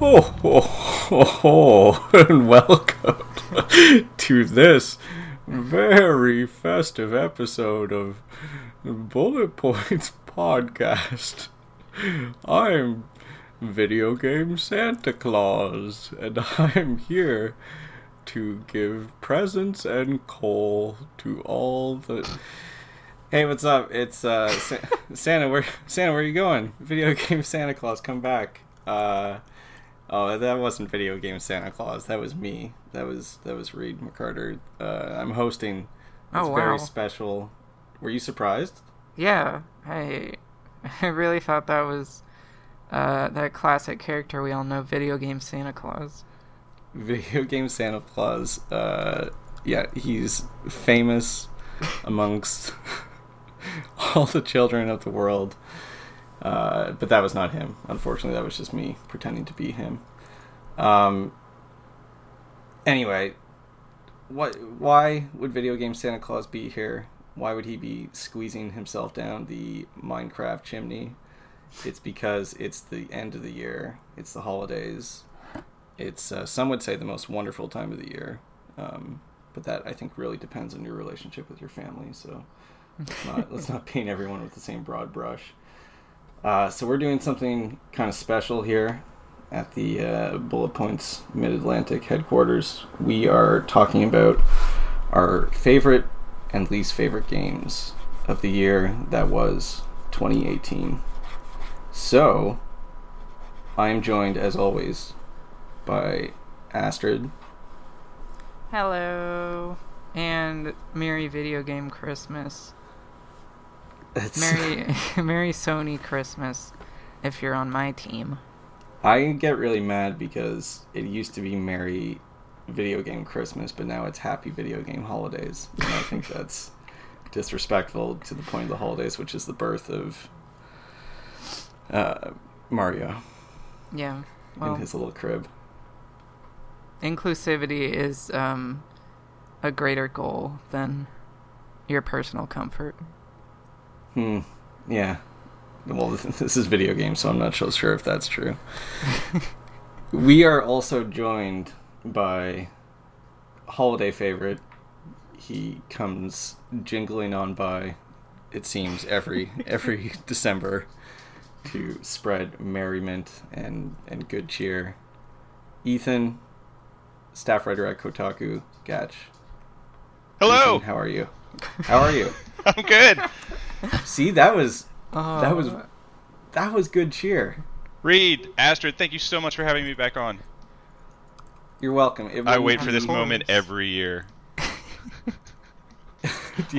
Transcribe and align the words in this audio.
Ho, 0.00 0.22
and 2.12 2.48
welcome 2.48 3.16
to 4.16 4.44
this 4.44 4.96
very 5.48 6.46
festive 6.46 7.12
episode 7.12 7.92
of 7.92 8.22
Bullet 8.84 9.56
Points 9.56 10.12
Podcast. 10.28 11.48
I'm 12.44 13.08
Video 13.60 14.14
Game 14.14 14.56
Santa 14.56 15.12
Claus, 15.12 16.14
and 16.20 16.38
I'm 16.58 16.98
here 16.98 17.56
to 18.26 18.62
give 18.68 19.10
presents 19.20 19.84
and 19.84 20.24
coal 20.28 20.96
to 21.18 21.40
all 21.40 21.96
the. 21.96 22.38
Hey, 23.32 23.44
what's 23.46 23.64
up? 23.64 23.92
It's 23.92 24.24
uh, 24.24 24.48
Santa. 25.12 25.48
Where 25.48 25.64
Santa? 25.88 26.12
Where 26.12 26.20
are 26.20 26.24
you 26.24 26.34
going? 26.34 26.72
Video 26.78 27.14
Game 27.14 27.42
Santa 27.42 27.74
Claus, 27.74 28.00
come 28.00 28.20
back. 28.20 28.60
Uh, 28.86 29.38
oh, 30.10 30.38
that 30.38 30.58
wasn't 30.58 30.90
Video 30.90 31.18
Game 31.18 31.38
Santa 31.40 31.70
Claus. 31.70 32.06
That 32.06 32.18
was 32.20 32.34
me. 32.34 32.72
That 32.92 33.06
was 33.06 33.38
that 33.44 33.56
was 33.56 33.74
Reid 33.74 34.00
McCarter. 34.00 34.58
Uh, 34.80 35.16
I'm 35.18 35.32
hosting. 35.32 35.88
It's 36.34 36.48
Oh, 36.48 36.54
very 36.54 36.78
special. 36.78 37.50
Were 38.00 38.10
you 38.10 38.18
surprised? 38.18 38.80
Yeah, 39.16 39.62
I 39.86 40.34
I 41.02 41.06
really 41.06 41.40
thought 41.40 41.66
that 41.66 41.82
was 41.82 42.22
uh, 42.90 43.28
that 43.30 43.52
classic 43.52 43.98
character 43.98 44.42
we 44.42 44.52
all 44.52 44.64
know, 44.64 44.82
video 44.82 45.18
game 45.18 45.40
Santa 45.40 45.72
Claus. 45.72 46.24
Video 46.94 47.44
Game 47.44 47.68
Santa 47.68 48.00
Claus. 48.00 48.60
Uh, 48.70 49.30
yeah, 49.64 49.86
he's 49.94 50.44
famous 50.68 51.48
amongst 52.04 52.72
all 54.14 54.26
the 54.26 54.40
children 54.40 54.88
of 54.88 55.04
the 55.04 55.10
world. 55.10 55.56
Uh, 56.40 56.92
but 56.92 57.08
that 57.08 57.20
was 57.20 57.34
not 57.34 57.52
him. 57.52 57.76
Unfortunately, 57.88 58.34
that 58.34 58.44
was 58.44 58.56
just 58.56 58.72
me 58.72 58.96
pretending 59.08 59.44
to 59.44 59.52
be 59.54 59.72
him. 59.72 60.00
Um, 60.76 61.32
anyway, 62.86 63.34
what? 64.28 64.60
Why 64.60 65.26
would 65.34 65.52
Video 65.52 65.76
Game 65.76 65.94
Santa 65.94 66.18
Claus 66.18 66.46
be 66.46 66.68
here? 66.68 67.08
Why 67.34 67.54
would 67.54 67.66
he 67.66 67.76
be 67.76 68.08
squeezing 68.12 68.72
himself 68.72 69.14
down 69.14 69.46
the 69.46 69.86
Minecraft 70.00 70.62
chimney? 70.62 71.14
It's 71.84 72.00
because 72.00 72.54
it's 72.54 72.80
the 72.80 73.06
end 73.12 73.34
of 73.34 73.42
the 73.42 73.52
year. 73.52 73.98
It's 74.16 74.32
the 74.32 74.42
holidays. 74.42 75.24
It's 75.96 76.30
uh, 76.30 76.46
some 76.46 76.68
would 76.68 76.82
say 76.82 76.96
the 76.96 77.04
most 77.04 77.28
wonderful 77.28 77.68
time 77.68 77.92
of 77.92 77.98
the 77.98 78.08
year, 78.08 78.40
um, 78.76 79.20
but 79.54 79.64
that 79.64 79.86
I 79.86 79.92
think 79.92 80.12
really 80.16 80.36
depends 80.36 80.74
on 80.74 80.84
your 80.84 80.94
relationship 80.94 81.48
with 81.50 81.60
your 81.60 81.70
family. 81.70 82.12
So 82.12 82.44
let's 82.98 83.24
not 83.26 83.52
let's 83.52 83.68
not 83.68 83.86
paint 83.86 84.08
everyone 84.08 84.42
with 84.42 84.54
the 84.54 84.60
same 84.60 84.84
broad 84.84 85.12
brush. 85.12 85.52
Uh, 86.44 86.70
so 86.70 86.86
we're 86.86 86.98
doing 86.98 87.18
something 87.20 87.80
kind 87.92 88.08
of 88.08 88.14
special 88.14 88.62
here 88.62 89.02
at 89.50 89.74
the 89.74 90.04
uh, 90.04 90.38
Bullet 90.38 90.72
Points 90.72 91.22
Mid 91.34 91.52
Atlantic 91.52 92.04
headquarters. 92.04 92.84
We 93.00 93.26
are 93.26 93.62
talking 93.62 94.04
about 94.04 94.40
our 95.10 95.46
favorite 95.48 96.04
and 96.50 96.70
least 96.70 96.92
favorite 96.92 97.26
games 97.26 97.92
of 98.28 98.40
the 98.40 98.50
year 98.50 98.96
that 99.10 99.28
was 99.28 99.82
2018. 100.12 101.00
So 101.90 102.60
I 103.76 103.88
am 103.88 104.00
joined 104.00 104.36
as 104.36 104.54
always 104.54 105.14
by 105.84 106.32
Astrid. 106.72 107.30
Hello, 108.70 109.76
and 110.14 110.74
Merry 110.94 111.26
Video 111.26 111.62
Game 111.62 111.90
Christmas. 111.90 112.74
It's- 114.14 114.38
Merry 114.40 114.94
Merry 115.22 115.52
Sony 115.52 116.02
Christmas, 116.02 116.72
if 117.22 117.42
you're 117.42 117.54
on 117.54 117.70
my 117.70 117.92
team. 117.92 118.38
I 119.02 119.26
get 119.32 119.56
really 119.58 119.80
mad 119.80 120.18
because 120.18 120.84
it 120.92 121.04
used 121.04 121.34
to 121.34 121.40
be 121.40 121.54
Merry 121.54 122.20
Video 122.66 123.00
Game 123.02 123.24
Christmas, 123.24 123.70
but 123.70 123.86
now 123.86 124.06
it's 124.06 124.18
Happy 124.18 124.50
Video 124.50 124.82
Game 124.82 125.04
Holidays. 125.04 125.68
And 125.76 125.84
I 125.84 126.00
think 126.02 126.26
that's 126.34 126.72
disrespectful 127.30 128.16
to 128.16 128.34
the 128.34 128.42
point 128.42 128.64
of 128.64 128.70
the 128.70 128.76
holidays, 128.78 129.18
which 129.18 129.34
is 129.34 129.46
the 129.46 129.52
birth 129.52 129.88
of 129.88 130.28
uh, 131.90 132.30
Mario 132.70 133.22
Yeah, 133.92 134.22
in 134.60 134.74
his 134.76 134.94
little 134.94 135.12
crib. 135.12 135.46
inclusivity 137.02 137.92
is 137.92 138.30
um, 138.32 138.82
a 139.62 139.70
greater 139.70 140.08
goal 140.08 140.58
than 140.70 141.06
your 141.86 142.02
personal 142.02 142.46
comfort. 142.46 142.96
Hmm. 144.18 144.40
Yeah. 144.88 145.18
Well, 145.86 146.08
this 146.40 146.56
is 146.56 146.66
video 146.66 146.92
games, 146.92 147.20
so 147.20 147.28
I'm 147.28 147.38
not 147.38 147.54
so 147.54 147.70
sure 147.70 147.94
if 147.94 148.02
that's 148.02 148.26
true. 148.26 148.56
we 150.12 150.42
are 150.42 150.60
also 150.60 151.04
joined 151.04 151.72
by 152.04 152.66
holiday 153.68 154.10
favorite. 154.10 154.58
He 155.38 155.82
comes 155.88 156.56
jingling 156.82 157.32
on 157.32 157.54
by, 157.54 157.94
it 158.50 158.66
seems, 158.66 159.04
every 159.04 159.52
every 159.68 160.10
December 160.26 160.86
to 161.66 162.00
spread 162.02 162.58
merriment 162.58 163.42
and 163.52 163.94
and 164.08 164.28
good 164.28 164.48
cheer. 164.48 164.96
Ethan, 165.84 166.40
staff 167.34 167.68
writer 167.68 167.86
at 167.86 167.98
Kotaku, 167.98 168.62
Gach. 168.84 169.14
Hello. 170.40 170.74
Ethan, 170.74 170.86
how 170.88 170.98
are 170.98 171.06
you? 171.06 171.28
How 171.82 172.00
are 172.00 172.10
you? 172.10 172.32
I'm 172.66 172.82
good. 172.82 173.20
See, 174.04 174.30
that 174.32 174.54
was 174.54 174.86
Oh, 175.12 175.40
that 175.40 175.56
was 175.56 175.70
that 176.52 176.72
was 176.72 176.88
good 176.88 177.12
cheer. 177.12 177.64
Reid, 178.02 178.48
Astrid, 178.58 178.98
thank 178.98 179.12
you 179.12 179.18
so 179.18 179.40
much 179.40 179.56
for 179.56 179.64
having 179.64 179.84
me 179.84 179.94
back 179.94 180.16
on. 180.16 180.38
You're 181.80 181.92
welcome. 181.92 182.28
It 182.30 182.46
I 182.46 182.58
wait 182.58 182.80
for 182.80 182.92
this 182.92 183.06
be- 183.06 183.12
moment 183.12 183.44
every 183.48 183.88
year. 183.88 184.26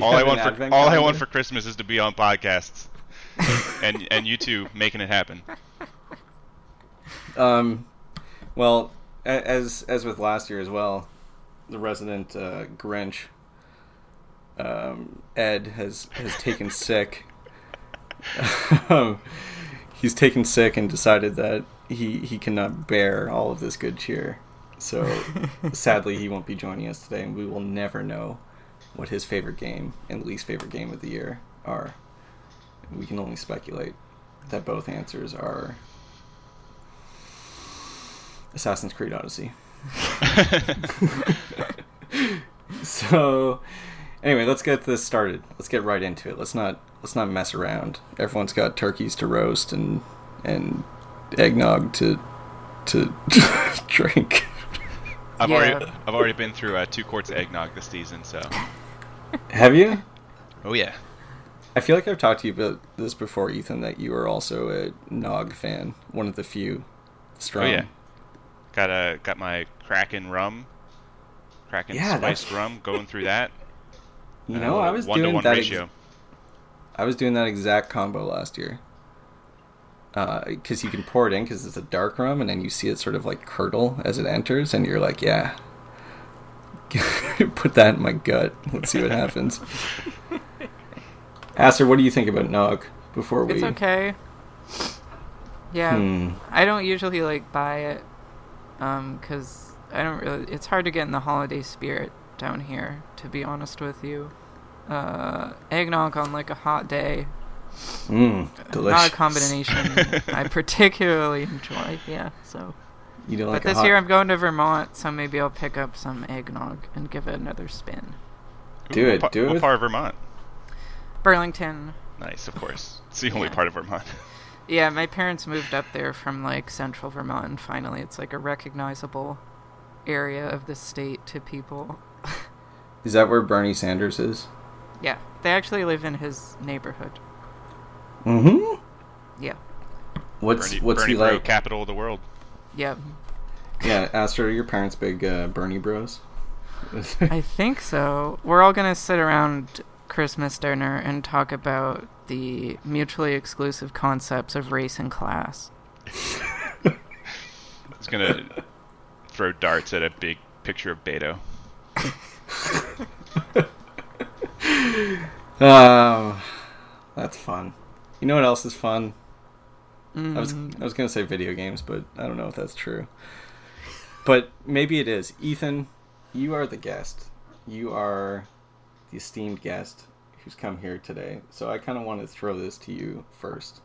All 0.00 0.14
I 0.14 0.22
want 0.22 0.40
for 0.40 0.48
advent 0.48 0.74
all 0.74 0.88
I 0.88 0.98
want 0.98 1.16
for 1.16 1.24
Christmas 1.24 1.64
is 1.64 1.74
to 1.76 1.84
be 1.84 1.98
on 1.98 2.12
podcasts, 2.12 2.88
and 3.82 4.06
and 4.10 4.26
you 4.26 4.36
two 4.36 4.68
making 4.74 5.00
it 5.00 5.08
happen. 5.08 5.40
Um, 7.34 7.86
well, 8.54 8.92
as 9.24 9.82
as 9.88 10.04
with 10.04 10.18
last 10.18 10.50
year 10.50 10.60
as 10.60 10.68
well, 10.68 11.08
the 11.70 11.78
resident 11.78 12.36
uh, 12.36 12.66
Grinch, 12.76 13.24
um, 14.60 15.22
Ed 15.36 15.68
has 15.68 16.08
has 16.12 16.36
taken 16.36 16.70
sick. 16.70 17.24
um, 18.88 19.20
he's 20.00 20.14
taken 20.14 20.44
sick 20.44 20.76
and 20.76 20.88
decided 20.88 21.36
that 21.36 21.64
he 21.88 22.18
he 22.18 22.38
cannot 22.38 22.86
bear 22.86 23.30
all 23.30 23.50
of 23.50 23.60
this 23.60 23.76
good 23.76 23.96
cheer. 23.96 24.38
So 24.78 25.04
sadly, 25.72 26.16
he 26.16 26.28
won't 26.28 26.46
be 26.46 26.54
joining 26.54 26.88
us 26.88 27.02
today, 27.04 27.22
and 27.22 27.36
we 27.36 27.46
will 27.46 27.60
never 27.60 28.02
know 28.02 28.38
what 28.94 29.10
his 29.10 29.24
favorite 29.24 29.56
game 29.56 29.92
and 30.08 30.24
least 30.24 30.46
favorite 30.46 30.70
game 30.70 30.92
of 30.92 31.00
the 31.00 31.10
year 31.10 31.40
are. 31.64 31.94
We 32.94 33.06
can 33.06 33.18
only 33.18 33.36
speculate 33.36 33.94
that 34.48 34.64
both 34.64 34.88
answers 34.88 35.32
are 35.32 35.76
Assassin's 38.52 38.92
Creed 38.92 39.12
Odyssey. 39.12 39.52
so 42.82 43.60
anyway, 44.22 44.44
let's 44.44 44.62
get 44.62 44.82
this 44.84 45.04
started. 45.04 45.42
Let's 45.52 45.68
get 45.68 45.82
right 45.82 46.02
into 46.02 46.28
it. 46.28 46.38
Let's 46.38 46.54
not 46.54 46.80
let's 47.02 47.16
not 47.16 47.28
mess 47.30 47.54
around. 47.54 48.00
Everyone's 48.18 48.52
got 48.52 48.76
turkeys 48.76 49.14
to 49.16 49.26
roast 49.26 49.72
and 49.72 50.00
and 50.44 50.84
eggnog 51.38 51.92
to 51.94 52.18
to 52.86 53.12
drink. 53.88 54.46
I've 55.38 55.48
Yeah. 55.50 55.56
already 55.56 55.86
I've 56.06 56.14
already 56.14 56.32
been 56.34 56.52
through 56.52 56.76
uh, 56.76 56.86
two 56.86 57.04
quarts 57.04 57.30
of 57.30 57.36
eggnog 57.36 57.74
this 57.74 57.86
season, 57.86 58.24
so 58.24 58.40
Have 59.50 59.74
you? 59.74 60.02
oh 60.64 60.74
yeah. 60.74 60.94
I 61.76 61.80
feel 61.80 61.94
like 61.94 62.08
I've 62.08 62.18
talked 62.18 62.40
to 62.40 62.48
you 62.48 62.52
about 62.52 62.80
this 62.96 63.14
before, 63.14 63.48
Ethan, 63.48 63.80
that 63.82 64.00
you 64.00 64.12
are 64.12 64.26
also 64.26 64.70
a 64.70 64.92
Nog 65.08 65.54
fan, 65.54 65.94
one 66.10 66.26
of 66.26 66.34
the 66.34 66.42
few. 66.42 66.84
Strong. 67.38 67.66
Oh 67.66 67.70
yeah. 67.70 67.84
Got 68.72 68.90
a 68.90 69.18
got 69.22 69.38
my 69.38 69.66
Kraken 69.86 70.30
rum, 70.30 70.66
Kraken 71.70 71.94
Yeah, 71.96 72.18
that's- 72.18 72.40
spiced 72.40 72.52
rum, 72.52 72.80
going 72.82 73.06
through 73.06 73.24
that. 73.24 73.50
You 74.48 74.58
know, 74.58 74.78
Uh, 74.80 74.84
I 74.84 74.90
was 74.90 75.06
doing 75.06 75.40
that. 75.42 75.58
ex- 75.58 75.70
I 76.96 77.04
was 77.04 77.16
doing 77.16 77.34
that 77.34 77.46
exact 77.46 77.88
combo 77.90 78.24
last 78.24 78.58
year. 78.58 78.80
Because 80.12 80.82
you 80.82 80.90
can 80.90 81.04
pour 81.04 81.28
it 81.28 81.32
in 81.32 81.44
because 81.44 81.64
it's 81.64 81.76
a 81.76 81.82
dark 81.82 82.18
rum, 82.18 82.40
and 82.40 82.50
then 82.50 82.60
you 82.62 82.68
see 82.70 82.88
it 82.88 82.98
sort 82.98 83.14
of 83.14 83.24
like 83.24 83.46
curdle 83.46 84.00
as 84.04 84.18
it 84.18 84.26
enters, 84.26 84.74
and 84.74 84.84
you're 84.84 84.98
like, 84.98 85.22
yeah, 85.22 85.54
put 87.54 87.74
that 87.74 87.94
in 87.94 88.02
my 88.02 88.12
gut. 88.12 88.52
Let's 88.72 88.90
see 88.90 89.00
what 89.02 89.12
happens. 89.12 89.60
Aster, 91.56 91.86
what 91.86 91.96
do 91.98 92.02
you 92.02 92.10
think 92.10 92.28
about 92.28 92.50
Nog 92.50 92.84
before 93.14 93.44
we? 93.44 93.54
It's 93.54 93.62
okay. 93.62 94.14
Yeah, 95.72 95.96
Hmm. 95.96 96.30
I 96.50 96.64
don't 96.64 96.84
usually 96.84 97.22
like 97.22 97.52
buy 97.52 97.78
it, 97.78 98.04
um, 98.80 99.20
cause 99.22 99.72
I 99.92 100.02
don't 100.02 100.20
really. 100.20 100.50
It's 100.52 100.66
hard 100.66 100.84
to 100.86 100.90
get 100.90 101.02
in 101.06 101.12
the 101.12 101.20
holiday 101.20 101.62
spirit 101.62 102.10
down 102.40 102.60
here, 102.60 103.02
to 103.16 103.28
be 103.28 103.44
honest 103.44 103.80
with 103.80 104.02
you. 104.02 104.30
Uh, 104.88 105.52
eggnog 105.70 106.16
on 106.16 106.32
like 106.32 106.50
a 106.50 106.54
hot 106.54 106.88
day, 106.88 107.26
Mm, 108.08 108.48
delicious. 108.72 108.98
not 109.00 109.08
a 109.08 109.14
combination 109.14 109.76
I 110.34 110.48
particularly 110.48 111.44
enjoy. 111.44 112.00
Yeah, 112.08 112.30
so 112.42 112.74
You 113.28 113.36
don't 113.38 113.48
like 113.52 113.62
but 113.62 113.68
this 113.68 113.76
hot- 113.78 113.86
year 113.86 113.96
I'm 113.96 114.08
going 114.08 114.26
to 114.28 114.36
Vermont, 114.36 114.96
so 114.96 115.12
maybe 115.12 115.38
I'll 115.38 115.50
pick 115.50 115.76
up 115.78 115.96
some 115.96 116.26
eggnog 116.28 116.86
and 116.96 117.08
give 117.08 117.28
it 117.28 117.34
another 117.36 117.68
spin. 117.68 118.14
Do 118.90 119.04
what 119.06 119.14
it, 119.14 119.20
pa- 119.20 119.28
do 119.28 119.42
it 119.42 119.46
What 119.46 119.52
with- 119.54 119.62
part 119.62 119.74
of 119.74 119.80
Vermont? 119.80 120.16
Burlington. 121.22 121.94
Nice, 122.18 122.48
of 122.48 122.54
course. 122.56 122.96
It's 123.10 123.20
the 123.20 123.30
only 123.32 123.48
Yeah. 123.48 123.54
part 123.54 123.68
of 123.68 123.74
Vermont. 123.74 124.02
Yeah, 124.68 124.88
my 124.90 125.06
parents 125.06 125.48
moved 125.48 125.74
up 125.74 125.86
there 125.92 126.12
from 126.12 126.44
like 126.44 126.70
central 126.70 127.10
Vermont, 127.10 127.44
and 127.44 127.60
finally 127.60 128.00
it's 128.02 128.20
like 128.20 128.32
a 128.32 128.38
recognizable 128.38 129.36
area 130.06 130.48
of 130.48 130.66
the 130.66 130.76
state 130.76 131.26
to 131.26 131.40
people. 131.40 131.98
Is 133.04 133.12
that 133.14 133.28
where 133.28 133.40
Bernie 133.42 133.74
Sanders 133.74 134.18
is? 134.18 134.46
Yeah, 135.02 135.18
they 135.42 135.50
actually 135.52 135.84
live 135.84 136.04
in 136.04 136.14
his 136.14 136.56
neighborhood. 136.62 137.18
Mm-hmm. 138.24 138.82
Yeah, 139.42 139.54
What's 140.40 140.68
Bernie, 140.68 140.80
what's 140.82 141.00
Bernie 141.02 141.12
he 141.14 141.18
Bro, 141.18 141.32
like? 141.32 141.44
capital 141.44 141.80
of 141.82 141.86
the 141.86 141.94
world. 141.94 142.20
yeah. 142.76 142.96
Yeah, 143.82 144.10
Astro, 144.12 144.44
are 144.46 144.50
your 144.50 144.64
parents 144.64 144.94
big 144.94 145.24
uh, 145.24 145.46
Bernie 145.48 145.78
Bros? 145.78 146.20
I 147.22 147.40
think 147.40 147.80
so. 147.80 148.38
We're 148.44 148.60
all 148.60 148.74
gonna 148.74 148.94
sit 148.94 149.18
around 149.18 149.80
Christmas 150.08 150.58
dinner 150.58 150.96
and 150.96 151.24
talk 151.24 151.50
about 151.50 152.06
the 152.26 152.76
mutually 152.84 153.32
exclusive 153.32 153.94
concepts 153.94 154.54
of 154.54 154.70
race 154.72 154.98
and 154.98 155.10
class. 155.10 155.70
It's 157.96 158.06
gonna 158.06 158.44
throw 159.28 159.52
darts 159.52 159.92
at 159.92 160.02
a 160.02 160.08
big 160.10 160.38
picture 160.62 160.90
of 160.90 161.04
Beto. 161.04 161.38
Oh, 165.60 166.42
that's 167.14 167.36
fun. 167.36 167.74
You 168.20 168.26
know 168.26 168.34
what 168.34 168.44
else 168.44 168.64
is 168.64 168.74
fun? 168.74 169.14
I 170.34 170.40
was 170.40 170.52
Mm, 170.52 170.80
I 170.80 170.84
was 170.84 170.94
gonna 170.94 171.08
say 171.08 171.22
video 171.22 171.54
games, 171.54 171.82
but 171.82 172.04
I 172.16 172.26
don't 172.26 172.36
know 172.36 172.48
if 172.48 172.54
that's 172.56 172.74
true. 172.74 173.06
But 174.24 174.50
maybe 174.66 175.00
it 175.00 175.08
is. 175.08 175.32
Ethan, 175.40 175.88
you 176.32 176.54
are 176.54 176.66
the 176.66 176.76
guest. 176.76 177.26
You 177.66 177.92
are 177.92 178.48
the 179.10 179.18
esteemed 179.18 179.60
guest 179.62 180.06
who's 180.44 180.54
come 180.54 180.78
here 180.78 180.98
today. 180.98 181.42
So 181.50 181.70
I 181.70 181.78
kind 181.78 181.98
of 181.98 182.04
want 182.04 182.20
to 182.20 182.26
throw 182.26 182.58
this 182.58 182.78
to 182.78 182.92
you 182.92 183.24
first 183.30 183.80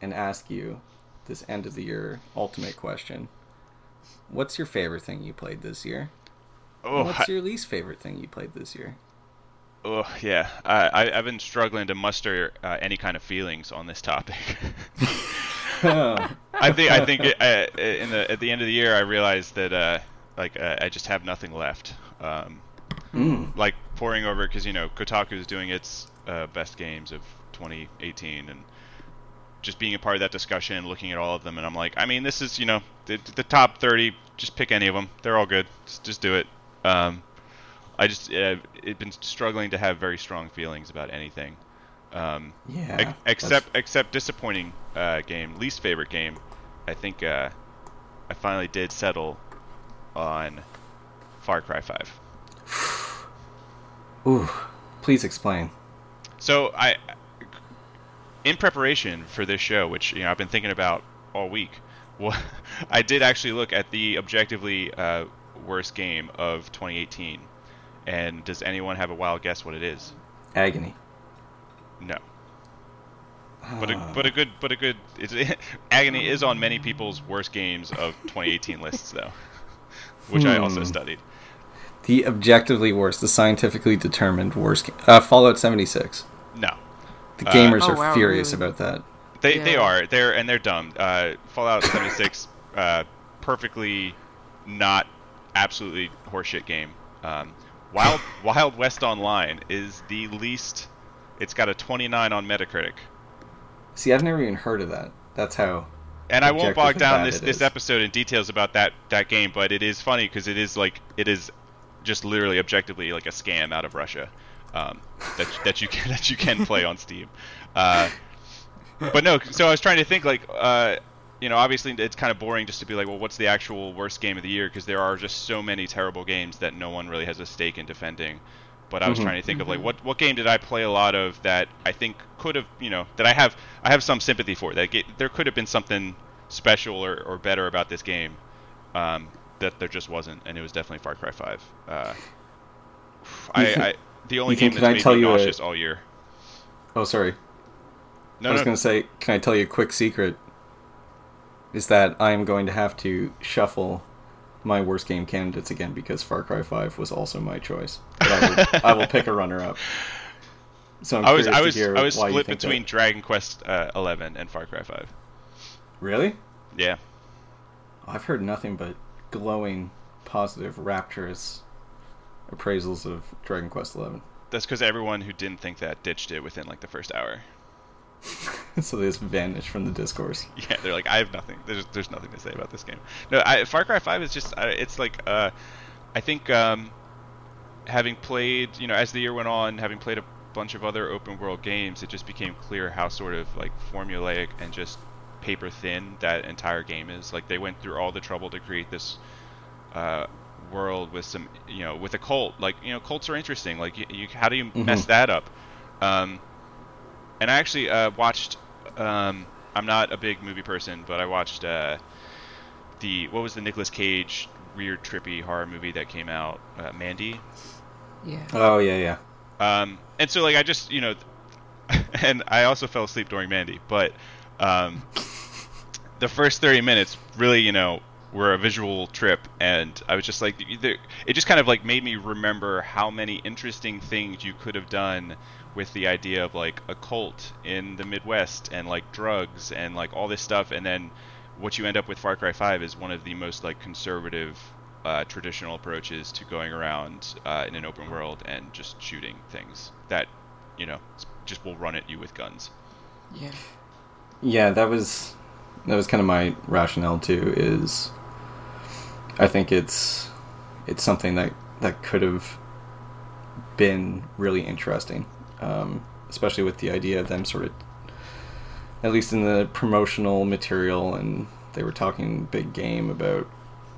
and 0.00 0.12
ask 0.14 0.50
you 0.50 0.80
this 1.26 1.44
end 1.48 1.66
of 1.66 1.74
the 1.74 1.84
year 1.84 2.20
ultimate 2.36 2.76
question. 2.76 3.28
What's 4.28 4.58
your 4.58 4.66
favorite 4.66 5.02
thing 5.02 5.22
you 5.22 5.32
played 5.32 5.62
this 5.62 5.84
year? 5.84 6.10
Oh, 6.86 7.04
What's 7.04 7.28
I- 7.28 7.32
your 7.32 7.42
least 7.42 7.66
favorite 7.66 8.00
thing 8.00 8.18
you 8.18 8.28
played 8.28 8.54
this 8.54 8.74
year? 8.74 8.96
oh 9.84 10.04
yeah. 10.20 10.48
I, 10.64 10.88
I, 10.88 11.18
I've 11.18 11.24
been 11.24 11.38
struggling 11.38 11.86
to 11.88 11.94
muster 11.94 12.52
uh, 12.64 12.78
any 12.80 12.96
kind 12.96 13.16
of 13.16 13.22
feelings 13.22 13.70
on 13.72 13.86
this 13.86 14.00
topic. 14.02 14.36
I 15.82 16.72
think 16.74 16.90
I 16.90 17.04
think 17.04 17.22
it, 17.24 17.40
uh, 17.40 17.66
in 17.80 18.10
the 18.10 18.30
at 18.30 18.40
the 18.40 18.50
end 18.50 18.62
of 18.62 18.66
the 18.66 18.72
year 18.72 18.94
I 18.94 19.00
realized 19.00 19.54
that 19.56 19.72
uh, 19.72 19.98
like 20.36 20.58
uh, 20.58 20.76
I 20.80 20.88
just 20.88 21.06
have 21.06 21.24
nothing 21.24 21.52
left. 21.52 21.94
Um, 22.20 22.60
Mm. 23.14 23.56
like 23.56 23.74
pouring 23.94 24.26
over 24.26 24.46
because 24.46 24.66
you 24.66 24.74
know 24.74 24.88
Kotaku 24.90 25.32
is 25.32 25.46
doing 25.46 25.70
its 25.70 26.06
uh, 26.26 26.48
best 26.48 26.76
games 26.76 27.12
of 27.12 27.22
2018 27.52 28.50
and 28.50 28.62
just 29.62 29.78
being 29.78 29.94
a 29.94 29.98
part 29.98 30.16
of 30.16 30.20
that 30.20 30.32
discussion, 30.32 30.86
looking 30.86 31.12
at 31.12 31.18
all 31.18 31.34
of 31.34 31.42
them, 31.42 31.56
and 31.56 31.66
I'm 31.66 31.74
like, 31.74 31.94
I 31.96 32.04
mean, 32.04 32.22
this 32.24 32.42
is 32.42 32.58
you 32.58 32.66
know 32.66 32.82
the, 33.06 33.18
the 33.36 33.42
top 33.42 33.78
30. 33.78 34.14
Just 34.36 34.54
pick 34.54 34.70
any 34.70 34.86
of 34.86 34.94
them; 34.94 35.08
they're 35.22 35.38
all 35.38 35.46
good. 35.46 35.66
Just, 35.86 36.04
just 36.04 36.20
do 36.20 36.34
it. 36.34 36.46
Um, 36.86 37.22
I 37.98 38.06
just 38.06 38.30
uh, 38.32 38.56
it 38.82 38.98
been 38.98 39.12
struggling 39.12 39.70
to 39.70 39.78
have 39.78 39.98
very 39.98 40.18
strong 40.18 40.48
feelings 40.50 40.90
about 40.90 41.12
anything. 41.12 41.56
Um, 42.12 42.52
Yeah. 42.68 42.96
ex- 43.00 43.18
except 43.26 43.76
except 43.76 44.12
disappointing 44.12 44.72
uh, 44.94 45.22
game, 45.22 45.56
least 45.58 45.80
favorite 45.80 46.10
game. 46.10 46.36
I 46.86 46.94
think 46.94 47.22
uh, 47.22 47.50
I 48.30 48.34
finally 48.34 48.68
did 48.68 48.92
settle 48.92 49.36
on 50.14 50.60
Far 51.40 51.60
Cry 51.60 51.80
5. 51.80 53.26
Ooh, 54.26 54.48
please 55.02 55.24
explain. 55.24 55.70
So 56.38 56.72
I, 56.76 56.96
in 58.44 58.56
preparation 58.56 59.24
for 59.24 59.44
this 59.44 59.60
show, 59.60 59.88
which 59.88 60.12
you 60.12 60.22
know 60.22 60.30
I've 60.30 60.38
been 60.38 60.48
thinking 60.48 60.70
about 60.70 61.02
all 61.34 61.48
week, 61.48 61.80
well, 62.18 62.36
I 62.90 63.02
did 63.02 63.22
actually 63.22 63.52
look 63.54 63.72
at 63.72 63.90
the 63.90 64.18
objectively 64.18 64.92
uh, 64.94 65.24
worst 65.66 65.94
game 65.94 66.30
of 66.36 66.70
2018. 66.72 67.40
And 68.06 68.44
does 68.44 68.62
anyone 68.62 68.96
have 68.96 69.10
a 69.10 69.14
wild 69.14 69.42
guess 69.42 69.64
what 69.64 69.74
it 69.74 69.82
is? 69.82 70.14
Agony. 70.54 70.94
No. 72.00 72.16
But 73.80 73.90
a, 73.90 73.96
but 74.14 74.26
a 74.26 74.30
good 74.30 74.50
but 74.60 74.72
a 74.72 74.76
good 74.76 74.96
it's, 75.18 75.34
agony 75.90 76.28
is 76.28 76.42
on 76.42 76.58
many 76.60 76.78
people's 76.78 77.20
worst 77.22 77.52
games 77.52 77.90
of 77.92 78.14
2018 78.26 78.80
lists 78.80 79.10
though, 79.12 79.32
which 80.28 80.46
I 80.46 80.58
also 80.58 80.82
Hmm. 80.82 80.84
studied. 80.84 81.20
The 82.04 82.26
objectively 82.26 82.92
worst, 82.92 83.20
the 83.20 83.28
scientifically 83.28 83.96
determined 83.96 84.54
worst. 84.54 84.86
Game. 84.86 84.96
Uh, 85.06 85.20
Fallout 85.20 85.58
76. 85.58 86.24
No, 86.54 86.70
The 87.38 87.46
Uh, 87.46 87.52
gamers 87.52 87.82
Oh, 87.82 87.88
are 87.88 87.96
wow, 87.96 88.14
furious 88.14 88.52
really? 88.52 88.64
about 88.64 88.78
that. 88.78 89.02
They 89.40 89.58
they 89.58 89.76
are 89.76 90.06
they're 90.06 90.34
and 90.34 90.48
they're 90.48 90.58
dumb. 90.58 90.92
Uh, 90.96 91.32
Fallout 91.48 91.84
76, 91.84 92.48
uh, 92.76 93.04
perfectly 93.40 94.14
not 94.66 95.06
absolutely 95.56 96.10
horseshit 96.28 96.66
game. 96.66 96.90
Um, 97.22 97.54
Wild 97.92 98.20
Wild 98.44 98.76
West 98.76 99.02
Online 99.02 99.60
is 99.68 100.02
the 100.08 100.28
least. 100.28 100.88
It's 101.38 101.54
got 101.54 101.68
a 101.68 101.74
29 101.74 102.32
on 102.32 102.46
Metacritic, 102.46 102.94
See, 103.96 104.12
I've 104.12 104.22
never 104.22 104.40
even 104.42 104.54
heard 104.54 104.82
of 104.82 104.90
that. 104.90 105.10
That's 105.34 105.56
how. 105.56 105.86
and 106.28 106.44
I 106.44 106.52
won't 106.52 106.76
bog 106.76 106.98
down 106.98 107.24
this 107.24 107.40
this 107.40 107.60
episode 107.62 108.02
in 108.02 108.10
details 108.10 108.48
about 108.48 108.74
that 108.74 108.92
that 109.08 109.28
game, 109.28 109.50
but 109.52 109.72
it 109.72 109.82
is 109.82 110.00
funny 110.00 110.28
because 110.28 110.48
it 110.48 110.58
is 110.58 110.76
like 110.76 111.00
it 111.16 111.28
is 111.28 111.50
just 112.04 112.24
literally 112.24 112.58
objectively 112.58 113.12
like 113.12 113.26
a 113.26 113.30
scam 113.30 113.72
out 113.72 113.84
of 113.84 113.94
Russia 113.94 114.28
um, 114.74 115.00
that 115.38 115.48
that 115.64 115.82
you 115.82 115.88
can 115.88 116.10
that 116.10 116.30
you 116.30 116.36
can 116.36 116.66
play 116.66 116.84
on 116.84 116.98
Steam. 116.98 117.28
Uh, 117.74 118.10
but 118.98 119.24
no, 119.24 119.38
so 119.38 119.66
I 119.66 119.70
was 119.70 119.80
trying 119.80 119.98
to 119.98 120.04
think 120.04 120.24
like, 120.24 120.42
uh, 120.50 120.96
you 121.40 121.48
know, 121.48 121.56
obviously 121.56 121.92
it's 121.98 122.16
kind 122.16 122.30
of 122.30 122.38
boring 122.38 122.66
just 122.66 122.80
to 122.80 122.86
be 122.86 122.94
like, 122.94 123.06
well, 123.06 123.18
what's 123.18 123.36
the 123.36 123.46
actual 123.48 123.92
worst 123.92 124.20
game 124.20 124.36
of 124.36 124.42
the 124.42 124.48
year? 124.48 124.68
Because 124.68 124.86
there 124.86 125.00
are 125.00 125.16
just 125.16 125.44
so 125.44 125.62
many 125.62 125.86
terrible 125.86 126.24
games 126.24 126.58
that 126.58 126.74
no 126.74 126.90
one 126.90 127.08
really 127.08 127.26
has 127.26 127.40
a 127.40 127.46
stake 127.46 127.78
in 127.78 127.86
defending. 127.86 128.40
But 128.88 129.02
I 129.02 129.08
was 129.10 129.18
Mhm. 129.18 129.22
trying 129.24 129.40
to 129.40 129.46
think 129.46 129.60
of 129.60 129.68
like 129.68 129.80
what 129.80 130.02
what 130.04 130.16
game 130.16 130.36
did 130.36 130.46
I 130.46 130.58
play 130.58 130.82
a 130.82 130.90
lot 130.90 131.14
of 131.16 131.42
that 131.42 131.68
I 131.84 131.92
think 131.92 132.16
could 132.38 132.54
have 132.54 132.66
you 132.80 132.88
know 132.88 133.06
that 133.16 133.26
I 133.26 133.32
have 133.32 133.56
I 133.82 133.90
have 133.90 134.02
some 134.02 134.20
sympathy 134.20 134.54
for 134.54 134.74
that 134.74 134.90
ga- 134.90 135.04
there 135.18 135.28
could 135.28 135.46
have 135.46 135.54
been 135.56 135.66
something 135.66 136.14
special 136.48 137.04
or, 137.04 137.20
or 137.24 137.36
better 137.38 137.66
about 137.66 137.88
this 137.88 138.02
game 138.02 138.36
um, 138.94 139.28
that 139.58 139.78
there 139.80 139.88
just 139.88 140.08
wasn't 140.08 140.40
and 140.46 140.56
it 140.56 140.62
was 140.62 140.70
definitely 140.72 141.00
Far 141.02 141.16
Cry 141.16 141.32
5. 141.32 141.62
Uh, 141.88 142.14
I, 143.54 143.64
I 143.74 143.94
the 144.28 144.40
only 144.40 144.54
game 144.56 144.70
can 144.70 144.80
that's 144.80 144.84
I 144.84 144.92
made 144.92 145.00
tell 145.02 145.14
me 145.14 145.20
you 145.20 145.34
a- 145.34 145.38
nauseous 145.38 145.60
all 145.60 145.74
year. 145.74 146.00
Oh, 146.94 147.04
sorry. 147.04 147.34
No, 148.40 148.50
I 148.50 148.52
was 148.52 148.60
no, 148.60 148.64
going 148.64 148.74
to 148.74 148.80
say, 148.80 149.06
can 149.20 149.34
I 149.34 149.38
tell 149.38 149.54
you 149.56 149.64
a 149.64 149.66
quick 149.66 149.92
secret? 149.92 150.36
Is 151.76 151.88
that 151.88 152.16
I 152.18 152.30
am 152.30 152.46
going 152.46 152.64
to 152.66 152.72
have 152.72 152.96
to 152.98 153.32
shuffle 153.40 154.02
my 154.64 154.80
worst 154.80 155.06
game 155.06 155.26
candidates 155.26 155.70
again 155.70 155.92
because 155.92 156.22
Far 156.22 156.42
Cry 156.42 156.62
5 156.62 156.98
was 156.98 157.12
also 157.12 157.38
my 157.38 157.58
choice. 157.58 158.00
But 158.18 158.32
I 158.32 158.48
will, 158.48 158.80
I 158.84 158.92
will 158.94 159.06
pick 159.06 159.26
a 159.26 159.32
runner 159.32 159.60
up. 159.60 159.76
So 161.02 161.18
I'm 161.18 161.26
I 161.26 161.32
was 161.34 161.46
I 161.46 161.60
was 161.60 161.80
I 161.80 162.02
was 162.02 162.14
split 162.14 162.46
between 162.46 162.82
that. 162.82 162.88
Dragon 162.88 163.20
Quest 163.20 163.62
uh, 163.66 163.90
11 163.94 164.38
and 164.38 164.50
Far 164.50 164.64
Cry 164.64 164.82
5. 164.82 165.12
Really? 166.00 166.36
Yeah. 166.76 166.96
I've 168.08 168.24
heard 168.24 168.40
nothing 168.40 168.76
but 168.76 168.96
glowing, 169.30 169.90
positive, 170.24 170.78
rapturous 170.78 171.62
appraisals 172.50 173.04
of 173.04 173.34
Dragon 173.44 173.68
Quest 173.68 173.94
Eleven. 173.94 174.22
That's 174.50 174.64
because 174.64 174.80
everyone 174.80 175.20
who 175.20 175.32
didn't 175.32 175.60
think 175.60 175.78
that 175.78 176.02
ditched 176.02 176.32
it 176.32 176.42
within 176.42 176.66
like 176.66 176.80
the 176.80 176.86
first 176.86 177.12
hour. 177.12 177.42
so 178.80 178.96
they 178.96 179.06
just 179.06 179.20
vanished 179.20 179.68
from 179.68 179.84
the 179.84 179.90
discourse. 179.90 180.46
Yeah, 180.56 180.76
they're 180.82 180.92
like, 180.92 181.06
I 181.08 181.18
have 181.18 181.32
nothing. 181.32 181.62
There's 181.66 181.86
there's 181.92 182.10
nothing 182.10 182.30
to 182.32 182.40
say 182.40 182.50
about 182.52 182.70
this 182.70 182.84
game. 182.84 183.00
No, 183.30 183.42
I, 183.44 183.64
Far 183.64 183.84
Cry 183.84 183.98
5 183.98 184.22
is 184.22 184.32
just 184.32 184.52
uh, 184.56 184.66
it's 184.76 184.98
like 184.98 185.20
uh, 185.26 185.50
I 186.14 186.20
think 186.20 186.50
um, 186.50 186.94
having 187.86 188.16
played 188.16 188.78
you 188.78 188.86
know 188.86 188.94
as 188.94 189.12
the 189.12 189.20
year 189.20 189.34
went 189.34 189.48
on, 189.48 189.78
having 189.78 189.98
played 189.98 190.18
a 190.18 190.24
bunch 190.54 190.74
of 190.74 190.84
other 190.84 191.10
open 191.10 191.38
world 191.38 191.62
games, 191.62 192.02
it 192.02 192.08
just 192.10 192.26
became 192.26 192.54
clear 192.54 192.90
how 192.90 193.08
sort 193.08 193.34
of 193.34 193.54
like 193.56 193.72
formulaic 193.92 194.48
and 194.58 194.72
just 194.72 195.00
paper 195.40 195.70
thin 195.70 196.16
that 196.20 196.44
entire 196.46 196.82
game 196.82 197.10
is. 197.10 197.32
Like 197.32 197.48
they 197.48 197.58
went 197.58 197.80
through 197.80 197.96
all 197.98 198.12
the 198.12 198.20
trouble 198.20 198.50
to 198.50 198.60
create 198.60 198.90
this 198.90 199.18
uh, 199.92 200.26
world 200.70 201.12
with 201.12 201.24
some 201.24 201.48
you 201.66 201.84
know 201.84 201.96
with 201.96 202.14
a 202.14 202.18
cult. 202.18 202.58
Like 202.60 202.76
you 202.82 202.92
know 202.92 203.00
cults 203.00 203.28
are 203.28 203.36
interesting. 203.36 203.78
Like 203.78 203.98
you, 203.98 204.06
you 204.08 204.28
how 204.32 204.48
do 204.48 204.56
you 204.56 204.72
mess 204.74 205.04
Mhm. 205.04 205.06
that 205.06 205.30
up? 205.30 205.50
Um, 206.00 206.40
and 207.40 207.50
I 207.50 207.58
actually 207.58 207.90
uh, 207.90 208.10
watched. 208.10 208.56
Um, 208.96 209.46
I'm 209.74 209.86
not 209.86 210.12
a 210.12 210.16
big 210.16 210.42
movie 210.42 210.62
person, 210.62 211.04
but 211.06 211.20
I 211.20 211.26
watched 211.26 211.64
uh, 211.64 211.98
the 213.00 213.28
what 213.28 213.42
was 213.42 213.54
the 213.54 213.60
Nicolas 213.60 213.90
Cage 213.90 214.48
weird 214.76 215.02
trippy 215.02 215.42
horror 215.42 215.66
movie 215.66 215.92
that 215.92 216.08
came 216.08 216.28
out, 216.28 216.60
uh, 216.78 216.92
Mandy. 216.92 217.40
Yeah. 218.24 218.46
Oh 218.52 218.78
yeah, 218.78 218.96
yeah. 219.58 219.80
Um, 219.80 219.98
and 220.18 220.30
so 220.30 220.42
like 220.42 220.56
I 220.56 220.62
just 220.62 220.90
you 220.90 221.00
know, 221.00 221.14
and 222.22 222.42
I 222.48 222.64
also 222.64 222.86
fell 222.86 223.04
asleep 223.04 223.28
during 223.28 223.48
Mandy, 223.48 223.80
but 223.88 224.12
um, 224.60 225.02
the 226.18 226.28
first 226.28 226.60
30 226.60 226.80
minutes 226.80 227.16
really 227.36 227.60
you 227.60 227.72
know 227.72 228.00
were 228.32 228.52
a 228.52 228.58
visual 228.58 229.06
trip, 229.08 229.40
and 229.60 230.00
I 230.08 230.14
was 230.14 230.24
just 230.24 230.42
like, 230.42 230.56
it 230.58 231.32
just 231.32 231.46
kind 231.46 231.58
of 231.58 231.66
like 231.66 231.84
made 231.84 232.04
me 232.04 232.16
remember 232.16 232.82
how 232.82 233.10
many 233.10 233.36
interesting 233.36 234.00
things 234.00 234.44
you 234.44 234.52
could 234.52 234.74
have 234.74 234.88
done 234.88 235.36
with 235.76 235.92
the 235.92 236.08
idea 236.08 236.44
of 236.44 236.54
like 236.54 236.82
a 236.88 236.96
cult 236.96 237.52
in 237.64 237.96
the 237.96 238.04
Midwest 238.04 238.70
and 238.72 238.88
like 238.88 239.12
drugs 239.12 239.70
and 239.70 239.94
like 239.94 240.12
all 240.14 240.26
this 240.26 240.40
stuff, 240.40 240.72
and 240.72 240.84
then 240.84 241.10
what 241.58 241.78
you 241.78 241.86
end 241.86 241.96
up 241.96 242.08
with 242.08 242.18
Far 242.18 242.36
Cry 242.36 242.52
5 242.52 242.82
is 242.82 242.96
one 242.96 243.12
of 243.12 243.22
the 243.24 243.34
most 243.34 243.62
like 243.62 243.78
conservative 243.80 244.58
uh, 245.04 245.24
traditional 245.24 245.76
approaches 245.76 246.32
to 246.32 246.44
going 246.44 246.72
around 246.72 247.34
uh, 247.44 247.64
in 247.68 247.76
an 247.76 247.84
open 247.84 248.10
world 248.10 248.42
and 248.44 248.72
just 248.72 249.00
shooting 249.00 249.36
things 249.50 249.92
that 250.08 250.26
you 250.76 250.84
know 250.86 250.98
just 251.44 251.64
will 251.64 251.76
run 251.76 251.94
at 251.94 252.10
you 252.10 252.18
with 252.18 252.34
guns. 252.34 252.70
Yeah. 253.34 253.52
Yeah, 254.42 254.70
that 254.70 254.88
was 254.88 255.34
that 255.86 255.94
was 255.94 256.06
kind 256.06 256.20
of 256.20 256.26
my 256.26 256.54
rationale 256.66 257.18
too. 257.18 257.54
Is 257.56 258.10
I 259.38 259.46
think 259.46 259.72
it's 259.72 260.28
it's 260.86 261.02
something 261.02 261.36
that 261.36 261.52
that 261.80 262.02
could 262.02 262.22
have 262.22 262.58
been 263.76 264.24
really 264.38 264.62
interesting, 264.62 265.26
um, 265.60 266.04
especially 266.28 266.64
with 266.64 266.78
the 266.78 266.90
idea 266.90 267.20
of 267.20 267.28
them 267.28 267.44
sort 267.44 267.64
of, 267.64 267.72
at 269.02 269.12
least 269.12 269.32
in 269.32 269.44
the 269.44 269.68
promotional 269.72 270.44
material, 270.44 271.14
and 271.14 271.46
they 271.74 271.82
were 271.82 271.92
talking 271.92 272.44
big 272.50 272.72
game 272.72 273.10
about 273.10 273.46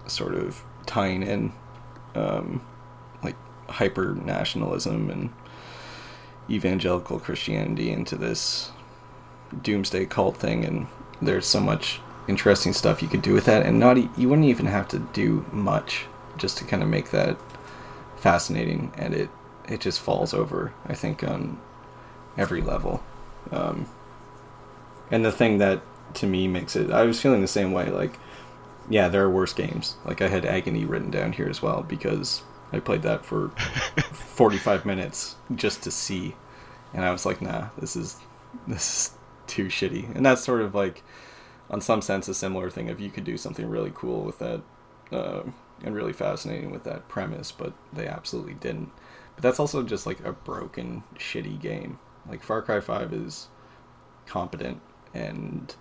sort 0.06 0.34
of 0.34 0.62
tying 0.86 1.22
in 1.22 1.52
um, 2.14 2.60
like 3.22 3.36
hyper 3.68 4.14
nationalism 4.14 5.10
and 5.10 5.30
evangelical 6.50 7.18
Christianity 7.18 7.90
into 7.90 8.16
this 8.16 8.72
doomsday 9.62 10.06
cult 10.06 10.36
thing, 10.36 10.64
and 10.64 10.86
there's 11.20 11.46
so 11.46 11.60
much 11.60 12.00
interesting 12.26 12.72
stuff 12.72 13.02
you 13.02 13.08
could 13.08 13.22
do 13.22 13.32
with 13.32 13.44
that, 13.46 13.64
and 13.64 13.78
not 13.78 13.96
you 14.18 14.28
wouldn't 14.28 14.48
even 14.48 14.66
have 14.66 14.88
to 14.88 14.98
do 14.98 15.44
much 15.52 16.06
just 16.36 16.58
to 16.58 16.64
kind 16.64 16.82
of 16.82 16.88
make 16.88 17.10
that 17.10 17.36
fascinating, 18.16 18.92
and 18.96 19.14
it 19.14 19.30
it 19.68 19.80
just 19.80 20.00
falls 20.00 20.34
over. 20.34 20.72
I 20.86 20.94
think 20.94 21.22
on 21.22 21.60
every 22.36 22.60
level, 22.60 23.02
um, 23.50 23.86
and 25.10 25.24
the 25.24 25.32
thing 25.32 25.58
that 25.58 25.82
to 26.14 26.26
me 26.26 26.48
makes 26.48 26.76
it, 26.76 26.90
I 26.90 27.04
was 27.04 27.20
feeling 27.20 27.40
the 27.40 27.46
same 27.46 27.72
way. 27.72 27.90
Like, 27.90 28.18
yeah, 28.88 29.08
there 29.08 29.24
are 29.24 29.30
worse 29.30 29.52
games. 29.52 29.96
Like 30.04 30.22
I 30.22 30.28
had 30.28 30.44
Agony 30.44 30.84
written 30.84 31.10
down 31.10 31.32
here 31.32 31.48
as 31.48 31.62
well 31.62 31.82
because 31.82 32.42
I 32.72 32.80
played 32.80 33.02
that 33.02 33.24
for 33.24 33.48
45 34.12 34.84
minutes 34.84 35.36
just 35.54 35.82
to 35.82 35.90
see, 35.90 36.34
and 36.94 37.04
I 37.04 37.12
was 37.12 37.26
like, 37.26 37.42
nah, 37.42 37.68
this 37.78 37.96
is 37.96 38.16
this 38.66 38.82
is 38.82 39.10
too 39.46 39.66
shitty, 39.66 40.14
and 40.14 40.24
that's 40.24 40.44
sort 40.44 40.62
of 40.62 40.74
like 40.74 41.02
on 41.70 41.80
some 41.80 42.00
sense 42.00 42.28
a 42.28 42.34
similar 42.34 42.70
thing 42.70 42.88
if 42.88 43.00
you 43.00 43.10
could 43.10 43.24
do 43.24 43.36
something 43.36 43.68
really 43.68 43.92
cool 43.94 44.22
with 44.22 44.38
that 44.38 44.62
uh, 45.12 45.42
and 45.82 45.94
really 45.94 46.12
fascinating 46.12 46.70
with 46.70 46.84
that 46.84 47.08
premise 47.08 47.52
but 47.52 47.72
they 47.92 48.06
absolutely 48.06 48.54
didn't 48.54 48.90
but 49.38 49.42
that's 49.42 49.60
also 49.60 49.82
just 49.82 50.06
like 50.06 50.24
a 50.24 50.32
broken 50.32 51.02
shitty 51.16 51.60
game 51.60 51.98
like 52.28 52.42
far 52.42 52.60
cry 52.62 52.80
5 52.80 53.12
is 53.12 53.48
competent 54.26 54.80
and 55.14 55.74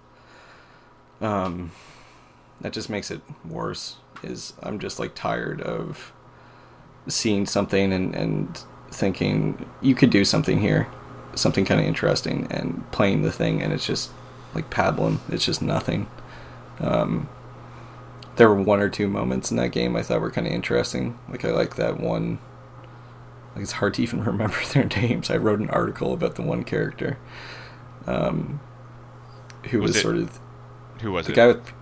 um 1.22 1.72
that 2.62 2.72
just 2.72 2.90
makes 2.90 3.12
it 3.12 3.22
worse 3.44 3.98
is 4.24 4.54
i'm 4.64 4.80
just 4.80 5.00
like 5.00 5.16
tired 5.16 5.62
of 5.62 6.14
seeing 7.08 7.46
something 7.46 7.92
and 7.92 8.16
and 8.16 8.64
thinking 8.92 9.70
you 9.82 9.94
could 9.94 10.10
do 10.10 10.24
something 10.24 10.62
here 10.62 10.88
something 11.36 11.66
kind 11.66 11.80
of 11.80 11.86
interesting 11.86 12.48
and 12.50 12.90
playing 12.92 13.22
the 13.22 13.32
thing 13.32 13.62
and 13.62 13.74
it's 13.74 13.86
just 13.86 14.12
like 14.58 14.70
paddling. 14.70 15.20
It's 15.30 15.46
just 15.46 15.62
nothing. 15.62 16.08
Um, 16.80 17.30
there 18.36 18.50
were 18.50 18.62
one 18.62 18.80
or 18.80 18.90
two 18.90 19.08
moments 19.08 19.52
in 19.52 19.58
that 19.58 19.72
game 19.72 19.96
I 19.96 20.02
thought 20.02 20.22
were 20.22 20.32
kind 20.32 20.48
of 20.48 20.54
interesting. 20.54 21.18
Like 21.30 21.46
I 21.46 21.52
like 21.52 21.76
that 21.76 22.00
one. 22.00 22.40
Like 23.58 23.64
it's 23.64 23.72
hard 23.72 23.96
to 23.96 24.04
even 24.04 24.24
remember 24.24 24.56
their 24.72 24.86
names. 24.86 25.32
I 25.32 25.38
wrote 25.38 25.60
an 25.60 25.72
article 25.72 26.14
about 26.14 26.36
the 26.36 26.44
one 26.44 26.64
character, 26.64 27.18
um, 28.06 28.60
who 29.72 29.80
was, 29.80 29.94
was 29.94 30.02
sort 30.04 30.16
of 30.18 30.40
who 31.02 31.12
was 31.12 31.26
the 31.26 31.32
it? 31.32 31.36
guy 31.36 31.48
with 31.48 31.74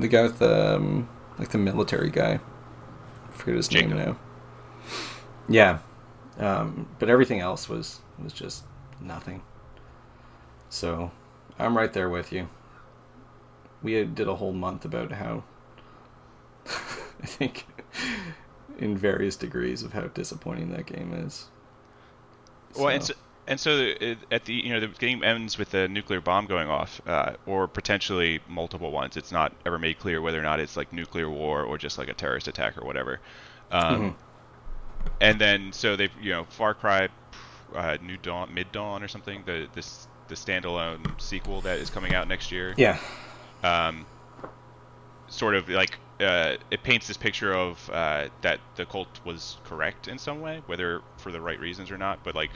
the 0.00 0.08
guy 0.08 0.22
with 0.22 0.40
the 0.40 0.74
um, 0.74 1.08
like 1.38 1.50
the 1.50 1.58
military 1.58 2.10
guy. 2.10 2.40
I 3.28 3.30
forget 3.30 3.54
his 3.54 3.68
Jacob. 3.68 3.90
name 3.90 3.96
now. 3.96 4.18
Yeah, 5.48 5.78
um, 6.36 6.88
but 6.98 7.08
everything 7.08 7.38
else 7.38 7.68
was 7.68 8.00
was 8.20 8.32
just 8.32 8.64
nothing. 9.00 9.42
So 10.68 11.12
I'm 11.60 11.76
right 11.76 11.92
there 11.92 12.10
with 12.10 12.32
you. 12.32 12.48
We 13.84 14.04
did 14.04 14.26
a 14.26 14.34
whole 14.34 14.52
month 14.52 14.84
about 14.84 15.12
how 15.12 15.44
I 16.66 17.26
think 17.26 17.66
in 18.78 18.96
various 18.96 19.36
degrees 19.36 19.82
of 19.82 19.92
how 19.92 20.02
disappointing 20.08 20.70
that 20.72 20.86
game 20.86 21.12
is. 21.12 21.46
Well, 22.76 22.88
and 22.88 23.02
so, 23.02 23.14
and 23.46 23.58
so 23.58 23.92
at 24.30 24.44
the 24.44 24.54
you 24.54 24.72
know 24.72 24.80
the 24.80 24.88
game 24.88 25.22
ends 25.24 25.58
with 25.58 25.74
a 25.74 25.88
nuclear 25.88 26.20
bomb 26.20 26.46
going 26.46 26.68
off, 26.68 27.00
uh, 27.06 27.32
or 27.46 27.66
potentially 27.66 28.40
multiple 28.48 28.90
ones. 28.90 29.16
It's 29.16 29.32
not 29.32 29.52
ever 29.64 29.78
made 29.78 29.98
clear 29.98 30.20
whether 30.20 30.38
or 30.38 30.44
not 30.44 30.60
it's 30.60 30.76
like 30.76 30.92
nuclear 30.92 31.30
war 31.30 31.62
or 31.62 31.78
just 31.78 31.98
like 31.98 32.08
a 32.08 32.14
terrorist 32.14 32.48
attack 32.48 32.78
or 32.78 32.84
whatever. 32.84 33.20
Um, 33.70 33.94
mm-hmm. 33.94 34.16
And 35.20 35.40
then 35.40 35.72
so 35.72 35.96
they 35.96 36.10
you 36.20 36.30
know 36.30 36.44
Far 36.44 36.74
Cry, 36.74 37.08
uh, 37.74 37.96
New 38.02 38.18
Dawn, 38.18 38.52
Mid 38.52 38.70
Dawn 38.70 39.02
or 39.02 39.08
something. 39.08 39.42
The 39.46 39.68
this 39.74 40.06
the 40.28 40.34
standalone 40.34 41.20
sequel 41.20 41.62
that 41.62 41.78
is 41.78 41.90
coming 41.90 42.14
out 42.14 42.28
next 42.28 42.52
year. 42.52 42.74
Yeah. 42.76 42.98
Um, 43.62 44.06
sort 45.28 45.54
of 45.54 45.68
like 45.68 45.98
uh, 46.20 46.56
it 46.70 46.82
paints 46.82 47.06
this 47.06 47.16
picture 47.16 47.52
of 47.52 47.90
uh, 47.92 48.28
that 48.42 48.60
the 48.76 48.84
cult 48.84 49.20
was 49.24 49.56
correct 49.64 50.08
in 50.08 50.18
some 50.18 50.40
way, 50.40 50.62
whether 50.66 51.02
for 51.18 51.30
the 51.30 51.40
right 51.40 51.60
reasons 51.60 51.90
or 51.90 51.98
not. 51.98 52.24
But 52.24 52.34
like 52.34 52.50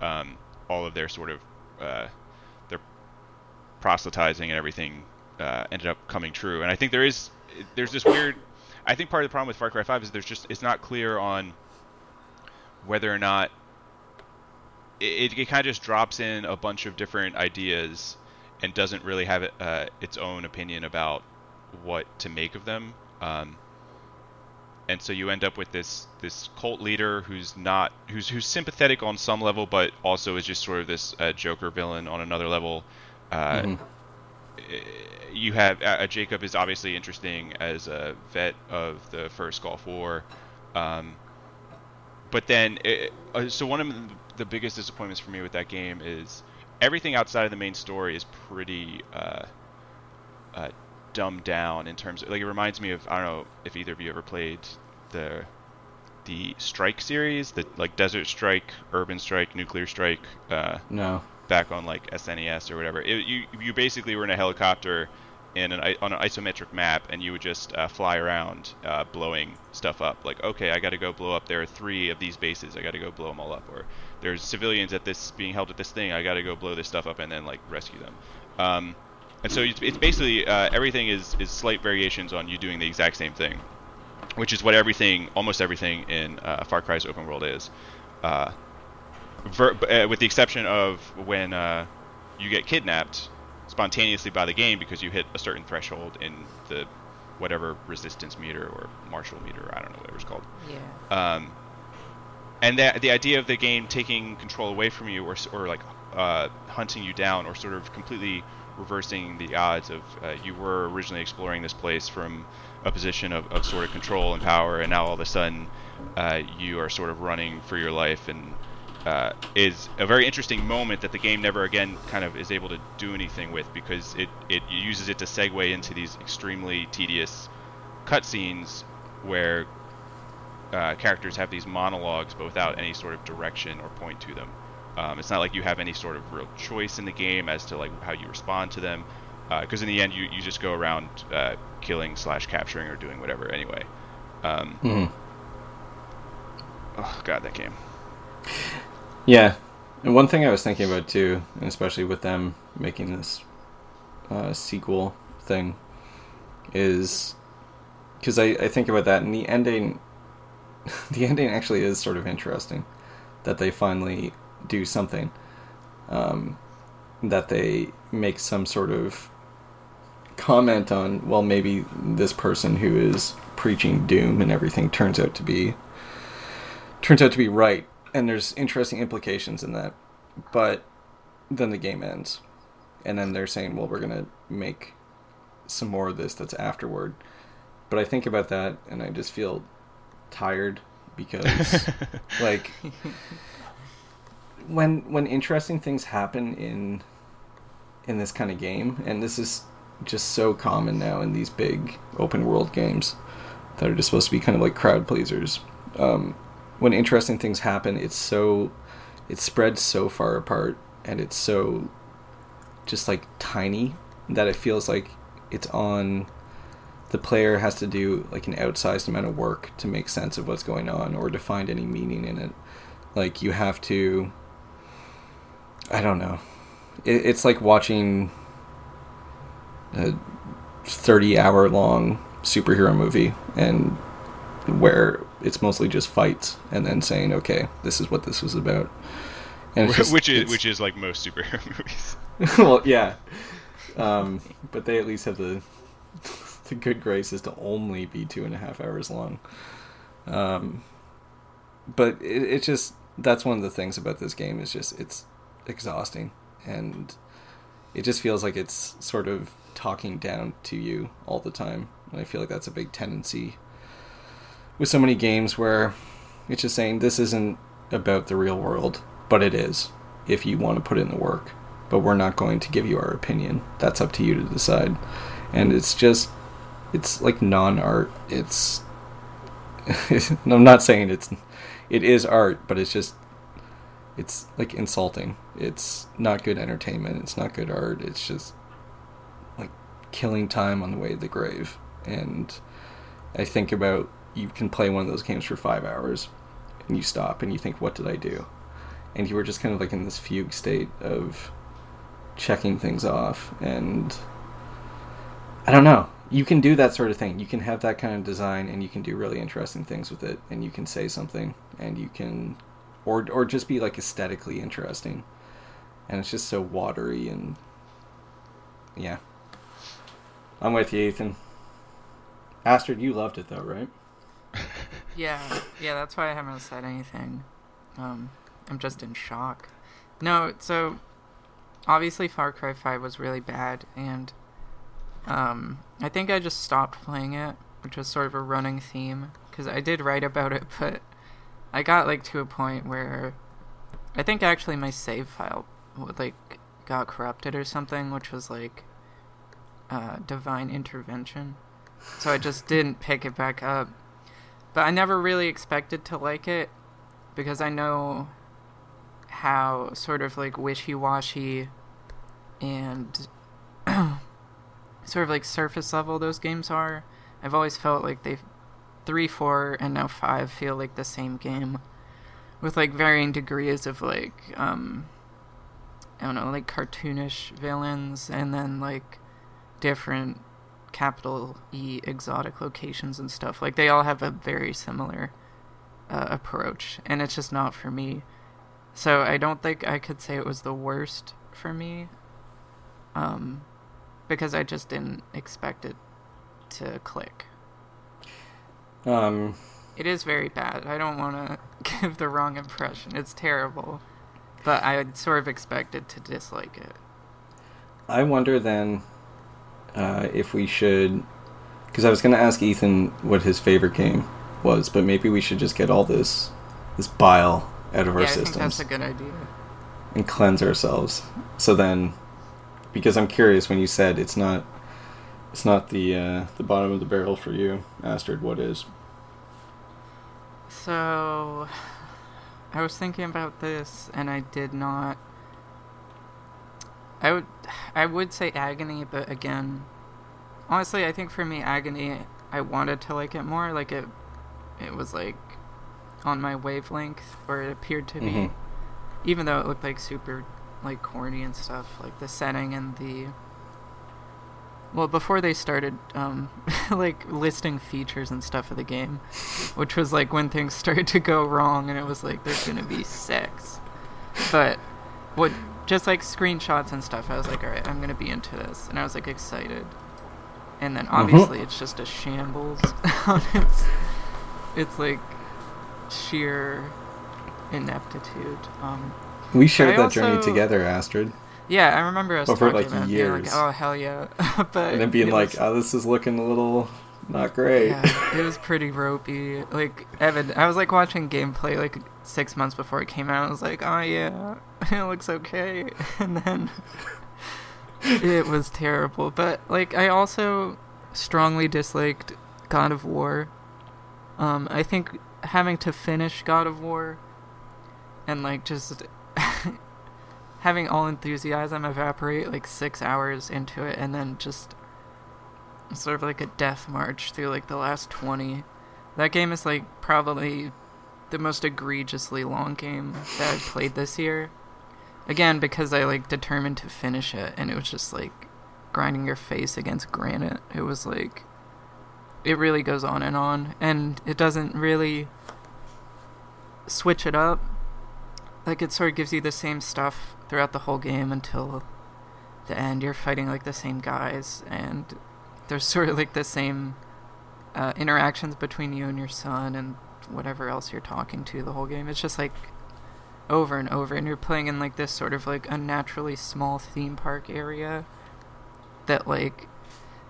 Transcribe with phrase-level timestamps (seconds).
[0.00, 0.38] um,
[0.68, 1.40] all of their sort of
[1.80, 2.06] uh,
[2.68, 2.80] their
[3.80, 5.04] proselytizing and everything
[5.38, 6.62] uh, ended up coming true.
[6.62, 7.30] And I think there is
[7.74, 8.36] there's this weird.
[8.86, 10.80] I think part of the problem with Far Cry 5 is there's just it's not
[10.80, 11.52] clear on
[12.86, 13.50] whether or not
[14.98, 18.16] it, it kind of just drops in a bunch of different ideas
[18.62, 21.22] and doesn't really have uh, its own opinion about
[21.82, 22.94] what to make of them.
[23.22, 23.56] Um,
[24.88, 29.02] and so you end up with this this cult leader who's not who's who's sympathetic
[29.02, 32.48] on some level, but also is just sort of this uh, Joker villain on another
[32.48, 32.84] level.
[33.30, 33.84] Uh, mm-hmm.
[35.32, 40.24] You have uh, Jacob is obviously interesting as a vet of the first Gulf War,
[40.74, 41.14] um,
[42.30, 43.94] but then it, uh, so one of
[44.36, 46.42] the biggest disappointments for me with that game is
[46.80, 49.44] everything outside of the main story is pretty uh,
[50.54, 50.68] uh,
[51.12, 53.92] dumbed down in terms of like it reminds me of I don't know if either
[53.92, 54.60] of you ever played
[55.10, 55.44] the
[56.24, 60.20] the Strike series, the like Desert Strike, Urban Strike, Nuclear Strike.
[60.50, 61.22] Uh, no.
[61.48, 65.08] Back on like SNES or whatever, it, you you basically were in a helicopter
[65.54, 69.52] in an on an isometric map, and you would just uh, fly around, uh, blowing
[69.72, 70.24] stuff up.
[70.24, 71.46] Like, okay, I got to go blow up.
[71.46, 72.76] There are three of these bases.
[72.76, 73.64] I got to go blow them all up.
[73.70, 73.84] Or
[74.20, 76.12] there's civilians at this being held at this thing.
[76.12, 78.14] I got to go blow this stuff up and then like rescue them.
[78.58, 78.96] Um,
[79.42, 82.86] and so it's, it's basically uh, everything is is slight variations on you doing the
[82.86, 83.60] exact same thing,
[84.36, 87.70] which is what everything, almost everything in uh, Far Cry's open world is.
[88.22, 88.52] Uh,
[89.46, 91.86] ver- uh, with the exception of when uh,
[92.38, 93.28] you get kidnapped
[93.66, 96.86] spontaneously by the game because you hit a certain threshold in the
[97.38, 100.44] whatever resistance meter or martial meter, I don't know whatever it's called.
[100.68, 100.78] Yeah.
[101.10, 101.52] Um,
[102.60, 105.82] and the the idea of the game taking control away from you or or like
[106.12, 108.44] uh, hunting you down or sort of completely
[108.76, 112.46] reversing the odds of uh, you were originally exploring this place from
[112.84, 115.68] a position of, of sort of control and power, and now all of a sudden
[116.16, 118.54] uh, you are sort of running for your life and
[119.06, 122.68] uh, is a very interesting moment that the game never again kind of is able
[122.68, 127.48] to do anything with because it, it uses it to segue into these extremely tedious
[128.06, 128.84] cutscenes
[129.22, 129.66] where
[130.72, 134.54] uh, characters have these monologues but without any sort of direction or point to them.
[134.96, 137.64] Um, it's not like you have any sort of real choice in the game as
[137.66, 139.04] to like how you respond to them,
[139.60, 142.96] because uh, in the end you, you just go around uh, killing slash capturing or
[142.96, 143.84] doing whatever anyway.
[144.42, 145.10] Um, Mhm.
[146.98, 147.72] Oh god, that game.
[149.26, 149.54] Yeah,
[150.02, 153.42] and one thing I was thinking about too, and especially with them making this
[154.30, 155.76] uh, sequel thing,
[156.74, 157.34] is
[158.20, 160.00] because I, I think about that, and the ending,
[161.10, 162.84] the ending actually is sort of interesting,
[163.44, 164.32] that they finally
[164.68, 165.30] do something,
[166.08, 166.58] um,
[167.22, 169.30] that they make some sort of
[170.36, 175.42] comment on, well, maybe this person who is preaching doom and everything turns out to
[175.42, 175.74] be
[177.00, 177.86] turns out to be right.
[178.14, 179.94] And there's interesting implications in that.
[180.52, 180.84] But
[181.50, 182.40] then the game ends.
[183.04, 184.94] And then they're saying well we're going to make
[185.66, 187.14] some more of this that's afterward.
[187.90, 189.62] But i think about that and i just feel
[190.30, 190.80] tired
[191.14, 191.88] because
[192.40, 192.70] like
[194.68, 197.02] when when interesting things happen in
[198.06, 199.62] in this kind of game and this is
[200.04, 203.14] just so common now in these big open world games
[203.78, 205.60] that are just supposed to be kind of like crowd pleasers
[205.98, 206.34] um,
[206.78, 208.72] when interesting things happen it's so
[209.28, 211.88] it's spread so far apart and it's so
[212.86, 213.94] just like tiny
[214.28, 215.10] that it feels like
[215.50, 216.26] it's on
[217.12, 220.48] the player has to do like an outsized amount of work to make sense of
[220.48, 222.50] what's going on or to find any meaning in it.
[223.14, 224.32] Like you have to
[225.92, 226.38] i don't know
[227.04, 228.30] it, it's like watching
[229.94, 230.14] a
[230.84, 233.90] 30 hour long superhero movie and
[234.80, 238.90] where it's mostly just fights and then saying okay this is what this was about
[239.76, 242.16] and just- which is which is like most superhero movies.
[242.58, 243.14] well, yeah.
[243.96, 245.62] Um, but they at least have the
[246.68, 249.38] the good graces to only be two and a half hours long.
[250.26, 250.82] Um,
[251.96, 255.24] but it, it just that's one of the things about this game is just it's
[255.66, 256.30] exhausting
[256.66, 257.14] and
[257.94, 261.88] it just feels like it's sort of talking down to you all the time.
[262.10, 263.56] And I feel like that's a big tendency
[264.78, 265.94] with so many games where
[266.48, 267.58] it's just saying this isn't
[267.90, 269.90] about the real world, but it is
[270.26, 271.50] if you want to put in the work.
[271.90, 273.62] But we're not going to give you our opinion.
[273.78, 274.96] That's up to you to decide.
[275.52, 276.30] And it's just,
[276.94, 278.10] it's like non art.
[278.30, 278.82] It's,
[280.46, 281.30] I'm not saying it's,
[281.90, 283.14] it is art, but it's just,
[284.16, 285.36] it's like insulting.
[285.58, 287.22] It's not good entertainment.
[287.22, 288.02] It's not good art.
[288.02, 288.54] It's just
[289.58, 289.70] like
[290.10, 291.78] killing time on the way to the grave.
[292.04, 292.52] And
[293.36, 296.28] I think about you can play one of those games for five hours
[296.88, 298.46] and you stop and you think, what did I do?
[299.14, 301.50] And you were just kind of like in this fugue state of
[302.36, 303.54] checking things off.
[303.60, 304.14] And
[305.66, 306.08] I don't know.
[306.30, 307.38] You can do that sort of thing.
[307.38, 310.22] You can have that kind of design and you can do really interesting things with
[310.22, 310.38] it.
[310.50, 312.56] And you can say something and you can,
[313.04, 315.24] or, or just be like aesthetically interesting.
[316.08, 317.56] And it's just so watery and
[318.96, 319.18] yeah.
[320.60, 321.36] I'm with you, Ethan.
[322.64, 323.88] Astrid, you loved it though, right?
[325.14, 327.44] Yeah, yeah, that's why I haven't said anything.
[327.98, 328.30] Um,
[328.70, 329.68] I'm just in shock.
[330.20, 330.98] No, so
[331.86, 334.32] obviously Far Cry 5 was really bad, and
[335.26, 339.32] um, I think I just stopped playing it, which was sort of a running theme,
[339.50, 341.02] because I did write about it, but
[341.72, 343.34] I got like to a point where
[344.14, 345.66] I think actually my save file
[346.18, 348.84] like got corrupted or something, which was like
[349.90, 351.56] uh, divine intervention.
[352.18, 353.88] So I just didn't pick it back up.
[354.74, 356.70] But I never really expected to like it
[357.34, 358.28] because I know
[359.28, 361.68] how sort of like wishy washy
[362.60, 363.28] and
[365.04, 367.04] sort of like surface level those games are.
[367.42, 368.42] I've always felt like they've
[369.04, 371.80] three, four, and now five feel like the same game
[372.60, 375.06] with like varying degrees of like um
[376.20, 379.18] I don't know, like cartoonish villains and then like
[379.80, 380.40] different
[380.92, 383.60] capital E exotic locations and stuff.
[383.60, 385.32] Like they all have a very similar
[386.08, 388.22] uh, approach, and it's just not for me.
[388.94, 392.08] So I don't think I could say it was the worst for me,
[393.14, 393.62] um,
[394.28, 395.96] because I just didn't expect it
[396.70, 397.46] to click.
[399.06, 399.54] Um,
[399.96, 400.84] It is very bad.
[400.86, 401.58] I don't want to
[402.00, 403.16] give the wrong impression.
[403.16, 404.02] It's terrible,
[404.64, 406.96] but I sort of expected to dislike it.
[408.08, 409.02] I wonder then
[409.94, 411.24] uh, if we should
[411.86, 414.26] Because I was going to ask Ethan what his favorite game
[414.62, 416.52] was, but maybe we should just get all this
[416.96, 419.48] this bile out of our yeah, I think systems that's a good idea.
[420.14, 421.22] and cleanse ourselves.
[421.56, 422.14] So then,
[422.92, 424.64] because I'm curious, when you said it's not
[425.52, 428.84] it's not the uh, the bottom of the barrel for you, Astrid, what is?
[430.68, 431.68] So,
[432.72, 435.18] I was thinking about this, and I did not.
[437.20, 437.46] I would,
[437.94, 439.84] I would say agony, but again,
[440.68, 442.18] honestly, I think for me, agony,
[442.50, 443.72] I wanted to like it more.
[443.72, 444.06] Like it,
[444.80, 445.36] it was like
[446.24, 448.48] on my wavelength, or it appeared to Mhm.
[449.24, 450.44] be, even though it looked like super,
[450.82, 452.00] like corny and stuff.
[452.02, 453.26] Like the setting and the.
[454.94, 456.50] Well, before they started, um,
[456.90, 459.20] like listing features and stuff of the game,
[459.74, 462.82] which was like when things started to go wrong, and it was like there's gonna
[462.82, 463.80] be sex.
[464.50, 464.78] But
[465.34, 465.52] what,
[465.86, 468.88] just like screenshots and stuff, I was like, all right, I'm gonna be into this,
[468.88, 469.86] and I was like excited.
[470.80, 472.80] And then obviously it's just a shambles.
[473.54, 473.84] it's,
[474.76, 475.20] it's like
[476.10, 476.90] sheer
[477.70, 478.58] ineptitude.
[478.80, 479.14] Um,
[479.54, 481.32] We shared that journey together, Astrid,
[481.68, 483.50] yeah, I remember us Over, talking like, about being like, years.
[483.54, 484.28] oh hell yeah,
[484.72, 486.88] but and then being like, was- "Oh, this is looking a little
[487.28, 489.64] not great." Yeah, it was pretty ropey.
[489.70, 493.48] Like Evan, I was like watching gameplay like six months before it came out.
[493.48, 494.56] I was like, oh yeah,
[494.90, 496.70] it looks okay, and then
[498.02, 499.30] it was terrible.
[499.30, 500.76] But like, I also
[501.12, 502.32] strongly disliked
[502.68, 503.48] God of War.
[504.38, 507.18] Um, I think having to finish God of War
[508.26, 509.02] and like just
[510.62, 514.74] having all enthusiasm evaporate like six hours into it, and then just
[515.94, 518.64] sort of like a death march through like the last 20
[519.16, 520.72] that game is like probably
[521.30, 524.50] the most egregiously long game that i've played this year.
[525.28, 528.48] Again because i like determined to finish it and it was just like
[528.92, 530.60] grinding your face against granite.
[530.74, 531.44] It was like
[532.44, 535.28] it really goes on and on and it doesn't really
[536.86, 537.60] switch it up
[538.66, 541.82] like it sort of gives you the same stuff throughout the whole game until
[542.68, 545.18] the end you're fighting like the same guys and
[545.68, 546.94] there's sort of like the same
[547.74, 549.96] uh, interactions between you and your son and
[550.28, 552.08] whatever else you're talking to the whole game.
[552.08, 552.52] It's just like
[553.50, 557.16] over and over, and you're playing in like this sort of like unnaturally small theme
[557.16, 558.06] park area
[559.06, 559.68] that like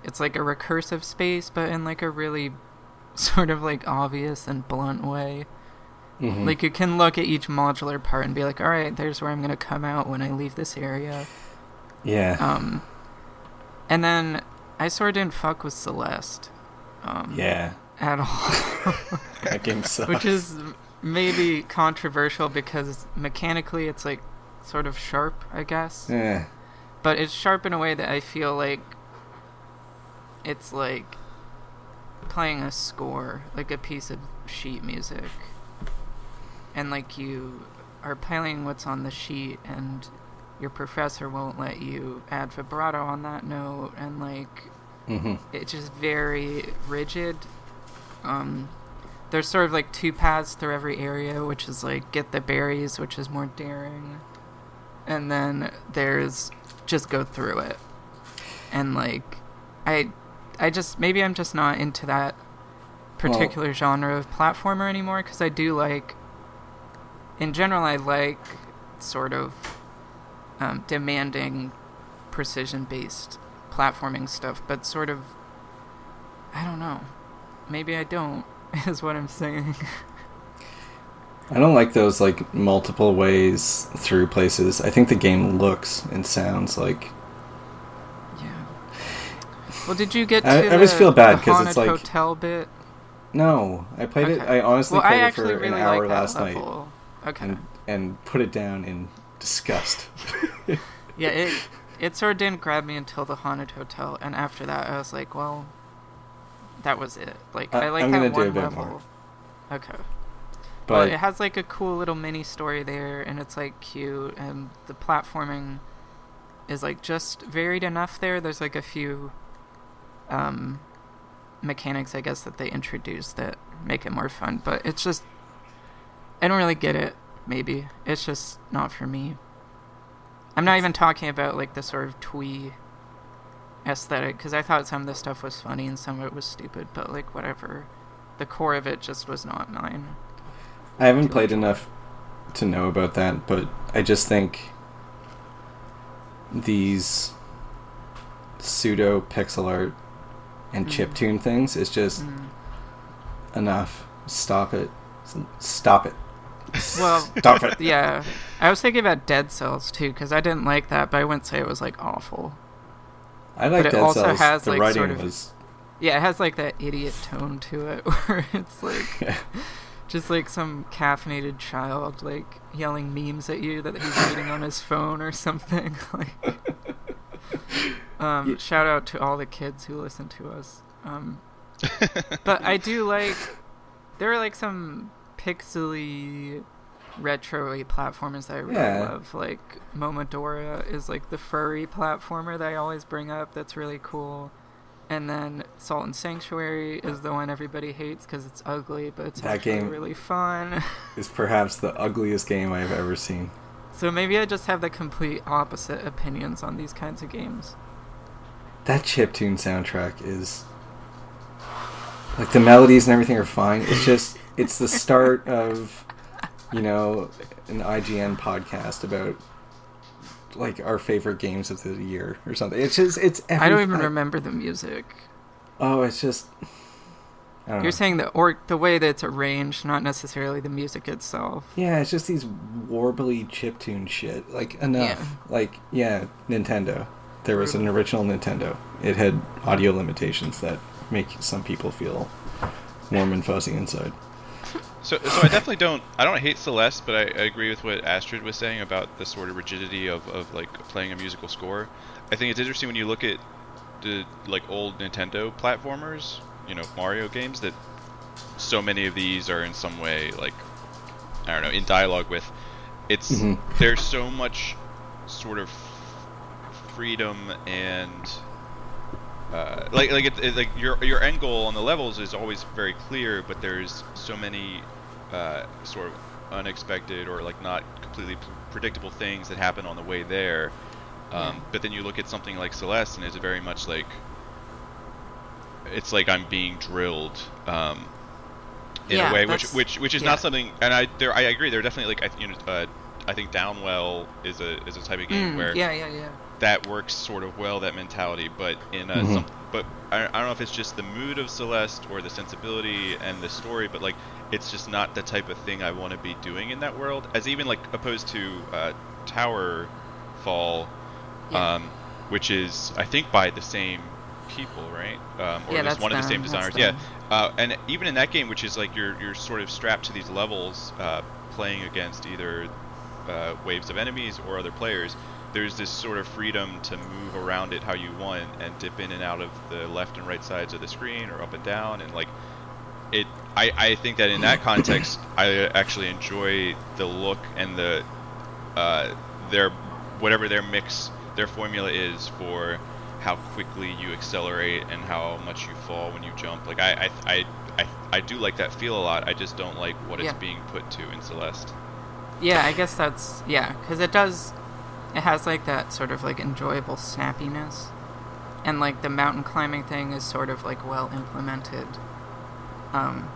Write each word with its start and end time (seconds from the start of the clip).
it's 0.03 0.21
like 0.21 0.35
a 0.37 0.41
recursive 0.41 1.05
space, 1.05 1.51
but 1.51 1.69
in 1.69 1.85
like 1.85 2.03
a 2.03 2.11
really 2.11 2.53
sort 3.15 3.51
of 3.51 3.63
like 3.63 3.87
obvious 3.87 4.49
and 4.49 4.67
blunt 4.67 5.05
way. 5.05 5.47
Mhm. 6.23 6.47
Like 6.47 6.63
you 6.63 6.71
can 6.71 6.97
look 6.99 7.19
at 7.19 7.25
each 7.25 7.49
modular 7.49 8.03
part 8.03 8.25
and 8.25 8.35
be 8.35 8.45
like, 8.45 8.61
all 8.61 8.69
right, 8.71 8.95
there's 8.97 9.21
where 9.21 9.31
I'm 9.31 9.41
gonna 9.43 9.57
come 9.57 9.85
out 9.85 10.09
when 10.09 10.23
I 10.23 10.31
leave 10.31 10.55
this 10.55 10.77
area. 10.77 11.27
yeah, 12.05 12.37
Um, 12.41 12.83
and 13.89 14.03
then 14.03 14.43
I 14.79 14.89
sort 14.89 15.09
of 15.11 15.15
didn't 15.15 15.35
fuck 15.35 15.63
with 15.65 15.73
Celeste. 15.75 16.51
Um, 17.05 17.35
yeah, 17.37 17.73
At 18.01 18.21
all. 18.21 18.27
that 19.45 19.61
game 19.65 19.83
sucks. 19.85 20.09
Which 20.09 20.25
is 20.25 20.55
maybe 21.03 21.63
controversial 21.65 22.49
because 22.49 23.07
mechanically 23.17 23.89
it's 23.89 24.05
like 24.05 24.21
sort 24.63 24.87
of 24.87 24.97
sharp, 24.99 25.45
I 25.53 25.65
guess. 25.65 26.07
yeah, 26.09 26.45
But 27.03 27.19
it's 27.19 27.33
sharp 27.33 27.67
in 27.67 27.73
a 27.73 27.79
way 27.79 27.95
that 27.95 28.09
I 28.09 28.21
feel 28.21 28.55
like 28.57 28.81
it's 30.45 30.73
like 30.73 31.17
playing 32.29 32.63
a 32.63 32.71
score, 32.71 33.43
like 33.57 33.71
a 33.71 33.79
piece 33.79 34.11
of 34.11 34.19
sheet 34.47 34.83
music. 34.85 35.25
And 36.75 36.91
like 36.91 37.19
you 37.19 37.65
are 38.03 38.17
playing 38.17 38.65
what's 38.65 38.87
on 38.87 39.03
the 39.05 39.11
sheet 39.11 39.59
and 39.65 40.09
your 40.61 40.71
professor 40.71 41.29
won't 41.29 41.59
let 41.59 41.83
you 41.83 42.23
add 42.31 42.53
vibrato 42.53 42.99
on 43.05 43.23
that 43.23 43.45
note 43.45 43.93
and 43.97 44.21
like 44.21 44.65
hmm 45.07 45.35
it's 45.53 45.73
just 45.73 45.93
very 45.95 46.67
rigid. 46.89 47.37
Um, 48.25 48.69
there's 49.31 49.49
sort 49.49 49.65
of 49.65 49.73
like 49.73 49.93
two 49.93 50.13
paths 50.13 50.55
through 50.55 50.75
every 50.75 50.99
area, 50.99 51.45
which 51.45 51.69
is 51.69 51.83
like 51.83 52.13
get 52.13 52.33
the 52.33 52.41
berries, 52.41 52.99
which 52.99 53.19
is 53.19 53.29
more 53.29 53.47
daring, 53.47 54.21
and 55.07 55.31
then 55.31 55.73
there's 55.93 56.51
just 56.87 57.09
go 57.11 57.25
through 57.25 57.59
it. 57.61 57.79
And 58.71 58.95
like, 58.95 59.39
I, 59.87 60.11
I 60.59 60.71
just 60.71 60.99
maybe 61.01 61.23
I'm 61.23 61.35
just 61.35 61.55
not 61.55 61.79
into 61.79 62.07
that 62.07 62.35
particular 63.19 63.73
genre 63.73 64.17
of 64.17 64.31
platformer 64.31 64.89
anymore 64.89 65.23
because 65.23 65.41
I 65.41 65.49
do 65.49 65.75
like. 65.75 66.15
In 67.43 67.53
general, 67.53 67.83
I 67.83 67.97
like 67.97 68.39
sort 69.01 69.33
of 69.33 69.53
um, 70.61 70.85
demanding 70.87 71.73
precision-based 72.31 73.37
platforming 73.73 74.29
stuff, 74.29 74.63
but 74.69 74.87
sort 74.87 75.11
of 75.11 75.25
I 76.55 76.65
don't 76.65 76.79
know. 76.79 77.01
Maybe 77.69 77.97
I 77.97 78.05
don't 78.05 78.45
is 78.87 79.03
what 79.03 79.17
I'm 79.17 79.27
saying. 79.27 79.75
I 81.51 81.59
don't 81.59 81.75
like 81.75 81.95
those 81.95 82.21
like 82.21 82.55
multiple 82.55 83.13
ways 83.17 83.89
through 83.97 84.29
places. 84.29 84.81
I 84.81 84.91
think 84.91 85.09
the 85.09 85.17
game 85.17 85.59
looks 85.59 86.05
and 86.13 86.25
sounds 86.25 86.79
like 86.79 87.11
yeah. 88.39 88.67
Well, 89.89 89.97
did 89.97 90.15
you 90.15 90.27
get 90.27 90.45
to 90.45 90.49
I- 90.49 90.59
I 90.59 90.63
the, 90.63 90.75
always 90.75 90.95
feel 90.95 91.11
bad 91.11 91.39
the 91.39 91.43
'cause 91.43 91.55
haunted 91.57 91.69
it's 91.71 91.77
like- 91.77 91.89
hotel 91.91 92.37
bit? 92.37 92.69
no. 93.33 93.85
I 93.99 94.07
played 94.07 94.29
it. 94.29 94.41
I 94.43 94.61
honestly 94.61 94.99
well, 94.99 95.09
played 95.09 95.23
I 95.23 95.29
it 95.29 95.35
for 95.35 95.43
really 95.43 95.67
an 95.67 95.75
hour 95.75 95.99
like 96.07 96.09
that 96.09 96.15
last 96.15 96.37
night 96.37 96.55
level. 96.55 96.89
Okay. 97.27 97.45
and 97.47 97.67
and 97.87 98.25
put 98.25 98.41
it 98.41 98.51
down 98.53 98.85
in 98.85 99.09
disgust. 99.39 100.09
yeah, 101.17 101.29
it 101.29 101.69
it 102.01 102.17
sort 102.17 102.33
of 102.33 102.39
didn't 102.39 102.61
grab 102.61 102.85
me 102.85 102.97
until 102.97 103.25
the 103.25 103.37
haunted 103.37 103.73
hotel, 103.73 104.19
and 104.21 104.35
after 104.35 104.67
that, 104.67 104.89
I 104.89 104.97
was 104.99 105.13
like, 105.13 105.35
well, 105.35 105.67
that 106.83 106.99
was 106.99 107.17
it. 107.17 107.37
Like 107.55 107.75
I- 107.75 107.87
I 107.87 107.91
like 107.91 108.05
I'm 108.05 108.11
that 108.13 108.33
one 108.33 108.49
a 108.49 108.51
bit 108.51 108.63
level. 108.63 108.85
more. 108.85 109.01
Okay. 109.71 109.99
But 110.87 110.95
well, 110.95 111.03
it 111.07 111.19
has 111.19 111.39
like 111.39 111.57
a 111.57 111.63
cool 111.63 111.97
little 111.97 112.17
mini 112.17 112.43
story 112.43 112.83
there, 112.83 113.23
and 113.23 113.39
it's 113.39 113.57
like 113.57 113.81
cute, 113.81 114.35
and 114.37 114.71
the 114.87 114.95
platforming 114.95 115.79
is 116.69 116.83
like 116.83 117.03
just 117.03 117.43
varied 117.43 117.85
enough 117.85 118.19
there. 118.19 118.41
There's 118.41 118.61
like 118.61 118.75
a 118.75 118.83
few 118.83 119.31
um, 120.29 120.81
mechanics, 121.63 122.15
I 122.17 122.21
guess, 122.21 122.43
that 122.43 122.59
they 122.59 122.69
introduce 122.69 123.33
that 123.35 123.59
make 123.85 124.05
it 124.07 124.11
more 124.13 124.29
fun, 124.29 124.61
but 124.65 124.85
it's 124.85 125.05
just 125.05 125.23
I 126.43 126.49
don't 126.49 126.59
really 126.59 126.75
get 126.75 126.97
it. 126.97 127.15
Maybe 127.47 127.87
it's 128.05 128.27
just 128.27 128.59
not 128.73 128.93
for 128.93 129.07
me. 129.07 129.37
I'm 130.57 130.65
not 130.65 130.77
even 130.77 130.93
talking 130.93 131.29
about 131.29 131.57
like 131.57 131.75
the 131.75 131.83
sort 131.83 132.09
of 132.09 132.21
twee 132.21 132.73
aesthetic 133.87 134.37
because 134.37 134.53
I 134.53 134.61
thought 134.61 134.87
some 134.87 135.03
of 135.03 135.07
the 135.07 135.15
stuff 135.15 135.43
was 135.43 135.61
funny 135.61 135.87
and 135.87 135.99
some 135.99 136.21
of 136.21 136.27
it 136.27 136.33
was 136.35 136.45
stupid, 136.45 136.89
but 136.93 137.13
like 137.13 137.35
whatever. 137.35 137.87
The 138.39 138.47
core 138.47 138.75
of 138.75 138.87
it 138.87 139.01
just 139.01 139.29
was 139.29 139.45
not 139.47 139.73
mine. 139.73 140.17
I 140.99 141.07
haven't 141.07 141.29
played 141.29 141.51
much. 141.51 141.57
enough 141.59 141.89
to 142.55 142.67
know 142.67 142.89
about 142.89 143.15
that, 143.15 143.47
but 143.47 143.69
I 143.95 144.03
just 144.03 144.27
think 144.29 144.71
these 146.53 147.33
pseudo 148.59 149.21
pixel 149.23 149.67
art 149.67 149.95
and 150.73 150.91
chip 150.91 151.15
tune 151.15 151.39
things 151.39 151.77
is 151.77 151.89
just 151.89 152.25
Mm. 152.25 152.47
enough. 153.55 154.07
Stop 154.27 154.75
it. 154.75 154.91
Stop 155.59 156.07
it. 156.07 156.15
Well, 156.99 157.21
Stop 157.39 157.63
it. 157.65 157.81
yeah. 157.81 158.23
I 158.61 158.71
was 158.71 158.81
thinking 158.81 159.01
about 159.01 159.27
Dead 159.27 159.51
Cells 159.51 159.91
too 159.91 160.09
because 160.13 160.33
I 160.33 160.41
didn't 160.41 160.65
like 160.65 160.89
that, 160.89 161.11
but 161.11 161.19
I 161.19 161.25
wouldn't 161.25 161.47
say 161.47 161.59
it 161.59 161.67
was 161.67 161.81
like 161.81 162.03
awful. 162.03 162.55
I 163.57 163.69
like 163.69 163.85
But 163.85 163.95
it 163.95 164.01
also 164.01 164.23
Cells. 164.23 164.39
has, 164.39 164.63
the 164.63 164.71
like, 164.71 164.81
writing 164.81 164.95
sort 165.01 165.11
of- 165.11 165.23
was 165.23 165.53
Yeah, 166.01 166.17
it 166.17 166.21
has 166.21 166.41
like 166.41 166.57
that 166.57 166.75
idiot 166.81 167.15
tone 167.23 167.59
to 167.61 167.87
it 167.89 168.01
where 168.27 168.47
it's 168.53 168.83
like 168.83 169.37
just 170.09 170.31
like 170.31 170.49
some 170.49 170.85
caffeinated 170.91 171.59
child 171.59 172.23
like 172.23 172.61
yelling 172.75 173.13
memes 173.15 173.49
at 173.51 173.61
you 173.63 173.83
that 173.83 173.97
he's 174.01 174.29
reading 174.29 174.51
on 174.51 174.63
his 174.63 174.81
phone 174.81 175.21
or 175.21 175.33
something. 175.33 175.97
like, 176.13 176.35
um, 178.21 178.51
Ye- 178.51 178.59
shout 178.59 178.87
out 178.87 179.07
to 179.07 179.21
all 179.21 179.37
the 179.37 179.47
kids 179.47 179.85
who 179.85 180.01
listen 180.01 180.29
to 180.31 180.51
us. 180.51 180.83
Um, 181.05 181.41
but 182.45 182.63
I 182.63 182.77
do 182.77 183.05
like 183.05 183.37
there 184.19 184.33
are 184.33 184.39
like 184.39 184.55
some 184.55 185.11
pixely 185.45 186.63
retro 187.19 187.77
platformers 187.85 188.47
that 188.47 188.55
I 188.57 188.61
really 188.61 188.75
Yeah. 188.81 189.01
love. 189.01 189.35
Like 189.35 189.81
Momodora 189.95 190.87
is 190.91 191.09
like 191.09 191.31
the 191.31 191.39
furry 191.39 191.87
platformer 191.87 192.59
that 192.59 192.69
I 192.69 192.75
always 192.77 193.05
bring 193.05 193.31
up. 193.31 193.53
That's 193.55 193.77
really 193.77 194.01
cool. 194.03 194.51
And 195.11 195.29
then 195.29 195.65
Salt 195.77 196.05
and 196.05 196.17
Sanctuary 196.17 197.01
is 197.01 197.21
the 197.21 197.33
one 197.33 197.51
everybody 197.51 197.93
hates 197.93 198.25
because 198.25 198.47
it's 198.47 198.63
ugly, 198.65 199.11
but 199.15 199.27
it's 199.27 199.41
That 199.43 199.57
actually 199.57 199.73
game- 199.81 199.91
really 199.91 200.15
fun. 200.15 200.83
is 201.17 201.29
perhaps 201.29 201.77
the 201.77 201.95
ugliest 201.97 202.47
game 202.49 202.73
I've 202.73 202.93
ever 202.93 203.15
seen. 203.17 203.51
so 203.95 204.11
maybe 204.11 204.39
I 204.39 204.47
just 204.47 204.67
have 204.69 204.81
the 204.81 204.89
complete 204.89 205.43
opposite 205.47 206.07
opinions 206.07 206.63
on 206.63 206.79
these 206.79 206.95
kinds 206.95 207.21
of 207.23 207.29
games. 207.29 207.77
That 208.87 209.03
chiptune 209.03 209.59
soundtrack 209.59 210.25
is 210.27 210.65
like 212.39 212.51
the 212.53 212.61
melodies 212.61 213.07
and 213.07 213.13
everything 213.13 213.37
are 213.37 213.45
fine. 213.45 213.83
It's 213.83 214.05
just 214.07 214.39
it's 214.57 214.79
the 214.79 214.89
start 214.89 215.47
of 215.49 216.05
you 216.73 216.83
know 216.83 217.31
an 217.69 217.81
IGN 217.81 218.37
podcast 218.39 219.05
about 219.05 219.37
like 220.57 220.81
our 220.81 220.99
favorite 220.99 221.39
games 221.39 221.71
of 221.71 221.83
the 221.83 221.95
year 221.95 222.39
or 222.47 222.55
something. 222.55 222.81
It's 222.81 222.97
just 222.97 223.19
it's. 223.19 223.43
Every, 223.49 223.67
I 223.67 223.69
don't 223.69 223.83
even 223.83 224.01
remember 224.01 224.41
the 224.41 224.51
music. 224.51 225.05
Oh, 225.81 226.03
it's 226.03 226.21
just. 226.21 226.47
I 227.67 227.71
don't 227.71 227.79
know. 227.79 227.83
You're 227.85 227.93
saying 227.93 228.17
the 228.17 228.29
or 228.29 228.59
the 228.67 228.77
way 228.77 228.99
that 228.99 229.07
it's 229.07 229.25
arranged, 229.25 229.85
not 229.85 230.03
necessarily 230.03 230.61
the 230.61 230.69
music 230.69 231.09
itself. 231.09 231.65
Yeah, 231.77 232.01
it's 232.01 232.11
just 232.11 232.27
these 232.27 232.45
warbly 232.45 233.49
chiptune 233.49 234.09
shit. 234.09 234.51
Like 234.51 234.75
enough. 234.77 235.19
Yeah. 235.21 235.27
Like 235.49 235.75
yeah, 235.91 236.27
Nintendo. 236.49 237.07
There 237.45 237.57
was 237.57 237.75
an 237.75 237.89
original 237.89 238.25
Nintendo. 238.25 238.77
It 239.03 239.17
had 239.17 239.41
audio 239.65 239.93
limitations 239.93 240.61
that 240.61 240.79
make 241.11 241.29
some 241.41 241.65
people 241.65 241.91
feel 241.91 242.29
warm 243.11 243.33
and 243.33 243.45
fuzzy 243.45 243.73
inside. 243.73 244.13
So, 245.03 245.19
so 245.19 245.41
I 245.43 245.49
definitely 245.49 245.77
don't. 245.77 246.03
I 246.19 246.25
don't 246.25 246.39
hate 246.39 246.59
Celeste, 246.59 247.05
but 247.07 247.15
I, 247.15 247.21
I 247.41 247.45
agree 247.45 247.71
with 247.71 247.83
what 247.83 248.05
Astrid 248.05 248.43
was 248.43 248.57
saying 248.57 248.81
about 248.81 249.19
the 249.19 249.27
sort 249.27 249.49
of 249.51 249.57
rigidity 249.57 250.07
of, 250.07 250.27
of 250.29 250.55
like 250.55 250.73
playing 250.89 251.13
a 251.13 251.17
musical 251.17 251.49
score. 251.49 251.89
I 252.31 252.37
think 252.37 252.51
it's 252.51 252.61
interesting 252.61 252.89
when 252.89 252.97
you 252.97 253.07
look 253.07 253.25
at 253.25 253.39
the 254.03 254.25
like 254.47 254.63
old 254.69 254.99
Nintendo 254.99 255.53
platformers, 255.53 256.39
you 256.69 256.75
know, 256.75 256.85
Mario 256.97 257.29
games, 257.29 257.61
that 257.61 257.75
so 258.57 258.81
many 258.83 259.07
of 259.07 259.15
these 259.15 259.51
are 259.51 259.65
in 259.65 259.75
some 259.75 259.99
way 259.99 260.31
like 260.33 260.55
I 261.47 261.53
don't 261.55 261.63
know 261.63 261.71
in 261.77 261.85
dialogue 261.85 262.31
with. 262.31 262.51
It's 263.09 263.31
Mhm. 263.31 263.59
there's 263.79 264.01
so 264.01 264.31
much 264.31 264.77
sort 265.27 265.59
of 265.59 265.71
freedom 266.95 267.53
and 267.67 268.31
uh, 269.53 269.85
like 269.93 270.11
like 270.11 270.25
it, 270.25 270.39
it, 270.39 270.57
like 270.57 270.71
your 270.77 270.99
your 271.03 271.23
end 271.23 271.41
goal 271.41 271.67
on 271.67 271.75
the 271.75 271.83
levels 271.83 272.19
is 272.19 272.35
always 272.35 272.65
very 272.65 272.95
clear, 272.95 273.43
but 273.43 273.61
there's 273.61 274.05
so 274.15 274.37
many 274.37 274.85
uh, 275.31 275.65
sort 275.85 276.09
of 276.09 276.19
unexpected 276.51 277.29
or 277.29 277.43
like 277.43 277.61
not 277.61 277.85
completely 278.01 278.37
p- 278.37 278.53
predictable 278.71 279.11
things 279.11 279.49
that 279.49 279.59
happen 279.59 279.87
on 279.87 279.97
the 279.97 280.03
way 280.03 280.23
there. 280.23 280.73
Um, 281.33 281.63
Yeah. 281.63 281.63
But 281.73 281.83
then 281.83 281.93
you 281.93 282.03
look 282.03 282.19
at 282.19 282.29
something 282.29 282.57
like 282.57 282.75
Celeste, 282.75 283.19
and 283.19 283.27
it's 283.27 283.37
very 283.37 283.61
much 283.61 283.89
like 283.89 284.23
it's 285.85 286.13
like 286.13 286.29
I'm 286.29 286.45
being 286.49 286.79
drilled 286.79 287.43
um, 287.67 288.11
in 289.09 289.21
Yeah, 289.21 289.23
a 289.23 289.27
way, 289.27 289.47
which 289.47 289.65
which 289.73 289.99
which 289.99 290.15
is 290.15 290.25
yeah. 290.25 290.25
not 290.25 290.41
something. 290.41 290.73
And 290.81 290.95
I 290.95 291.07
there 291.19 291.35
I 291.35 291.43
agree. 291.43 291.71
There 291.71 291.81
are 291.81 291.83
definitely 291.83 292.15
like 292.15 292.23
I 292.25 292.31
you 292.41 292.49
know 292.49 292.55
uh, 292.67 292.87
I 293.29 293.35
think 293.35 293.53
Downwell 293.53 294.29
is 294.45 294.61
a 294.61 294.87
is 294.89 294.97
a 294.97 295.03
type 295.03 295.21
of 295.21 295.29
game 295.29 295.53
Mm, 295.53 295.55
where 295.55 295.77
yeah, 295.77 295.91
yeah, 295.93 296.09
yeah. 296.09 296.37
That 296.63 296.87
works 296.87 297.15
sort 297.15 297.45
of 297.45 297.59
well 297.59 297.81
that 297.81 297.95
mentality 297.97 298.49
but 298.49 298.79
in 298.93 299.11
a, 299.11 299.25
Mhm. 299.25 299.27
some, 299.27 299.47
but 299.73 299.87
I, 300.13 300.29
I 300.35 300.39
don't 300.41 300.49
know 300.49 300.53
if 300.53 300.63
it's 300.63 300.73
just 300.73 300.97
the 300.97 301.05
mood 301.05 301.39
of 301.39 301.51
celeste 301.51 302.07
or 302.11 302.23
the 302.23 302.31
sensibility 302.31 303.19
and 303.21 303.43
the 303.43 303.51
story 303.51 303.89
but 303.89 304.03
like 304.03 304.19
it's 304.53 304.71
just 304.71 304.89
not 304.89 305.15
the 305.15 305.25
type 305.25 305.51
of 305.51 305.59
thing 305.59 305.83
i 305.83 305.93
want 305.93 306.13
to 306.13 306.19
be 306.19 306.35
doing 306.35 306.71
in 306.71 306.81
that 306.81 306.97
world 306.97 307.29
as 307.35 307.49
even 307.49 307.67
like 307.69 307.89
opposed 307.95 308.29
to 308.31 308.67
uh, 308.73 308.95
tower 309.27 309.93
fall 310.35 310.93
Yeah. 311.49 311.67
um, 311.77 311.93
which 312.29 312.51
is 312.51 312.93
i 312.97 313.05
think 313.07 313.31
by 313.33 313.51
the 313.51 313.63
same 313.63 314.17
people 314.49 314.93
right 314.93 315.21
um, 315.39 315.65
or 315.69 315.77
Yeah, 315.77 315.79
at 315.79 315.85
least 315.85 315.99
that's 315.99 316.01
one 316.01 316.13
of 316.13 316.19
the 316.19 316.23
same 316.23 316.43
designers 316.43 316.77
yeah 316.77 316.93
uh, 317.31 317.51
and 317.59 317.77
even 317.89 318.07
in 318.09 318.15
that 318.15 318.31
game 318.31 318.49
which 318.49 318.65
is 318.65 318.77
like 318.77 318.97
you're 318.97 319.19
you're 319.21 319.35
sort 319.35 319.61
of 319.63 319.71
strapped 319.71 320.07
to 320.07 320.13
these 320.13 320.31
levels 320.31 320.93
uh, 320.99 321.23
playing 321.51 321.85
against 321.85 322.27
either 322.27 322.69
uh, 323.29 323.55
waves 323.63 323.91
of 323.91 323.97
enemies 323.97 324.39
or 324.39 324.59
other 324.59 324.73
players 324.73 325.17
there's 325.53 325.77
this 325.77 325.91
sort 325.91 326.19
of 326.19 326.27
freedom 326.29 326.81
to 326.83 326.97
move 326.97 327.35
around 327.37 327.73
it 327.73 327.83
how 327.85 327.95
you 327.95 328.13
want 328.13 328.51
and 328.61 328.77
dip 328.79 329.01
in 329.01 329.13
and 329.13 329.23
out 329.23 329.41
of 329.41 329.51
the 329.69 329.87
left 329.89 330.19
and 330.19 330.27
right 330.27 330.45
sides 330.45 330.75
of 330.75 330.81
the 330.81 330.89
screen 330.89 331.31
or 331.31 331.43
up 331.43 331.53
and 331.55 331.65
down 331.65 332.01
and 332.01 332.13
like 332.15 332.31
it 333.13 333.29
I, 333.57 333.73
I 333.77 333.95
think 333.97 334.19
that 334.19 334.31
in 334.31 334.43
that 334.43 334.63
context 334.63 335.21
I 335.37 335.67
actually 335.75 336.09
enjoy 336.09 336.77
the 336.97 337.07
look 337.07 337.49
and 337.57 337.77
the 337.77 338.05
uh, 338.77 339.15
their 339.51 339.71
whatever 340.19 340.49
their 340.49 340.63
mix 340.63 341.11
their 341.37 341.47
formula 341.47 341.91
is 341.91 342.29
for 342.29 342.81
how 343.19 343.37
quickly 343.37 343.93
you 343.93 344.13
accelerate 344.13 344.85
and 344.89 345.05
how 345.05 345.39
much 345.39 345.69
you 345.69 345.75
fall 345.77 346.13
when 346.13 346.23
you 346.23 346.33
jump 346.33 346.67
like 346.67 346.81
I 346.81 346.93
I, 346.95 347.11
I, 347.27 347.47
I, 347.79 347.89
I 348.13 348.21
do 348.21 348.39
like 348.39 348.57
that 348.57 348.73
feel 348.73 348.97
a 348.97 349.03
lot 349.03 349.25
I 349.29 349.35
just 349.35 349.57
don't 349.57 349.77
like 349.79 349.97
what 350.09 350.21
Yeah. 350.21 350.31
it's 350.31 350.33
being 350.35 350.65
put 350.65 350.91
to 350.93 351.11
in 351.11 351.23
Celeste 351.23 351.75
Yeah, 352.41 352.65
I 352.65 352.73
guess 352.73 352.95
that's 352.95 353.43
yeah, 353.47 353.73
because 353.75 354.01
it 354.01 354.11
does. 354.13 354.53
It 355.15 355.21
has 355.21 355.47
like 355.47 355.67
that 355.67 355.93
sort 355.93 356.11
of 356.11 356.25
like 356.25 356.41
enjoyable 356.41 356.97
snappiness, 356.97 357.87
and 358.65 358.81
like 358.81 359.03
the 359.03 359.11
mountain 359.11 359.43
climbing 359.43 359.85
thing 359.85 360.13
is 360.13 360.25
sort 360.25 360.51
of 360.51 360.65
like 360.65 360.87
well 360.89 361.11
implemented. 361.13 361.87
Um, 362.93 363.31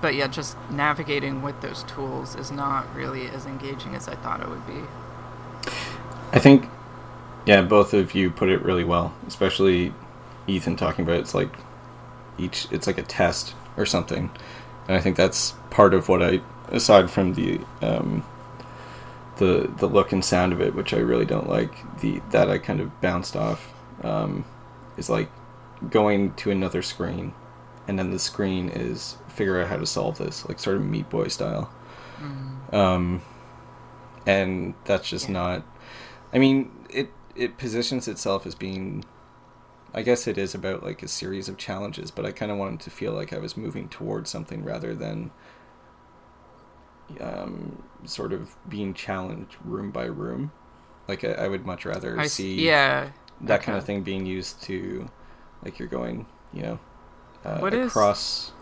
but 0.00 0.14
yeah, 0.14 0.26
just 0.26 0.56
navigating 0.70 1.40
with 1.40 1.60
those 1.62 1.82
tools 1.84 2.36
is 2.36 2.50
not 2.50 2.94
really 2.94 3.26
as 3.28 3.46
engaging 3.46 3.94
as 3.94 4.06
I 4.06 4.16
thought 4.16 4.40
it 4.40 4.48
would 4.48 4.66
be. 4.66 4.82
I 6.32 6.38
think, 6.38 6.68
yeah, 7.46 7.62
both 7.62 7.94
of 7.94 8.14
you 8.14 8.30
put 8.30 8.50
it 8.50 8.60
really 8.62 8.84
well, 8.84 9.14
especially 9.26 9.94
Ethan 10.46 10.76
talking 10.76 11.04
about 11.04 11.16
it's 11.16 11.34
like 11.34 11.56
each, 12.36 12.66
it's 12.70 12.86
like 12.86 12.98
a 12.98 13.02
test 13.02 13.54
or 13.76 13.86
something. 13.86 14.30
And 14.88 14.96
I 14.96 15.00
think 15.00 15.16
that's 15.16 15.54
part 15.70 15.94
of 15.94 16.08
what 16.08 16.22
I, 16.22 16.42
aside 16.68 17.10
from 17.10 17.34
the, 17.34 17.60
um, 17.80 18.24
the 19.36 19.72
the 19.78 19.86
look 19.88 20.12
and 20.12 20.24
sound 20.24 20.52
of 20.52 20.60
it, 20.60 20.74
which 20.74 20.94
I 20.94 20.98
really 20.98 21.24
don't 21.26 21.48
like, 21.48 21.74
the 22.00 22.20
that 22.30 22.50
I 22.50 22.58
kind 22.58 22.80
of 22.80 23.00
bounced 23.00 23.36
off, 23.36 23.72
um, 24.02 24.44
is 24.96 25.10
like 25.10 25.30
going 25.90 26.34
to 26.36 26.50
another 26.50 26.82
screen, 26.82 27.34
and 27.88 27.98
then 27.98 28.10
the 28.10 28.18
screen 28.18 28.68
is 28.70 29.16
figure 29.28 29.60
out 29.60 29.68
how 29.68 29.76
to 29.76 29.86
solve 29.86 30.18
this, 30.18 30.46
like 30.48 30.58
sort 30.60 30.76
of 30.76 30.84
Meat 30.84 31.10
Boy 31.10 31.28
style. 31.28 31.70
Um, 32.72 33.22
and 34.26 34.74
that's 34.84 35.08
just 35.08 35.28
Yeah. 35.28 35.28
not. 35.28 35.64
I 36.32 36.38
mean, 36.38 36.70
it 36.90 37.10
it 37.34 37.58
positions 37.58 38.08
itself 38.08 38.46
as 38.46 38.54
being. 38.54 39.04
I 39.94 40.02
guess 40.02 40.26
it 40.26 40.38
is 40.38 40.54
about 40.54 40.82
like 40.84 41.02
a 41.02 41.08
series 41.08 41.48
of 41.48 41.58
challenges, 41.58 42.10
but 42.10 42.26
I 42.26 42.32
kind 42.32 42.52
of 42.52 42.58
wanted 42.58 42.80
to 42.80 42.90
feel 42.90 43.12
like 43.12 43.32
I 43.32 43.38
was 43.38 43.56
moving 43.56 43.88
towards 43.88 44.30
something 44.30 44.64
rather 44.64 44.94
than 44.94 45.32
um, 47.20 47.82
sort 48.04 48.32
of 48.32 48.54
being 48.68 48.94
challenged 48.94 49.56
room 49.64 49.90
by 49.90 50.04
room. 50.04 50.52
Like 51.08 51.24
I, 51.24 51.32
I 51.32 51.48
would 51.48 51.66
much 51.66 51.84
rather 51.84 52.18
I 52.18 52.24
s- 52.24 52.32
see 52.34 52.66
yeah, 52.66 53.10
that 53.42 53.62
kind 53.62 53.76
of 53.78 53.84
thing 53.84 54.02
being 54.02 54.24
used 54.26 54.62
to, 54.64 55.08
like 55.62 55.78
you're 55.78 55.88
going, 55.88 56.26
you 56.52 56.62
know, 56.62 56.78
uh, 57.44 57.58
What 57.58 57.74
is- 57.74 57.88
across. 57.88 58.52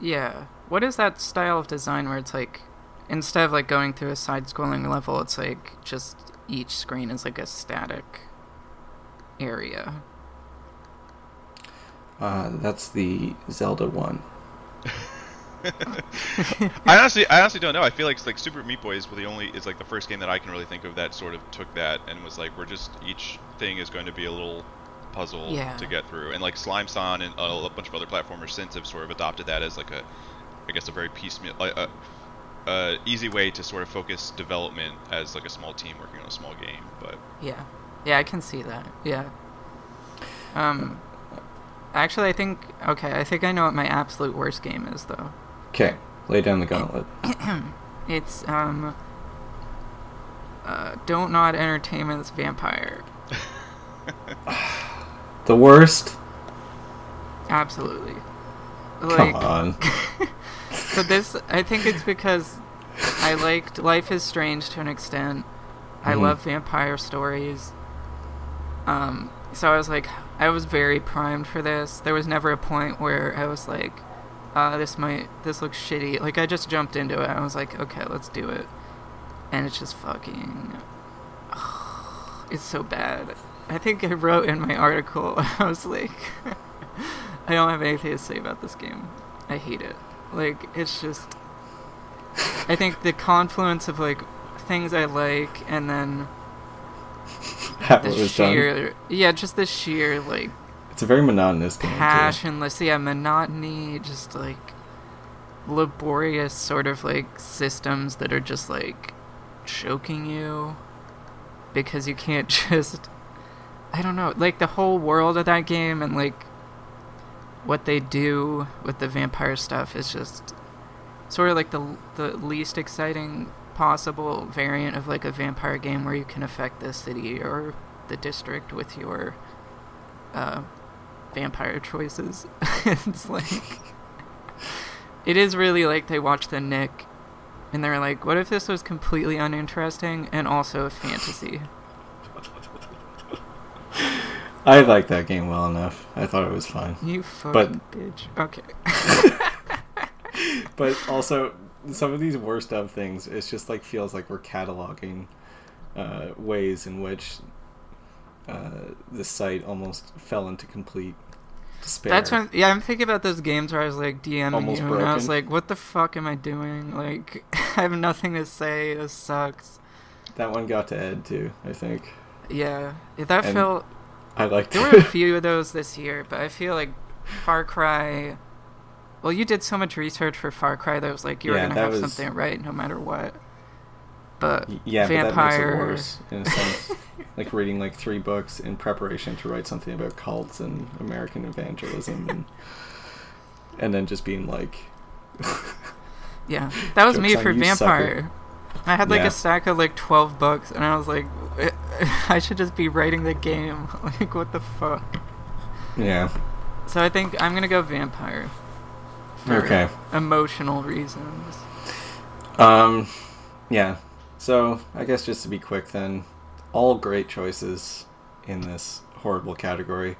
yeah. 0.00 0.46
What 0.70 0.82
is 0.82 0.96
that 0.96 1.20
style 1.20 1.58
of 1.58 1.66
design 1.66 2.08
where 2.08 2.16
it's 2.16 2.32
like 2.32 2.62
instead 3.10 3.44
of 3.44 3.52
like 3.52 3.68
going 3.68 3.92
through 3.92 4.08
a 4.10 4.16
side-scrolling 4.16 4.88
level, 4.88 5.20
it's 5.20 5.36
like 5.36 5.82
just 5.84 6.16
each 6.48 6.70
screen 6.70 7.10
is 7.10 7.24
like 7.26 7.38
a 7.38 7.44
static 7.46 8.20
area. 9.38 10.02
Uh, 12.20 12.50
that's 12.62 12.88
the 12.88 13.34
Zelda 13.50 13.88
one. 13.88 14.22
I 16.86 16.98
honestly, 16.98 17.26
I 17.28 17.40
honestly 17.40 17.60
don't 17.60 17.72
know. 17.74 17.82
I 17.82 17.90
feel 17.90 18.06
like 18.06 18.24
like 18.26 18.38
Super 18.38 18.62
Meat 18.62 18.80
Boy 18.82 18.96
is 18.96 19.06
the 19.06 19.24
only 19.24 19.48
is 19.48 19.66
like 19.66 19.78
the 19.78 19.84
first 19.84 20.08
game 20.08 20.20
that 20.20 20.28
I 20.28 20.38
can 20.38 20.50
really 20.50 20.64
think 20.64 20.84
of 20.84 20.94
that 20.96 21.14
sort 21.14 21.34
of 21.34 21.50
took 21.50 21.72
that 21.74 22.00
and 22.08 22.22
was 22.22 22.38
like, 22.38 22.56
we're 22.58 22.66
just 22.66 22.90
each 23.06 23.38
thing 23.58 23.78
is 23.78 23.90
going 23.90 24.06
to 24.06 24.12
be 24.12 24.26
a 24.26 24.30
little 24.32 24.64
puzzle 25.12 25.48
Yeah. 25.50 25.76
to 25.76 25.86
get 25.86 26.06
through. 26.08 26.32
And 26.32 26.42
like 26.42 26.56
Slime-san 26.56 27.22
and 27.22 27.32
a, 27.38 27.70
bunch 27.70 27.88
of 27.88 27.94
other 27.94 28.06
platformers 28.06 28.50
since 28.50 28.74
have 28.74 28.86
sort 28.86 29.04
of 29.04 29.10
adopted 29.10 29.46
that 29.46 29.62
as 29.62 29.76
like 29.76 29.90
a, 29.90 30.02
I 30.68 30.72
guess 30.72 30.88
a 30.88 30.92
very 30.92 31.08
piecemeal, 31.08 31.54
like 31.58 31.76
a, 31.76 31.88
a 32.66 32.98
easy 33.06 33.28
way 33.28 33.50
to 33.52 33.62
sort 33.62 33.82
of 33.82 33.88
focus 33.88 34.30
development 34.32 34.94
as 35.10 35.34
like 35.34 35.44
a 35.44 35.50
small 35.50 35.72
team 35.72 35.96
working 36.00 36.20
on 36.20 36.26
a 36.26 36.30
small 36.30 36.54
game. 36.54 36.84
But 37.00 37.16
Yeah. 37.40 37.64
Yeah, 38.04 38.18
I 38.18 38.22
can 38.22 38.42
see 38.42 38.62
that. 38.62 38.86
Yeah. 39.04 39.30
Um 40.54 41.00
actually 41.94 42.28
I 42.28 42.32
think 42.32 42.58
okay, 42.88 43.12
I 43.12 43.24
think 43.24 43.44
I 43.44 43.52
know 43.52 43.64
what 43.64 43.74
my 43.74 43.86
absolute 43.86 44.36
worst 44.36 44.62
game 44.62 44.86
is 44.88 45.04
though. 45.04 45.32
Okay, 45.74 45.96
lay 46.28 46.40
down 46.40 46.60
the 46.60 46.66
gauntlet. 46.66 47.04
It's 48.06 48.46
um 48.46 48.94
uh 50.64 50.94
Don't 51.06 51.32
Nod 51.32 51.54
Entertainment's 51.56 52.30
Vampyr. 52.30 53.02
The 55.46 55.56
worst? 55.56 56.16
Absolutely. 57.50 58.14
Come 59.00 59.34
on. 59.34 59.76
so 60.70 61.02
this 61.02 61.36
I 61.50 61.62
think 61.62 61.84
it's 61.86 62.02
because 62.02 62.56
I 63.18 63.34
liked 63.34 63.78
Life 63.78 64.10
is 64.12 64.22
Strange 64.22 64.70
to 64.70 64.80
an 64.80 64.88
extent. 64.88 65.44
I 66.02 66.12
Mhm. 66.14 66.20
love 66.22 66.42
vampire 66.42 66.96
stories. 66.96 67.72
Um 68.86 69.30
so 69.52 69.72
I 69.72 69.76
was 69.76 69.88
like 69.88 70.08
I 70.38 70.48
was 70.50 70.64
very 70.66 71.00
primed 71.00 71.46
for 71.46 71.60
this. 71.62 71.98
There 72.00 72.14
was 72.14 72.26
never 72.26 72.52
a 72.52 72.56
point 72.56 73.00
where 73.00 73.34
I 73.36 73.46
was 73.46 73.66
like 73.68 73.92
uh 74.54 74.76
this 74.78 74.98
might 74.98 75.28
this 75.42 75.60
looks 75.60 75.78
shitty. 75.78 76.20
Like 76.20 76.38
I 76.38 76.46
just 76.46 76.68
jumped 76.68 76.96
into 76.96 77.20
it. 77.20 77.28
I 77.28 77.40
was 77.40 77.54
like, 77.54 77.78
okay, 77.78 78.04
let's 78.04 78.28
do 78.28 78.48
it. 78.48 78.66
And 79.52 79.66
it's 79.66 79.78
just 79.78 79.96
fucking 79.96 80.76
it's 82.50 82.62
so 82.62 82.82
bad. 82.82 83.34
I 83.68 83.78
think 83.78 84.04
I 84.04 84.08
wrote 84.08 84.48
in 84.48 84.60
my 84.60 84.76
article 84.76 85.34
I 85.58 85.64
was 85.66 85.84
like 85.84 86.10
I 87.46 87.52
don't 87.52 87.70
have 87.70 87.82
anything 87.82 88.12
to 88.12 88.18
say 88.18 88.38
about 88.38 88.62
this 88.62 88.74
game. 88.74 89.08
I 89.48 89.58
hate 89.58 89.82
it. 89.82 89.96
Like 90.32 90.68
it's 90.74 91.00
just 91.00 91.28
I 92.68 92.76
think 92.76 93.02
the 93.02 93.12
confluence 93.12 93.88
of 93.88 93.98
like 93.98 94.22
things 94.58 94.94
I 94.94 95.04
like 95.04 95.70
and 95.70 95.88
then 95.88 96.28
the 97.88 97.96
done. 97.98 98.28
sheer 98.28 98.94
yeah, 99.08 99.32
just 99.32 99.56
the 99.56 99.66
sheer 99.66 100.20
like 100.20 100.50
It's 100.94 101.02
a 101.02 101.06
very 101.06 101.22
monotonous 101.22 101.76
game. 101.76 101.90
passionless 101.90 102.80
yeah, 102.80 102.98
monotony, 102.98 103.98
just 103.98 104.36
like 104.36 104.72
laborious 105.66 106.54
sort 106.54 106.86
of 106.86 107.02
like 107.02 107.40
systems 107.40 108.16
that 108.16 108.32
are 108.32 108.38
just 108.38 108.70
like 108.70 109.12
choking 109.66 110.24
you 110.24 110.76
because 111.72 112.06
you 112.06 112.14
can't 112.14 112.48
just 112.70 113.10
I 113.92 114.02
don't 114.02 114.14
know, 114.14 114.34
like 114.36 114.60
the 114.60 114.68
whole 114.68 114.96
world 114.96 115.36
of 115.36 115.46
that 115.46 115.66
game 115.66 116.00
and 116.00 116.14
like 116.14 116.44
what 117.64 117.86
they 117.86 117.98
do 117.98 118.68
with 118.84 119.00
the 119.00 119.08
vampire 119.08 119.56
stuff 119.56 119.96
is 119.96 120.12
just 120.12 120.54
sort 121.28 121.50
of 121.50 121.56
like 121.56 121.72
the 121.72 121.96
the 122.14 122.36
least 122.36 122.78
exciting 122.78 123.50
possible 123.74 124.44
variant 124.44 124.96
of 124.96 125.08
like 125.08 125.24
a 125.24 125.32
vampire 125.32 125.76
game 125.76 126.04
where 126.04 126.14
you 126.14 126.24
can 126.24 126.44
affect 126.44 126.78
the 126.78 126.92
city 126.92 127.40
or 127.40 127.74
the 128.06 128.16
district 128.16 128.72
with 128.72 128.96
your 128.96 129.34
uh, 130.32 130.62
vampire 131.34 131.80
choices. 131.80 132.46
it's 132.86 133.28
like 133.28 133.80
it 135.26 135.36
is 135.36 135.56
really 135.56 135.86
like 135.86 136.06
they 136.06 136.18
watch 136.18 136.48
the 136.48 136.60
Knick 136.60 137.06
and 137.72 137.82
they're 137.82 137.98
like, 137.98 138.24
what 138.24 138.36
if 138.36 138.48
this 138.48 138.68
was 138.68 138.82
completely 138.82 139.36
uninteresting 139.36 140.28
and 140.32 140.46
also 140.46 140.86
a 140.86 140.90
fantasy? 140.90 141.60
I 144.66 144.80
liked 144.80 145.08
that 145.08 145.26
game 145.26 145.48
well 145.48 145.66
enough. 145.66 146.06
I 146.16 146.26
thought 146.26 146.44
it 146.44 146.52
was 146.52 146.66
fine. 146.66 146.96
You 147.02 147.22
fucking 147.22 147.80
But- 147.80 147.90
bitch. 147.90 148.38
Okay. 148.38 148.62
But 150.76 150.96
also, 151.08 151.54
some 151.92 152.12
of 152.12 152.20
these 152.20 152.36
worst 152.36 152.72
of 152.72 152.90
things, 152.90 153.26
it's 153.26 153.48
just 153.48 153.68
like 153.68 153.84
feels 153.84 154.14
like 154.14 154.28
we're 154.28 154.40
cataloging 154.40 155.26
uh, 155.94 156.30
ways 156.36 156.86
in 156.86 157.00
which 157.00 157.36
uh, 158.48 158.70
the 159.12 159.24
site 159.24 159.64
almost 159.64 160.12
fell 160.16 160.48
into 160.48 160.66
complete 160.66 161.14
despair. 161.84 162.10
That's 162.10 162.30
when 162.32 162.50
yeah, 162.52 162.68
I'm 162.68 162.80
thinking 162.80 163.04
about 163.04 163.22
those 163.22 163.40
games 163.40 163.72
where 163.72 163.82
I 163.82 163.86
was 163.86 163.96
like 163.96 164.22
DMing 164.22 164.54
Almost 164.54 164.82
you 164.82 164.94
and 164.94 165.04
I 165.06 165.14
was 165.14 165.28
like, 165.28 165.48
what 165.48 165.68
the 165.68 165.76
fuck 165.76 166.16
am 166.16 166.26
I 166.26 166.34
doing? 166.34 166.96
Like 166.96 167.44
I 167.52 167.82
have 167.82 167.92
nothing 167.92 168.34
to 168.34 168.44
say. 168.44 168.94
This 168.94 169.12
sucks. 169.12 169.78
that 170.36 170.50
one 170.50 170.66
got 170.66 170.88
to 170.88 170.98
Ed 170.98 171.24
too. 171.24 171.52
I 171.64 171.72
think 171.72 172.12
Yeah, 172.50 172.94
that 173.16 173.44
And 173.44 173.54
felt. 173.54 173.84
I 174.36 174.46
liked 174.46 174.72
There 174.72 174.82
were 174.82 174.98
a 174.98 175.02
few 175.16 175.36
of 175.36 175.42
those 175.44 175.70
this 175.72 175.96
year, 175.96 176.26
but 176.28 176.40
I 176.40 176.48
feel 176.48 176.74
like 176.74 176.90
Far 177.44 177.62
Cry. 177.64 178.36
Well, 179.22 179.32
you 179.32 179.44
did 179.44 179.62
so 179.62 179.78
much 179.78 179.96
research 179.96 180.36
for 180.36 180.50
Far 180.50 180.76
Cry 180.76 180.98
that 181.00 181.10
was 181.12 181.24
like 181.24 181.44
you 181.44 181.52
were 181.52 181.58
gonna 181.58 181.74
have 181.74 181.92
was- 181.92 182.00
something 182.00 182.34
right 182.34 182.60
no 182.60 182.72
matter 182.72 182.98
what. 182.98 183.34
But 184.40 184.68
yeah, 184.84 185.08
Vampyr. 185.08 185.22
but 185.22 185.34
that 185.34 185.36
makes 185.36 185.56
it 185.56 185.76
worse 185.78 186.18
in 186.30 186.38
a 186.42 186.44
sense. 186.44 186.92
like 187.36 187.52
reading 187.52 187.78
like 187.78 187.94
three 187.94 188.18
books 188.18 188.60
in 188.60 188.76
preparation 188.76 189.36
to 189.36 189.48
write 189.48 189.66
something 189.66 189.94
about 189.94 190.16
cults 190.16 190.60
and 190.60 190.88
American 191.00 191.44
evangelism, 191.44 192.28
and, 192.28 192.44
and 193.78 193.94
then 193.94 194.06
just 194.06 194.24
being 194.24 194.46
like, 194.46 194.76
Yeah, 196.48 196.70
that 196.94 197.06
was 197.06 197.18
me 197.18 197.34
for 197.36 197.54
Vampyr. 197.54 198.30
I 198.86 198.96
had 198.96 199.08
like 199.08 199.20
Yeah. 199.20 199.26
a 199.28 199.30
stack 199.30 199.66
of 199.66 199.78
like 199.78 199.96
12 199.96 200.38
books, 200.38 200.70
and 200.70 200.84
I 200.84 200.96
was 200.96 201.08
like, 201.08 201.26
I 202.28 202.38
should 202.38 202.56
just 202.58 202.76
be 202.76 202.88
writing 202.88 203.24
the 203.24 203.34
game. 203.34 203.88
like, 204.02 204.34
what 204.34 204.52
the 204.52 204.60
fuck? 204.60 205.02
yeah, 205.96 206.28
So 206.86 207.00
I 207.02 207.08
think 207.08 207.40
I'm 207.40 207.54
gonna 207.54 207.68
go 207.68 207.82
Vampyr. 207.82 208.48
for 209.36 209.64
okay. 209.64 209.88
Emotional 210.12 210.82
reasons. 210.82 211.56
Um, 212.58 213.06
yeah. 213.70 213.96
So 214.44 214.78
I 214.94 215.06
guess 215.06 215.24
just 215.24 215.42
to 215.44 215.48
be 215.48 215.58
quick, 215.58 215.88
then, 215.88 216.24
all 216.74 216.96
great 216.96 217.28
choices 217.28 218.04
in 218.46 218.60
this 218.60 219.00
horrible 219.14 219.54
category. 219.54 220.18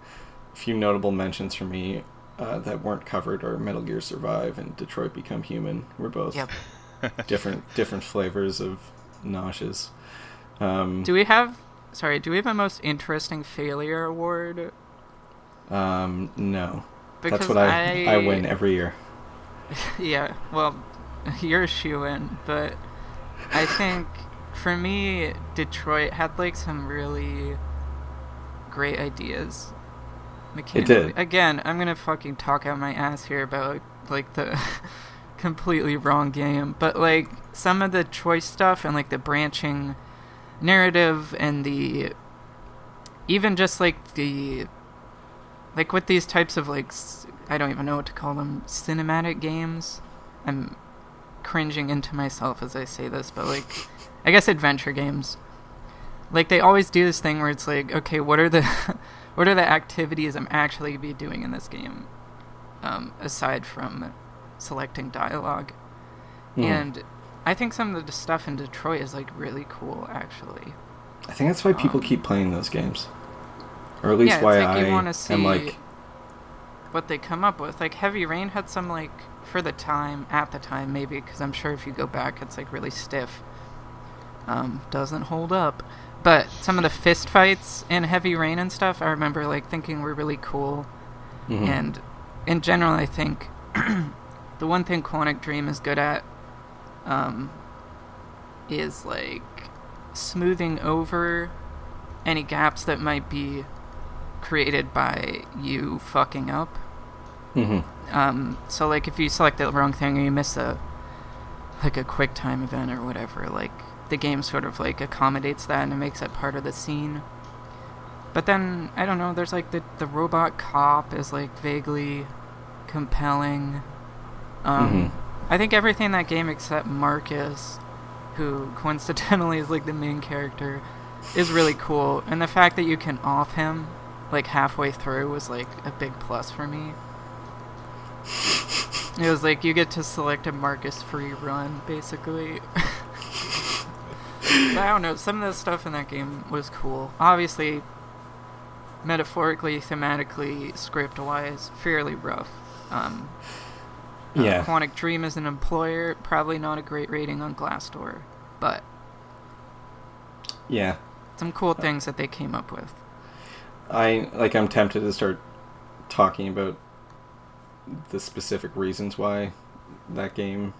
A 0.50 0.56
few 0.56 0.72
notable 0.72 1.12
mentions 1.12 1.54
for 1.54 1.64
me 1.64 2.04
uh, 2.38 2.58
that 2.60 2.82
weren't 2.82 3.04
covered 3.04 3.44
are 3.44 3.58
Metal 3.58 3.82
Gear 3.82 4.00
Survive 4.00 4.58
and 4.58 4.74
Detroit 4.76 5.12
Become 5.12 5.42
Human. 5.42 5.84
We're 5.98 6.08
both 6.08 6.34
Yep. 6.36 6.50
different 7.26 7.64
different 7.74 8.02
flavors 8.02 8.62
of 8.62 8.78
nauseous. 9.22 9.90
Um, 10.58 11.02
Do 11.02 11.12
we 11.12 11.24
have? 11.24 11.58
Sorry, 11.92 12.18
do 12.18 12.30
we 12.30 12.36
have 12.36 12.46
a 12.46 12.54
most 12.54 12.80
interesting 12.82 13.42
failure 13.42 14.04
award? 14.04 14.72
um, 15.68 16.32
no, 16.38 16.82
Because 17.20 17.40
that's 17.40 17.48
what 17.50 17.58
I, 17.58 18.06
I 18.06 18.16
win 18.16 18.46
every 18.46 18.72
year. 18.72 18.94
yeah, 19.98 20.32
well, 20.50 20.82
you're 21.42 21.64
a 21.64 21.66
shoe 21.66 22.04
in, 22.04 22.38
but 22.46 22.74
I 23.52 23.66
think 23.66 24.06
for 24.54 24.76
me, 24.76 25.32
Detroit 25.54 26.14
had 26.14 26.38
like 26.38 26.56
some 26.56 26.86
really 26.86 27.56
great 28.70 28.98
ideas. 28.98 29.72
Mechanically. 30.54 30.94
did. 31.08 31.18
Again, 31.18 31.60
I'm 31.64 31.78
gonna 31.78 31.96
fucking 31.96 32.36
talk 32.36 32.64
out 32.64 32.78
my 32.78 32.92
ass 32.92 33.24
here 33.24 33.42
about 33.42 33.82
like 34.08 34.34
the 34.34 34.58
completely 35.38 35.96
wrong 35.96 36.30
game, 36.30 36.76
but 36.78 36.98
like 36.98 37.28
some 37.52 37.82
of 37.82 37.92
the 37.92 38.04
choice 38.04 38.44
stuff 38.44 38.84
and 38.84 38.94
like 38.94 39.10
the 39.10 39.18
branching 39.18 39.96
narrative 40.60 41.34
and 41.38 41.64
the 41.64 42.12
even 43.26 43.56
just 43.56 43.80
like 43.80 44.14
the 44.14 44.66
like 45.76 45.92
with 45.92 46.06
these 46.06 46.26
types 46.26 46.56
of 46.56 46.68
like 46.68 46.92
I 47.48 47.58
don't 47.58 47.70
even 47.70 47.86
know 47.86 47.96
what 47.96 48.06
to 48.06 48.12
call 48.12 48.34
them 48.34 48.62
cinematic 48.66 49.40
games. 49.40 50.00
I'm 50.46 50.76
cringing 51.44 51.90
into 51.90 52.14
myself 52.14 52.62
as 52.62 52.74
I 52.74 52.84
say 52.84 53.08
this, 53.08 53.30
but 53.30 53.46
like 53.46 53.64
I 54.24 54.30
guess 54.30 54.48
adventure 54.48 54.92
games. 54.92 55.36
Like 56.32 56.48
they 56.48 56.58
always 56.60 56.90
do 56.90 57.04
this 57.04 57.20
thing 57.20 57.38
where 57.40 57.50
it's 57.50 57.68
like, 57.68 57.94
okay, 57.94 58.18
what 58.20 58.40
are 58.40 58.48
the 58.48 58.62
what 59.34 59.46
are 59.46 59.54
the 59.54 59.68
activities 59.68 60.34
I'm 60.34 60.48
actually 60.50 60.90
gonna 60.92 61.00
be 61.00 61.12
doing 61.12 61.42
in 61.42 61.52
this 61.52 61.68
game? 61.68 62.06
Um, 62.82 63.12
aside 63.20 63.64
from 63.64 64.12
selecting 64.58 65.10
dialogue. 65.10 65.72
Hmm. 66.54 66.62
And 66.64 67.02
I 67.46 67.54
think 67.54 67.72
some 67.72 67.94
of 67.94 68.06
the 68.06 68.12
stuff 68.12 68.48
in 68.48 68.56
Detroit 68.56 69.00
is 69.00 69.14
like 69.14 69.28
really 69.38 69.66
cool 69.68 70.08
actually. 70.10 70.72
I 71.28 71.32
think 71.32 71.50
that's 71.50 71.64
why 71.64 71.72
people 71.72 72.00
um, 72.00 72.06
keep 72.06 72.22
playing 72.22 72.50
those 72.50 72.68
games, 72.68 73.06
or 74.02 74.12
at 74.12 74.18
least 74.18 74.36
Yeah, 74.36 74.42
why 74.42 74.58
like 74.64 74.84
I 74.86 74.90
wanna 74.90 75.14
see- 75.14 75.34
am 75.34 75.44
like, 75.44 75.76
what 76.90 77.08
they 77.08 77.18
come 77.18 77.44
up 77.44 77.60
with. 77.60 77.80
Like 77.80 77.94
Heavy 77.94 78.24
Rain 78.26 78.50
had 78.50 78.68
some 78.70 78.88
like 78.88 79.10
for 79.54 79.62
the 79.62 79.70
time, 79.70 80.26
at 80.30 80.50
the 80.50 80.58
time 80.58 80.92
maybe, 80.92 81.20
because 81.20 81.40
I'm 81.40 81.52
sure 81.52 81.72
if 81.72 81.86
you 81.86 81.92
go 81.92 82.08
back, 82.08 82.42
it's 82.42 82.56
like 82.58 82.72
really 82.72 82.90
stiff. 82.90 83.40
Um, 84.48 84.82
doesn't 84.90 85.22
hold 85.22 85.52
up. 85.52 85.84
But 86.24 86.50
some 86.50 86.76
of 86.76 86.82
the 86.82 86.90
fist 86.90 87.28
fights 87.28 87.84
in 87.88 88.02
Heavy 88.02 88.34
Rain 88.34 88.58
and 88.58 88.72
stuff, 88.72 89.00
I 89.00 89.08
remember 89.10 89.46
like 89.46 89.70
thinking 89.70 90.02
were 90.02 90.12
really 90.12 90.38
cool. 90.38 90.86
mhm. 91.48 91.68
And 91.68 92.00
in 92.48 92.62
general, 92.62 92.94
I 92.94 93.06
think 93.06 93.46
the 94.58 94.66
one 94.66 94.82
thing 94.82 95.04
Quantic 95.04 95.40
Dream 95.40 95.68
is 95.68 95.78
good 95.78 95.98
at 96.00 96.24
um, 97.06 97.52
is 98.68 99.04
like 99.04 99.70
smoothing 100.14 100.80
over 100.80 101.52
any 102.26 102.42
gaps 102.42 102.82
that 102.86 102.98
might 102.98 103.30
be 103.30 103.66
created 104.40 104.92
by 104.92 105.44
you 105.62 106.00
fucking 106.00 106.50
up. 106.50 106.76
Mm-hmm. 107.54 107.88
Um, 108.10 108.58
so 108.68 108.88
like 108.88 109.08
if 109.08 109.18
you 109.18 109.28
select 109.28 109.58
the 109.58 109.70
wrong 109.70 109.92
thing 109.92 110.18
or 110.18 110.22
you 110.22 110.30
miss 110.30 110.56
a 110.56 110.78
like 111.82 111.96
a 111.96 112.04
quick 112.04 112.34
time 112.34 112.62
event 112.62 112.90
or 112.90 113.04
whatever, 113.04 113.46
like 113.48 113.72
the 114.08 114.16
game 114.16 114.42
sort 114.42 114.64
of 114.64 114.78
like 114.78 115.00
accommodates 115.00 115.66
that 115.66 115.82
and 115.82 115.92
it 115.92 115.96
makes 115.96 116.22
it 116.22 116.32
part 116.32 116.54
of 116.54 116.64
the 116.64 116.72
scene. 116.72 117.22
But 118.32 118.46
then 118.46 118.90
I 118.96 119.06
don't 119.06 119.18
know, 119.18 119.32
there's 119.32 119.52
like 119.52 119.70
the 119.70 119.82
the 119.98 120.06
robot 120.06 120.58
cop 120.58 121.12
is 121.14 121.32
like 121.32 121.56
vaguely 121.60 122.26
compelling. 122.86 123.82
Um, 124.64 125.12
I 125.50 125.58
think 125.58 125.72
everything 125.72 126.06
in 126.06 126.12
that 126.12 126.28
game 126.28 126.48
except 126.48 126.86
Marcus, 126.86 127.78
who 128.36 128.72
coincidentally 128.76 129.58
is 129.60 129.70
like 129.70 129.84
the 129.84 129.92
main 129.92 130.20
character, 130.20 130.80
is 131.36 131.50
really 131.50 131.74
cool. 131.74 132.24
And 132.26 132.40
the 132.40 132.46
fact 132.46 132.76
that 132.76 132.84
you 132.84 132.96
can 132.96 133.18
off 133.18 133.54
him 133.54 133.88
like 134.32 134.48
halfway 134.48 134.90
through 134.90 135.30
was 135.30 135.48
like 135.48 135.68
a 135.84 135.90
big 135.90 136.18
plus 136.18 136.50
for 136.50 136.66
me. 136.66 136.92
It 139.20 139.30
was 139.30 139.42
like 139.42 139.62
you 139.64 139.72
get 139.74 139.90
to 139.92 140.02
select 140.02 140.46
a 140.46 140.52
Marcus 140.52 141.02
free 141.02 141.32
run, 141.32 141.82
basically. 141.86 142.60
I 144.42 144.86
don't 144.88 145.02
know. 145.02 145.14
Some 145.16 145.42
of 145.42 145.48
the 145.52 145.58
stuff 145.58 145.86
in 145.86 145.92
that 145.92 146.08
game 146.08 146.44
was 146.50 146.68
cool. 146.70 147.12
Obviously, 147.20 147.82
metaphorically, 149.04 149.78
thematically, 149.80 150.76
script 150.76 151.18
wise, 151.18 151.70
fairly 151.82 152.14
rough. 152.14 152.50
Um, 152.90 153.28
uh, 154.36 154.42
Yeah. 154.42 154.64
Quantic 154.64 154.94
Dream 154.94 155.24
as 155.24 155.36
an 155.36 155.46
employer, 155.46 156.14
probably 156.22 156.58
not 156.58 156.78
a 156.78 156.82
great 156.82 157.08
rating 157.10 157.40
on 157.40 157.54
Glassdoor, 157.54 158.22
but 158.60 158.82
Yeah. 160.68 160.96
some 161.36 161.52
cool 161.52 161.74
things 161.74 162.04
that 162.04 162.16
they 162.16 162.26
came 162.26 162.54
up 162.54 162.72
with. 162.72 162.94
I 163.90 164.28
like. 164.32 164.54
I'm 164.56 164.66
tempted 164.68 165.00
to 165.00 165.12
start 165.12 165.38
talking 166.08 166.48
about 166.48 166.76
the 168.10 168.20
specific 168.20 168.74
reasons 168.74 169.18
why 169.18 169.52
that 170.10 170.34
game 170.34 170.74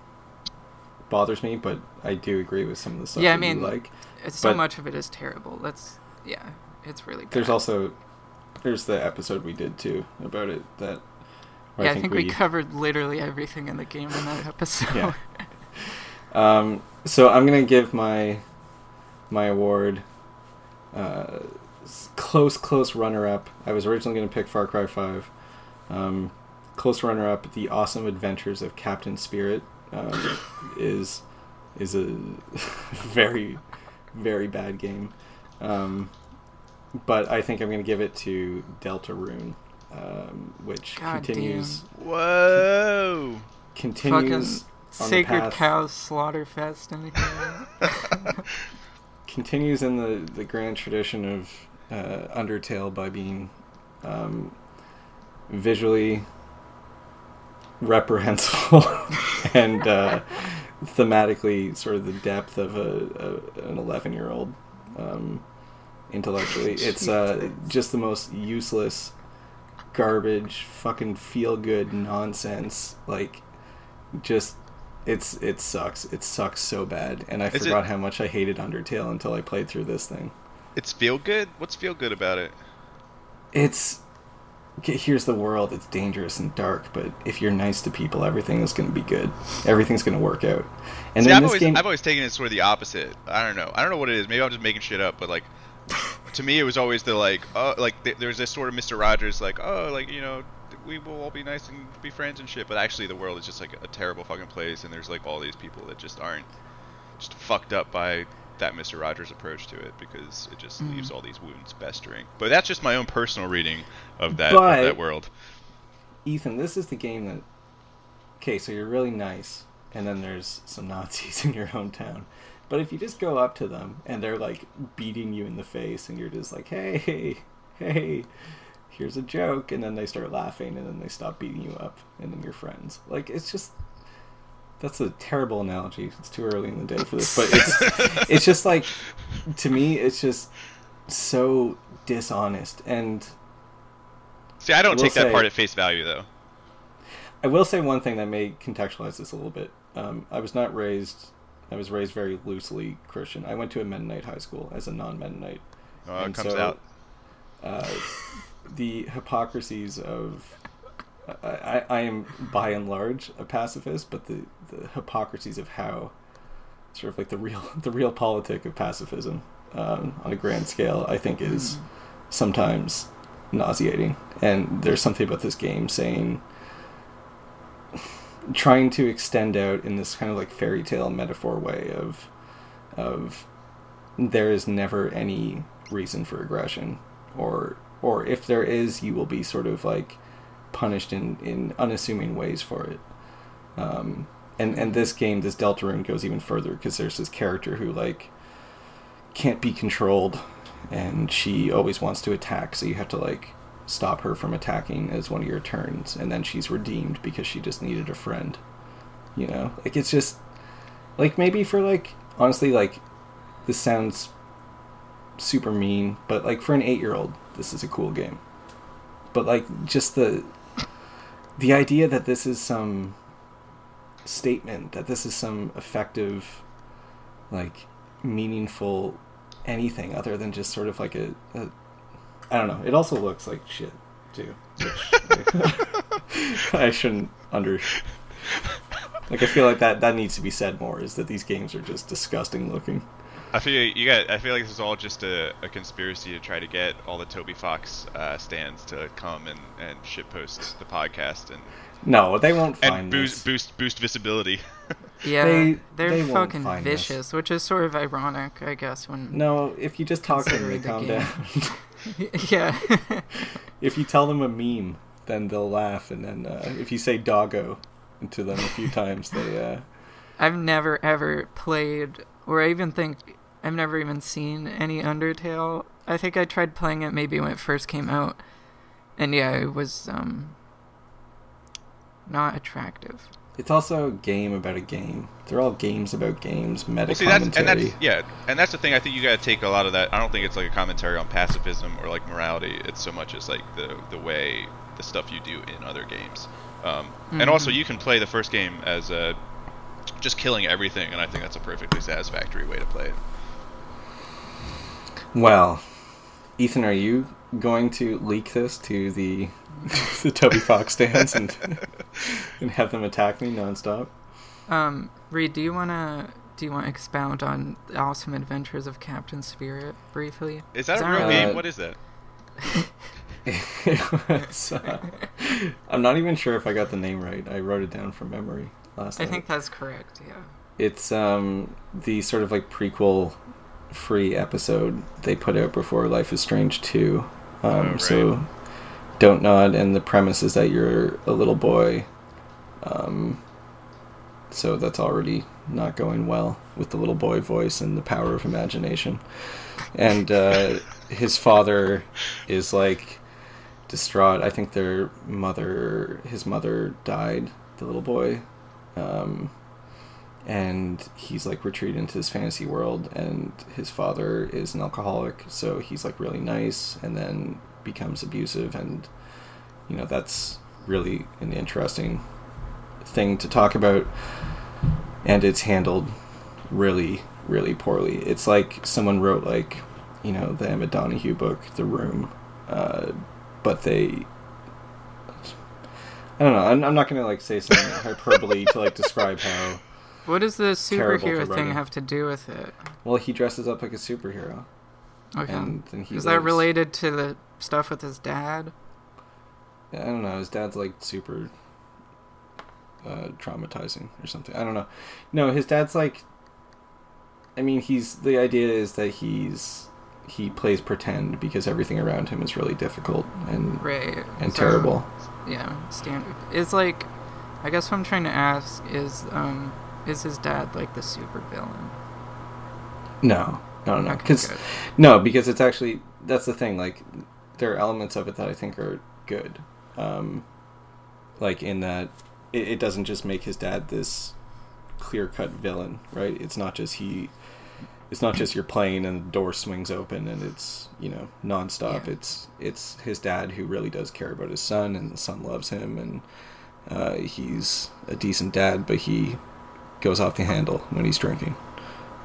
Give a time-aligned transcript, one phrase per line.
[1.10, 3.90] bothers me, but I do agree with some of the stuff Yeah, I mean, like.
[4.24, 5.58] It's, so But- much of it is terrible.
[5.62, 6.50] That's yeah,
[6.84, 7.32] it's really bad.
[7.32, 7.92] There's also
[8.62, 11.00] there's the episode we did too about it that.
[11.78, 14.94] yeah, I think, we, we covered literally everything in the game in that episode.
[14.94, 15.14] Yeah.
[16.32, 18.38] Um, so I'm gonna give my
[19.30, 20.02] my award
[20.92, 21.38] uh,
[22.16, 23.50] close close runner up.
[23.64, 25.30] I was originally gonna pick Far Cry Five.
[25.88, 26.32] Um,
[26.76, 29.62] close runner up, The Awesome Adventures of Captain Spirit
[29.92, 30.38] um,
[30.78, 31.22] is
[31.78, 32.04] is a
[32.92, 33.58] very
[34.14, 35.12] very bad game.
[35.60, 36.10] Um,
[37.06, 39.54] but I think I'm gonna give it to Deltarune,
[39.92, 43.40] um, which God continues Whoa!
[43.74, 48.44] continues on the Sacred path- Cow Slaughterfest in here.
[49.26, 51.50] continues in the, the grand tradition of
[51.90, 53.50] uh, Undertale by being
[54.04, 54.54] um,
[55.50, 56.22] visually
[57.86, 58.84] reprehensible
[59.54, 60.20] and uh,
[60.84, 64.52] thematically sort of the depth of a, a an 11 year old
[64.98, 65.42] um,
[66.12, 66.72] intellectually.
[66.78, 69.12] It's uh, just the most useless
[69.92, 72.96] garbage, fucking feel good nonsense.
[73.06, 73.42] Like,
[74.22, 74.56] just
[75.06, 76.04] it's it sucks.
[76.06, 79.32] It sucks so bad, and I Is it- forgot how much I hated Undertale until
[79.34, 80.30] I played through this thing.
[80.76, 81.48] It's feel good.
[81.58, 82.50] What's feel good about it?
[83.52, 84.00] It's
[84.82, 85.72] here's the world.
[85.72, 89.02] It's dangerous and dark, but if you're nice to people, everything is going to be
[89.02, 89.30] good.
[89.66, 90.64] Everything's going to work out.
[91.14, 93.14] And See, then I've this always, game, I've always taken it sort of the opposite.
[93.26, 93.70] I don't know.
[93.74, 94.28] I don't know what it is.
[94.28, 95.44] Maybe I'm just making shit up, but like,
[96.34, 98.98] to me, it was always the like, oh, like th- there's this sort of Mr.
[98.98, 100.42] Rogers, like, oh, like you know,
[100.86, 102.66] we will all be nice and be friends and shit.
[102.66, 105.40] But actually, the world is just like a terrible fucking place, and there's like all
[105.40, 106.46] these people that just aren't
[107.18, 108.26] just fucked up by
[108.58, 109.00] that Mr.
[109.00, 110.94] Rogers approach to it because it just Mhm.
[110.96, 112.26] leaves all these wounds festering.
[112.38, 113.80] But that's just my own personal reading
[114.18, 115.28] of that But- of that world.
[116.24, 117.40] Ethan, this is the game that.
[118.36, 122.24] Okay, so you're really nice, and then there's some Nazis in your hometown.
[122.68, 124.64] But if you just go up to them and they're like
[124.96, 127.38] beating you in the face, and you're just like, hey,
[127.78, 128.24] hey,
[128.88, 131.98] here's a joke, and then they start laughing, and then they stop beating you up,
[132.20, 133.00] and then you're friends.
[133.08, 133.72] Like, it's just.
[134.80, 136.10] That's a terrible analogy.
[136.18, 138.84] It's too early in the day for this, but it's it's just like
[139.56, 140.50] to me, it's just
[141.08, 143.26] so dishonest and
[144.58, 146.24] See, I don't take that part at face value though.
[147.42, 149.70] I will say one thing that may contextualize this a little bit.
[149.94, 151.26] Um, I was not raised.
[151.70, 153.44] I was raised very loosely Christian.
[153.44, 155.60] I went to a Mennonite high school as a non-Mennonite.
[156.08, 156.80] Oh, it And comes so, out.
[157.62, 157.86] Uh,
[158.74, 160.56] the hypocrisies of.
[161.42, 166.10] I, I, am by and large a pacifist, but the, the hypocrisies of how,
[166.92, 171.18] sort of like the real the realpolitik of pacifism um, on a grand scale, I
[171.18, 171.78] think is
[172.30, 173.08] sometimes
[173.52, 174.16] nauseating.
[174.42, 176.42] And there's something about this game saying
[178.52, 182.28] trying to extend out in this kind of like fairy tale metaphor way of
[182.96, 183.46] of
[184.18, 186.98] there is never any reason for aggression
[187.36, 190.18] or or if there is you will be sort of like
[190.74, 193.00] punished in in unassuming ways for it.
[193.78, 194.26] Um
[194.58, 198.30] and and this game this deltarune goes even further because there's this character who like
[199.32, 200.38] can't be controlled
[200.90, 203.48] and she always wants to attack so you have to like
[203.86, 207.58] stop her from attacking as one of your turns and then she's redeemed because she
[207.58, 208.58] just needed a friend
[209.36, 209.72] you know?
[209.84, 210.36] Like it's just
[211.18, 213.00] like maybe for like honestly like
[213.66, 214.28] this sounds
[215.38, 218.38] super mean but like for an 8 year old this is a cool game.
[219.32, 220.44] But like just the
[221.58, 223.14] the idea that this is some
[224.24, 226.62] statement that this is some effective
[227.50, 227.86] like
[228.22, 229.18] meaningful
[229.66, 231.68] anything other than just sort of like a, a
[232.50, 232.82] I don't know.
[232.84, 233.92] It also looks like shit
[234.32, 234.54] too.
[236.72, 237.80] I shouldn't under.
[239.30, 241.00] Like I feel like that that needs to be said more.
[241.00, 243.06] Is that these games are just disgusting looking.
[243.54, 244.28] I feel you got.
[244.30, 247.18] I feel like this is all just a, a conspiracy to try to get all
[247.18, 251.62] the Toby Fox uh, stands to come and and shitpost the podcast and
[252.04, 253.44] No, they won't find and boost this.
[253.44, 254.60] boost boost visibility.
[255.24, 257.06] Yeah, They- they, are they fucking find this.
[257.06, 259.08] vicious, which is sort of ironic, I guess.
[259.08, 261.20] When No, if you just talk to them, they the calm game.
[261.22, 262.28] down.
[262.50, 262.78] yeah,
[263.80, 267.16] if you tell them a meme, then they'll laugh, and then uh, if you say
[267.16, 267.78] doggo
[268.32, 269.64] to them a few times, they.
[269.64, 269.80] Uh,
[270.38, 275.86] I've never ever played, or I even think I've never even seen any Undertale.
[276.06, 278.36] I think I tried playing it maybe when it first came out,
[279.18, 280.54] and yeah, it was um
[282.28, 283.28] not attractive.
[283.56, 285.28] it's also a game about a game.
[285.46, 287.68] They're all games about games, meta Well, see, that's commentary.
[287.70, 288.92] and that's yeah, and that's the thing.
[288.94, 290.12] I think you got to take a lot of that.
[290.12, 292.80] I don't think it's like a commentary on pacifism or like morality.
[292.84, 296.48] It's so much as like the the way the stuff you do in other games.
[296.84, 297.74] Um, And also, Mhm.
[297.74, 299.32] you can play the first game as uh,
[300.20, 303.14] just killing everything, and I think that's a perfectly satisfactory way to play it.
[305.34, 305.82] Well,
[306.58, 307.26] Ethan, are you
[307.58, 309.48] going to leak this to the
[310.22, 311.56] the Toby Fox stands and
[312.60, 314.08] and have them attack me nonstop?
[314.68, 319.00] Um, Reid, do you wanna do you want to expound on the awesome adventures of
[319.00, 320.62] Captain Spirit briefly?
[320.74, 321.26] Is that Is a that real right?
[321.26, 321.50] game?
[321.50, 321.96] Uh, What is that?
[323.46, 324.98] It was, uh,
[325.88, 327.46] I'm not even sure if I got the name right.
[327.48, 329.28] I wrote it down from memory last time.
[329.28, 329.30] I night.
[329.30, 330.20] think that's correct.
[330.26, 330.44] Yeah.
[330.78, 333.34] it's um the sort of like prequel
[333.94, 337.20] free episode they put out before Life is Strange 2.
[337.20, 337.28] Um,
[337.62, 338.00] Oh, right.
[338.00, 338.46] So
[339.18, 342.04] don't nod, and the premise is that you're a little boy.
[342.82, 343.42] Um,
[344.50, 348.44] so that's already not going well with the little boy voice and the power of
[348.44, 349.20] imagination.
[349.94, 350.78] And uh,
[351.08, 352.04] his father
[352.48, 353.20] is like
[353.88, 354.42] distraught.
[354.42, 358.42] I think their mother, his mother died, the little boy.
[358.96, 359.50] Um,
[360.46, 365.78] and he's like retreated into his fantasy world and his father is an alcoholic so
[365.78, 369.08] he's like really nice and then becomes abusive and
[369.88, 372.20] you know that's really an interesting
[373.04, 374.06] thing to talk about
[375.24, 376.08] and it's handled
[376.70, 378.18] really really poorly.
[378.18, 379.78] It's like someone wrote like
[380.22, 382.32] you know the Emma Donoghue book The Room
[382.68, 383.12] uh,
[383.62, 384.24] but they
[386.38, 389.80] I don't know I'm, I'm not gonna like say some hyperbole to like describe how
[390.26, 392.74] What does the superhero thing have to do with it?
[393.04, 394.64] Well, he dresses up like a superhero,
[395.36, 395.52] Okay.
[395.52, 398.72] and Is that related to the stuff with his dad?
[399.92, 400.38] I don't know.
[400.38, 401.50] His dad's like super
[403.06, 404.54] uh, traumatizing or something.
[404.56, 404.86] I don't know.
[405.32, 406.22] No, his dad's like.
[407.56, 409.88] I mean, he's the idea is that he's
[410.26, 414.24] he plays pretend because everything around him is really difficult and Right.
[414.40, 415.06] and so- terrible.
[415.46, 416.34] Yeah, standard.
[416.50, 417.04] It's like,
[417.62, 419.70] I guess what I'm trying to ask is, um,
[420.06, 421.90] is his dad like the super villain?
[423.22, 424.16] No, no, no.
[424.16, 424.58] Because good.
[424.98, 426.76] no, because it's actually that's the thing.
[426.76, 427.02] Like,
[427.58, 429.60] there are elements of it that I think are good.
[429.96, 430.44] Um,
[431.40, 432.08] like in that
[432.52, 434.34] it, it doesn't just make his dad this
[434.98, 436.40] clear cut villain, right?
[436.40, 437.30] It's not just he.
[438.10, 442.06] It's not just you're playing and the door swings open and it's you know nonstop.
[442.06, 442.12] Yeah.
[442.12, 445.70] It's it's his dad who really does care about his son and the son loves
[445.70, 446.20] him and
[446.88, 449.36] uh, he's a decent dad, but he
[450.04, 451.56] goes off the handle when he's drinking.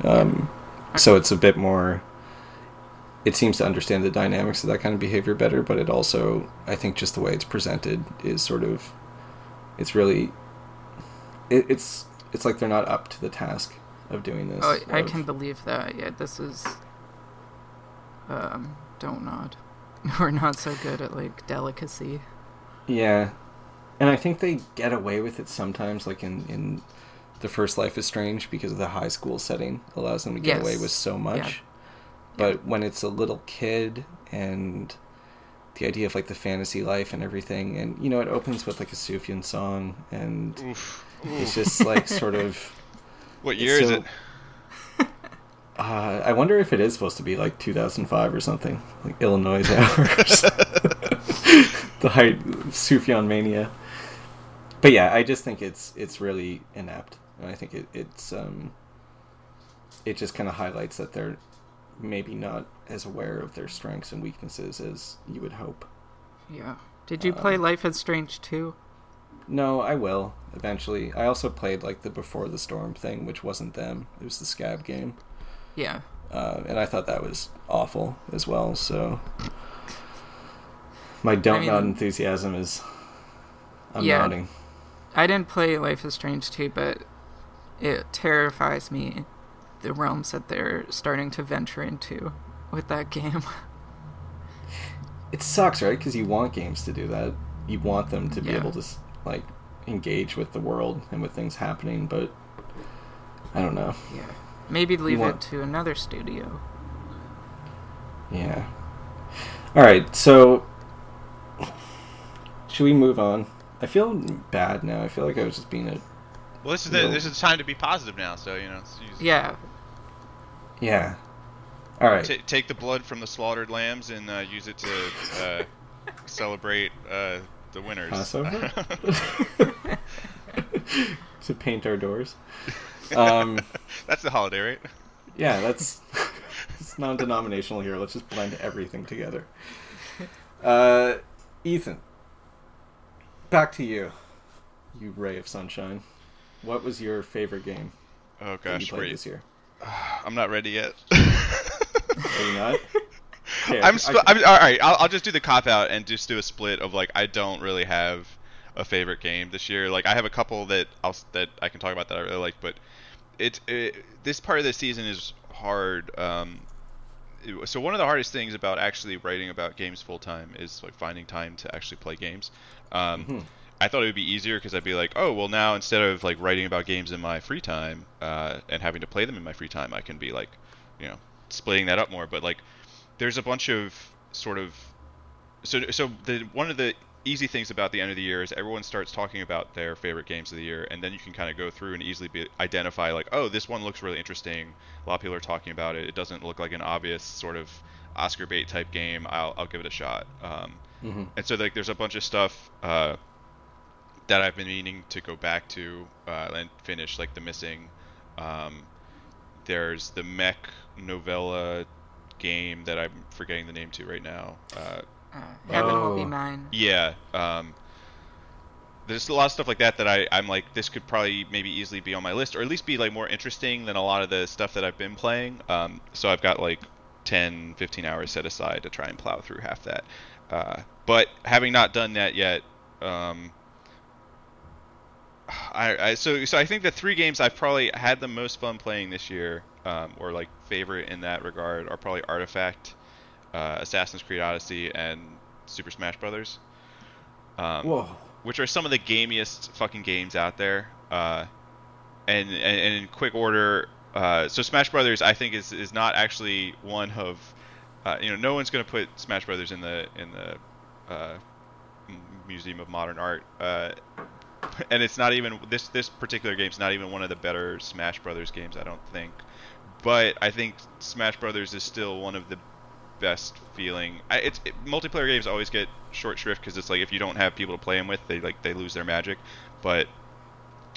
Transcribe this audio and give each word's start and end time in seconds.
Um, 0.04 0.50
so 0.98 1.16
it's 1.16 1.32
a 1.32 1.38
bit 1.38 1.58
more. 1.58 2.04
It 3.26 3.36
seems 3.36 3.58
to 3.58 3.66
understand 3.66 4.04
the 4.04 4.12
dynamics 4.12 4.64
of 4.64 4.70
that 4.70 4.80
kind 4.80 4.94
of 4.94 5.00
behavior 5.00 5.34
better, 5.34 5.64
but 5.64 5.78
it 5.78 5.90
also, 5.90 6.52
I 6.68 6.76
think, 6.76 6.96
just 6.96 7.16
the 7.16 7.22
way 7.22 7.34
it's 7.34 7.44
presented 7.44 8.04
is 8.24 8.42
sort 8.42 8.64
of, 8.64 8.92
it's 9.78 9.96
really, 9.96 10.32
it, 11.50 11.66
it's 11.70 12.06
it's 12.32 12.46
like 12.46 12.60
they're 12.60 12.70
not 12.70 12.88
up 12.88 13.08
to 13.10 13.22
the 13.22 13.30
task 13.30 13.74
of 14.10 14.24
doing 14.24 14.50
this. 14.50 14.64
Oh, 14.64 14.78
I 14.90 15.00
of- 15.00 15.08
can 15.10 15.24
believe 15.24 15.64
that. 15.66 15.96
Yeah, 15.96 16.12
this 16.12 16.40
is. 16.40 16.66
Um, 18.28 18.76
don't 19.00 19.24
nod. 19.24 19.56
We're 20.20 20.32
not 20.32 20.58
so 20.58 20.76
good 20.84 21.02
at 21.02 21.16
like 21.16 21.46
delicacy. 21.48 22.22
Yeah, 22.88 23.32
and 24.00 24.10
I 24.10 24.16
think 24.16 24.40
they 24.40 24.60
get 24.76 24.94
away 24.94 25.22
with 25.22 25.40
it 25.40 25.50
sometimes, 25.50 26.08
like 26.08 26.24
in 26.24 26.46
in 26.48 26.82
the 27.42 27.50
first 27.50 27.78
Life 27.78 27.98
is 27.98 28.06
Strange, 28.06 28.50
because 28.52 28.72
of 28.72 28.78
the 28.78 28.90
high 28.90 29.08
school 29.08 29.40
setting 29.40 29.82
allows 29.96 30.24
them 30.24 30.34
to 30.36 30.40
get 30.40 30.58
Yes. 30.58 30.62
away 30.64 30.78
with 30.78 30.92
so 30.92 31.18
much. 31.18 31.38
Yeah. 31.38 31.54
But 32.38 32.66
when 32.66 32.84
it's 32.84 33.04
a 33.04 33.10
little 33.10 33.42
kid 33.46 34.06
and 34.32 34.96
the 35.76 35.86
idea 35.88 36.06
of 36.06 36.16
like 36.16 36.28
the 36.28 36.36
fantasy 36.36 36.84
life 36.84 37.14
and 37.14 37.22
everything, 37.24 37.78
and 37.78 37.98
you 38.04 38.10
know, 38.10 38.20
it 38.22 38.28
opens 38.28 38.66
with 38.66 38.80
like 38.80 38.92
a 38.92 38.96
Sufjan 38.96 39.44
song, 39.44 39.96
and 40.12 40.60
Oof. 40.64 41.06
it's 41.24 41.56
just 41.56 41.84
like 41.86 42.08
sort 42.08 42.36
of. 42.36 42.58
What 43.42 43.56
year 43.58 43.80
is 43.82 43.90
it? 43.90 44.04
Uh, 45.78 46.22
I 46.26 46.34
wonder 46.34 46.60
if 46.60 46.74
it 46.74 46.82
is 46.82 46.92
supposed 46.94 47.16
to 47.18 47.24
be 47.24 47.38
like 47.38 47.58
2005 47.58 48.34
or 48.36 48.42
something, 48.42 48.82
like 49.06 49.16
Illinois 49.22 49.64
hours. 49.72 50.42
the 52.02 52.10
height 52.12 52.38
Sufjan 52.72 53.28
mania. 53.28 53.72
But 54.82 54.92
yeah, 54.92 55.14
I 55.14 55.24
just 55.24 55.46
think 55.46 55.62
it's 55.62 55.94
it's 55.96 56.20
really 56.20 56.62
inept, 56.76 57.18
and 57.40 57.50
I 57.50 57.54
think 57.56 57.74
it, 57.74 57.88
it's 57.94 58.32
um, 58.34 58.72
it 60.06 60.18
just 60.18 60.34
kind 60.36 60.48
of 60.50 60.56
highlights 60.56 60.98
that 60.98 61.14
they're 61.14 61.38
maybe 62.00 62.34
not 62.34 62.66
as 62.88 63.06
aware 63.06 63.40
of 63.40 63.56
their 63.56 63.68
strengths 63.68 64.12
and 64.12 64.22
weaknesses 64.22 64.80
as 64.80 65.18
you 65.32 65.42
would 65.42 65.54
hope. 65.54 65.86
Yeah. 66.50 66.76
Did 67.08 67.24
you 67.24 67.34
play 67.34 67.56
Um, 67.56 67.62
Life 67.62 67.84
is 67.86 67.98
Strange 67.98 68.40
too? 68.42 68.76
No, 69.48 69.82
I 69.82 69.96
will 69.96 70.34
eventually. 70.54 71.12
I 71.14 71.26
also 71.26 71.50
played 71.50 71.82
like 71.84 72.04
the 72.04 72.10
Before 72.10 72.48
the 72.48 72.58
Storm 72.60 72.94
thing, 72.94 73.26
which 73.26 73.44
wasn't 73.44 73.74
them; 73.74 74.08
it 74.22 74.24
was 74.26 74.40
the 74.40 74.46
Scab 74.46 74.84
game. 74.84 75.16
Yeah. 75.76 76.02
uh, 76.32 76.62
and 76.68 76.78
I 76.80 76.86
thought 76.86 77.08
that 77.08 77.24
was 77.24 77.50
awful 77.68 78.16
as 78.32 78.46
well. 78.48 78.76
So 78.76 79.20
My 81.24 81.36
don't 81.36 81.58
I 81.58 81.60
mean- 81.60 81.68
nod 81.70 81.84
enthusiasm 81.84 82.54
is. 82.56 82.82
I'm 83.94 84.04
Yeah. 84.04 84.20
nodding. 84.20 84.48
I 85.16 85.26
didn't 85.26 85.48
play 85.48 85.78
Life 85.80 86.06
is 86.06 86.14
Strange 86.14 86.52
2, 86.52 86.70
but 86.70 87.00
it 87.80 88.06
terrifies 88.12 88.92
me 88.92 89.26
the 89.82 89.94
realms 89.94 90.32
that 90.32 90.48
they're 90.50 90.86
starting 90.90 91.32
to 91.32 91.44
venture 91.44 91.82
into 91.84 92.34
with 92.72 92.88
that 92.90 93.10
game. 93.10 93.44
It 95.32 95.44
sucks, 95.44 95.82
right? 95.84 95.96
Because 95.98 96.16
you 96.16 96.26
want 96.26 96.54
games 96.54 96.84
to 96.86 96.92
do 96.92 97.08
that. 97.10 97.34
You 97.68 97.80
want 97.80 98.10
them 98.10 98.32
to 98.32 98.42
be 98.42 98.50
Yeah. 98.50 98.58
able 98.58 98.72
to 98.72 98.84
like 99.26 99.44
engage 99.86 100.36
with 100.36 100.54
the 100.54 100.60
world 100.60 101.02
and 101.12 101.22
with 101.22 101.34
things 101.34 101.58
happening, 101.58 102.08
but 102.08 102.32
I 103.54 103.62
don't 103.62 103.76
know. 103.76 103.94
yeah. 104.16 104.24
Maybe 104.72 104.98
leave 104.98 105.20
want- 105.20 105.36
it 105.36 105.42
to 105.52 105.62
another 105.62 105.94
studio. 105.94 106.60
Yeah. 108.32 108.66
All 109.76 109.84
right, 109.84 110.16
so 110.16 110.66
should 112.68 112.84
we 112.86 112.94
move 112.94 113.20
on? 113.20 113.46
I 113.82 113.86
feel 113.86 114.14
bad 114.52 114.84
now. 114.84 115.04
I 115.04 115.08
feel 115.08 115.26
like 115.26 115.38
I 115.38 115.44
was 115.44 115.56
just 115.56 115.70
being 115.70 115.88
a 115.88 116.00
Well, 116.64 116.72
this 116.74 116.86
is 116.86 116.92
the 116.92 117.08
this 117.08 117.26
is 117.26 117.34
the 117.34 117.40
time 117.40 117.58
to 117.60 117.64
be 117.64 117.74
positive 117.76 118.18
now. 118.18 118.36
So 118.36 118.56
you 118.56 118.68
know, 118.68 118.78
it's- 118.78 119.00
you- 119.02 119.26
Yeah. 119.26 119.56
yeah. 120.82 121.16
All 122.02 122.10
right. 122.10 122.24
ta- 122.24 122.42
take 122.48 122.68
the 122.68 122.74
blood 122.74 123.04
from 123.04 123.20
the 123.20 123.28
slaughtered 123.28 123.70
lambs 123.70 124.10
and 124.10 124.30
uh, 124.30 124.40
use 124.50 124.68
it 124.68 124.78
to 124.78 125.12
uh, 125.44 125.64
celebrate 126.26 126.92
uh, 127.12 127.40
the 127.74 127.82
winners. 127.82 128.10
Passover? 128.12 128.72
to 131.42 131.54
paint 131.54 131.86
our 131.86 131.98
doors. 131.98 132.36
Um, 133.16 133.60
That's 134.06 134.22
the 134.22 134.30
holiday, 134.30 134.60
right? 134.60 134.80
yeah, 135.36 135.62
that's 135.62 136.00
it's 136.80 137.00
non-denominational 137.00 137.82
here. 137.82 137.98
Let's 137.98 138.14
just 138.14 138.30
blend 138.30 138.54
everything 138.62 139.04
together. 139.04 139.46
Uh, 140.64 141.16
Ethan, 141.64 141.98
back 143.50 143.72
to 143.74 143.84
you. 143.84 144.12
You 145.02 145.10
ray 145.18 145.38
of 145.40 145.48
sunshine. 145.48 146.04
What 146.62 146.84
was 146.84 147.02
your 147.02 147.24
favorite 147.24 147.64
game 147.66 147.92
Oh 148.42 148.58
gosh, 148.58 148.92
wait. 148.92 149.12
this 149.12 149.26
year? 149.26 149.42
I'm 150.26 150.36
not 150.36 150.50
ready 150.50 150.72
yet. 150.72 150.94
Are 151.12 151.18
you 151.18 152.54
not? 152.54 152.80
Okay, 153.66 153.82
I- 153.82 153.88
I'm, 153.88 153.98
sp- 153.98 154.14
can- 154.14 154.22
I'm 154.28 154.38
all 154.46 154.58
right. 154.60 154.80
I'll, 154.82 154.96
I'll 155.00 155.08
just 155.08 155.26
do 155.26 155.32
the 155.32 155.40
cop 155.40 155.66
out 155.66 155.90
and 155.90 156.06
just 156.06 156.28
do 156.30 156.38
a 156.38 156.42
split 156.44 156.82
of 156.82 156.94
like 156.94 157.10
I 157.16 157.26
don't 157.26 157.62
really 157.62 157.84
have 157.84 158.28
a 158.76 158.86
favorite 158.86 159.22
game 159.22 159.50
this 159.52 159.70
year. 159.70 159.90
Like 159.90 160.06
I 160.06 160.14
have 160.14 160.24
a 160.24 160.30
couple 160.30 160.68
that 160.68 160.88
I'll 161.04 161.16
that 161.32 161.50
I 161.60 161.70
can 161.70 161.80
talk 161.80 161.92
about 161.92 162.10
that 162.10 162.18
I 162.20 162.22
really 162.22 162.36
like, 162.38 162.54
but 162.62 162.76
it, 163.40 163.60
it 163.68 164.06
this 164.24 164.40
part 164.40 164.60
of 164.60 164.66
the 164.66 164.74
season 164.74 165.06
is 165.06 165.34
hard. 165.52 166.12
Um, 166.18 166.60
it- 167.44 167.68
so 167.68 167.80
one 167.82 167.96
of 167.96 167.98
the 167.98 168.06
hardest 168.06 168.32
things 168.32 168.54
about 168.54 168.78
actually 168.78 169.18
writing 169.18 169.50
about 169.50 169.76
games 169.76 170.00
full 170.00 170.20
time 170.20 170.52
is 170.60 170.84
like 170.84 170.94
finding 170.94 171.26
time 171.26 171.56
to 171.58 171.74
actually 171.76 171.98
play 171.98 172.16
games. 172.18 172.52
Um, 172.92 173.26
Mhm. 173.26 173.44
I 173.82 173.88
thought 173.88 174.04
it 174.04 174.08
would 174.08 174.16
be 174.16 174.32
easier 174.32 174.58
because 174.58 174.74
I'd 174.76 174.84
be 174.84 174.94
like, 174.96 175.14
oh 175.16 175.34
well, 175.34 175.48
now 175.48 175.76
instead 175.76 176.02
of 176.02 176.24
like 176.24 176.40
writing 176.40 176.66
about 176.66 176.86
games 176.86 177.12
in 177.12 177.22
my 177.22 177.40
free 177.40 177.62
time 177.62 178.08
uh, 178.22 178.60
and 178.70 178.82
having 178.82 179.02
to 179.02 179.08
play 179.08 179.26
them 179.26 179.38
in 179.38 179.44
my 179.44 179.54
free 179.54 179.70
time, 179.70 179.94
I 179.94 180.02
can 180.02 180.18
be 180.18 180.32
like, 180.32 180.58
you 181.00 181.08
know, 181.08 181.20
splitting 181.50 181.86
that 181.88 182.00
up 182.00 182.12
more. 182.12 182.28
But 182.28 182.44
like, 182.44 182.62
there's 183.20 183.38
a 183.38 183.44
bunch 183.44 183.70
of 183.70 183.96
sort 184.34 184.58
of 184.60 184.78
so 185.64 185.82
so 185.92 186.08
the 186.24 186.42
one 186.54 186.70
of 186.72 186.78
the 186.78 186.96
easy 187.26 187.48
things 187.48 187.70
about 187.70 187.92
the 187.92 188.02
end 188.02 188.10
of 188.12 188.16
the 188.18 188.24
year 188.24 188.42
is 188.44 188.52
everyone 188.54 188.84
starts 188.84 189.12
talking 189.12 189.42
about 189.42 189.74
their 189.74 189.96
favorite 189.96 190.26
games 190.26 190.52
of 190.52 190.58
the 190.58 190.64
year, 190.64 190.88
and 190.92 191.04
then 191.04 191.14
you 191.14 191.20
can 191.20 191.34
kind 191.34 191.50
of 191.50 191.58
go 191.58 191.70
through 191.70 191.94
and 191.94 192.02
easily 192.04 192.30
be, 192.30 192.48
identify 192.60 193.12
like, 193.12 193.28
oh, 193.34 193.50
this 193.50 193.68
one 193.70 193.84
looks 193.84 194.02
really 194.02 194.18
interesting. 194.18 194.76
A 195.06 195.10
lot 195.10 195.16
of 195.16 195.22
people 195.22 195.36
are 195.36 195.40
talking 195.42 195.72
about 195.72 195.96
it. 195.96 196.08
It 196.08 196.16
doesn't 196.16 196.44
look 196.44 196.60
like 196.60 196.72
an 196.72 196.82
obvious 196.82 197.24
sort 197.24 197.58
of 197.58 197.84
Oscar 198.16 198.48
bait 198.48 198.68
type 198.70 198.92
game. 198.92 199.28
I'll 199.30 199.54
I'll 199.58 199.68
give 199.68 199.82
it 199.82 199.88
a 199.88 199.92
shot. 199.92 200.28
Um, 200.42 200.80
Mhm. 201.02 201.30
and 201.38 201.46
so 201.46 201.56
like 201.56 201.74
there's 201.74 201.90
a 201.90 201.96
bunch 201.96 202.16
of 202.16 202.24
stuff 202.24 202.70
uh, 202.84 203.16
that 204.30 204.42
I've 204.42 204.56
been 204.56 204.68
meaning 204.68 205.06
to 205.10 205.22
go 205.22 205.36
back 205.36 205.68
to 205.70 206.08
uh, 206.28 206.50
and 206.56 206.70
finish, 206.84 207.20
like 207.20 207.34
the 207.36 207.42
missing. 207.42 207.90
Um, 208.38 208.88
there's 209.66 210.12
the 210.12 210.24
mech 210.24 210.70
novella 210.98 211.86
game 212.40 212.86
that 212.86 212.98
I'm 212.98 213.26
forgetting 213.32 213.68
the 213.68 213.74
name 213.74 213.92
to 213.92 214.06
right 214.06 214.24
now. 214.24 214.58
Uh, 214.76 215.02
Uh, 215.34 215.58
Heaven 215.70 216.02
will 216.02 216.16
be 216.16 216.24
Oh. 216.24 216.26
mine. 216.26 216.68
yeah. 216.72 217.14
Um, 217.34 217.76
there's 219.08 219.30
a 219.30 219.34
lot 219.34 219.46
of 219.46 219.52
stuff 219.52 219.68
like 219.68 219.80
that 219.80 219.98
that 219.98 220.08
I, 220.08 220.28
I'm 220.32 220.48
like, 220.48 220.74
this 220.74 220.90
could 220.90 221.08
probably 221.08 221.46
maybe 221.52 221.70
easily 221.70 222.00
be 222.00 222.14
on 222.14 222.24
my 222.24 222.34
list, 222.34 222.56
or 222.56 222.62
at 222.62 222.68
least 222.68 222.86
be 222.86 222.98
like 222.98 223.12
more 223.14 223.28
interesting 223.28 223.86
than 223.86 223.96
a 223.96 224.04
lot 224.04 224.22
of 224.24 224.30
the 224.30 224.46
stuff 224.48 224.74
that 224.76 224.84
I've 224.84 224.98
been 224.98 225.16
playing. 225.16 225.62
Um, 225.70 226.02
so 226.14 226.30
I've 226.30 226.42
got 226.42 226.60
like 226.60 226.82
10, 227.26 227.76
15 227.76 228.06
hours 228.06 228.32
set 228.32 228.46
aside 228.46 228.84
to 228.84 228.90
try 228.90 229.06
and 229.08 229.18
plow 229.18 229.42
through 229.42 229.62
half 229.62 229.84
that. 229.84 230.06
Uh, 230.50 230.82
but 231.06 231.28
having 231.46 231.74
not 231.74 231.94
done 231.94 232.14
that 232.14 232.36
yet, 232.36 232.62
um, 233.02 233.52
I, 235.50 235.98
I 236.12 236.14
so 236.16 236.46
so 236.46 236.58
I 236.58 236.66
think 236.66 236.84
the 236.84 236.92
three 236.92 237.16
games 237.16 237.40
I've 237.40 237.56
probably 237.56 237.92
had 237.94 238.20
the 238.20 238.28
most 238.28 238.60
fun 238.60 238.78
playing 238.78 239.10
this 239.10 239.30
year, 239.30 239.64
um, 239.86 240.14
or 240.20 240.32
like 240.32 240.48
favorite 240.66 241.10
in 241.10 241.22
that 241.22 241.44
regard, 241.44 241.90
are 241.90 241.98
probably 241.98 242.22
Artifact, 242.28 242.96
uh, 243.54 243.78
Assassin's 243.82 244.24
Creed 244.24 244.42
Odyssey, 244.42 244.94
and 244.94 245.22
Super 245.66 245.92
Smash 245.92 246.18
Brothers. 246.20 246.60
Um, 247.58 247.86
Whoa. 247.88 248.04
which 248.44 248.60
are 248.60 248.68
some 248.68 248.86
of 248.86 248.92
the 248.92 249.00
gamiest 249.00 249.72
fucking 249.72 250.04
games 250.04 250.36
out 250.36 250.58
there. 250.58 250.88
Uh, 251.12 251.46
and, 252.28 252.50
and 252.50 252.80
and 252.80 252.94
in 252.96 253.08
quick 253.08 253.36
order, 253.36 253.90
uh, 254.14 254.48
so 254.48 254.62
Smash 254.62 254.90
Brothers 254.92 255.22
I 255.22 255.34
think 255.34 255.54
is 255.54 255.74
is 255.74 255.94
not 255.94 256.16
actually 256.16 256.76
one 256.84 257.12
of, 257.12 257.38
uh, 258.06 258.18
you 258.22 258.30
know, 258.30 258.36
no 258.36 258.54
one's 258.54 258.70
gonna 258.70 258.84
put 258.84 259.10
Smash 259.20 259.46
Brothers 259.46 259.72
in 259.72 259.82
the 259.82 260.08
in 260.16 260.32
the 260.32 260.58
uh, 261.14 261.38
Museum 262.48 262.80
of 262.80 262.90
Modern 262.90 263.20
Art. 263.20 263.44
And 264.90 265.04
it's 265.04 265.18
not 265.18 265.34
even 265.34 265.60
this 265.70 265.90
this 265.90 266.10
particular 266.10 266.56
game's 266.56 266.80
not 266.80 266.94
even 266.94 267.12
one 267.12 267.22
of 267.22 267.30
the 267.30 267.36
better 267.36 267.80
Smash 267.80 268.20
Brothers 268.20 268.52
games 268.52 268.78
I 268.78 268.84
don't 268.84 269.04
think. 269.12 269.34
But 270.04 270.38
I 270.42 270.52
think 270.52 270.76
Smash 271.00 271.40
Brothers 271.40 271.74
is 271.74 271.84
still 271.84 272.20
one 272.20 272.36
of 272.36 272.48
the 272.50 272.58
best 273.20 273.58
feeling. 273.74 274.22
I, 274.30 274.40
it's 274.40 274.62
it, 274.66 274.74
multiplayer 274.86 275.28
games 275.28 275.48
always 275.48 275.70
get 275.70 275.90
short 276.12 276.40
shrift 276.40 276.62
because 276.62 276.78
it's 276.78 276.90
like 276.90 277.02
if 277.02 277.12
you 277.12 277.20
don't 277.20 277.36
have 277.36 277.56
people 277.56 277.78
to 277.78 277.84
play 277.84 277.98
them 277.98 278.08
with, 278.08 278.22
they 278.28 278.40
like 278.40 278.62
they 278.62 278.74
lose 278.74 278.94
their 278.94 279.04
magic. 279.04 279.38
But 279.82 280.08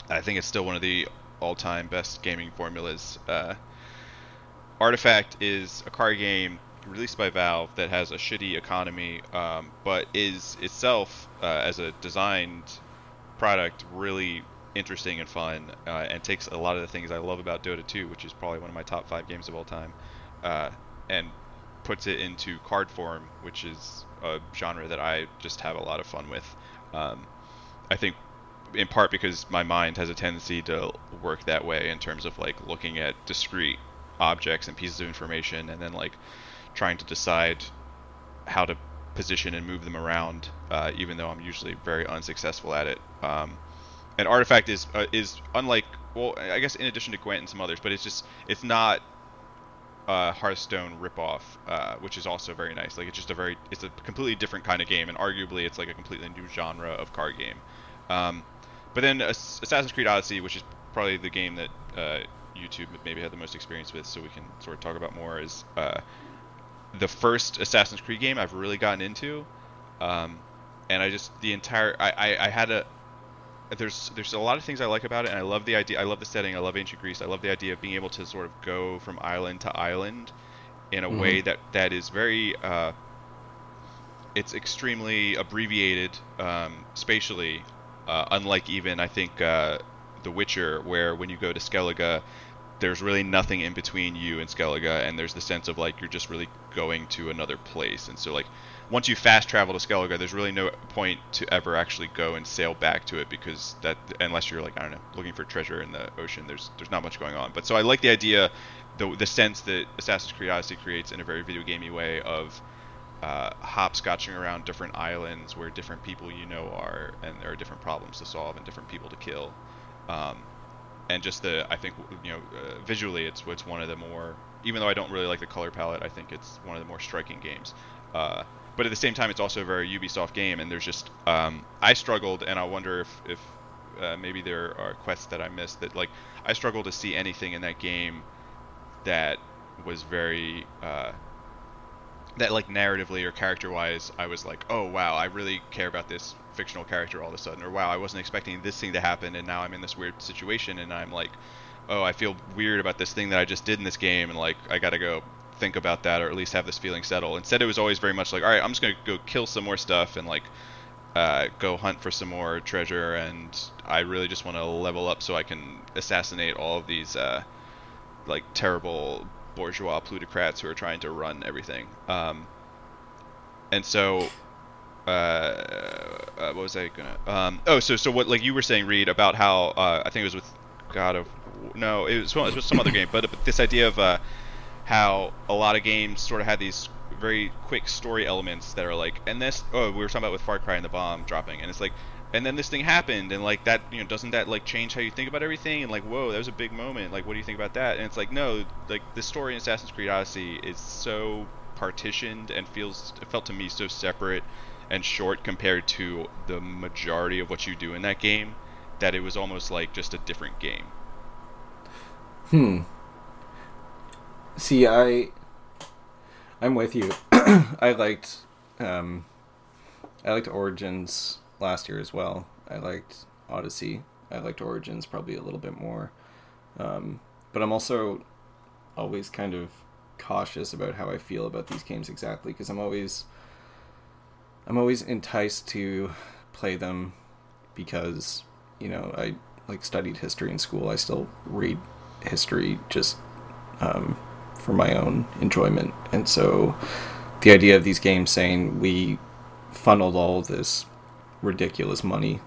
I 0.09 0.21
think 0.21 0.39
it's 0.39 0.47
still 0.47 0.65
one 0.65 0.77
of 0.77 0.83
the 0.83 1.09
all-time 1.41 1.89
best 1.89 2.23
gaming 2.23 2.51
formulas. 2.53 3.19
Uh, 3.27 3.55
Artifact 4.81 5.37
is 5.41 5.83
a 5.87 5.91
card 5.91 6.19
game 6.19 6.61
released 6.87 7.17
by 7.17 7.31
Valve 7.31 7.71
that 7.77 7.91
has 7.91 8.11
a 8.11 8.17
shitty 8.17 8.57
economy, 8.57 9.21
um, 9.33 9.73
but 9.85 10.07
is 10.15 10.57
itself 10.61 11.29
uh, 11.41 11.47
as 11.65 11.79
a 11.79 11.93
designed 12.01 12.81
product 13.43 13.85
really 13.91 14.45
interesting 14.77 15.19
and 15.19 15.29
fun, 15.29 15.73
uh, 15.89 16.07
and 16.09 16.23
takes 16.23 16.47
a 16.47 16.57
lot 16.57 16.77
of 16.77 16.83
the 16.83 16.87
things 16.87 17.11
I 17.11 17.19
love 17.19 17.41
about 17.41 17.65
Dota 17.65 17.85
2, 17.85 18.07
which 18.07 18.25
is 18.25 18.33
probably 18.33 18.61
one 18.61 18.71
of 18.71 18.75
my 18.75 18.85
top 18.85 19.09
five 19.09 19.27
games 19.27 19.49
of 19.49 19.57
all 19.57 19.65
time, 19.65 19.95
uh, 20.45 20.71
and 21.09 21.33
puts 21.83 22.07
it 22.07 22.21
into 22.21 22.61
card 22.61 22.89
form, 22.89 23.29
which 23.41 23.65
is 23.65 24.07
a 24.23 24.39
genre 24.55 24.87
that 24.87 25.01
I 25.01 25.27
just 25.41 25.61
have 25.61 25.75
a 25.75 25.83
lot 25.83 25.99
of 25.99 26.07
fun 26.07 26.31
with. 26.31 26.55
Um, 26.93 27.27
I 27.91 27.97
think 27.97 28.15
in 28.75 28.87
part 28.87 29.11
because 29.11 29.51
my 29.51 29.65
mind 29.65 29.97
has 29.97 30.09
a 30.09 30.15
tendency 30.15 30.63
to 30.63 30.93
work 31.21 31.43
that 31.47 31.65
way 31.65 31.91
in 31.91 31.99
terms 31.99 32.25
of 32.25 32.39
like 32.39 32.65
looking 32.65 32.99
at 32.99 33.17
discrete 33.27 33.81
objects 34.21 34.69
and 34.69 34.77
pieces 34.77 35.01
of 35.01 35.09
information 35.09 35.69
and 35.69 35.83
then 35.83 35.93
like 35.93 36.17
trying 36.75 36.97
to 36.97 37.05
decide 37.05 37.65
how 38.47 38.65
to 38.65 38.77
position 39.15 39.55
and 39.55 39.67
move 39.67 39.85
them 39.85 39.97
around 39.97 40.49
uh, 40.71 40.91
even 40.97 41.17
though 41.17 41.29
I'm 41.29 41.41
usually 41.41 41.75
very 41.75 42.07
unsuccessful 42.07 42.75
at 42.75 42.87
it 42.87 43.01
um, 43.23 43.53
and 44.19 44.27
artifact 44.27 44.69
is 44.69 44.87
uh, 44.95 45.07
is 45.13 45.41
unlike 45.55 45.85
well 46.15 46.35
I 46.37 46.59
guess 46.61 46.75
in 46.75 46.87
addition 46.87 47.13
to 47.13 47.19
Gwent 47.19 47.41
and 47.41 47.49
some 47.49 47.61
others 47.61 47.81
but 47.81 47.93
it's 47.93 48.03
just 48.03 48.25
it's 48.49 48.65
not 48.65 49.01
a 50.09 50.33
Hearthstone 50.33 50.99
ripoff, 51.01 51.43
uh, 51.67 51.95
which 52.01 52.17
is 52.17 52.27
also 52.27 52.55
very 52.55 52.75
nice. 52.75 52.99
Like 52.99 53.09
it's 53.09 53.17
just 53.17 53.31
a 53.31 53.35
very, 53.35 53.57
it's 53.71 53.85
a 53.85 53.91
completely 54.03 54.35
different 54.35 54.65
kind 54.65 54.83
of 54.83 54.89
game, 54.89 55.09
and 55.09 55.17
arguably 55.19 55.65
it's 55.65 55.79
like 55.79 55.89
a 55.89 55.95
completely 55.95 56.29
new 56.29 56.49
genre 56.49 56.91
of 56.91 57.13
card 57.13 57.39
game. 57.39 57.57
Um, 58.11 58.43
but 58.95 59.03
then 59.03 59.21
Assassin's 59.21 59.93
Creed 59.93 60.07
Odyssey, 60.07 60.41
which 60.41 60.57
is 60.57 60.65
probably 60.93 61.17
the 61.17 61.31
game 61.31 61.55
that 61.55 61.71
uh, 61.97 62.19
YouTube 62.57 62.89
maybe 63.05 63.23
had 63.23 63.31
the 63.31 63.37
most 63.37 63.55
experience 63.55 63.93
with, 63.93 64.07
so 64.07 64.21
we 64.21 64.29
can 64.29 64.45
sort 64.61 64.75
of 64.75 64.81
talk 64.81 64.97
about 64.97 65.15
more, 65.15 65.39
is 65.39 65.65
uh, 65.77 66.01
the 66.95 67.09
first 67.09 67.59
Assassin's 67.59 68.01
Creed 68.01 68.21
game 68.21 68.39
I've 68.39 68.53
really 68.53 68.79
gotten 68.79 69.01
into. 69.01 69.47
Um, 70.01 70.43
and 70.91 71.03
I 71.03 71.11
just 71.11 71.39
the 71.41 71.53
entire 71.53 71.97
I, 72.01 72.13
I, 72.17 72.47
I 72.47 72.49
had 72.51 72.71
a 72.71 72.85
there's 73.77 74.09
there's 74.11 74.35
a 74.35 74.39
lot 74.39 74.59
of 74.59 74.65
things 74.65 74.81
I 74.81 74.87
like 74.87 75.05
about 75.05 75.25
it, 75.25 75.31
and 75.31 75.39
I 75.39 75.43
love 75.43 75.65
the 75.65 75.77
idea. 75.77 76.01
I 76.01 76.05
love 76.05 76.21
the 76.21 76.27
setting. 76.27 76.55
I 76.57 76.59
love 76.59 76.77
ancient 76.77 77.01
Greece. 77.01 77.23
I 77.23 77.27
love 77.27 77.41
the 77.43 77.51
idea 77.51 77.73
of 77.73 77.81
being 77.81 77.95
able 77.95 78.11
to 78.11 78.27
sort 78.27 78.47
of 78.47 78.61
go 78.61 78.99
from 79.01 79.19
island 79.23 79.63
to 79.63 79.77
island 79.77 80.33
in 80.93 81.05
a 81.05 81.11
Mhm. 81.11 81.11
way 81.11 81.43
that 81.43 81.61
that 81.73 81.93
is 81.93 82.11
very. 82.11 82.55
Uh, 82.63 82.93
it's 84.35 84.55
extremely 84.55 85.35
abbreviated 85.35 86.19
um, 86.39 86.87
spatially, 86.95 87.67
uh, 88.07 88.25
unlike 88.31 88.69
even 88.69 88.99
I 89.01 89.09
think 89.09 89.41
uh, 89.41 89.79
The 90.23 90.31
Witcher, 90.31 90.81
where 90.83 91.15
when 91.15 91.29
you 91.29 91.37
go 91.37 91.53
to 91.53 91.61
Skellige, 91.61 92.23
there's 92.81 93.03
really 93.03 93.23
nothing 93.23 93.61
in 93.61 93.75
between 93.75 94.17
you 94.17 94.41
and 94.41 94.49
Skellige, 94.51 94.87
and 95.09 95.19
there's 95.19 95.35
the 95.35 95.41
sense 95.41 95.69
of 95.69 95.79
like 95.79 96.01
you're 96.01 96.09
just 96.09 96.31
really 96.31 96.51
going 96.75 97.07
to 97.09 97.31
another 97.31 97.57
place. 97.57 98.09
And 98.09 98.19
so 98.19 98.33
like 98.33 98.51
once 98.91 99.09
you 99.09 99.17
fast 99.17 99.49
travel 99.49 99.79
to 99.79 99.87
Skellige, 99.87 100.19
there's 100.19 100.35
really 100.35 100.53
no 100.53 100.71
point 100.89 101.21
to 101.33 101.53
ever 101.53 101.77
actually 101.77 102.09
go 102.09 102.35
and 102.35 102.47
sail 102.47 102.75
back 102.75 103.05
to 103.07 103.19
it 103.19 103.29
because 103.29 103.77
that 103.83 103.99
unless 104.21 104.51
you're 104.51 104.63
like 104.63 104.75
I 104.77 104.83
don't 104.83 104.93
know 104.93 105.01
looking 105.15 105.33
for 105.33 105.45
treasure 105.45 105.83
in 105.83 105.93
the 105.93 106.09
ocean, 106.19 106.47
there's 106.47 106.71
there's 106.79 106.91
not 106.91 107.03
much 107.03 107.19
going 107.19 107.35
on. 107.35 107.53
But 107.53 107.67
so 107.67 107.77
I 107.77 107.83
like 107.83 108.01
the 108.01 108.11
idea, 108.11 108.51
the 108.97 109.15
the 109.17 109.27
sense 109.27 109.63
that 109.63 109.87
Assassin's 109.99 110.33
Creed 110.33 110.51
Odyssey 110.51 110.77
creates 110.77 111.13
in 111.13 111.21
a 111.21 111.25
very 111.25 111.43
video 111.43 111.63
gamey 111.63 111.91
way 111.91 112.21
of 112.23 112.61
uh, 113.23 113.51
hopscotching 113.65 114.39
around 114.39 114.65
different 114.65 114.97
islands 114.97 115.57
where 115.57 115.71
different 115.71 116.03
people 116.03 116.31
you 116.31 116.47
know 116.47 116.71
are, 116.71 117.13
and 117.23 117.41
there 117.41 117.51
are 117.51 117.57
different 117.57 117.81
problems 117.83 118.19
to 118.19 118.27
solve 118.27 118.57
and 118.57 118.67
different 118.67 118.89
people 118.89 119.09
to 119.11 119.17
kill. 119.17 119.57
Um, 120.09 120.47
and 121.09 121.23
just 121.23 121.43
the 121.43 121.67
I 121.71 121.77
think 121.77 121.95
you 122.23 122.33
know 122.33 122.43
uh, 122.57 122.81
visually 122.81 123.27
it's 123.27 123.45
it's 123.47 123.67
one 123.67 123.83
of 123.83 123.89
the 123.89 123.97
more 123.97 124.39
even 124.63 124.81
though 124.81 124.89
I 124.89 124.95
don't 124.95 125.11
really 125.11 125.27
like 125.27 125.41
the 125.41 125.47
color 125.47 125.71
palette 125.71 126.03
I 126.03 126.09
think 126.09 126.33
it's 126.33 126.59
one 126.63 126.77
of 126.77 126.81
the 126.81 126.87
more 126.87 127.01
striking 127.01 127.41
games. 127.41 127.75
Uh, 128.15 128.45
but 128.77 128.87
at 128.87 128.91
the 128.91 128.97
same 128.97 129.15
time 129.15 129.31
it's 129.31 129.41
also 129.41 129.63
a 129.63 129.65
very 129.65 129.89
Ubisoft 129.89 130.33
game 130.33 130.61
and 130.61 130.71
there's 130.71 130.85
just 130.85 131.11
um, 131.27 131.67
I 131.81 131.95
struggled 131.95 132.43
and 132.43 132.59
I 132.59 132.65
wonder 132.65 133.01
if 133.01 133.23
if 133.25 133.59
uh, 133.99 134.17
maybe 134.17 134.41
there 134.43 134.79
are 134.81 134.95
quests 134.95 135.27
that 135.27 135.43
I 135.43 135.49
missed 135.49 135.81
that 135.81 135.95
like 135.95 136.11
I 136.45 136.53
struggled 136.55 136.87
to 136.87 136.93
see 136.93 137.15
anything 137.15 137.53
in 137.53 137.63
that 137.63 137.79
game 137.79 138.25
that 139.05 139.39
was 139.83 140.03
very 140.03 140.69
uh, 140.83 141.13
that 142.37 142.53
like 142.53 142.67
narratively 142.69 143.25
or 143.25 143.33
character 143.33 143.71
wise 143.71 144.11
I 144.19 144.27
was 144.27 144.45
like 144.45 144.65
oh 144.71 144.85
wow 144.87 145.15
I 145.15 145.27
really 145.27 145.63
care 145.71 145.87
about 145.89 146.09
this 146.09 146.35
fictional 146.53 146.85
character 146.85 147.23
all 147.23 147.29
of 147.29 147.35
a 147.35 147.39
sudden, 147.39 147.63
or 147.63 147.71
wow, 147.71 147.89
I 147.89 147.97
wasn't 147.97 148.21
expecting 148.21 148.61
this 148.61 148.79
thing 148.79 148.93
to 148.93 149.01
happen, 149.01 149.35
and 149.35 149.47
now 149.47 149.63
I'm 149.63 149.73
in 149.73 149.81
this 149.81 149.97
weird 149.97 150.21
situation, 150.21 150.79
and 150.79 150.93
I'm 150.93 151.11
like, 151.11 151.39
oh, 151.89 152.03
I 152.03 152.13
feel 152.13 152.37
weird 152.57 152.81
about 152.81 152.99
this 152.99 153.13
thing 153.13 153.31
that 153.31 153.39
I 153.39 153.45
just 153.45 153.65
did 153.65 153.79
in 153.79 153.85
this 153.85 153.97
game, 153.97 154.31
and 154.31 154.39
like 154.39 154.57
I 154.71 154.79
gotta 154.79 154.99
go 154.99 155.23
think 155.59 155.77
about 155.77 156.03
that, 156.05 156.23
or 156.23 156.29
at 156.29 156.35
least 156.35 156.53
have 156.53 156.67
this 156.67 156.79
feeling 156.79 157.03
settle. 157.03 157.37
Instead, 157.37 157.63
it 157.63 157.67
was 157.67 157.79
always 157.79 157.99
very 157.99 158.15
much 158.15 158.33
like, 158.33 158.43
all 158.43 158.51
right, 158.51 158.63
I'm 158.63 158.71
just 158.71 158.83
gonna 158.83 158.97
go 159.05 159.19
kill 159.27 159.47
some 159.47 159.65
more 159.65 159.77
stuff 159.77 160.17
and 160.17 160.27
like 160.27 160.43
uh, 161.15 161.49
go 161.59 161.77
hunt 161.77 162.01
for 162.01 162.11
some 162.11 162.29
more 162.29 162.61
treasure, 162.61 163.15
and 163.15 163.59
I 163.85 164.01
really 164.01 164.29
just 164.29 164.45
want 164.45 164.57
to 164.57 164.65
level 164.65 165.09
up 165.09 165.23
so 165.23 165.35
I 165.35 165.43
can 165.43 165.79
assassinate 165.95 166.57
all 166.57 166.79
of 166.79 166.87
these 166.87 167.17
uh, 167.17 167.43
like 168.27 168.45
terrible 168.55 169.27
bourgeois 169.55 170.01
plutocrats 170.01 170.61
who 170.61 170.69
are 170.69 170.75
trying 170.75 171.01
to 171.01 171.11
run 171.11 171.43
everything. 171.45 171.87
Um, 172.09 172.47
and 173.71 173.85
so 173.85 174.29
uh, 175.07 175.11
uh, 175.11 176.53
what 176.53 176.63
was 176.63 176.77
I 176.77 176.89
gonna? 176.89 177.17
Um, 177.27 177.61
oh, 177.67 177.81
so 177.81 177.97
so 177.97 178.11
what 178.11 178.29
like 178.29 178.43
you 178.43 178.55
were 178.55 178.63
saying, 178.63 178.87
Reid, 178.87 179.09
about 179.09 179.35
how 179.35 179.69
uh, 179.77 180.03
I 180.05 180.11
think 180.11 180.23
it 180.23 180.27
was 180.27 180.35
with 180.35 180.51
God 180.93 181.17
of 181.17 181.27
no, 181.75 182.07
it 182.07 182.21
was, 182.21 182.35
it 182.35 182.55
was 182.55 182.65
some 182.65 182.81
other 182.81 182.91
game, 182.91 183.09
but, 183.11 183.31
but 183.31 183.45
this 183.45 183.61
idea 183.61 183.89
of 183.89 183.99
uh, 183.99 184.19
how 184.85 185.33
a 185.49 185.55
lot 185.55 185.77
of 185.77 185.83
games 185.83 186.21
sort 186.21 186.41
of 186.41 186.47
had 186.47 186.59
these 186.59 186.89
very 187.21 187.53
quick 187.65 187.89
story 187.89 188.27
elements 188.27 188.75
that 188.75 188.85
are 188.85 188.95
like, 188.95 189.21
and 189.27 189.41
this 189.41 189.63
oh 189.73 189.91
we 189.91 189.99
were 189.99 190.09
talking 190.09 190.19
about 190.25 190.33
with 190.33 190.41
Far 190.41 190.59
Cry 190.59 190.77
and 190.77 190.85
the 190.85 190.89
bomb 190.89 191.25
dropping, 191.25 191.61
and 191.61 191.71
it's 191.71 191.81
like, 191.81 191.93
and 192.33 192.45
then 192.45 192.57
this 192.57 192.69
thing 192.69 192.83
happened, 192.85 193.33
and 193.33 193.45
like 193.45 193.65
that 193.65 193.83
you 193.91 193.99
know 193.99 194.05
doesn't 194.05 194.31
that 194.31 194.49
like 194.49 194.65
change 194.65 194.95
how 194.95 195.01
you 195.01 195.11
think 195.11 195.29
about 195.29 195.43
everything, 195.43 195.83
and 195.83 195.93
like 195.93 196.03
whoa 196.05 196.33
that 196.33 196.39
was 196.39 196.49
a 196.49 196.53
big 196.53 196.73
moment, 196.73 197.13
like 197.13 197.27
what 197.27 197.35
do 197.35 197.39
you 197.39 197.45
think 197.45 197.59
about 197.59 197.75
that? 197.75 197.97
And 197.97 198.07
it's 198.07 198.17
like 198.17 198.33
no, 198.33 198.65
like 198.89 199.03
the 199.15 199.23
story 199.23 199.55
in 199.55 199.59
Assassin's 199.59 199.93
Creed 199.93 200.09
Odyssey 200.09 200.57
is 200.63 200.79
so 200.79 201.47
partitioned 201.77 202.51
and 202.51 202.67
feels 202.69 203.13
felt 203.29 203.47
to 203.47 203.53
me 203.53 203.69
so 203.69 203.89
separate 203.89 204.45
and 204.91 205.05
short 205.05 205.43
compared 205.43 205.87
to 205.89 206.27
the 206.47 206.61
majority 206.61 207.41
of 207.41 207.51
what 207.51 207.67
you 207.67 207.75
do 207.75 207.95
in 207.95 208.03
that 208.03 208.21
game 208.21 208.55
that 209.01 209.15
it 209.15 209.21
was 209.21 209.37
almost 209.37 209.71
like 209.71 209.93
just 209.93 210.15
a 210.15 210.19
different 210.19 210.59
game. 210.61 210.85
Hmm. 212.53 212.81
See, 214.59 214.87
I 214.87 215.31
I'm 216.61 216.75
with 216.75 216.95
you. 216.95 217.11
I 217.33 217.95
liked 217.97 218.41
um 218.79 219.25
I 220.23 220.33
liked 220.33 220.49
Origins 220.49 221.39
last 221.61 221.89
year 221.89 221.99
as 221.99 222.13
well. 222.13 222.47
I 222.69 222.77
liked 222.77 223.25
Odyssey. 223.49 224.03
I 224.31 224.39
liked 224.41 224.61
Origins 224.61 225.07
probably 225.07 225.35
a 225.35 225.41
little 225.41 225.59
bit 225.59 225.81
more. 225.81 226.13
Um, 226.79 227.21
but 227.55 227.63
I'm 227.63 227.73
also 227.73 228.23
always 228.99 229.31
kind 229.31 229.55
of 229.55 229.71
cautious 230.19 230.75
about 230.75 230.97
how 230.97 231.09
I 231.09 231.17
feel 231.17 231.47
about 231.47 231.69
these 231.69 231.83
games 231.83 232.11
exactly 232.11 232.53
because 232.53 232.69
I'm 232.69 232.79
always 232.79 233.25
I'm 234.67 234.77
always 234.77 235.01
enticed 235.01 235.69
to 235.69 236.11
play 236.53 236.77
them 236.77 237.15
because 237.75 238.45
you 238.79 238.91
know 238.91 239.15
I 239.17 239.37
like 239.69 239.87
studied 239.87 240.19
history 240.19 240.51
in 240.51 240.59
school. 240.59 240.91
I 240.91 240.97
still 240.97 241.31
read 241.47 241.79
history 242.29 242.79
just 242.89 243.17
um, 243.81 244.17
for 244.55 244.73
my 244.73 244.95
own 244.95 245.27
enjoyment, 245.41 245.93
and 246.13 246.29
so 246.29 246.75
the 247.43 247.51
idea 247.51 247.77
of 247.77 247.85
these 247.85 247.99
games 247.99 248.31
saying 248.31 248.81
we 248.81 249.19
funneled 249.71 250.15
all 250.15 250.43
this 250.43 250.87
ridiculous 251.43 252.05
money 252.05 252.41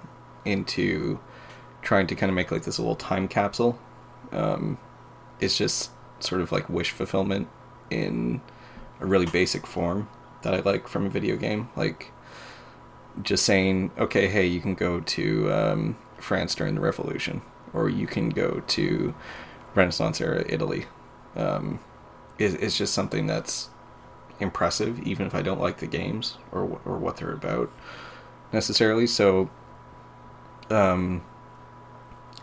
into 0.45 1.19
trying 1.81 2.07
to 2.07 2.15
kind 2.15 2.29
of 2.29 2.35
make 2.35 2.51
like 2.51 2.63
this 2.63 2.79
little 2.79 2.95
time 2.95 3.27
capsule 3.27 3.77
um, 4.31 4.77
is 5.39 5.57
just 5.57 5.91
sort 6.19 6.41
of 6.41 6.51
like 6.51 6.69
wish 6.69 6.91
fulfillment 6.91 7.47
in 7.89 8.41
a 8.99 9.05
really 9.05 9.25
basic 9.25 9.67
form 9.67 10.07
that 10.41 10.53
I 10.53 10.59
like 10.59 10.87
from 10.87 11.05
a 11.05 11.09
video 11.09 11.35
game. 11.35 11.69
Like 11.75 12.11
just 13.21 13.45
saying, 13.45 13.91
okay, 13.97 14.27
hey, 14.27 14.45
you 14.45 14.61
can 14.61 14.75
go 14.75 14.99
to 14.99 15.51
um, 15.51 15.97
France 16.17 16.55
during 16.55 16.75
the 16.75 16.81
Revolution, 16.81 17.41
or 17.73 17.89
you 17.89 18.07
can 18.07 18.29
go 18.29 18.63
to 18.67 19.13
Renaissance 19.75 20.21
era 20.21 20.43
Italy. 20.47 20.85
Um, 21.35 21.79
is 22.37 22.55
is 22.55 22.77
just 22.77 22.93
something 22.93 23.27
that's 23.27 23.69
impressive, 24.39 24.99
even 25.01 25.25
if 25.27 25.35
I 25.35 25.41
don't 25.41 25.59
like 25.59 25.77
the 25.77 25.87
games 25.87 26.37
or 26.51 26.79
or 26.85 26.97
what 26.97 27.17
they're 27.17 27.33
about 27.33 27.71
necessarily. 28.51 29.07
So, 29.07 29.49
um, 30.69 31.23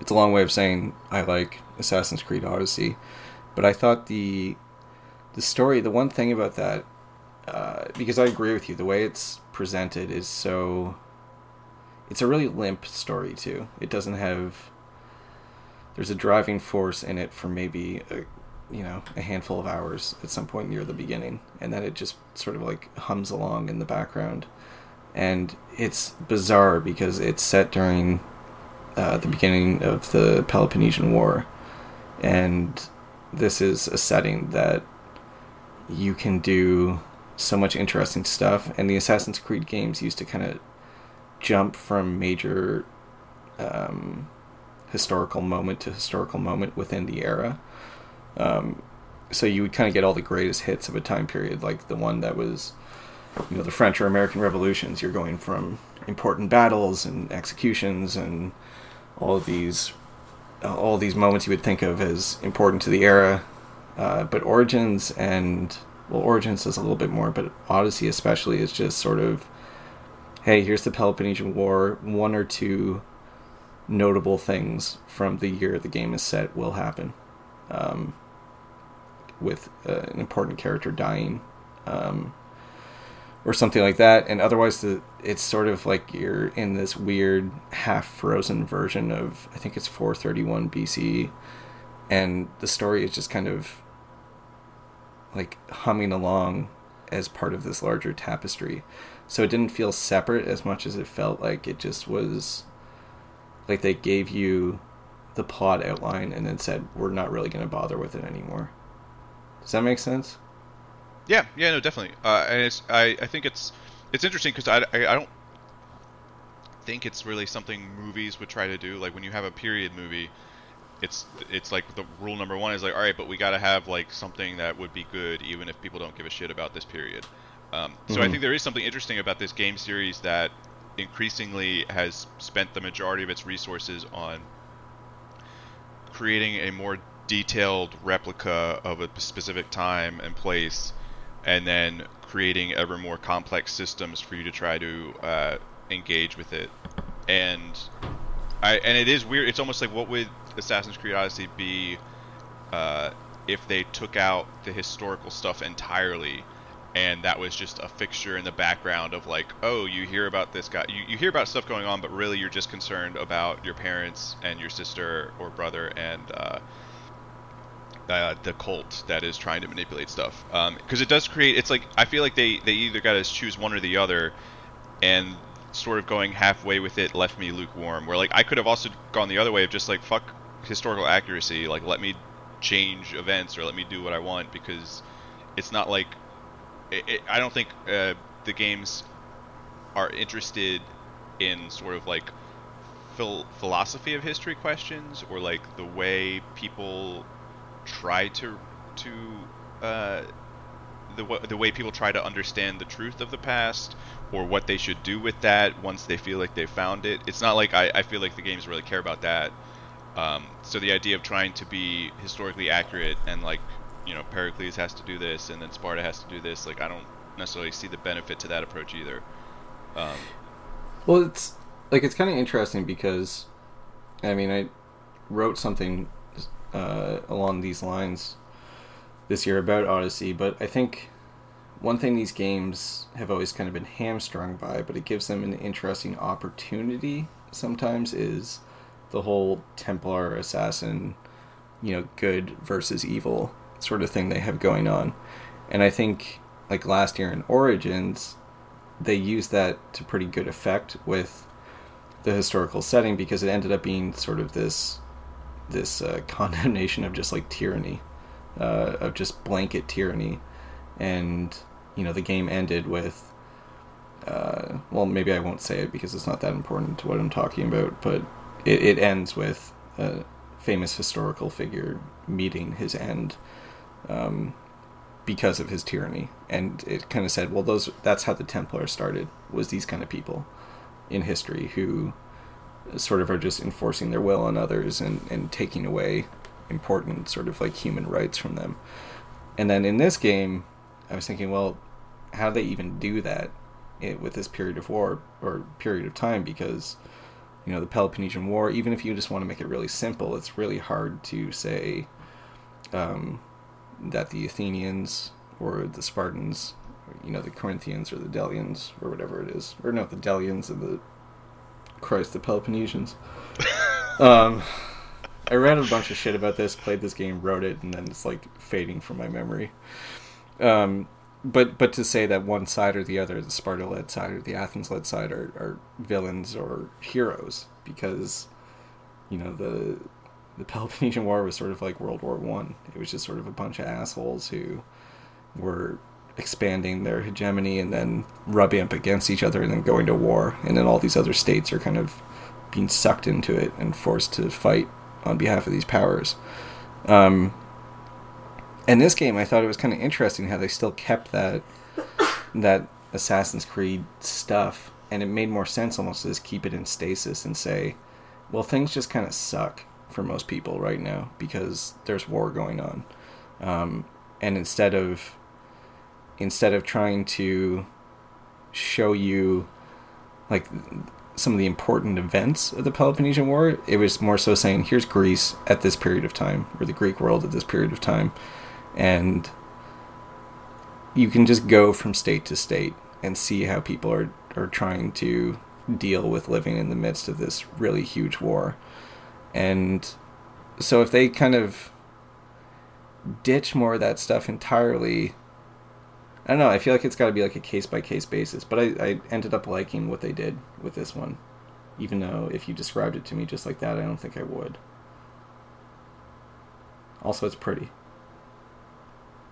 it's 0.01 0.11
a 0.11 0.15
long 0.15 0.33
way 0.33 0.43
of 0.43 0.53
saying 0.53 0.95
I 1.11 1.23
like 1.23 1.61
Assassin's 1.79 2.23
Creed 2.23 2.45
Odyssey, 2.45 2.97
but 3.55 3.65
I 3.65 3.73
thought 3.73 4.07
the 4.07 4.57
the 5.35 5.43
story, 5.43 5.81
the 5.81 5.91
one 5.91 6.11
thing 6.11 6.31
about 6.31 6.57
that 6.57 6.85
uh, 7.49 7.87
because 7.99 8.19
I 8.19 8.27
agree 8.27 8.53
with 8.53 8.69
you. 8.69 8.75
The 8.75 8.85
way 8.85 9.05
it's 9.05 9.41
presented 9.53 10.11
is 10.11 10.29
so. 10.29 10.97
It's 12.11 12.23
a 12.23 12.27
really 12.27 12.49
limp 12.49 12.85
story 12.87 13.35
too. 13.35 13.69
It 13.81 13.91
doesn't 13.91 14.15
have. 14.15 14.71
There's 15.95 16.11
a 16.11 16.15
driving 16.15 16.59
force 16.59 17.03
in 17.03 17.19
it 17.19 17.33
for 17.33 17.49
maybe 17.49 18.03
a, 18.11 18.25
you 18.75 18.83
know, 18.83 19.03
a 19.17 19.21
handful 19.21 19.61
of 19.61 19.67
hours 19.67 20.15
at 20.23 20.31
some 20.31 20.47
point 20.47 20.71
near 20.71 20.85
the 20.85 20.95
beginning, 20.95 21.41
and 21.61 21.73
then 21.73 21.83
it 21.83 21.95
just 21.95 22.17
sort 22.35 22.57
of 22.57 22.63
like 22.63 22.97
hums 22.97 23.31
along 23.31 23.69
in 23.69 23.79
the 23.79 23.85
background, 23.85 24.47
and 25.15 25.57
it's 25.77 26.11
bizarre 26.29 26.81
because 26.81 27.19
it's 27.19 27.43
set 27.43 27.71
during 27.71 28.21
uh, 28.97 29.19
the 29.19 29.29
beginning 29.29 29.83
of 29.83 30.11
the 30.13 30.45
Peloponnesian 30.49 31.13
War, 31.13 31.47
and 32.23 32.89
this 33.33 33.61
is 33.61 33.89
a 33.89 33.99
setting 33.99 34.51
that 34.51 34.83
you 35.89 36.15
can 36.15 36.39
do 36.39 37.01
so 37.37 37.57
much 37.57 37.77
interesting 37.77 38.25
stuff. 38.25 38.73
And 38.79 38.89
the 38.89 38.97
Assassin's 38.97 39.39
Creed 39.39 39.67
games 39.67 40.01
used 40.01 40.19
to 40.19 40.25
kind 40.25 40.45
of 40.45 40.61
jump 41.41 41.75
from 41.75 42.19
major 42.19 42.85
um, 43.59 44.29
historical 44.93 45.41
moment 45.41 45.81
to 45.81 45.93
historical 45.93 46.39
moment 46.39 46.77
within 46.77 47.07
the 47.07 47.25
era. 47.25 47.59
Um, 48.37 48.83
so 49.31 49.47
you 49.47 49.63
would 49.63 49.73
kind 49.73 49.89
of 49.89 49.95
get 49.95 50.05
all 50.05 50.13
the 50.13 50.23
greatest 50.23 50.63
hits 50.63 50.89
of 50.89 50.95
a 50.95 51.01
time 51.01 51.27
period, 51.27 51.63
like 51.63 51.89
the 51.89 51.97
one 51.97 52.21
that 52.21 52.37
was, 52.37 52.75
you 53.51 53.57
know, 53.57 53.63
the 53.63 53.71
French 53.71 54.01
or 54.01 54.07
American 54.07 54.43
revolutions. 54.43 55.01
You're 55.01 55.11
going 55.11 55.39
from 55.39 55.79
important 56.07 56.51
battles 56.51 57.07
and 57.07 57.33
executions 57.33 58.17
and 58.17 58.53
all 59.19 59.41
these, 59.41 59.93
all 60.63 60.95
of 60.95 61.01
these 61.01 61.15
moments 61.15 61.47
you 61.47 61.51
would 61.51 61.63
think 61.63 61.81
of 61.81 62.01
as 62.01 62.39
important 62.43 62.83
to 62.83 62.91
the 62.91 63.03
era. 63.03 63.43
Uh, 63.97 64.25
but 64.25 64.43
Origins 64.43 65.11
and 65.13 65.77
well, 66.11 66.21
Origins 66.21 66.65
does 66.65 66.77
a 66.77 66.81
little 66.83 66.97
bit 66.97 67.11
more, 67.11 67.31
but 67.31 67.51
Odyssey 67.71 68.09
especially 68.09 68.61
is 68.61 68.73
just 68.73 68.99
sort 68.99 69.19
of, 69.19 69.47
hey, 70.43 70.63
here's 70.63 70.85
the 70.85 70.91
Peloponnesian 70.91 71.55
War. 71.55 71.99
One 72.03 72.35
or 72.35 72.45
two 72.45 73.01
notable 73.89 74.39
things 74.39 74.99
from 75.07 75.39
the 75.39 75.49
year 75.49 75.79
the 75.79 75.89
game 75.89 76.15
is 76.15 76.23
set 76.23 76.57
will 76.57 76.73
happen, 76.73 77.13
um, 77.71 78.15
with 79.41 79.69
uh, 79.89 80.01
an 80.13 80.21
important 80.21 80.59
character 80.59 80.91
dying, 80.91 81.41
um, 81.87 82.33
or 83.45 83.53
something 83.53 83.83
like 83.83 83.97
that. 83.97 84.27
And 84.29 84.41
otherwise, 84.41 84.81
the 84.81 85.03
it's 85.23 85.43
sort 85.43 85.69
of 85.69 85.87
like 85.87 86.13
you're 86.15 86.49
in 86.49 86.75
this 86.75 86.97
weird 86.97 87.51
half 87.73 88.07
frozen 88.07 88.65
version 88.67 89.11
of 89.11 89.49
I 89.55 89.59
think 89.59 89.77
it's 89.77 89.89
431 89.89 90.71
BC, 90.71 91.31
and 92.11 92.49
the 92.61 92.67
story 92.67 93.05
is 93.05 93.13
just 93.13 93.31
kind 93.31 93.49
of 93.49 93.83
like 95.35 95.59
humming 95.71 96.13
along 96.13 96.69
as 97.11 97.29
part 97.29 97.55
of 97.55 97.63
this 97.63 97.83
larger 97.83 98.13
tapestry. 98.13 98.83
So 99.27 99.43
it 99.43 99.51
didn't 99.51 99.71
feel 99.71 99.93
separate 99.93 100.47
as 100.47 100.65
much 100.65 100.87
as 100.87 100.97
it 100.97 101.07
felt 101.07 101.41
like 101.41 101.67
it 101.67 101.79
just 101.79 102.09
was 102.09 102.65
like 103.69 103.83
they 103.83 103.95
gave 103.95 104.29
you 104.31 104.81
the 105.35 105.45
plot 105.45 105.85
outline 105.85 106.33
and 106.33 106.47
then 106.47 106.59
said 106.59 106.89
we're 106.95 107.11
not 107.11 107.31
really 107.31 107.49
going 107.49 107.65
to 107.65 107.71
bother 107.71 107.99
with 107.99 108.15
it 108.15 108.25
anymore. 108.25 108.71
Does 109.63 109.73
that 109.73 109.83
make 109.83 109.99
sense? 109.99 110.39
Yeah, 111.27 111.47
yeah, 111.57 111.71
no, 111.71 111.81
definitely. 111.81 112.15
Uh, 112.25 112.47
and 112.49 112.63
it's 112.63 112.83
I, 112.89 113.17
I 113.21 113.27
think 113.27 113.45
it's 113.45 113.73
it's 114.13 114.25
interesting 114.25 114.53
because 114.53 114.69
I, 114.69 114.79
I, 114.97 115.07
I 115.07 115.15
don't 115.15 115.29
think 116.85 117.07
it's 117.07 117.25
really 117.25 117.47
something 117.47 117.95
movies 117.95 118.41
would 118.41 118.49
try 118.49 118.67
to 118.67 118.79
do. 118.79 118.99
Like 118.99 119.15
when 119.15 119.23
you 119.23 119.31
have 119.31 119.45
a 119.45 119.51
period 119.51 119.93
movie, 119.95 120.31
it's 121.03 121.27
it's 121.51 121.73
like 121.73 121.95
the 121.95 122.07
rule 122.19 122.37
number 122.37 122.59
one 122.59 122.75
is 122.75 122.83
like, 122.83 122.95
all 122.95 123.01
right, 123.03 123.17
but 123.17 123.29
we 123.29 123.39
got 123.39 123.51
to 123.53 123.61
have 123.61 123.89
like 123.89 124.13
something 124.13 124.59
that 124.59 124.79
would 124.79 124.93
be 124.93 125.05
good 125.05 125.43
even 125.43 125.69
if 125.69 125.81
people 125.81 126.01
don't 126.01 126.17
give 126.17 126.27
a 126.27 126.31
shit 126.31 126.51
about 126.51 126.75
this 126.75 126.85
period. 126.85 127.27
Um, 127.73 127.99
so 128.07 128.23
I 128.23 128.29
Mhm. 128.29 128.29
think 128.29 128.43
there 128.43 128.55
is 128.55 128.63
something 128.63 128.85
interesting 128.85 129.19
about 129.21 129.39
this 129.39 129.53
game 129.53 129.79
series 129.79 130.21
that 130.23 130.53
increasingly 130.99 131.85
has 131.91 132.27
spent 132.39 132.75
the 132.75 132.81
majority 132.81 133.23
of 133.23 133.31
its 133.31 133.47
resources 133.47 134.05
on 134.13 134.41
creating 136.13 136.57
a 136.57 136.71
more 136.71 136.99
detailed 137.27 137.95
replica 138.03 138.81
of 138.85 139.01
a 139.01 139.09
specific 139.19 139.71
time 139.71 140.21
and 140.21 140.37
place, 140.37 140.93
and 141.45 141.67
then 141.67 142.07
creating 142.21 142.73
ever 142.75 142.99
more 142.99 143.17
complex 143.17 143.73
systems 143.73 144.21
for 144.21 144.35
you 144.35 144.43
to 144.45 144.51
try 144.53 144.79
to 144.79 145.15
uh, 145.23 145.57
engage 145.91 146.37
with 146.37 146.53
it. 146.53 146.71
And 147.29 147.81
I 148.63 148.77
and 148.85 148.97
it 148.97 149.09
is 149.09 149.25
weird. 149.25 149.49
It's 149.49 149.59
almost 149.59 149.81
like 149.81 149.91
what 149.93 150.09
would 150.09 150.31
Assassin's 150.57 150.97
Creed 150.97 151.15
Odyssey 151.15 151.49
be 151.57 151.99
uh, 152.73 153.11
if 153.47 153.67
they 153.67 153.85
took 153.85 154.17
out 154.17 154.49
the 154.65 154.73
historical 154.73 155.31
stuff 155.31 155.63
entirely? 155.63 156.45
And 156.95 157.25
that 157.25 157.39
was 157.39 157.57
just 157.57 157.79
a 157.79 157.89
fixture 157.89 158.37
in 158.37 158.45
the 158.45 158.53
background 158.53 159.15
of 159.15 159.27
like, 159.27 159.55
oh, 159.63 159.87
you 159.87 160.05
hear 160.05 160.27
about 160.27 160.53
this 160.53 160.69
guy, 160.69 160.85
you, 160.89 161.03
you 161.07 161.17
hear 161.17 161.31
about 161.31 161.49
stuff 161.49 161.67
going 161.67 161.87
on, 161.87 162.03
but 162.03 162.11
really 162.13 162.39
you're 162.39 162.51
just 162.51 162.69
concerned 162.69 163.17
about 163.17 163.65
your 163.65 163.73
parents 163.75 164.37
and 164.43 164.61
your 164.61 164.69
sister 164.69 165.33
or 165.39 165.51
brother 165.51 165.91
and 165.97 166.31
uh, 166.35 166.59
uh, 168.09 168.35
the 168.43 168.53
cult 168.55 169.03
that 169.07 169.23
is 169.23 169.39
trying 169.39 169.63
to 169.63 169.69
manipulate 169.69 170.11
stuff. 170.11 170.45
Because 170.77 171.01
it 171.01 171.09
does 171.09 171.29
create, 171.29 171.57
it's 171.57 171.71
like 171.71 171.89
I 171.97 172.05
feel 172.05 172.23
like 172.23 172.35
they 172.35 172.59
they 172.59 172.73
either 172.73 173.01
got 173.01 173.15
to 173.15 173.25
choose 173.25 173.57
one 173.57 173.73
or 173.73 173.81
the 173.81 173.97
other, 173.97 174.35
and 175.01 175.39
sort 175.73 175.99
of 175.99 176.07
going 176.07 176.33
halfway 176.33 176.79
with 176.81 176.99
it 176.99 177.15
left 177.15 177.39
me 177.39 177.53
lukewarm. 177.53 178.07
Where 178.07 178.17
like 178.17 178.31
I 178.35 178.43
could 178.43 178.59
have 178.59 178.67
also 178.67 178.91
gone 179.13 179.29
the 179.29 179.39
other 179.39 179.53
way 179.53 179.65
of 179.65 179.71
just 179.71 179.89
like 179.89 180.03
fuck 180.03 180.35
historical 180.63 181.07
accuracy, 181.07 181.67
like 181.69 181.83
let 181.83 182.01
me 182.01 182.17
change 182.61 183.15
events 183.15 183.59
or 183.59 183.65
let 183.65 183.75
me 183.75 183.85
do 183.85 184.03
what 184.03 184.13
I 184.13 184.19
want 184.19 184.53
because 184.53 185.03
it's 185.57 185.73
not 185.73 185.89
like 185.89 186.17
it, 186.93 187.05
it, 187.09 187.23
I 187.29 187.39
don't 187.41 187.53
think 187.53 187.75
uh, 187.89 188.15
the 188.45 188.53
games 188.53 189.05
are 189.97 190.11
interested 190.11 190.95
in 191.39 191.71
sort 191.71 191.97
of 191.97 192.07
like 192.07 192.33
phil- 193.09 193.47
philosophy 193.53 194.15
of 194.15 194.23
history 194.23 194.55
questions 194.57 195.25
or 195.29 195.41
like 195.41 195.75
the 195.77 195.87
way 195.87 196.41
people 196.55 197.27
try 197.85 198.29
to 198.29 198.61
to 198.97 199.49
uh, 199.83 200.23
the 201.09 201.27
the 201.49 201.57
way 201.57 201.73
people 201.73 201.93
try 201.93 202.13
to 202.13 202.25
understand 202.25 202.81
the 202.81 202.85
truth 202.87 203.21
of 203.21 203.31
the 203.31 203.39
past 203.39 203.97
or 204.31 204.47
what 204.47 204.67
they 204.67 204.77
should 204.79 205.03
do 205.03 205.21
with 205.21 205.41
that 205.43 205.79
once 205.81 206.07
they 206.07 206.17
feel 206.17 206.39
like 206.39 206.55
they've 206.55 206.71
found 206.71 207.07
it. 207.07 207.23
It's 207.27 207.41
not 207.41 207.55
like 207.55 207.75
I, 207.75 207.91
I 207.95 208.03
feel 208.03 208.21
like 208.21 208.35
the 208.37 208.43
games 208.43 208.69
really 208.69 208.83
care 208.83 209.01
about 209.01 209.23
that. 209.23 209.55
Um, 210.17 210.57
so 210.63 210.79
the 210.81 210.93
idea 210.93 211.17
of 211.17 211.23
trying 211.23 211.53
to 211.55 211.67
be 211.67 212.13
historically 212.19 212.71
accurate 212.71 213.19
and 213.27 213.43
like 213.43 213.63
you 214.07 214.15
know 214.15 214.23
Pericles 214.25 214.77
has 214.77 214.95
to 214.95 215.03
do 215.05 215.19
this 215.19 215.51
and 215.51 215.61
then 215.61 215.71
Sparta 215.73 216.03
has 216.03 216.19
to 216.21 216.29
do 216.29 216.41
this, 216.41 216.67
like 216.67 216.81
I 216.81 216.89
don't 216.89 217.07
necessarily 217.39 217.73
see 217.73 217.89
the 217.89 217.99
benefit 217.99 218.39
to 218.41 218.49
that 218.49 218.63
approach 218.63 218.95
either. 218.95 219.23
Um, 219.97 220.17
Well, 221.07 221.23
it's 221.23 221.55
like 221.91 222.05
it's 222.05 222.15
kind 222.15 222.31
of 222.31 222.37
interesting 222.37 222.85
because, 222.85 223.47
I 224.23 224.35
mean, 224.35 224.51
I 224.51 224.69
wrote 225.29 225.59
something 225.59 226.09
uh, 226.73 227.21
along 227.29 227.61
these 227.61 227.83
lines 227.83 228.37
this 229.29 229.47
year 229.47 229.59
about 229.59 229.87
Odyssey, 229.87 230.33
but 230.33 230.61
I 230.61 230.67
think 230.67 231.11
one 231.81 231.99
thing 231.99 232.15
these 232.15 232.33
games 232.33 233.07
have 233.17 233.31
always 233.31 233.53
kind 233.53 233.67
of 233.67 233.75
been 233.75 233.85
hamstrung 233.85 234.57
by, 234.57 234.83
but 234.83 234.97
it 234.97 235.05
gives 235.05 235.27
them 235.27 235.43
an 235.43 235.55
interesting 235.55 236.17
opportunity 236.19 237.29
sometimes, 237.51 238.15
is 238.15 238.61
the 239.11 239.23
whole 239.23 239.63
Templar 239.77 240.37
assassin, 240.37 241.15
you 241.83 241.97
know, 241.97 242.09
good 242.17 242.51
versus 242.63 243.05
evil 243.05 243.55
sort 243.83 244.03
of 244.03 244.11
thing 244.11 244.29
they 244.29 244.41
have 244.41 244.59
going 244.59 244.89
on. 244.89 245.15
And 245.71 245.83
I 245.83 245.91
think, 245.91 246.41
like 246.71 246.87
last 246.87 247.19
year 247.19 247.31
in 247.33 247.45
Origins, 247.49 248.37
they 249.01 249.15
used 249.15 249.51
that 249.53 249.93
to 249.95 250.05
pretty 250.05 250.27
good 250.27 250.49
effect 250.49 250.97
with 251.07 251.47
the 252.23 252.33
historical 252.33 252.83
setting 252.83 253.17
because 253.17 253.43
it 253.43 253.49
ended 253.49 253.73
up 253.73 253.83
being 253.83 254.13
sort 254.13 254.39
of 254.39 254.53
this 254.53 255.01
this 255.71 256.03
uh, 256.03 256.21
condemnation 256.29 257.05
of 257.05 257.13
just 257.13 257.33
like 257.33 257.49
tyranny, 257.49 258.01
uh, 258.61 258.97
of 259.01 259.15
just 259.15 259.43
blanket 259.45 259.89
tyranny, 259.89 260.41
and 260.99 261.57
you 261.97 262.05
know 262.05 262.13
the 262.13 262.23
game 262.23 262.49
ended 262.49 262.87
with. 262.87 263.29
Uh, 264.27 264.79
well, 264.93 265.05
maybe 265.05 265.33
I 265.33 265.41
won't 265.41 265.61
say 265.61 265.81
it 265.81 265.91
because 265.91 266.15
it's 266.15 266.29
not 266.29 266.41
that 266.43 266.53
important 266.53 267.01
to 267.01 267.09
what 267.09 267.19
I'm 267.19 267.29
talking 267.29 267.67
about, 267.67 268.01
but 268.03 268.23
it, 268.65 268.81
it 268.81 268.99
ends 269.01 269.35
with 269.35 269.73
a 269.99 270.25
famous 270.61 270.97
historical 270.97 271.51
figure 271.51 272.01
meeting 272.29 272.77
his 272.77 272.95
end 272.95 273.35
um, 274.09 274.55
because 275.25 275.61
of 275.61 275.69
his 275.69 275.83
tyranny, 275.83 276.29
and 276.49 276.83
it 276.87 277.09
kind 277.09 277.25
of 277.25 277.31
said, 277.31 277.53
well, 277.53 277.63
those 277.63 277.91
that's 278.03 278.25
how 278.25 278.35
the 278.35 278.45
Templars 278.45 278.93
started 278.93 279.29
was 279.51 279.69
these 279.69 279.87
kind 279.87 280.03
of 280.03 280.09
people 280.09 280.47
in 281.11 281.23
history 281.23 281.69
who 281.75 282.13
sort 282.97 283.21
of 283.21 283.31
are 283.31 283.39
just 283.39 283.61
enforcing 283.61 284.11
their 284.11 284.21
will 284.21 284.43
on 284.43 284.57
others 284.57 285.01
and, 285.01 285.21
and 285.31 285.53
taking 285.53 285.87
away 285.87 286.27
important 286.69 287.29
sort 287.29 287.49
of 287.49 287.61
like 287.61 287.77
human 287.77 288.07
rights 288.07 288.39
from 288.39 288.57
them. 288.57 288.77
And 289.57 289.71
then 289.71 289.85
in 289.85 289.99
this 289.99 290.17
game, 290.17 290.65
I 291.11 291.15
was 291.15 291.27
thinking, 291.27 291.51
well, 291.51 291.79
how 292.33 292.49
do 292.49 292.55
they 292.55 292.67
even 292.67 292.99
do 292.99 293.21
that 293.21 293.51
with 294.21 294.33
this 294.33 294.49
period 294.49 294.79
of 294.79 294.89
war 294.89 295.21
or 295.41 295.65
period 295.79 296.07
of 296.07 296.15
time? 296.15 296.43
Because 296.43 296.97
you 297.67 297.73
know 297.73 297.81
the 297.81 297.87
Peloponnesian 297.87 298.49
War, 298.49 298.71
even 298.71 298.93
if 298.93 299.05
you 299.05 299.15
just 299.15 299.31
want 299.31 299.43
to 299.43 299.47
make 299.47 299.61
it 299.61 299.67
really 299.67 299.89
simple, 299.89 300.35
it's 300.35 300.59
really 300.59 300.79
hard 300.79 301.23
to 301.25 301.53
say 301.53 302.09
um, 302.93 303.41
that 304.03 304.31
the 304.31 304.45
Athenians 304.45 305.33
or 305.61 305.87
the 305.87 306.03
Spartans, 306.03 306.75
you 307.25 307.31
know, 307.31 307.41
the 307.41 307.51
Corinthians 307.51 308.13
or 308.13 308.17
the 308.17 308.29
Delians 308.29 308.93
or 309.01 309.11
whatever 309.11 309.43
it 309.43 309.55
is, 309.55 309.75
or 309.83 309.93
no, 309.93 310.05
the 310.05 310.17
Delians 310.17 310.71
and 310.71 310.81
the 310.83 311.01
Christ, 312.01 312.33
the 312.33 312.41
Peloponnesians. 312.41 313.15
um, 314.19 314.63
I 315.49 315.55
read 315.55 315.79
a 315.79 315.85
bunch 315.85 316.11
of 316.11 316.17
shit 316.17 316.35
about 316.35 316.57
this, 316.57 316.75
played 316.77 317.01
this 317.01 317.15
game, 317.15 317.41
wrote 317.41 317.65
it, 317.65 317.83
and 317.83 317.95
then 317.95 318.05
it's 318.05 318.25
like 318.25 318.61
fading 318.61 319.01
from 319.01 319.19
my 319.19 319.29
memory. 319.29 319.71
Um, 320.61 321.09
but 321.45 321.79
but 321.79 321.93
to 321.95 322.05
say 322.05 322.27
that 322.27 322.45
one 322.45 322.67
side 322.67 322.97
or 322.97 323.03
the 323.03 323.19
other, 323.19 323.41
the 323.41 323.51
Sparta-led 323.51 324.11
side 324.11 324.31
or 324.31 324.41
the 324.41 324.55
Athens-led 324.55 325.07
side, 325.07 325.33
are, 325.33 325.53
are 325.57 325.81
villains 325.99 326.55
or 326.55 326.91
heroes 327.01 327.67
because 327.85 328.49
you 329.29 329.39
know 329.39 329.53
the 329.53 329.99
the 330.59 330.65
Peloponnesian 330.65 331.25
War 331.27 331.43
was 331.45 331.57
sort 331.57 331.71
of 331.71 331.83
like 331.83 332.01
World 332.01 332.23
War 332.23 332.37
One. 332.37 332.75
It 332.95 332.99
was 332.99 333.11
just 333.11 333.25
sort 333.25 333.39
of 333.39 333.47
a 333.47 333.53
bunch 333.53 333.79
of 333.79 333.87
assholes 333.87 334.49
who 334.49 334.83
were 335.57 335.99
expanding 336.37 337.05
their 337.05 337.23
hegemony 337.23 337.79
and 337.79 337.93
then 337.93 338.25
rubbing 338.47 338.81
up 338.81 338.93
against 338.93 339.29
each 339.29 339.43
other 339.43 339.63
and 339.63 339.71
then 339.71 339.83
going 339.83 340.07
to 340.07 340.15
war. 340.15 340.57
And 340.65 340.77
then 340.77 340.87
all 340.87 340.99
these 340.99 341.17
other 341.17 341.33
states 341.33 341.73
are 341.73 341.79
kind 341.79 341.99
of 341.99 342.23
being 342.71 342.89
sucked 342.89 343.27
into 343.27 343.55
it 343.55 343.73
and 343.79 343.95
forced 343.95 344.33
to 344.35 344.51
fight 344.51 344.89
on 345.25 345.37
behalf 345.37 345.67
of 345.67 345.73
these 345.73 345.85
powers. 345.85 346.37
Um, 347.07 347.53
and 348.89 349.01
this 349.01 349.15
game, 349.15 349.37
I 349.37 349.45
thought 349.45 349.63
it 349.63 349.69
was 349.69 349.77
kind 349.77 349.93
of 349.93 350.01
interesting 350.01 350.49
how 350.49 350.57
they 350.57 350.69
still 350.69 350.93
kept 350.93 351.33
that 351.33 351.63
that 352.55 352.87
Assassin's 353.13 353.65
Creed 353.65 354.05
stuff, 354.21 354.91
and 355.11 355.23
it 355.23 355.27
made 355.27 355.49
more 355.49 355.67
sense 355.67 355.99
almost 355.99 356.23
to 356.23 356.29
just 356.29 356.45
keep 356.45 356.67
it 356.67 356.75
in 356.75 356.85
stasis 356.85 357.45
and 357.45 357.57
say, 357.57 357.97
well, 358.51 358.63
things 358.63 358.93
just 358.93 359.11
kind 359.11 359.27
of 359.27 359.33
suck 359.33 359.85
for 360.13 360.23
most 360.23 360.47
people 360.47 360.81
right 360.81 361.01
now 361.01 361.31
because 361.39 361.95
there's 362.05 362.29
war 362.29 362.51
going 362.51 362.81
on, 362.81 363.05
um, 363.61 364.05
and 364.41 364.57
instead 364.57 364.95
of 364.95 365.37
instead 366.39 366.73
of 366.73 366.85
trying 366.85 367.25
to 367.25 367.87
show 368.73 369.13
you 369.13 369.69
like 370.51 370.67
some 371.35 371.53
of 371.53 371.59
the 371.59 371.67
important 371.67 372.19
events 372.19 372.73
of 372.73 372.85
the 372.85 372.91
Peloponnesian 372.91 373.47
War, 373.47 373.79
it 373.87 373.97
was 373.97 374.21
more 374.21 374.37
so 374.37 374.55
saying, 374.55 374.85
here's 374.85 375.05
Greece 375.05 375.55
at 375.67 375.81
this 375.81 375.97
period 375.97 376.25
of 376.25 376.35
time, 376.35 376.67
or 376.79 376.85
the 376.85 376.93
Greek 376.93 377.21
world 377.21 377.43
at 377.45 377.53
this 377.53 377.65
period 377.65 377.93
of 377.93 378.01
time, 378.01 378.33
and 378.97 379.51
you 381.15 381.29
can 381.29 381.47
just 381.47 381.67
go 381.67 381.93
from 381.93 382.15
state 382.15 382.45
to 382.47 382.57
state 382.57 382.95
and 383.23 383.37
see 383.39 383.65
how 383.65 383.81
people 383.81 384.13
are, 384.13 384.33
are 384.57 384.67
trying 384.67 385.13
to 385.13 385.59
deal 385.99 386.29
with 386.29 386.49
living 386.49 386.77
in 386.77 386.91
the 386.91 386.97
midst 386.97 387.29
of 387.29 387.39
this 387.39 387.65
really 387.79 388.03
huge 388.03 388.41
war. 388.41 388.77
And 389.55 390.09
so 390.79 391.03
if 391.03 391.11
they 391.11 391.29
kind 391.29 391.55
of 391.55 391.93
ditch 393.43 393.75
more 393.75 393.95
of 393.95 394.01
that 394.01 394.19
stuff 394.19 394.49
entirely, 394.49 395.35
I 396.47 396.49
don't 396.49 396.59
know, 396.59 396.69
I 396.69 396.79
feel 396.79 396.95
like 396.95 397.05
it's 397.05 397.17
got 397.17 397.27
to 397.27 397.33
be 397.33 397.43
like 397.43 397.57
a 397.57 397.61
case 397.61 397.87
by 397.87 398.01
case 398.01 398.25
basis. 398.25 398.65
But 398.65 398.79
I, 398.79 398.83
I 398.83 399.21
ended 399.31 399.55
up 399.55 399.67
liking 399.67 400.09
what 400.09 400.21
they 400.21 400.33
did 400.33 400.59
with 400.83 400.95
this 400.95 401.15
one. 401.15 401.39
Even 401.99 402.21
though 402.21 402.51
if 402.53 402.69
you 402.69 402.75
described 402.75 403.17
it 403.17 403.25
to 403.27 403.35
me 403.35 403.45
just 403.45 403.67
like 403.67 403.79
that, 403.81 403.99
I 403.99 404.03
don't 404.03 404.17
think 404.17 404.37
I 404.37 404.43
would. 404.43 404.79
Also, 407.23 407.47
it's 407.47 407.55
pretty. 407.55 407.89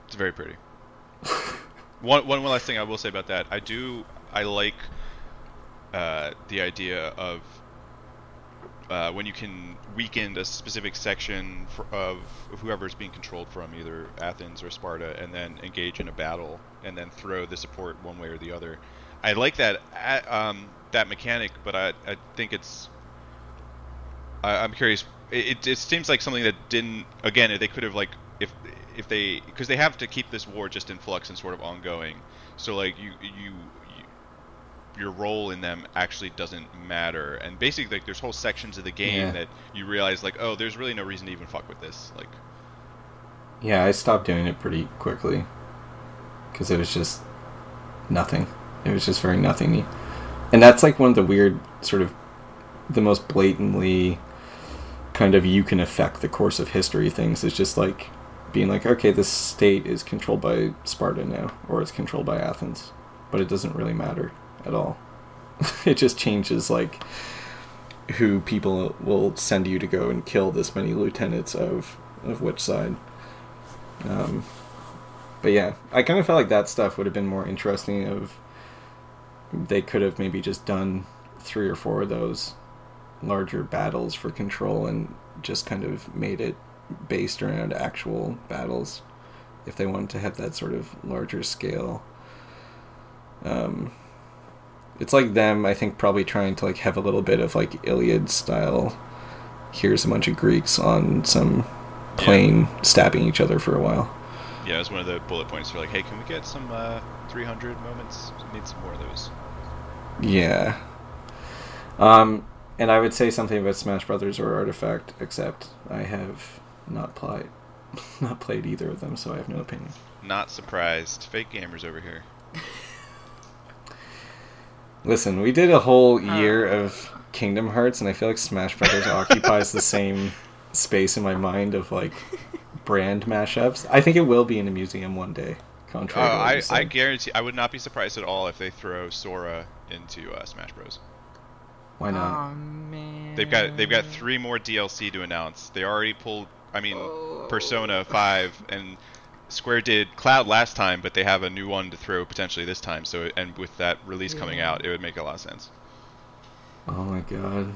It's 0.06 0.16
very 0.16 0.32
pretty. 0.32 0.56
one, 2.00 2.26
one 2.26 2.42
last 2.42 2.64
thing 2.64 2.78
I 2.78 2.82
will 2.82 2.98
say 2.98 3.08
about 3.08 3.28
that, 3.28 3.46
I 3.50 3.60
do 3.60 4.04
I 4.32 4.44
like 4.44 4.74
uh, 5.92 6.32
the 6.48 6.60
idea 6.60 7.08
of 7.10 7.42
uh, 8.90 9.12
when 9.12 9.24
you 9.24 9.32
can 9.32 9.76
weaken 9.94 10.36
a 10.36 10.44
specific 10.44 10.96
section 10.96 11.66
for, 11.70 11.86
of 11.92 12.16
whoever 12.58 12.86
is 12.86 12.94
being 12.94 13.12
controlled 13.12 13.48
from, 13.48 13.72
either 13.74 14.08
Athens 14.20 14.62
or 14.62 14.70
Sparta, 14.70 15.20
and 15.22 15.32
then 15.32 15.60
engage 15.62 16.00
in 16.00 16.08
a 16.08 16.12
battle, 16.12 16.58
and 16.82 16.98
then 16.98 17.10
throw 17.10 17.46
the 17.46 17.56
support 17.56 18.02
one 18.02 18.18
way 18.18 18.28
or 18.28 18.36
the 18.36 18.50
other. 18.50 18.78
I 19.22 19.32
like 19.32 19.56
that 19.56 19.80
um, 20.28 20.66
that 20.90 21.08
mechanic, 21.08 21.52
but 21.64 21.76
I, 21.76 21.92
I 22.06 22.16
think 22.34 22.52
it's. 22.52 22.88
I, 24.42 24.64
am 24.64 24.72
curious. 24.72 25.04
It, 25.30 25.66
it 25.66 25.78
seems 25.78 26.08
like 26.08 26.20
something 26.20 26.42
that 26.42 26.56
didn't. 26.68 27.06
Again, 27.22 27.56
they 27.60 27.68
could 27.68 27.84
have 27.84 27.94
like 27.94 28.10
if 28.40 28.52
if 28.96 29.06
they 29.06 29.40
because 29.46 29.68
they 29.68 29.76
have 29.76 29.98
to 29.98 30.06
keep 30.06 30.30
this 30.30 30.48
war 30.48 30.68
just 30.68 30.90
in 30.90 30.98
flux 30.98 31.28
and 31.28 31.38
sort 31.38 31.54
of 31.54 31.60
ongoing. 31.60 32.16
So 32.56 32.74
like 32.74 32.98
you 32.98 33.12
you 33.20 33.52
your 35.00 35.10
role 35.10 35.50
in 35.50 35.62
them 35.62 35.86
actually 35.96 36.30
doesn't 36.30 36.66
matter. 36.86 37.36
And 37.36 37.58
basically, 37.58 37.96
like 37.96 38.04
there's 38.04 38.20
whole 38.20 38.34
sections 38.34 38.78
of 38.78 38.84
the 38.84 38.92
game 38.92 39.26
yeah. 39.26 39.32
that 39.32 39.48
you 39.74 39.86
realize 39.86 40.22
like, 40.22 40.36
oh, 40.38 40.54
there's 40.54 40.76
really 40.76 40.94
no 40.94 41.02
reason 41.02 41.26
to 41.26 41.32
even 41.32 41.46
fuck 41.46 41.66
with 41.68 41.80
this. 41.80 42.12
Like, 42.16 42.28
yeah, 43.62 43.84
I 43.84 43.90
stopped 43.90 44.26
doing 44.26 44.46
it 44.46 44.60
pretty 44.60 44.84
quickly 44.98 45.44
because 46.52 46.70
it 46.70 46.78
was 46.78 46.92
just 46.92 47.22
nothing. 48.10 48.46
It 48.84 48.92
was 48.92 49.06
just 49.06 49.20
very 49.20 49.38
nothingy, 49.38 49.84
and 50.52 50.62
that's 50.62 50.82
like 50.82 50.98
one 50.98 51.10
of 51.10 51.16
the 51.16 51.22
weird 51.22 51.58
sort 51.80 52.02
of 52.02 52.14
the 52.88 53.00
most 53.00 53.26
blatantly 53.28 54.18
kind 55.12 55.34
of 55.34 55.44
you 55.44 55.62
can 55.62 55.80
affect 55.80 56.20
the 56.20 56.28
course 56.28 56.58
of 56.58 56.68
history 56.68 57.10
things 57.10 57.44
is 57.44 57.54
just 57.54 57.76
like 57.76 58.08
being 58.52 58.68
like 58.68 58.86
okay 58.86 59.12
this 59.12 59.28
state 59.28 59.86
is 59.86 60.02
controlled 60.02 60.40
by 60.40 60.72
sparta 60.84 61.24
now 61.24 61.52
or 61.68 61.82
it's 61.82 61.92
controlled 61.92 62.26
by 62.26 62.38
athens 62.38 62.92
but 63.30 63.40
it 63.40 63.48
doesn't 63.48 63.76
really 63.76 63.92
matter 63.92 64.32
at 64.64 64.74
all. 64.74 64.98
it 65.84 65.96
just 65.96 66.18
changes 66.18 66.70
like 66.70 67.02
who 68.12 68.40
people 68.40 68.96
will 69.00 69.36
send 69.36 69.66
you 69.66 69.78
to 69.78 69.86
go 69.86 70.10
and 70.10 70.26
kill 70.26 70.50
this 70.50 70.74
many 70.74 70.94
lieutenants 70.94 71.54
of 71.54 71.96
of 72.24 72.42
which 72.42 72.60
side. 72.60 72.96
Um, 74.04 74.44
but 75.42 75.52
yeah, 75.52 75.74
I 75.92 76.02
kind 76.02 76.18
of 76.18 76.26
felt 76.26 76.36
like 76.36 76.48
that 76.48 76.68
stuff 76.68 76.98
would 76.98 77.06
have 77.06 77.14
been 77.14 77.26
more 77.26 77.46
interesting. 77.46 78.06
Of 78.06 78.36
they 79.52 79.82
could 79.82 80.02
have 80.02 80.18
maybe 80.18 80.40
just 80.40 80.66
done 80.66 81.06
three 81.38 81.68
or 81.68 81.74
four 81.76 82.02
of 82.02 82.08
those 82.08 82.54
larger 83.22 83.62
battles 83.62 84.14
for 84.14 84.30
control 84.30 84.86
and 84.86 85.14
just 85.42 85.66
kind 85.66 85.84
of 85.84 86.14
made 86.14 86.40
it 86.40 86.56
based 87.08 87.42
around 87.42 87.72
actual 87.72 88.38
battles 88.48 89.02
if 89.66 89.76
they 89.76 89.86
wanted 89.86 90.10
to 90.10 90.18
have 90.18 90.36
that 90.36 90.54
sort 90.54 90.74
of 90.74 91.02
larger 91.04 91.42
scale. 91.42 92.02
Um, 93.44 93.92
it's 95.00 95.14
like 95.14 95.32
them, 95.32 95.64
I 95.64 95.74
think, 95.74 95.98
probably 95.98 96.24
trying 96.24 96.54
to 96.56 96.66
like 96.66 96.78
have 96.78 96.96
a 96.96 97.00
little 97.00 97.22
bit 97.22 97.40
of 97.40 97.54
like 97.54 97.86
Iliad 97.88 98.30
style. 98.30 98.96
Here's 99.72 100.04
a 100.04 100.08
bunch 100.08 100.28
of 100.28 100.36
Greeks 100.36 100.78
on 100.78 101.24
some 101.24 101.64
plane 102.16 102.60
yeah. 102.60 102.82
stabbing 102.82 103.26
each 103.26 103.40
other 103.40 103.58
for 103.58 103.74
a 103.74 103.80
while. 103.80 104.14
Yeah, 104.66 104.76
it 104.76 104.78
was 104.78 104.90
one 104.90 105.00
of 105.00 105.06
the 105.06 105.20
bullet 105.20 105.48
points 105.48 105.70
for 105.70 105.78
like, 105.78 105.88
hey, 105.88 106.02
can 106.02 106.18
we 106.18 106.24
get 106.24 106.44
some 106.44 106.68
uh, 106.70 107.00
300 107.30 107.80
moments? 107.80 108.30
We 108.52 108.58
need 108.58 108.68
some 108.68 108.80
more 108.82 108.92
of 108.92 109.00
those. 109.00 109.30
Yeah. 110.20 110.78
Um, 111.98 112.46
and 112.78 112.90
I 112.90 113.00
would 113.00 113.14
say 113.14 113.30
something 113.30 113.58
about 113.58 113.76
Smash 113.76 114.06
Brothers 114.06 114.38
or 114.38 114.54
Artifact, 114.54 115.14
except 115.18 115.68
I 115.88 116.02
have 116.02 116.60
not 116.86 117.14
played, 117.14 117.48
not 118.20 118.40
played 118.40 118.66
either 118.66 118.90
of 118.90 119.00
them, 119.00 119.16
so 119.16 119.32
I 119.32 119.38
have 119.38 119.48
no 119.48 119.60
opinion. 119.60 119.92
Not 120.22 120.50
surprised. 120.50 121.24
Fake 121.24 121.50
gamers 121.50 121.84
over 121.84 122.00
here. 122.00 122.24
Listen, 125.04 125.40
we 125.40 125.52
did 125.52 125.70
a 125.70 125.78
whole 125.78 126.18
uh. 126.18 126.38
year 126.38 126.68
uh, 126.68 126.84
of 126.84 127.10
Kingdom 127.32 127.68
Hearts, 127.68 128.00
and 128.00 128.08
I 128.08 128.12
feel 128.12 128.28
like 128.28 128.38
Smash 128.38 128.76
Brothers 128.76 129.06
occupies 129.06 129.72
the 129.72 129.80
same 129.80 130.32
space 130.72 131.16
in 131.16 131.22
my 131.22 131.34
mind 131.34 131.74
of 131.74 131.90
like 131.90 132.12
brand 132.84 133.26
mashups. 133.26 133.86
I 133.90 134.00
think 134.00 134.16
it 134.16 134.22
will 134.22 134.44
be 134.44 134.58
in 134.58 134.68
a 134.68 134.70
museum 134.70 135.16
one 135.16 135.32
day. 135.32 135.56
Contrary 135.90 136.28
uh, 136.28 136.32
I, 136.32 136.62
I 136.70 136.84
guarantee, 136.84 137.32
I 137.34 137.40
would 137.40 137.56
not 137.56 137.72
be 137.72 137.78
surprised 137.78 138.16
at 138.16 138.24
all 138.24 138.46
if 138.46 138.58
they 138.58 138.70
throw 138.70 139.10
Sora 139.10 139.66
into 139.90 140.32
uh, 140.32 140.44
Smash 140.44 140.72
Bros. 140.72 141.00
Why 141.98 142.12
not? 142.12 142.52
Oh, 142.52 142.54
man. 142.54 143.34
They've 143.34 143.50
got 143.50 143.76
they've 143.76 143.90
got 143.90 144.06
three 144.06 144.38
more 144.38 144.58
DLC 144.58 145.12
to 145.12 145.22
announce. 145.22 145.70
They 145.70 145.84
already 145.84 146.14
pulled. 146.14 146.46
I 146.72 146.80
mean, 146.80 146.96
oh. 146.96 147.46
Persona 147.48 148.04
Five, 148.04 148.54
and 148.68 148.96
Square 149.50 149.82
did 149.82 150.16
Cloud 150.16 150.46
last 150.46 150.76
time, 150.76 151.00
but 151.00 151.14
they 151.14 151.24
have 151.24 151.42
a 151.42 151.50
new 151.50 151.68
one 151.68 151.90
to 151.90 151.96
throw 151.96 152.24
potentially 152.24 152.64
this 152.64 152.80
time. 152.80 153.04
So, 153.04 153.30
and 153.36 153.56
with 153.58 153.76
that 153.78 153.98
release 154.06 154.34
yeah. 154.34 154.40
coming 154.40 154.60
out, 154.60 154.84
it 154.84 154.88
would 154.88 155.00
make 155.00 155.16
a 155.16 155.22
lot 155.22 155.34
of 155.34 155.40
sense. 155.40 155.70
Oh 156.88 157.04
my 157.04 157.20
god! 157.20 157.72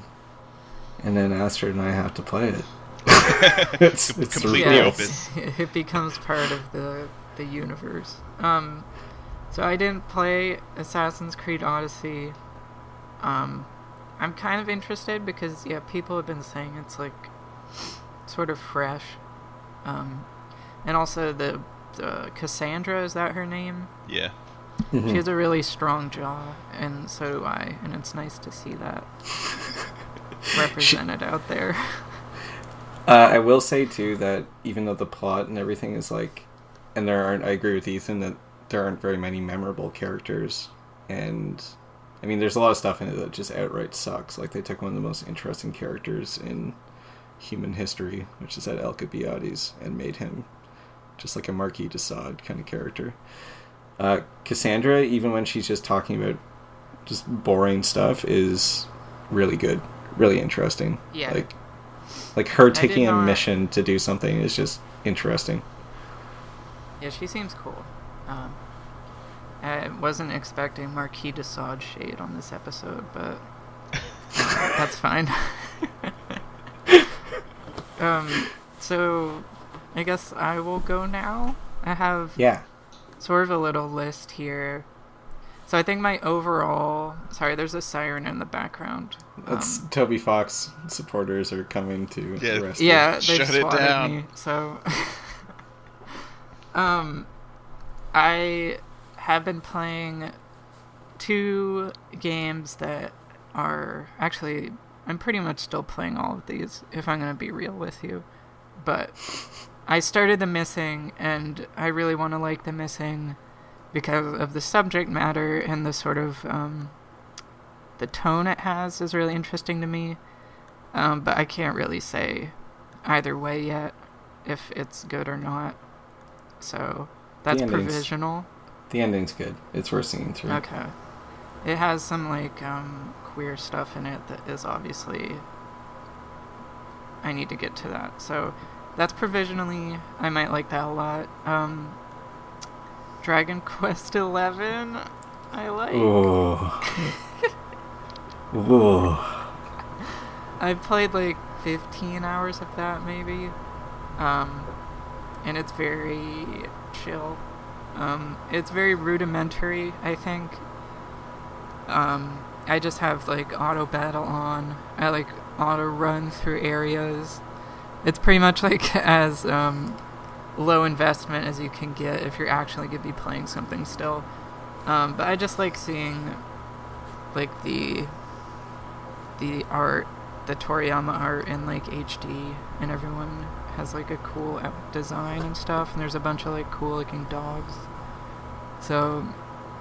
And 1.03 1.15
then 1.15 1.31
Astrid 1.31 1.75
and 1.75 1.81
I 1.81 1.91
have 1.91 2.13
to 2.15 2.21
play 2.21 2.49
it. 2.49 2.65
it's, 3.81 4.17
it's 4.17 4.39
completely 4.39 4.79
open. 4.79 5.07
It 5.59 5.71
becomes 5.73 6.17
part 6.17 6.51
of 6.51 6.71
the 6.71 7.07
the 7.35 7.45
universe. 7.45 8.17
Um, 8.39 8.83
so 9.51 9.63
I 9.63 9.75
didn't 9.75 10.07
play 10.07 10.59
Assassin's 10.75 11.35
Creed 11.35 11.63
Odyssey. 11.63 12.33
Um, 13.21 13.65
I'm 14.19 14.33
kind 14.33 14.61
of 14.61 14.69
interested 14.69 15.25
because 15.25 15.65
yeah, 15.65 15.79
people 15.79 16.15
have 16.15 16.25
been 16.25 16.43
saying 16.43 16.75
it's 16.75 16.97
like 16.97 17.29
sort 18.25 18.49
of 18.49 18.59
fresh. 18.59 19.03
Um, 19.83 20.25
and 20.85 20.95
also 20.97 21.33
the, 21.33 21.61
the 21.95 22.31
Cassandra 22.35 23.03
is 23.03 23.13
that 23.13 23.33
her 23.33 23.45
name? 23.45 23.87
Yeah. 24.07 24.31
Mm-hmm. 24.91 25.09
She 25.09 25.15
has 25.15 25.27
a 25.27 25.35
really 25.35 25.61
strong 25.61 26.09
jaw, 26.09 26.53
and 26.73 27.09
so 27.09 27.39
do 27.39 27.45
I, 27.45 27.77
and 27.83 27.93
it's 27.93 28.13
nice 28.13 28.37
to 28.39 28.51
see 28.51 28.73
that 28.75 29.05
represented 30.57 31.19
she, 31.21 31.25
out 31.25 31.47
there. 31.47 31.75
Uh, 33.07 33.29
I 33.33 33.37
will 33.37 33.61
say 33.61 33.85
too 33.85 34.17
that 34.17 34.45
even 34.63 34.85
though 34.85 34.95
the 34.95 35.05
plot 35.05 35.47
and 35.47 35.59
everything 35.59 35.93
is 35.93 36.09
like, 36.09 36.41
and 36.95 37.07
there 37.07 37.23
aren't, 37.23 37.43
I 37.43 37.49
agree 37.49 37.75
with 37.75 37.87
Ethan 37.87 38.19
that 38.21 38.35
there 38.69 38.83
aren't 38.83 38.99
very 38.99 39.15
many 39.15 39.39
memorable 39.39 39.91
characters, 39.91 40.69
and 41.07 41.63
I 42.23 42.25
mean, 42.25 42.39
there's 42.39 42.55
a 42.55 42.59
lot 42.59 42.71
of 42.71 42.77
stuff 42.77 43.03
in 43.03 43.07
it 43.07 43.15
that 43.17 43.31
just 43.31 43.51
outright 43.51 43.93
sucks. 43.93 44.39
Like 44.39 44.51
they 44.51 44.61
took 44.63 44.81
one 44.81 44.89
of 44.89 44.95
the 44.95 45.07
most 45.07 45.27
interesting 45.27 45.71
characters 45.71 46.39
in 46.39 46.73
human 47.37 47.73
history, 47.73 48.25
which 48.39 48.57
is 48.57 48.65
that 48.65 48.79
Alcibiades, 48.79 49.73
and 49.79 49.95
made 49.95 50.15
him 50.15 50.45
just 51.17 51.35
like 51.35 51.47
a 51.47 51.51
Marquis 51.51 51.87
de 51.87 51.97
Sade 51.97 52.43
kind 52.43 52.59
of 52.59 52.65
character. 52.65 53.13
Uh, 53.99 54.21
Cassandra, 54.43 55.01
even 55.01 55.31
when 55.31 55.45
she's 55.45 55.67
just 55.67 55.83
talking 55.83 56.21
about 56.21 56.37
just 57.05 57.25
boring 57.27 57.83
stuff, 57.83 58.25
is 58.25 58.85
really 59.31 59.57
good, 59.57 59.81
really 60.17 60.39
interesting. 60.39 60.97
Yeah. 61.13 61.33
Like, 61.33 61.53
like 62.35 62.47
her 62.49 62.69
taking 62.69 63.07
a 63.07 63.13
mission 63.13 63.67
to 63.69 63.81
do 63.81 63.97
something 63.97 64.41
is 64.41 64.55
just 64.55 64.79
interesting. 65.05 65.61
Yeah, 67.01 67.09
she 67.09 67.27
seems 67.27 67.53
cool. 67.53 67.85
Um, 68.27 68.55
I 69.61 69.89
wasn't 69.99 70.31
expecting 70.31 70.93
Marquis 70.93 71.31
de 71.31 71.43
Sade 71.43 71.81
shade 71.81 72.19
on 72.19 72.35
this 72.35 72.51
episode, 72.51 73.05
but 73.13 73.39
that's 74.77 74.95
fine. 74.95 75.29
um, 77.99 78.47
so 78.79 79.43
I 79.95 80.03
guess 80.03 80.33
I 80.33 80.59
will 80.59 80.79
go 80.79 81.05
now. 81.05 81.55
I 81.83 81.93
have 81.93 82.33
yeah 82.37 82.63
sort 83.19 83.43
of 83.43 83.51
a 83.51 83.57
little 83.57 83.87
list 83.87 84.31
here. 84.31 84.85
So 85.67 85.77
I 85.77 85.83
think 85.83 86.01
my 86.01 86.19
overall 86.19 87.15
sorry, 87.31 87.55
there's 87.55 87.73
a 87.73 87.81
siren 87.81 88.27
in 88.27 88.39
the 88.39 88.45
background. 88.45 89.15
That's 89.47 89.79
um, 89.79 89.89
Toby 89.89 90.17
Fox 90.17 90.69
supporters 90.87 91.51
are 91.51 91.63
coming 91.63 92.07
to 92.07 92.37
yeah, 92.41 92.59
arrest 92.59 92.81
Yeah, 92.81 93.13
they 93.13 93.19
Shut 93.19 93.55
it 93.55 93.69
down. 93.71 94.17
me. 94.17 94.25
So 94.35 94.79
um 96.75 97.25
I 98.13 98.79
have 99.17 99.43
been 99.43 99.61
playing 99.61 100.31
two 101.17 101.91
games 102.19 102.75
that 102.75 103.11
are 103.53 104.09
actually 104.19 104.71
I'm 105.07 105.17
pretty 105.17 105.39
much 105.39 105.59
still 105.59 105.83
playing 105.83 106.17
all 106.17 106.35
of 106.35 106.45
these 106.45 106.83
if 106.91 107.07
I'm 107.07 107.19
going 107.19 107.31
to 107.31 107.37
be 107.37 107.51
real 107.51 107.73
with 107.73 108.03
you. 108.03 108.23
But 108.83 109.11
I 109.87 109.99
started 109.99 110.39
The 110.39 110.47
Missing, 110.47 111.11
and 111.19 111.67
I 111.77 111.87
really 111.87 112.15
want 112.15 112.33
to 112.33 112.39
like 112.39 112.63
The 112.63 112.71
Missing 112.71 113.35
because 113.93 114.39
of 114.39 114.53
the 114.53 114.61
subject 114.61 115.09
matter 115.09 115.57
and 115.57 115.85
the 115.85 115.93
sort 115.93 116.17
of 116.17 116.43
um, 116.45 116.89
the 117.99 118.07
tone 118.07 118.47
it 118.47 118.59
has 118.61 118.99
is 118.99 119.13
really 119.13 119.33
interesting 119.33 119.79
to 119.81 119.87
me. 119.87 120.17
Um, 120.93 121.21
but 121.21 121.37
I 121.37 121.45
can't 121.45 121.75
really 121.75 121.99
say 121.99 122.51
either 123.05 123.37
way 123.37 123.61
yet 123.61 123.93
if 124.45 124.71
it's 124.71 125.03
good 125.03 125.27
or 125.27 125.37
not. 125.37 125.75
So 126.59 127.07
that's 127.43 127.61
the 127.61 127.67
provisional. 127.67 128.45
The 128.89 129.01
ending's 129.01 129.33
good. 129.33 129.55
It's 129.73 129.91
worth 129.91 130.05
seeing 130.05 130.33
through. 130.33 130.51
Okay. 130.51 130.85
It 131.65 131.77
has 131.77 132.03
some 132.03 132.29
like 132.29 132.61
um, 132.61 133.13
queer 133.23 133.57
stuff 133.57 133.97
in 133.97 134.05
it 134.05 134.27
that 134.27 134.47
is 134.47 134.65
obviously 134.65 135.31
I 137.23 137.33
need 137.33 137.49
to 137.49 137.55
get 137.55 137.75
to 137.77 137.87
that. 137.89 138.21
So 138.21 138.53
that's 138.97 139.13
provisionally. 139.13 139.99
I 140.19 140.29
might 140.29 140.51
like 140.51 140.69
that 140.69 140.85
a 140.85 140.91
lot. 140.91 141.27
Um, 141.45 141.93
Dragon 143.21 143.61
Quest 143.65 144.15
Eleven. 144.15 144.99
I 145.51 145.69
like. 145.69 145.93
Oh. 145.93 146.81
oh. 148.53 149.41
I've 150.59 150.81
played 150.81 151.13
like 151.13 151.37
15 151.63 152.23
hours 152.23 152.61
of 152.61 152.75
that 152.75 153.05
maybe. 153.05 153.51
Um, 154.17 154.65
and 155.43 155.57
it's 155.57 155.71
very 155.71 156.69
chill. 156.93 157.37
Um, 157.95 158.37
it's 158.51 158.71
very 158.71 158.95
rudimentary, 158.95 159.93
I 160.03 160.15
think. 160.15 160.51
Um, 161.87 162.43
I 162.67 162.79
just 162.79 162.99
have 162.99 163.27
like 163.27 163.59
auto 163.59 163.85
battle 163.85 164.23
on. 164.23 164.77
I 164.97 165.09
like 165.09 165.27
auto 165.59 165.85
run 165.85 166.31
through 166.31 166.61
areas. 166.61 167.41
It's 168.05 168.19
pretty 168.19 168.39
much 168.39 168.63
like 168.63 168.95
as 169.05 169.45
um, 169.45 169.97
low 170.57 170.83
investment 170.83 171.45
as 171.47 171.59
you 171.59 171.69
can 171.69 171.93
get 171.93 172.21
if 172.23 172.37
you're 172.39 172.49
actually 172.49 172.87
gonna 172.87 172.99
be 172.99 173.11
playing 173.11 173.47
something 173.47 173.85
still. 173.85 174.23
Um, 174.85 175.17
but 175.17 175.27
I 175.27 175.35
just 175.35 175.57
like 175.57 175.75
seeing 175.75 176.35
like 177.33 177.63
the 177.63 178.05
the 179.39 179.63
art, 179.69 180.07
the 180.45 180.55
Toriyama 180.55 181.09
art 181.19 181.47
in 181.47 181.65
like 181.65 181.85
HD, 181.85 182.55
and 182.79 182.91
everyone 182.91 183.47
has 183.75 183.93
like 183.93 184.09
a 184.09 184.17
cool 184.17 184.61
design 184.91 185.41
and 185.41 185.57
stuff. 185.57 185.93
And 185.93 186.01
there's 186.01 186.15
a 186.15 186.19
bunch 186.19 186.45
of 186.45 186.53
like 186.53 186.69
cool 186.71 186.95
looking 186.95 187.25
dogs. 187.25 187.73
So, 188.79 189.27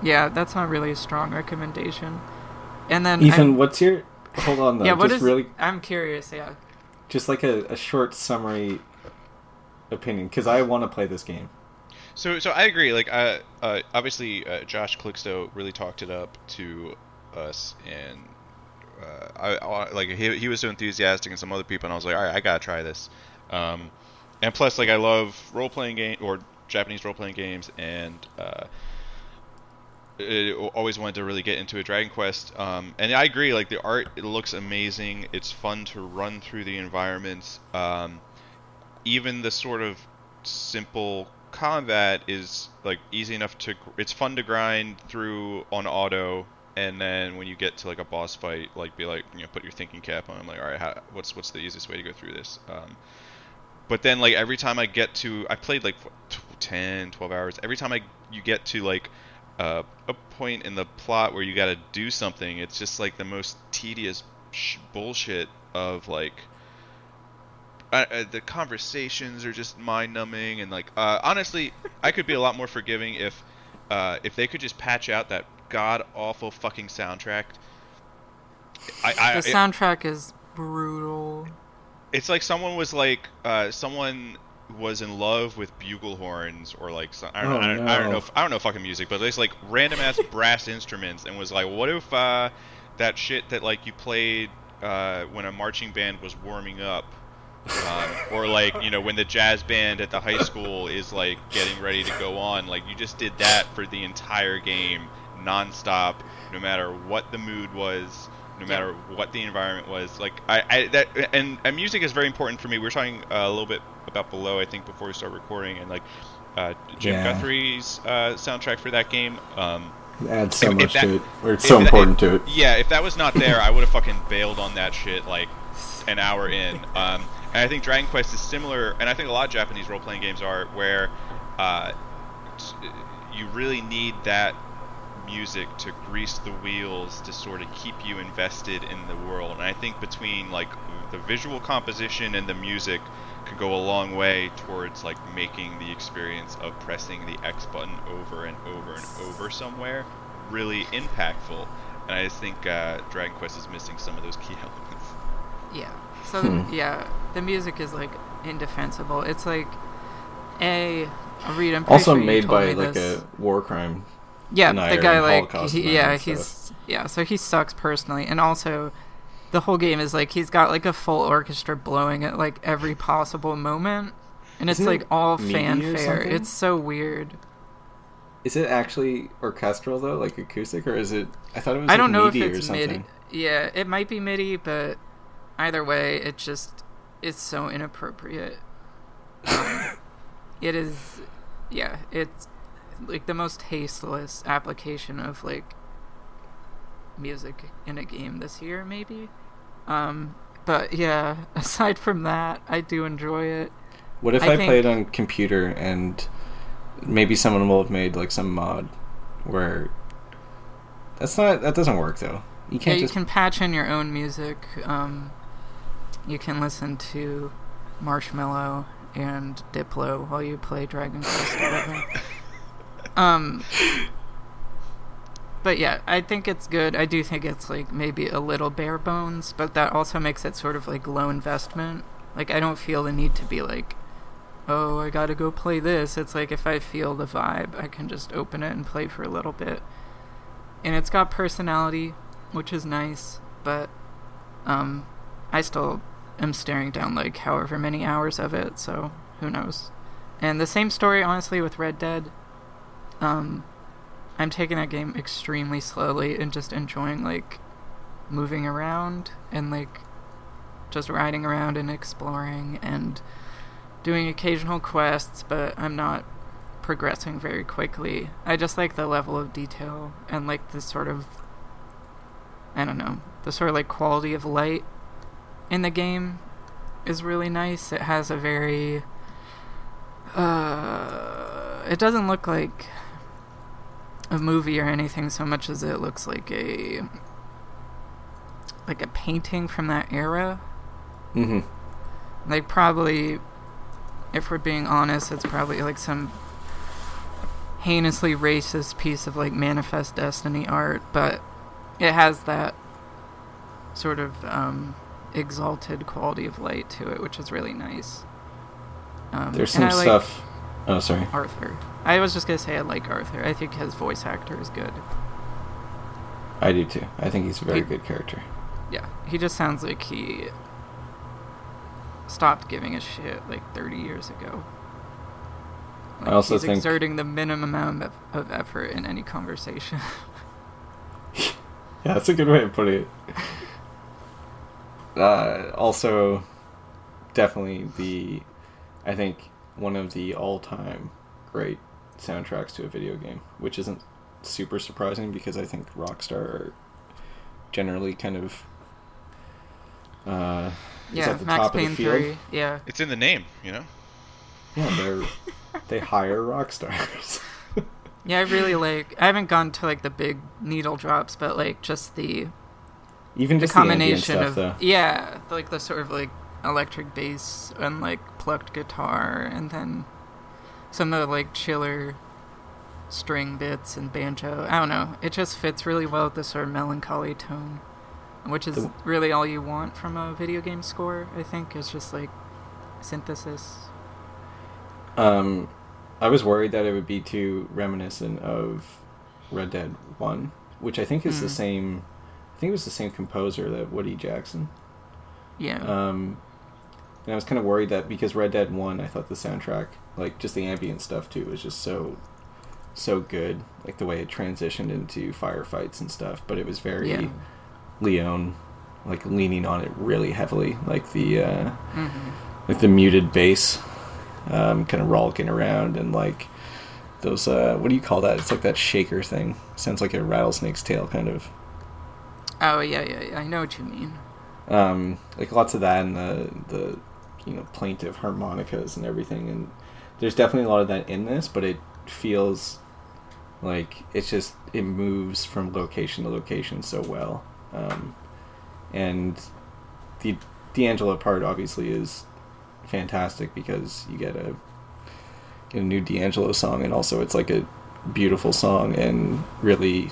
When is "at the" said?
100.01-100.21, 351.31-351.45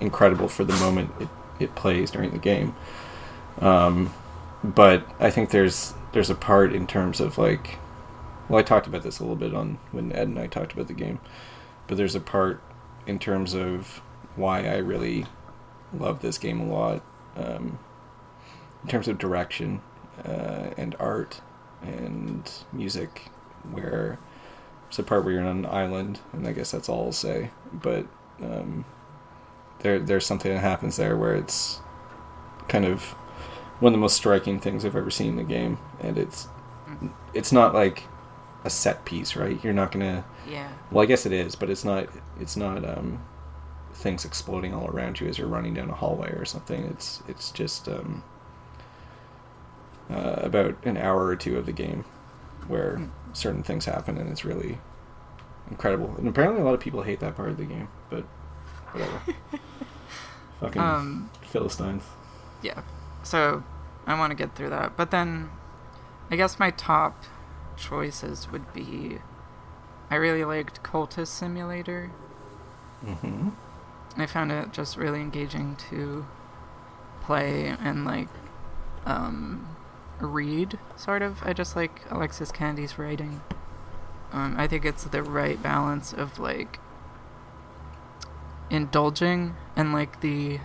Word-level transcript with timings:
incredible 0.00 0.48
for 0.48 0.64
the 0.64 0.72
moment 0.74 1.10
it, 1.20 1.28
it 1.60 1.74
plays 1.74 2.10
during 2.10 2.30
the 2.30 2.38
game. 2.38 2.74
Um, 3.60 4.12
but 4.62 5.06
I 5.20 5.30
think 5.30 5.50
there's 5.50 5.94
there's 6.16 6.30
a 6.30 6.34
part 6.34 6.72
in 6.72 6.86
terms 6.86 7.20
of 7.20 7.36
like, 7.36 7.76
well, 8.48 8.58
I 8.58 8.62
talked 8.62 8.86
about 8.86 9.02
this 9.02 9.18
a 9.18 9.22
little 9.22 9.36
bit 9.36 9.54
on 9.54 9.78
when 9.92 10.12
Ed 10.12 10.28
and 10.28 10.38
I 10.38 10.46
talked 10.46 10.72
about 10.72 10.86
the 10.88 10.94
game, 10.94 11.20
but 11.86 11.98
there's 11.98 12.14
a 12.14 12.20
part 12.20 12.62
in 13.06 13.18
terms 13.18 13.54
of 13.54 14.00
why 14.34 14.66
I 14.66 14.78
really 14.78 15.26
love 15.92 16.22
this 16.22 16.38
game 16.38 16.58
a 16.58 16.72
lot. 16.72 17.02
Um, 17.36 17.78
in 18.82 18.88
terms 18.88 19.08
of 19.08 19.18
direction 19.18 19.82
uh, 20.24 20.70
and 20.78 20.96
art 20.98 21.42
and 21.82 22.50
music, 22.72 23.28
where 23.70 24.18
it's 24.88 24.98
a 24.98 25.02
part 25.02 25.22
where 25.22 25.34
you're 25.34 25.42
on 25.42 25.64
an 25.64 25.66
island, 25.66 26.20
and 26.32 26.48
I 26.48 26.52
guess 26.52 26.70
that's 26.70 26.88
all 26.88 27.04
I'll 27.04 27.12
say. 27.12 27.50
But 27.74 28.06
um, 28.42 28.86
there, 29.80 29.98
there's 29.98 30.24
something 30.24 30.50
that 30.50 30.60
happens 30.60 30.96
there 30.96 31.14
where 31.14 31.34
it's 31.34 31.80
kind 32.68 32.86
of 32.86 33.14
one 33.80 33.92
of 33.92 33.96
the 33.96 34.00
most 34.00 34.16
striking 34.16 34.58
things 34.60 34.84
I've 34.84 34.96
ever 34.96 35.10
seen 35.10 35.30
in 35.30 35.36
the 35.36 35.42
game, 35.44 35.78
and 36.00 36.16
it's 36.18 36.48
it's 37.34 37.52
not 37.52 37.74
like 37.74 38.04
a 38.64 38.70
set 38.70 39.04
piece, 39.04 39.36
right? 39.36 39.62
You're 39.62 39.72
not 39.72 39.92
gonna. 39.92 40.24
Yeah. 40.48 40.68
Well, 40.90 41.02
I 41.02 41.06
guess 41.06 41.26
it 41.26 41.32
is, 41.32 41.54
but 41.56 41.70
it's 41.70 41.84
not. 41.84 42.08
It's 42.40 42.56
not 42.56 42.84
um, 42.84 43.22
things 43.92 44.24
exploding 44.24 44.74
all 44.74 44.88
around 44.88 45.20
you 45.20 45.26
as 45.28 45.38
you're 45.38 45.48
running 45.48 45.74
down 45.74 45.90
a 45.90 45.94
hallway 45.94 46.30
or 46.32 46.44
something. 46.44 46.84
It's 46.84 47.22
it's 47.28 47.50
just 47.50 47.88
um, 47.88 48.22
uh, 50.10 50.36
about 50.42 50.76
an 50.84 50.96
hour 50.96 51.26
or 51.26 51.36
two 51.36 51.58
of 51.58 51.66
the 51.66 51.72
game 51.72 52.04
where 52.68 52.96
Hmm. 52.96 53.06
certain 53.32 53.62
things 53.62 53.84
happen, 53.84 54.16
and 54.18 54.30
it's 54.30 54.44
really 54.44 54.78
incredible. 55.70 56.14
And 56.16 56.28
apparently, 56.28 56.60
a 56.60 56.64
lot 56.64 56.74
of 56.74 56.80
people 56.80 57.02
hate 57.02 57.20
that 57.20 57.36
part 57.36 57.50
of 57.50 57.56
the 57.58 57.64
game, 57.64 57.88
but 58.10 58.22
whatever. 58.92 59.20
Fucking 60.60 60.82
Um. 60.82 61.30
philistines. 61.42 62.02
Yeah. 62.62 62.80
So 63.26 63.64
I 64.06 64.16
want 64.16 64.30
to 64.30 64.36
get 64.36 64.54
through 64.54 64.70
that, 64.70 64.96
but 64.96 65.10
then 65.10 65.50
I 66.30 66.36
guess 66.36 66.60
my 66.60 66.70
top 66.70 67.24
choices 67.76 68.48
would 68.52 68.72
be 68.72 69.18
I 70.08 70.14
really 70.14 70.44
liked 70.44 70.84
Cultist 70.84 71.26
Simulator. 71.26 72.12
hmm 73.04 73.48
I 74.16 74.26
found 74.26 74.52
it 74.52 74.72
just 74.72 74.96
really 74.96 75.20
engaging 75.20 75.76
to 75.90 76.24
play 77.20 77.66
and 77.66 78.04
like 78.04 78.28
um, 79.04 79.76
read, 80.20 80.78
sort 80.94 81.20
of. 81.22 81.42
I 81.42 81.52
just 81.52 81.74
like 81.74 82.02
Alexis 82.10 82.52
Kennedy's 82.52 82.96
writing. 82.96 83.42
Um, 84.32 84.54
I 84.56 84.68
think 84.68 84.84
it's 84.84 85.02
the 85.02 85.24
right 85.24 85.60
balance 85.60 86.12
of 86.12 86.38
like 86.38 86.78
indulging 88.70 89.56
and 89.74 89.92
like 89.92 90.20
the 90.20 90.60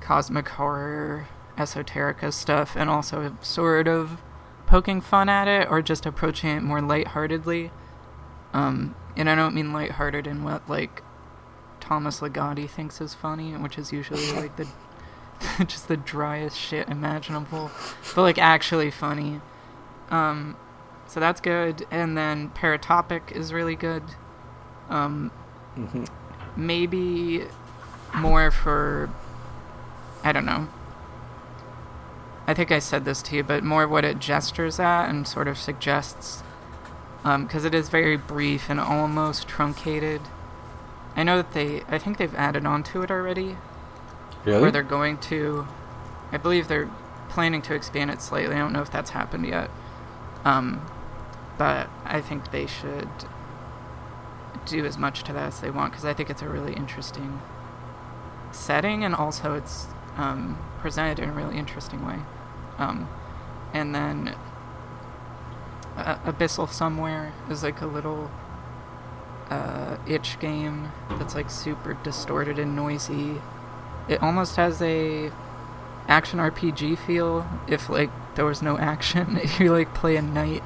cosmic 0.00 0.48
horror 0.48 1.28
esoterica 1.58 2.32
stuff 2.32 2.74
and 2.76 2.88
also 2.88 3.36
sort 3.40 3.88
of 3.88 4.20
poking 4.66 5.00
fun 5.00 5.28
at 5.28 5.48
it 5.48 5.68
or 5.70 5.82
just 5.82 6.06
approaching 6.06 6.50
it 6.50 6.62
more 6.62 6.80
lightheartedly. 6.80 7.70
Um, 8.52 8.94
and 9.16 9.28
I 9.28 9.34
don't 9.34 9.54
mean 9.54 9.72
lighthearted 9.72 10.26
in 10.26 10.42
what 10.42 10.68
like 10.68 11.02
Thomas 11.80 12.20
Ligotti 12.20 12.68
thinks 12.68 13.00
is 13.00 13.14
funny, 13.14 13.52
which 13.52 13.78
is 13.78 13.92
usually 13.92 14.32
like 14.40 14.56
the 14.56 14.68
just 15.66 15.88
the 15.88 15.96
driest 15.96 16.58
shit 16.58 16.88
imaginable, 16.88 17.70
but 18.14 18.22
like 18.22 18.38
actually 18.38 18.90
funny. 18.90 19.40
Um, 20.10 20.56
so 21.06 21.20
that's 21.20 21.40
good. 21.40 21.86
And 21.90 22.16
then 22.16 22.50
Paratopic 22.50 23.32
is 23.32 23.52
really 23.52 23.76
good. 23.76 24.02
Um, 24.88 25.30
hmm 25.74 26.04
maybe 26.58 27.44
more 28.14 28.50
for 28.50 29.08
I 30.24 30.32
don't 30.32 30.44
know. 30.44 30.68
I 32.48 32.54
think 32.54 32.72
I 32.72 32.78
said 32.78 33.04
this 33.04 33.20
to 33.24 33.36
you, 33.36 33.42
but 33.44 33.62
more 33.62 33.86
what 33.86 34.06
it 34.06 34.18
gestures 34.18 34.80
at 34.80 35.10
and 35.10 35.28
sort 35.28 35.48
of 35.48 35.58
suggests, 35.58 36.42
because 37.22 37.66
it 37.66 37.74
is 37.74 37.90
very 37.90 38.16
brief 38.16 38.70
and 38.70 38.80
almost 38.80 39.46
truncated. 39.46 40.22
I 41.14 41.24
know 41.24 41.36
that 41.36 41.52
they, 41.52 41.82
I 41.88 41.98
think 41.98 42.16
they've 42.16 42.34
added 42.34 42.64
on 42.64 42.82
to 42.84 43.02
it 43.02 43.10
already, 43.10 43.58
Really? 44.46 44.66
or 44.66 44.70
they're 44.70 44.82
going 44.82 45.18
to. 45.18 45.68
I 46.32 46.38
believe 46.38 46.68
they're 46.68 46.90
planning 47.28 47.60
to 47.62 47.74
expand 47.74 48.10
it 48.10 48.22
slightly. 48.22 48.54
I 48.54 48.58
don't 48.58 48.72
know 48.72 48.80
if 48.80 48.90
that's 48.90 49.10
happened 49.10 49.46
yet. 49.46 49.70
Um, 50.46 50.86
but 51.58 51.90
I 52.06 52.22
think 52.22 52.50
they 52.50 52.66
should 52.66 53.10
do 54.64 54.86
as 54.86 54.96
much 54.96 55.22
to 55.24 55.34
that 55.34 55.48
as 55.48 55.60
they 55.60 55.70
want 55.70 55.92
because 55.92 56.06
I 56.06 56.14
think 56.14 56.30
it's 56.30 56.40
a 56.40 56.48
really 56.48 56.72
interesting 56.72 57.42
setting 58.52 59.04
and 59.04 59.14
also 59.14 59.54
it's 59.54 59.88
um, 60.16 60.58
presented 60.80 61.22
in 61.22 61.28
a 61.28 61.32
really 61.32 61.58
interesting 61.58 62.06
way. 62.06 62.20
Um, 62.78 63.08
and 63.72 63.94
then 63.94 64.34
uh, 65.96 66.16
Abyssal 66.24 66.70
Somewhere 66.70 67.32
is 67.50 67.62
like 67.62 67.80
a 67.80 67.86
little 67.86 68.30
uh, 69.50 69.96
itch 70.06 70.38
game 70.38 70.92
that's 71.10 71.34
like 71.34 71.50
super 71.50 71.94
distorted 72.02 72.58
and 72.58 72.76
noisy. 72.76 73.40
It 74.08 74.22
almost 74.22 74.56
has 74.56 74.80
a 74.80 75.30
action 76.06 76.38
RPG 76.38 76.98
feel 76.98 77.46
if 77.66 77.90
like 77.90 78.10
there 78.36 78.44
was 78.44 78.62
no 78.62 78.78
action. 78.78 79.40
you 79.58 79.72
like 79.72 79.94
play 79.94 80.16
a 80.16 80.22
knight 80.22 80.62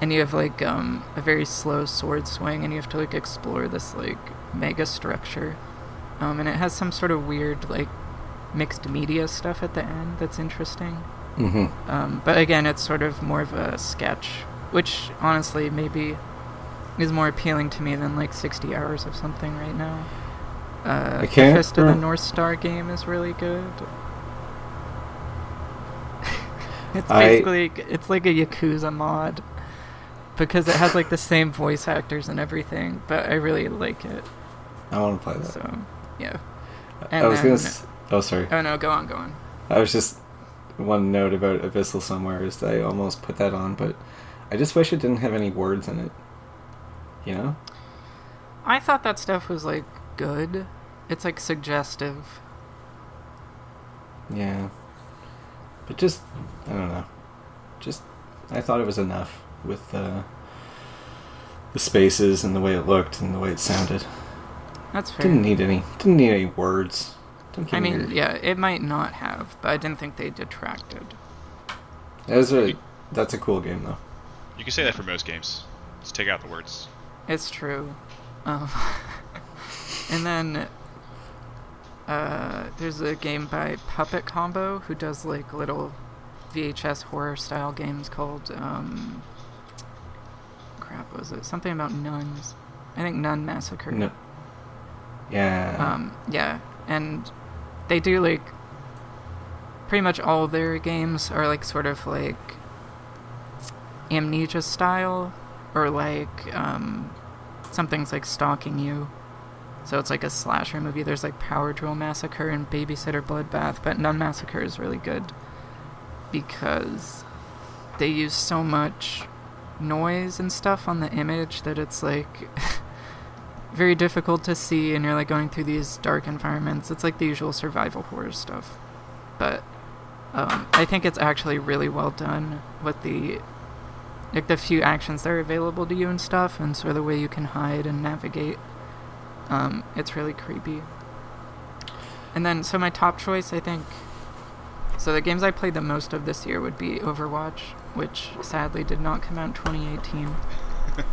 and 0.00 0.12
you 0.12 0.20
have 0.20 0.32
like 0.32 0.62
um, 0.62 1.04
a 1.16 1.20
very 1.20 1.44
slow 1.44 1.84
sword 1.84 2.26
swing 2.26 2.64
and 2.64 2.72
you 2.72 2.80
have 2.80 2.88
to 2.90 2.96
like 2.96 3.14
explore 3.14 3.68
this 3.68 3.94
like 3.94 4.18
mega 4.54 4.86
structure. 4.86 5.56
Um, 6.20 6.40
and 6.40 6.48
it 6.48 6.56
has 6.56 6.72
some 6.72 6.90
sort 6.90 7.10
of 7.10 7.26
weird 7.26 7.68
like 7.68 7.88
mixed 8.54 8.88
media 8.88 9.28
stuff 9.28 9.62
at 9.62 9.74
the 9.74 9.84
end 9.84 10.18
that's 10.18 10.38
interesting. 10.38 11.04
Hmm 11.38 11.66
Um, 11.88 12.22
but 12.24 12.36
again, 12.38 12.66
it's 12.66 12.82
sort 12.82 13.02
of 13.02 13.22
more 13.22 13.40
of 13.40 13.52
a 13.52 13.78
sketch, 13.78 14.28
which 14.70 15.10
honestly 15.20 15.70
maybe 15.70 16.16
is 16.98 17.12
more 17.12 17.28
appealing 17.28 17.70
to 17.70 17.82
me 17.82 17.96
than 17.96 18.16
like 18.16 18.32
60 18.34 18.74
hours 18.74 19.06
of 19.06 19.14
something 19.16 19.56
right 19.56 19.74
now. 19.74 20.04
Uh, 20.84 21.18
I 21.22 21.26
can't 21.26 21.54
Fist 21.54 21.78
of 21.78 21.86
the 21.86 21.94
North 21.94 22.20
Star 22.20 22.56
game 22.56 22.90
is 22.90 23.06
really 23.06 23.32
good. 23.34 23.72
it's 26.94 27.10
I- 27.10 27.18
basically 27.18 27.72
it's 27.76 28.10
like 28.10 28.26
a 28.26 28.30
Yakuza 28.34 28.92
mod 28.92 29.42
because 30.36 30.68
it 30.68 30.76
has 30.76 30.94
like 30.94 31.08
the 31.10 31.16
same 31.16 31.52
voice 31.52 31.88
actors 31.88 32.28
and 32.28 32.38
everything. 32.40 33.02
But 33.08 33.28
I 33.28 33.34
really 33.34 33.68
like 33.68 34.04
it. 34.04 34.24
I 34.90 35.00
want 35.00 35.20
to 35.20 35.24
play 35.24 35.38
that. 35.38 35.46
So 35.52 35.78
yeah. 36.18 36.38
I 37.20 37.20
and 37.20 37.28
was 37.28 37.40
gonna. 37.40 37.54
S- 37.54 37.86
oh, 38.10 38.20
sorry. 38.20 38.48
Oh 38.50 38.60
no, 38.60 38.76
go 38.78 38.90
on, 38.90 39.06
go 39.06 39.14
on. 39.16 39.34
I 39.70 39.78
was 39.80 39.92
just 39.92 40.18
one 40.78 41.12
note 41.12 41.34
about 41.34 41.62
Abyssal 41.62 42.00
somewhere 42.00 42.44
is 42.44 42.56
that 42.58 42.74
I 42.74 42.80
almost 42.80 43.22
put 43.22 43.36
that 43.36 43.52
on, 43.52 43.74
but 43.74 43.96
I 44.50 44.56
just 44.56 44.74
wish 44.74 44.92
it 44.92 45.00
didn't 45.00 45.18
have 45.18 45.34
any 45.34 45.50
words 45.50 45.88
in 45.88 45.98
it. 45.98 46.12
You 47.24 47.34
know? 47.34 47.56
I 48.64 48.78
thought 48.80 49.02
that 49.02 49.18
stuff 49.18 49.48
was 49.48 49.64
like 49.64 49.84
good. 50.16 50.66
It's 51.08 51.24
like 51.24 51.40
suggestive. 51.40 52.40
Yeah. 54.32 54.68
But 55.86 55.96
just 55.96 56.20
I 56.66 56.72
don't 56.72 56.88
know. 56.88 57.04
Just 57.80 58.02
I 58.50 58.60
thought 58.60 58.80
it 58.80 58.86
was 58.86 58.98
enough 58.98 59.42
with 59.64 59.94
uh, 59.94 60.22
the 61.72 61.78
spaces 61.78 62.44
and 62.44 62.54
the 62.54 62.60
way 62.60 62.74
it 62.74 62.86
looked 62.86 63.20
and 63.20 63.34
the 63.34 63.38
way 63.38 63.50
it 63.50 63.58
sounded. 63.58 64.04
That's 64.92 65.10
fair. 65.10 65.26
Didn't 65.26 65.42
need 65.42 65.60
any. 65.60 65.82
Didn't 65.98 66.16
need 66.16 66.30
any 66.30 66.46
words. 66.46 67.14
Don't 67.58 67.64
give 67.64 67.74
I 67.74 67.80
me 67.80 67.90
mean, 67.90 68.00
your- 68.02 68.10
yeah, 68.10 68.32
it 68.34 68.56
might 68.56 68.82
not 68.82 69.14
have, 69.14 69.56
but 69.60 69.70
I 69.70 69.76
didn't 69.76 69.98
think 69.98 70.16
they 70.16 70.30
detracted. 70.30 71.04
That 72.26 72.36
was 72.36 72.52
a. 72.52 72.74
That's 73.10 73.34
a 73.34 73.38
cool 73.38 73.60
game 73.60 73.82
though. 73.84 73.96
You 74.58 74.64
can 74.64 74.70
say 74.72 74.84
that 74.84 74.94
for 74.94 75.02
most 75.02 75.24
games. 75.26 75.64
Just 76.02 76.14
take 76.14 76.28
out 76.28 76.40
the 76.40 76.46
words. 76.46 76.86
It's 77.26 77.50
true. 77.50 77.94
Um, 78.44 78.68
and 80.10 80.24
then 80.26 80.68
uh, 82.06 82.68
there's 82.78 83.00
a 83.00 83.14
game 83.14 83.46
by 83.46 83.76
Puppet 83.88 84.24
Combo 84.26 84.78
who 84.80 84.94
does 84.94 85.24
like 85.24 85.52
little 85.52 85.92
VHS 86.54 87.04
horror 87.04 87.36
style 87.36 87.72
games 87.72 88.08
called 88.08 88.50
um, 88.54 89.22
crap 90.80 91.12
was 91.16 91.32
it 91.32 91.44
something 91.44 91.72
about 91.72 91.92
nuns? 91.92 92.54
I 92.96 93.02
think 93.02 93.16
Nun 93.16 93.44
Massacre. 93.46 93.92
No. 93.92 94.10
Yeah. 95.30 95.76
Um, 95.78 96.16
yeah, 96.30 96.60
and 96.86 97.30
they 97.88 98.00
do 98.00 98.20
like 98.20 98.42
pretty 99.88 100.02
much 100.02 100.20
all 100.20 100.46
their 100.46 100.78
games 100.78 101.30
are 101.30 101.46
like 101.46 101.64
sort 101.64 101.86
of 101.86 102.06
like 102.06 102.36
amnesia 104.10 104.62
style 104.62 105.32
or 105.74 105.90
like 105.90 106.54
um, 106.54 107.14
something's 107.70 108.12
like 108.12 108.24
stalking 108.24 108.78
you. 108.78 109.08
So 109.84 109.98
it's 109.98 110.10
like 110.10 110.24
a 110.24 110.30
slasher 110.30 110.80
movie. 110.80 111.02
There's 111.02 111.24
like 111.24 111.38
Power 111.38 111.72
Drill 111.72 111.94
Massacre 111.94 112.50
and 112.50 112.68
Babysitter 112.68 113.22
Bloodbath, 113.22 113.82
but 113.82 113.98
Nun 113.98 114.18
Massacre 114.18 114.60
is 114.60 114.78
really 114.78 114.98
good 114.98 115.32
because 116.30 117.24
they 117.98 118.08
use 118.08 118.34
so 118.34 118.62
much 118.62 119.22
noise 119.80 120.38
and 120.38 120.52
stuff 120.52 120.88
on 120.88 121.00
the 121.00 121.10
image 121.12 121.62
that 121.62 121.78
it's 121.78 122.02
like 122.02 122.48
very 123.78 123.94
difficult 123.94 124.44
to 124.44 124.54
see 124.54 124.94
and 124.94 125.04
you're 125.04 125.14
like 125.14 125.28
going 125.28 125.48
through 125.48 125.64
these 125.64 125.96
dark 125.98 126.26
environments. 126.26 126.90
It's 126.90 127.04
like 127.04 127.18
the 127.18 127.26
usual 127.26 127.52
survival 127.52 128.02
horror 128.02 128.32
stuff. 128.32 128.76
But 129.38 129.62
um, 130.34 130.66
I 130.72 130.84
think 130.84 131.04
it's 131.04 131.18
actually 131.18 131.58
really 131.58 131.88
well 131.88 132.10
done 132.10 132.60
with 132.82 133.02
the 133.02 133.40
like 134.34 134.46
the 134.46 134.58
few 134.58 134.82
actions 134.82 135.22
that 135.22 135.30
are 135.30 135.40
available 135.40 135.86
to 135.86 135.94
you 135.94 136.08
and 136.10 136.20
stuff 136.20 136.60
and 136.60 136.76
sort 136.76 136.90
of 136.90 136.96
the 136.96 137.02
way 137.02 137.18
you 137.18 137.28
can 137.28 137.44
hide 137.44 137.86
and 137.86 138.02
navigate. 138.02 138.58
Um, 139.48 139.84
it's 139.96 140.14
really 140.14 140.34
creepy. 140.34 140.82
And 142.34 142.44
then 142.44 142.62
so 142.62 142.78
my 142.78 142.90
top 142.90 143.18
choice 143.18 143.52
I 143.54 143.60
think 143.60 143.86
so 144.98 145.12
the 145.12 145.20
games 145.20 145.44
I 145.44 145.52
played 145.52 145.74
the 145.74 145.80
most 145.80 146.12
of 146.12 146.26
this 146.26 146.44
year 146.44 146.60
would 146.60 146.76
be 146.76 146.98
Overwatch, 146.98 147.60
which 147.94 148.30
sadly 148.42 148.82
did 148.82 149.00
not 149.00 149.22
come 149.22 149.38
out 149.38 149.46
in 149.46 149.54
2018. 149.54 150.34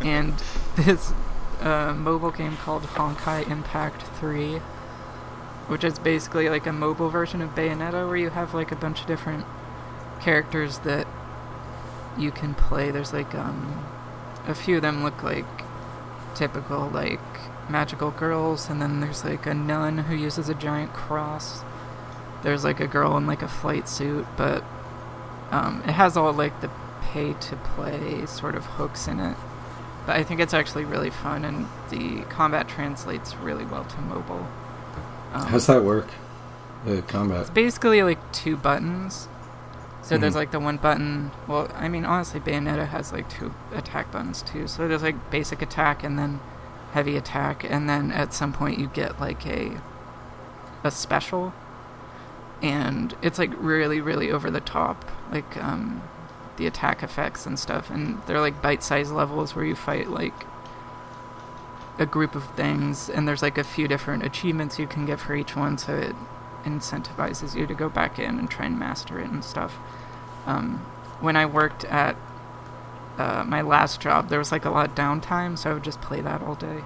and 0.00 0.34
this 0.76 1.12
uh, 1.60 1.94
mobile 1.94 2.30
game 2.30 2.56
called 2.56 2.82
Honkai 2.82 3.48
Impact 3.50 4.02
3, 4.02 4.58
which 5.68 5.84
is 5.84 5.98
basically 5.98 6.48
like 6.48 6.66
a 6.66 6.72
mobile 6.72 7.08
version 7.08 7.40
of 7.42 7.54
Bayonetta 7.54 8.06
where 8.06 8.16
you 8.16 8.30
have 8.30 8.54
like 8.54 8.72
a 8.72 8.76
bunch 8.76 9.00
of 9.00 9.06
different 9.06 9.44
characters 10.20 10.78
that 10.80 11.06
you 12.18 12.30
can 12.30 12.54
play. 12.54 12.90
There's 12.90 13.12
like 13.12 13.34
um, 13.34 13.84
a 14.46 14.54
few 14.54 14.76
of 14.76 14.82
them 14.82 15.02
look 15.02 15.22
like 15.22 15.46
typical 16.34 16.88
like 16.88 17.20
magical 17.68 18.10
girls, 18.10 18.68
and 18.68 18.80
then 18.80 19.00
there's 19.00 19.24
like 19.24 19.46
a 19.46 19.54
nun 19.54 19.98
who 19.98 20.14
uses 20.14 20.48
a 20.48 20.54
giant 20.54 20.92
cross. 20.92 21.62
There's 22.42 22.64
like 22.64 22.80
a 22.80 22.86
girl 22.86 23.16
in 23.16 23.26
like 23.26 23.42
a 23.42 23.48
flight 23.48 23.88
suit, 23.88 24.26
but 24.36 24.62
um, 25.50 25.82
it 25.86 25.92
has 25.92 26.16
all 26.16 26.32
like 26.32 26.60
the 26.60 26.70
pay 27.00 27.32
to 27.32 27.56
play 27.56 28.26
sort 28.26 28.54
of 28.54 28.66
hooks 28.66 29.08
in 29.08 29.20
it. 29.20 29.36
But 30.06 30.16
I 30.16 30.22
think 30.22 30.40
it's 30.40 30.54
actually 30.54 30.84
really 30.84 31.10
fun, 31.10 31.44
and 31.44 31.66
the 31.90 32.22
combat 32.28 32.68
translates 32.68 33.34
really 33.36 33.64
well 33.64 33.84
to 33.84 34.00
mobile. 34.02 34.46
Um, 35.34 35.46
How's 35.48 35.66
that 35.66 35.82
work? 35.82 36.06
The 36.84 37.02
combat. 37.02 37.40
It's 37.42 37.50
basically 37.50 38.02
like 38.02 38.32
two 38.32 38.56
buttons. 38.56 39.28
So 40.02 40.16
there's 40.16 40.34
Mhm. 40.34 40.36
like 40.36 40.50
the 40.52 40.60
one 40.60 40.76
button. 40.76 41.32
Well, 41.48 41.66
I 41.76 41.88
mean, 41.88 42.04
honestly, 42.04 42.38
Bayonetta 42.38 42.86
has 42.88 43.12
like 43.12 43.28
two 43.28 43.52
attack 43.74 44.12
buttons 44.12 44.40
too. 44.42 44.68
So 44.68 44.86
there's 44.86 45.02
like 45.02 45.30
basic 45.30 45.60
attack 45.60 46.04
and 46.04 46.16
then 46.16 46.38
heavy 46.92 47.16
attack, 47.16 47.64
and 47.68 47.88
then 47.88 48.12
at 48.12 48.32
some 48.32 48.52
point 48.52 48.78
you 48.78 48.86
get 48.86 49.20
like 49.20 49.44
a 49.46 49.72
a 50.84 50.90
special, 50.92 51.52
and 52.62 53.16
it's 53.22 53.38
like 53.40 53.50
really, 53.58 54.00
really 54.00 54.30
over 54.30 54.50
the 54.50 54.60
top, 54.60 55.04
like 55.32 55.56
um, 55.56 56.02
the 56.56 56.66
attack 56.66 57.02
effects 57.02 57.46
and 57.46 57.58
stuff. 57.58 57.90
And 57.90 58.20
they're 58.26 58.40
like 58.40 58.62
bite-sized 58.62 59.12
levels 59.12 59.54
where 59.54 59.64
you 59.64 59.74
fight 59.74 60.08
like 60.08 60.46
a 61.98 62.06
group 62.06 62.34
of 62.34 62.44
things, 62.50 63.08
and 63.08 63.26
there's 63.26 63.42
like 63.42 63.56
a 63.58 63.64
few 63.64 63.88
different 63.88 64.24
achievements 64.24 64.78
you 64.78 64.86
can 64.86 65.06
get 65.06 65.18
for 65.20 65.34
each 65.34 65.56
one. 65.56 65.78
So 65.78 65.94
it 65.94 66.14
incentivizes 66.64 67.54
you 67.54 67.66
to 67.66 67.74
go 67.74 67.88
back 67.88 68.18
in 68.18 68.38
and 68.38 68.50
try 68.50 68.66
and 68.66 68.78
master 68.78 69.18
it 69.20 69.30
and 69.30 69.44
stuff. 69.44 69.74
Um, 70.46 70.84
when 71.20 71.36
I 71.36 71.46
worked 71.46 71.84
at 71.86 72.16
uh, 73.18 73.44
my 73.46 73.62
last 73.62 74.00
job, 74.00 74.28
there 74.28 74.38
was 74.38 74.52
like 74.52 74.64
a 74.64 74.70
lot 74.70 74.90
of 74.90 74.94
downtime, 74.94 75.56
so 75.56 75.70
I 75.70 75.74
would 75.74 75.84
just 75.84 76.00
play 76.00 76.20
that 76.20 76.42
all 76.42 76.54
day. 76.54 76.84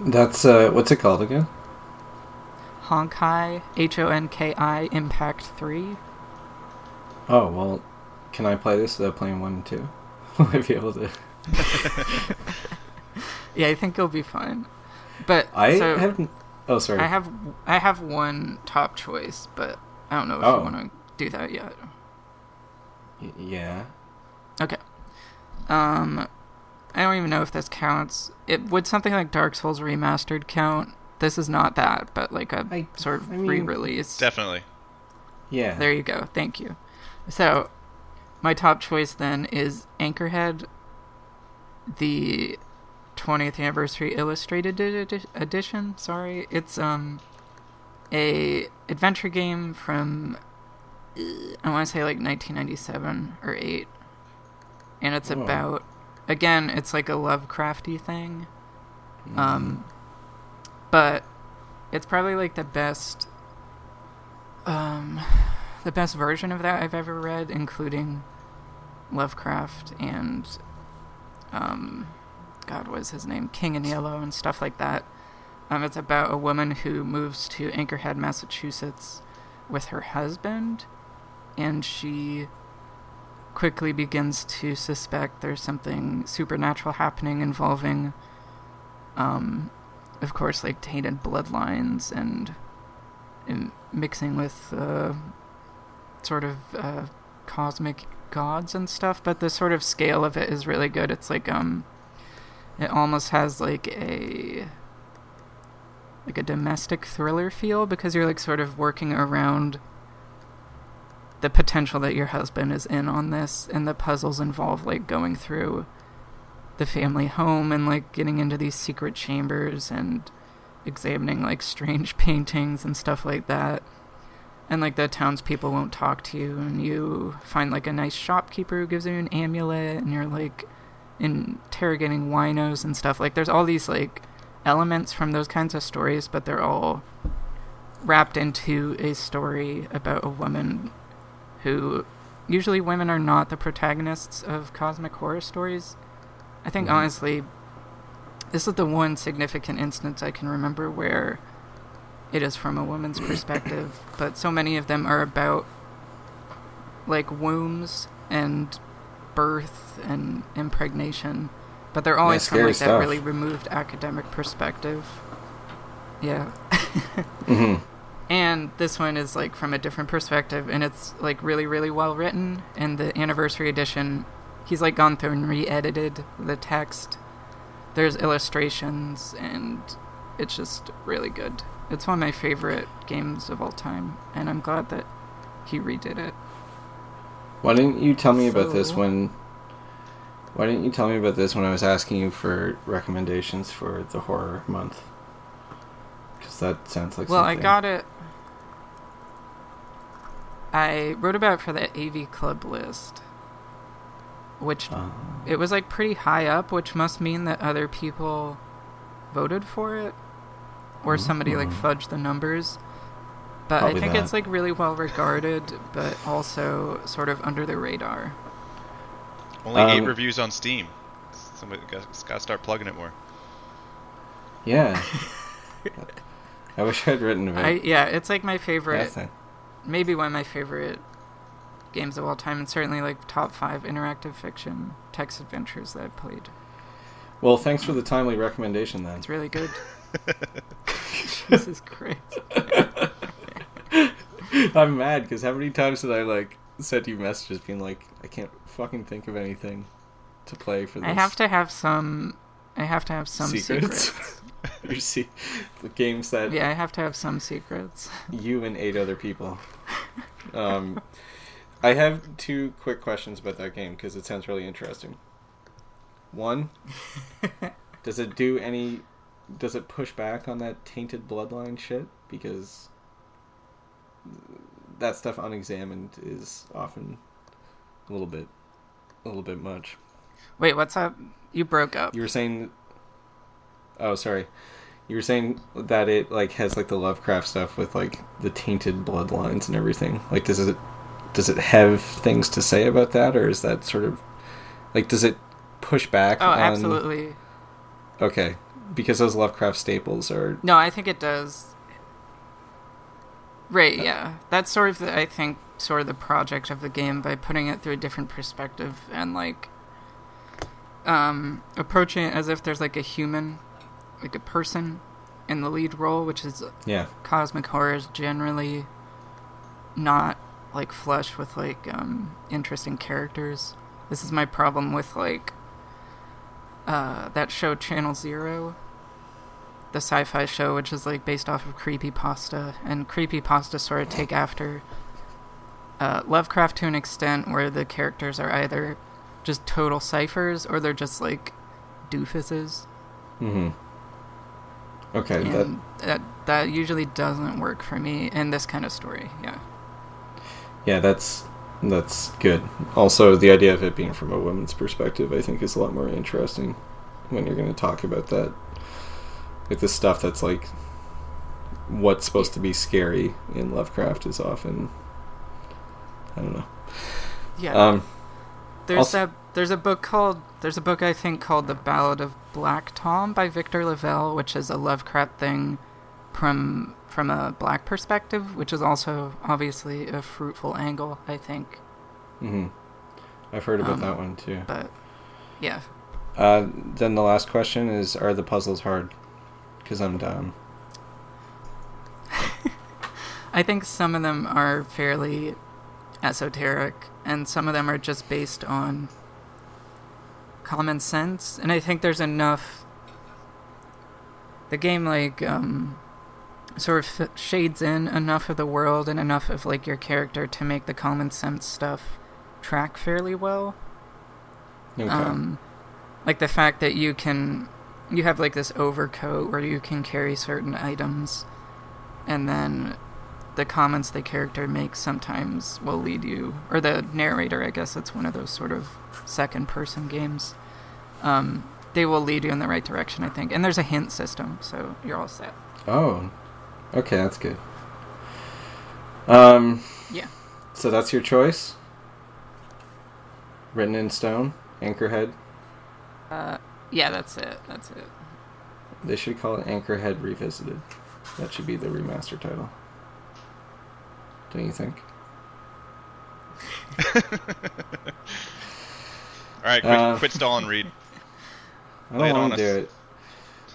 That's 0.00 0.44
uh, 0.44 0.70
what's 0.70 0.90
it 0.90 0.96
called 0.96 1.22
again? 1.22 1.48
Honkai, 2.84 3.62
H 3.76 3.98
O 3.98 4.08
N 4.08 4.28
K 4.28 4.54
I, 4.54 4.88
Impact 4.92 5.44
3. 5.44 5.96
Oh 7.28 7.48
well, 7.48 7.82
can 8.32 8.46
I 8.46 8.56
play 8.56 8.76
this 8.76 8.98
without 8.98 9.16
playing 9.16 9.40
one 9.40 9.52
and 9.54 9.66
two? 9.66 9.88
Will 10.38 10.46
I 10.52 10.58
be 10.58 10.74
able 10.74 10.92
to? 10.94 11.10
Yeah, 13.54 13.68
I 13.68 13.74
think 13.74 13.98
it'll 13.98 14.06
be 14.08 14.22
fine. 14.22 14.66
But 15.26 15.48
I 15.52 15.78
so 15.78 15.96
haven't. 15.96 16.30
Oh, 16.68 16.78
sorry. 16.78 17.00
I 17.00 17.06
have 17.08 17.28
I 17.66 17.78
have 17.78 18.00
one 18.00 18.58
top 18.66 18.94
choice, 18.94 19.48
but 19.56 19.80
I 20.10 20.18
don't 20.18 20.28
know 20.28 20.38
if 20.38 20.44
Oh. 20.44 20.58
you 20.58 20.62
want 20.62 20.76
to 20.76 20.90
do 21.16 21.28
that 21.30 21.50
yet. 21.50 21.72
Y- 23.20 23.32
yeah. 23.36 23.86
Okay. 24.60 24.76
Um, 25.68 26.28
I 26.94 27.02
don't 27.02 27.16
even 27.16 27.30
know 27.30 27.42
if 27.42 27.50
this 27.50 27.68
counts. 27.68 28.30
It 28.46 28.64
would 28.66 28.86
something 28.86 29.12
like 29.12 29.32
Dark 29.32 29.56
Souls 29.56 29.80
Remastered 29.80 30.46
count? 30.46 30.90
This 31.18 31.36
is 31.36 31.48
not 31.48 31.74
that, 31.74 32.10
but 32.14 32.30
like 32.32 32.52
a 32.52 32.64
I- 32.70 32.86
sort 32.96 33.22
of 33.22 33.32
I 33.32 33.36
mean- 33.38 33.46
re-release. 33.66 34.16
Definitely. 34.18 34.62
Yeah. 35.50 35.74
There 35.76 35.92
you 35.92 36.04
go. 36.04 36.28
Thank 36.32 36.60
you. 36.60 36.76
So, 37.28 37.70
my 38.42 38.54
top 38.54 38.80
choice 38.80 39.12
then 39.12 39.46
is 39.46 39.86
Anchorhead, 40.00 40.64
the 41.98 42.58
20th 43.16 43.58
anniversary 43.58 44.14
illustrated 44.14 44.80
edi- 44.80 45.24
edition. 45.34 45.96
Sorry, 45.98 46.46
it's 46.50 46.78
um 46.78 47.20
a 48.12 48.68
adventure 48.88 49.28
game 49.28 49.74
from 49.74 50.38
uh, 51.18 51.22
I 51.64 51.70
want 51.70 51.86
to 51.86 51.92
say 51.92 52.04
like 52.04 52.18
1997 52.18 53.38
or 53.42 53.56
8, 53.56 53.88
and 55.02 55.14
it's 55.14 55.30
Whoa. 55.30 55.42
about 55.42 55.84
again 56.28 56.70
it's 56.70 56.94
like 56.94 57.08
a 57.08 57.12
Lovecrafty 57.12 58.00
thing. 58.00 58.46
Mm-hmm. 59.26 59.38
Um, 59.38 59.84
but 60.90 61.24
it's 61.92 62.06
probably 62.06 62.34
like 62.34 62.54
the 62.54 62.64
best, 62.64 63.28
um, 64.64 65.20
the 65.84 65.92
best 65.92 66.14
version 66.14 66.52
of 66.52 66.62
that 66.62 66.82
I've 66.82 66.94
ever 66.94 67.20
read, 67.20 67.50
including 67.50 68.22
Lovecraft 69.12 69.92
and, 70.00 70.46
um, 71.52 72.08
God, 72.66 72.88
was 72.88 73.10
his 73.10 73.26
name? 73.26 73.48
King 73.48 73.74
in 73.74 73.84
Yellow 73.84 74.20
and 74.20 74.32
stuff 74.32 74.60
like 74.60 74.78
that. 74.78 75.04
Um, 75.70 75.84
it's 75.84 75.96
about 75.96 76.32
a 76.32 76.36
woman 76.36 76.72
who 76.72 77.04
moves 77.04 77.48
to 77.50 77.70
Anchorhead, 77.70 78.16
Massachusetts, 78.16 79.22
with 79.68 79.86
her 79.86 80.00
husband, 80.00 80.86
and 81.56 81.84
she 81.84 82.48
quickly 83.54 83.92
begins 83.92 84.44
to 84.44 84.74
suspect 84.74 85.40
there's 85.40 85.60
something 85.60 86.24
supernatural 86.26 86.94
happening 86.94 87.40
involving 87.40 88.12
um, 89.18 89.70
of 90.22 90.32
course, 90.32 90.64
like 90.64 90.80
tainted 90.80 91.22
bloodlines 91.22 92.12
and, 92.12 92.54
and 93.46 93.72
mixing 93.92 94.36
with 94.36 94.72
uh, 94.76 95.12
sort 96.22 96.44
of 96.44 96.56
uh, 96.74 97.06
cosmic 97.46 98.04
gods 98.30 98.74
and 98.74 98.88
stuff. 98.88 99.22
But 99.22 99.40
the 99.40 99.50
sort 99.50 99.72
of 99.72 99.82
scale 99.82 100.24
of 100.24 100.36
it 100.36 100.50
is 100.50 100.66
really 100.66 100.88
good. 100.88 101.10
It's 101.10 101.30
like 101.30 101.48
um, 101.48 101.84
it 102.78 102.90
almost 102.90 103.30
has 103.30 103.60
like 103.60 103.88
a 103.88 104.68
like 106.26 106.38
a 106.38 106.42
domestic 106.42 107.06
thriller 107.06 107.50
feel 107.50 107.86
because 107.86 108.14
you're 108.14 108.26
like 108.26 108.38
sort 108.38 108.60
of 108.60 108.78
working 108.78 109.12
around 109.12 109.80
the 111.40 111.48
potential 111.48 111.98
that 112.00 112.14
your 112.14 112.26
husband 112.26 112.72
is 112.72 112.84
in 112.86 113.08
on 113.08 113.30
this 113.30 113.68
and 113.72 113.88
the 113.88 113.94
puzzles 113.94 114.38
involve 114.38 114.84
like 114.84 115.06
going 115.06 115.34
through 115.34 115.86
the 116.76 116.86
family 116.86 117.26
home 117.26 117.72
and 117.72 117.86
like 117.86 118.12
getting 118.12 118.38
into 118.38 118.58
these 118.58 118.74
secret 118.74 119.14
chambers 119.14 119.90
and 119.90 120.30
examining 120.84 121.42
like 121.42 121.62
strange 121.62 122.16
paintings 122.18 122.84
and 122.84 122.96
stuff 122.96 123.24
like 123.24 123.46
that. 123.46 123.82
And 124.70 124.80
like 124.82 124.96
the 124.96 125.08
townspeople 125.08 125.70
won't 125.70 125.92
talk 125.92 126.22
to 126.24 126.38
you, 126.38 126.58
and 126.58 126.84
you 126.84 127.36
find 127.42 127.70
like 127.70 127.86
a 127.86 127.92
nice 127.92 128.14
shopkeeper 128.14 128.80
who 128.80 128.86
gives 128.86 129.06
you 129.06 129.14
an 129.14 129.28
amulet, 129.28 129.96
and 129.96 130.12
you're 130.12 130.26
like 130.26 130.68
interrogating 131.18 132.30
winos 132.30 132.84
and 132.84 132.96
stuff. 132.96 133.18
Like 133.18 133.34
there's 133.34 133.48
all 133.48 133.64
these 133.64 133.88
like 133.88 134.22
elements 134.64 135.12
from 135.12 135.32
those 135.32 135.48
kinds 135.48 135.74
of 135.74 135.82
stories, 135.82 136.28
but 136.28 136.44
they're 136.44 136.62
all 136.62 137.02
wrapped 138.04 138.36
into 138.36 138.94
a 138.98 139.14
story 139.14 139.88
about 139.90 140.24
a 140.24 140.28
woman 140.28 140.90
who 141.62 142.04
usually 142.46 142.80
women 142.80 143.10
are 143.10 143.18
not 143.18 143.48
the 143.48 143.56
protagonists 143.56 144.42
of 144.42 144.72
cosmic 144.72 145.12
horror 145.14 145.40
stories. 145.40 145.96
I 146.64 146.70
think 146.70 146.88
Mhm. 146.88 146.92
honestly, 146.92 147.44
this 148.52 148.68
is 148.68 148.74
the 148.74 148.86
one 148.86 149.16
significant 149.16 149.78
instance 149.80 150.22
I 150.22 150.30
can 150.30 150.48
remember 150.48 150.90
where 150.90 151.38
it 152.32 152.42
is 152.42 152.56
from 152.56 152.76
a 152.76 152.84
woman's 152.84 153.20
perspective, 153.20 153.98
but 154.18 154.36
so 154.36 154.50
many 154.50 154.76
of 154.76 154.86
them 154.86 155.06
are 155.06 155.22
about 155.22 155.66
like 157.06 157.30
wombs 157.30 158.08
and 158.28 158.78
birth 159.34 159.98
and 160.04 160.42
impregnation, 160.54 161.48
but 161.92 162.04
they're 162.04 162.18
always 162.18 162.46
from 162.46 162.56
scary 162.56 162.72
like 162.72 162.78
that 162.78 162.98
really 162.98 163.18
removed 163.18 163.68
academic 163.70 164.30
perspective. 164.30 165.06
Yeah. 166.20 166.46
hmm 167.46 167.76
And 168.28 168.70
this 168.76 168.98
one 168.98 169.16
is 169.16 169.34
like 169.34 169.56
from 169.56 169.72
a 169.72 169.78
different 169.78 170.10
perspective, 170.10 170.68
and 170.68 170.84
it's 170.84 171.14
like 171.20 171.42
really, 171.42 171.66
really 171.66 171.90
well 171.90 172.14
written. 172.14 172.62
And 172.76 172.98
the 172.98 173.16
anniversary 173.18 173.70
edition, 173.70 174.26
he's 174.66 174.82
like 174.82 174.94
gone 174.94 175.16
through 175.16 175.32
and 175.32 175.48
re-edited 175.48 176.24
the 176.38 176.56
text. 176.56 177.16
There's 177.94 178.16
illustrations, 178.16 179.34
and 179.38 179.80
it's 180.38 180.56
just 180.56 180.90
really 181.06 181.30
good. 181.30 181.62
It's 181.90 182.06
one 182.06 182.18
of 182.18 182.20
my 182.20 182.32
favorite 182.32 182.88
games 183.06 183.48
of 183.48 183.62
all 183.62 183.72
time, 183.72 184.18
and 184.34 184.48
I'm 184.50 184.60
glad 184.60 184.90
that 184.90 185.06
he 185.64 185.78
redid 185.80 186.18
it. 186.18 186.34
Why 187.62 187.74
didn't 187.74 188.02
you 188.02 188.14
tell 188.14 188.32
me 188.32 188.48
about 188.48 188.72
this 188.72 188.92
when? 188.94 189.28
Why 190.54 190.66
didn't 190.66 190.84
you 190.84 190.90
tell 190.90 191.08
me 191.08 191.16
about 191.16 191.36
this 191.36 191.54
when 191.54 191.64
I 191.64 191.70
was 191.70 191.82
asking 191.82 192.18
you 192.18 192.30
for 192.30 192.78
recommendations 192.86 193.70
for 193.70 194.04
the 194.10 194.20
horror 194.20 194.64
month? 194.66 195.02
Because 196.38 196.58
that 196.60 196.88
sounds 196.88 197.18
like 197.18 197.28
something. 197.28 197.32
well, 197.34 197.44
something. 197.44 197.58
I 197.58 197.62
got 197.62 197.84
it. 197.84 198.04
I 200.72 201.12
wrote 201.18 201.34
about 201.34 201.54
it 201.54 201.62
for 201.62 201.72
the 201.72 201.88
AV 201.98 202.30
Club 202.30 202.64
list, 202.64 203.20
which 204.58 204.90
Uh, 204.92 205.08
it 205.46 205.58
was 205.58 205.72
like 205.72 205.88
pretty 205.88 206.14
high 206.14 206.46
up, 206.46 206.70
which 206.70 206.94
must 206.94 207.20
mean 207.20 207.44
that 207.44 207.60
other 207.60 207.88
people 207.88 208.58
voted 209.32 209.64
for 209.64 209.96
it, 209.96 210.14
or 211.04 211.16
somebody 211.18 211.56
like 211.56 211.68
Mhm. 211.70 211.80
fudged 211.80 212.08
the 212.08 212.18
numbers. 212.18 212.78
But 213.68 213.80
Probably 213.80 213.96
I 213.98 214.00
think 214.00 214.12
that. 214.14 214.22
it's 214.24 214.32
like 214.32 214.46
really 214.46 214.72
well 214.72 214.94
regarded, 214.94 215.78
but 215.92 216.16
also 216.26 217.00
sort 217.04 217.28
of 217.28 217.40
under 217.44 217.66
the 217.66 217.76
radar. 217.76 218.32
Only 219.64 219.82
eight 219.82 219.98
Um, 220.00 220.04
reviews 220.06 220.38
on 220.38 220.50
Steam. 220.50 220.88
Somebody 221.32 221.82
got, 221.90 222.10
to 222.12 222.40
start 222.40 222.62
plugging 222.62 222.86
it 222.86 222.94
more. 222.96 223.12
yeah. 224.64 225.02
I 226.78 226.82
wish 226.82 227.06
I'd 227.08 227.20
written 227.20 227.48
about 227.48 227.64
I 227.64 227.70
yeah, 227.82 228.04
it's 228.04 228.28
like 228.30 228.44
my 228.44 228.56
that 228.56 228.62
favorite, 228.62 229.10
thing. 229.10 229.28
maybe 229.84 230.14
one 230.14 230.26
of 230.26 230.32
my 230.32 230.44
favorite 230.44 231.00
games 231.92 232.16
of 232.16 232.24
all 232.24 232.36
time, 232.36 232.58
and 232.58 232.68
certainly 232.68 233.00
like 233.02 233.26
top 233.26 233.52
five 233.52 233.82
interactive 233.82 234.34
fiction 234.34 234.94
text 235.12 235.40
adventures 235.40 235.92
that 235.94 236.04
I've 236.04 236.16
played. 236.16 236.48
Well, 237.40 237.56
thanks 237.56 237.82
for 237.84 237.92
the 237.92 238.02
timely 238.02 238.36
recommendation 238.36 239.02
then. 239.04 239.18
It's 239.18 239.28
really 239.28 239.48
good. 239.48 239.70
Jesus 241.48 241.80
Christ. 241.80 242.18
I'm 244.74 244.96
mad 244.96 245.22
because 245.22 245.42
how 245.42 245.52
many 245.52 245.70
times 245.70 246.02
did 246.02 246.12
I 246.12 246.22
like 246.22 246.56
send 246.78 247.06
you 247.06 247.16
messages 247.16 247.58
being 247.60 247.80
like, 247.80 248.04
I 248.22 248.26
can't 248.26 248.50
fucking 248.66 249.04
think 249.04 249.28
of 249.28 249.36
anything 249.36 249.86
to 250.46 250.56
play 250.56 250.86
for 250.86 251.00
this. 251.00 251.08
I 251.08 251.12
have 251.12 251.36
to 251.36 251.48
have 251.48 251.70
some. 251.70 252.36
I 252.76 252.84
have 252.84 253.04
to 253.06 253.12
have 253.12 253.28
some 253.28 253.48
Secrets? 253.48 254.04
secrets. 254.06 254.34
You 254.88 255.00
see, 255.00 255.28
the 255.82 255.88
games 255.88 256.30
that 256.30 256.50
yeah, 256.50 256.68
I 256.68 256.72
have 256.72 256.90
to 256.92 257.00
have 257.00 257.14
some 257.14 257.38
secrets. 257.40 258.08
you 258.30 258.64
and 258.64 258.76
eight 258.76 258.96
other 258.96 259.14
people. 259.14 259.58
Um, 260.52 261.00
I 261.82 261.94
have 261.94 262.36
two 262.36 262.74
quick 262.80 263.00
questions 263.00 263.38
about 263.38 263.56
that 263.58 263.74
game 263.74 263.92
because 263.94 264.16
it 264.16 264.24
sounds 264.26 264.48
really 264.48 264.66
interesting. 264.66 265.16
One, 266.32 266.70
does 268.02 268.18
it 268.18 268.34
do 268.34 268.58
any? 268.58 269.00
Does 269.56 269.74
it 269.74 269.88
push 269.88 270.12
back 270.12 270.48
on 270.48 270.58
that 270.58 270.84
tainted 270.84 271.28
bloodline 271.28 271.78
shit? 271.78 272.06
Because 272.28 272.88
that 274.98 275.16
stuff 275.16 275.38
unexamined 275.38 276.10
is 276.22 276.66
often 276.74 277.18
a 278.08 278.12
little 278.12 278.26
bit, 278.26 278.46
a 279.24 279.28
little 279.28 279.42
bit 279.42 279.58
much. 279.58 279.96
Wait, 280.58 280.76
what's 280.76 280.96
up? 280.96 281.16
You 281.52 281.64
broke 281.64 281.96
up. 281.96 282.14
You 282.14 282.20
were 282.20 282.28
saying. 282.28 282.70
Oh, 283.98 284.14
sorry. 284.14 284.46
You 285.08 285.16
were 285.16 285.22
saying 285.22 285.60
that 285.74 286.08
it 286.08 286.30
like 286.30 286.52
has 286.52 286.76
like 286.76 286.88
the 286.88 286.98
Lovecraft 286.98 287.48
stuff 287.48 287.78
with 287.78 287.94
like 287.94 288.20
the 288.40 288.50
tainted 288.50 289.04
bloodlines 289.04 289.66
and 289.66 289.76
everything. 289.76 290.20
Like, 290.30 290.44
does 290.44 290.58
it 290.58 290.76
does 291.32 291.48
it 291.48 291.56
have 291.56 292.02
things 292.02 292.48
to 292.50 292.62
say 292.62 292.86
about 292.86 293.12
that, 293.12 293.36
or 293.36 293.48
is 293.48 293.62
that 293.62 293.84
sort 293.84 294.04
of 294.04 294.20
like 294.94 295.08
does 295.08 295.24
it 295.24 295.38
push 295.80 296.06
back? 296.06 296.38
Oh, 296.40 296.46
on... 296.46 296.58
absolutely. 296.58 297.34
Okay, 298.20 298.56
because 298.94 299.18
those 299.18 299.34
Lovecraft 299.34 299.76
staples 299.76 300.30
are 300.30 300.58
No, 300.62 300.76
I 300.76 300.90
think 300.90 301.08
it 301.08 301.20
does. 301.20 301.74
Right, 303.70 303.96
yeah. 303.98 304.36
That's 304.50 304.70
sort 304.70 304.88
of, 304.90 304.98
the, 304.98 305.16
I 305.16 305.26
think, 305.26 305.58
sort 305.76 306.00
of 306.00 306.06
the 306.06 306.14
project 306.14 306.70
of 306.70 306.80
the 306.80 306.88
game 306.88 307.20
by 307.20 307.36
putting 307.36 307.68
it 307.68 307.82
through 307.82 307.92
a 307.92 307.96
different 307.96 308.28
perspective 308.30 309.02
and, 309.12 309.34
like, 309.34 309.68
um, 311.04 311.62
approaching 311.76 312.24
it 312.24 312.34
as 312.34 312.48
if 312.48 312.62
there's, 312.62 312.80
like, 312.80 312.96
a 312.96 313.02
human, 313.02 313.58
like 314.22 314.34
a 314.34 314.40
person 314.40 315.00
in 315.48 315.60
the 315.60 315.70
lead 315.70 315.98
role, 315.98 316.24
which 316.26 316.44
is 316.44 316.62
yeah 316.84 317.06
cosmic 317.22 317.66
horror 317.68 317.94
is 317.94 318.06
generally 318.06 318.86
not, 319.96 320.38
like, 320.74 320.92
flush 320.92 321.36
with, 321.36 321.56
like, 321.56 321.92
um, 321.92 322.36
interesting 322.50 322.96
characters. 322.96 323.74
This 324.10 324.24
is 324.24 324.32
my 324.32 324.44
problem 324.44 324.92
with, 324.92 325.16
like, 325.16 325.52
uh, 326.88 327.28
that 327.28 327.52
show 327.52 327.76
Channel 327.76 328.14
Zero 328.14 328.74
the 329.92 329.98
sci-fi 329.98 330.44
show, 330.44 330.74
which 330.74 330.92
is 330.92 331.06
like 331.06 331.24
based 331.24 331.48
off 331.48 331.66
of 331.66 331.74
Creepy 331.74 332.10
Pasta, 332.10 332.74
and 332.84 333.08
Creepy 333.08 333.40
Pasta 333.40 333.78
sort 333.78 334.02
of 334.02 334.08
take 334.08 334.32
after 334.32 334.82
uh, 335.98 336.22
Lovecraft 336.26 336.76
to 336.78 336.86
an 336.86 336.94
extent, 336.94 337.48
where 337.48 337.70
the 337.70 337.84
characters 337.84 338.38
are 338.38 338.52
either 338.52 338.96
just 339.44 339.66
total 339.66 340.00
ciphers 340.00 340.66
or 340.66 340.78
they're 340.78 340.92
just 340.92 341.20
like 341.20 341.52
doofuses. 342.10 342.86
Mm-hmm. 343.40 343.68
Okay, 345.16 345.42
that 345.42 345.78
that 345.98 346.20
that 346.46 346.70
usually 346.70 347.06
doesn't 347.06 347.58
work 347.58 347.82
for 347.82 347.98
me 347.98 348.30
in 348.30 348.50
this 348.50 348.66
kind 348.66 348.84
of 348.84 348.92
story. 348.92 349.30
Yeah. 349.42 349.58
yeah, 350.84 351.00
that's 351.00 351.44
that's 351.82 352.30
good. 352.36 352.62
Also, 352.96 353.36
the 353.36 353.50
idea 353.50 353.72
of 353.72 353.82
it 353.82 353.94
being 353.96 354.12
from 354.12 354.32
a 354.32 354.38
woman's 354.38 354.74
perspective, 354.74 355.32
I 355.32 355.40
think, 355.42 355.62
is 355.62 355.76
a 355.76 355.80
lot 355.80 355.94
more 355.94 356.08
interesting 356.08 356.74
when 357.30 357.46
you're 357.46 357.56
going 357.56 357.68
to 357.68 357.78
talk 357.78 358.04
about 358.04 358.28
that. 358.28 358.52
Like 359.70 359.80
the 359.80 359.88
stuff 359.88 360.20
that's 360.22 360.42
like 360.42 360.66
what's 361.88 362.24
supposed 362.24 362.52
to 362.54 362.60
be 362.60 362.72
scary 362.72 363.34
in 363.54 363.74
Lovecraft 363.74 364.26
is 364.26 364.40
often 364.40 364.88
I 366.36 366.40
don't 366.42 366.52
know. 366.54 366.64
Yeah. 367.58 367.74
Um, 367.74 368.02
There's 368.86 368.98
Also- 368.98 369.24
a 369.24 369.30
there's 369.54 369.70
a 369.70 369.76
book 369.76 370.02
called 370.02 370.40
there's 370.60 370.76
a 370.76 370.80
book 370.80 371.02
I 371.02 371.12
think 371.12 371.40
called 371.40 371.66
The 371.66 371.74
Ballad 371.74 372.20
of 372.20 372.34
Black 372.52 372.92
Tom 372.94 373.32
by 373.32 373.48
Victor 373.48 373.84
LaValle, 373.84 374.34
which 374.34 374.54
is 374.56 374.70
a 374.70 374.76
Lovecraft 374.76 375.38
thing 375.38 375.78
from 376.32 376.94
from 377.08 377.30
a 377.30 377.54
black 377.58 377.84
perspective, 377.84 378.54
which 378.56 378.72
is 378.72 378.82
also 378.82 379.34
obviously 379.42 380.08
a 380.08 380.22
fruitful 380.22 380.76
angle, 380.76 381.18
I 381.26 381.36
think. 381.36 381.78
hmm 382.38 382.66
I've 383.52 383.64
heard 383.64 383.80
about 383.80 383.94
Um, 383.94 384.00
that 384.00 384.16
one 384.18 384.36
too. 384.36 384.62
But 384.66 384.90
yeah, 385.60 385.80
Uh, 386.36 386.66
then 386.74 387.14
the 387.14 387.22
last 387.22 387.48
question 387.50 387.88
is: 387.88 388.14
Are 388.14 388.34
the 388.34 388.42
puzzles 388.42 388.80
hard? 388.82 389.14
Because 389.78 390.00
I'm 390.00 390.18
dumb. 390.18 390.54
I 393.52 393.62
think 393.62 393.84
some 393.84 394.14
of 394.14 394.22
them 394.22 394.46
are 394.46 394.84
fairly 394.84 395.54
esoteric, 396.22 397.06
and 397.24 397.48
some 397.48 397.66
of 397.68 397.74
them 397.74 397.88
are 397.88 397.98
just 397.98 398.28
based 398.28 398.64
on 398.64 399.08
common 400.64 401.00
sense. 401.00 401.58
And 401.58 401.72
I 401.72 401.80
think 401.80 402.02
there's 402.02 402.20
enough. 402.20 402.84
The 404.70 404.76
game, 404.76 405.06
like, 405.06 405.40
um, 405.42 405.98
sort 406.78 407.20
of 407.20 407.30
shades 407.36 407.82
in 407.82 408.08
enough 408.08 408.48
of 408.48 408.56
the 408.56 408.66
world 408.66 409.08
and 409.08 409.18
enough 409.18 409.50
of, 409.50 409.66
like, 409.66 409.86
your 409.86 409.96
character 409.96 410.46
to 410.46 410.64
make 410.64 410.86
the 410.86 410.94
common 410.94 411.30
sense 411.30 411.66
stuff 411.66 412.18
track 412.62 412.96
fairly 412.96 413.34
well. 413.34 413.74
Okay. 414.98 415.08
Um, 415.08 415.58
like 416.26 416.38
the 416.38 416.48
fact 416.48 416.80
that 416.80 416.94
you 416.94 417.14
can, 417.14 417.68
you 418.10 418.22
have 418.24 418.38
like 418.38 418.54
this 418.54 418.72
overcoat 418.76 419.50
where 419.50 419.60
you 419.60 419.80
can 419.80 420.02
carry 420.02 420.34
certain 420.36 420.74
items, 420.74 421.44
and 422.26 422.48
then 422.48 422.96
the 423.56 423.64
comments 423.64 424.10
the 424.10 424.22
character 424.22 424.68
makes 424.68 424.98
sometimes 424.98 425.80
will 425.82 425.96
lead 425.96 426.24
you, 426.24 426.54
or 426.70 426.80
the 426.80 427.02
narrator, 427.12 427.64
I 427.64 427.70
guess 427.70 427.96
it's 427.96 428.14
one 428.14 428.26
of 428.26 428.34
those 428.34 428.50
sort 428.50 428.72
of 428.72 428.88
second 429.24 429.68
person 429.68 430.08
games. 430.08 430.54
Um, 431.22 431.68
they 431.94 432.04
will 432.04 432.20
lead 432.20 432.44
you 432.44 432.50
in 432.50 432.58
the 432.58 432.68
right 432.68 432.84
direction, 432.84 433.24
I 433.24 433.28
think. 433.28 433.50
And 433.50 433.64
there's 433.64 433.78
a 433.78 433.82
hint 433.82 434.12
system, 434.12 434.58
so 434.60 434.96
you're 435.04 435.16
all 435.16 435.28
set. 435.28 435.54
oh, 435.86 436.30
okay, 436.94 437.16
that's 437.16 437.38
good. 437.38 437.56
Um, 439.26 439.82
Yeah. 440.10 440.26
so 440.74 440.90
that's 440.90 441.12
your 441.12 441.22
choice. 441.22 441.74
Written 443.74 443.94
in 443.94 444.10
stone, 444.10 444.54
Anchorhead. 444.80 445.32
Uh, 446.30 446.58
yeah, 446.90 447.10
that's 447.10 447.36
it. 447.36 447.58
That's 447.68 447.90
it. 447.90 448.04
They 449.04 449.16
should 449.16 449.38
call 449.38 449.56
it 449.56 449.66
Anchorhead 449.66 450.22
Revisited. 450.22 450.80
That 451.38 451.52
should 451.52 451.66
be 451.66 451.76
the 451.76 451.88
remaster 451.88 452.40
title. 452.40 452.70
Don't 454.52 454.64
you 454.64 454.72
think? 454.72 454.96
All 459.58 459.64
right, 459.64 459.82
quit, 459.82 459.94
Uh, 459.98 460.16
quit 460.18 460.32
stalling, 460.32 460.66
Reid. 460.66 460.86
I 462.10 462.18
don't 462.18 462.32
want 462.32 462.54
to 462.54 462.56
do 462.56 462.88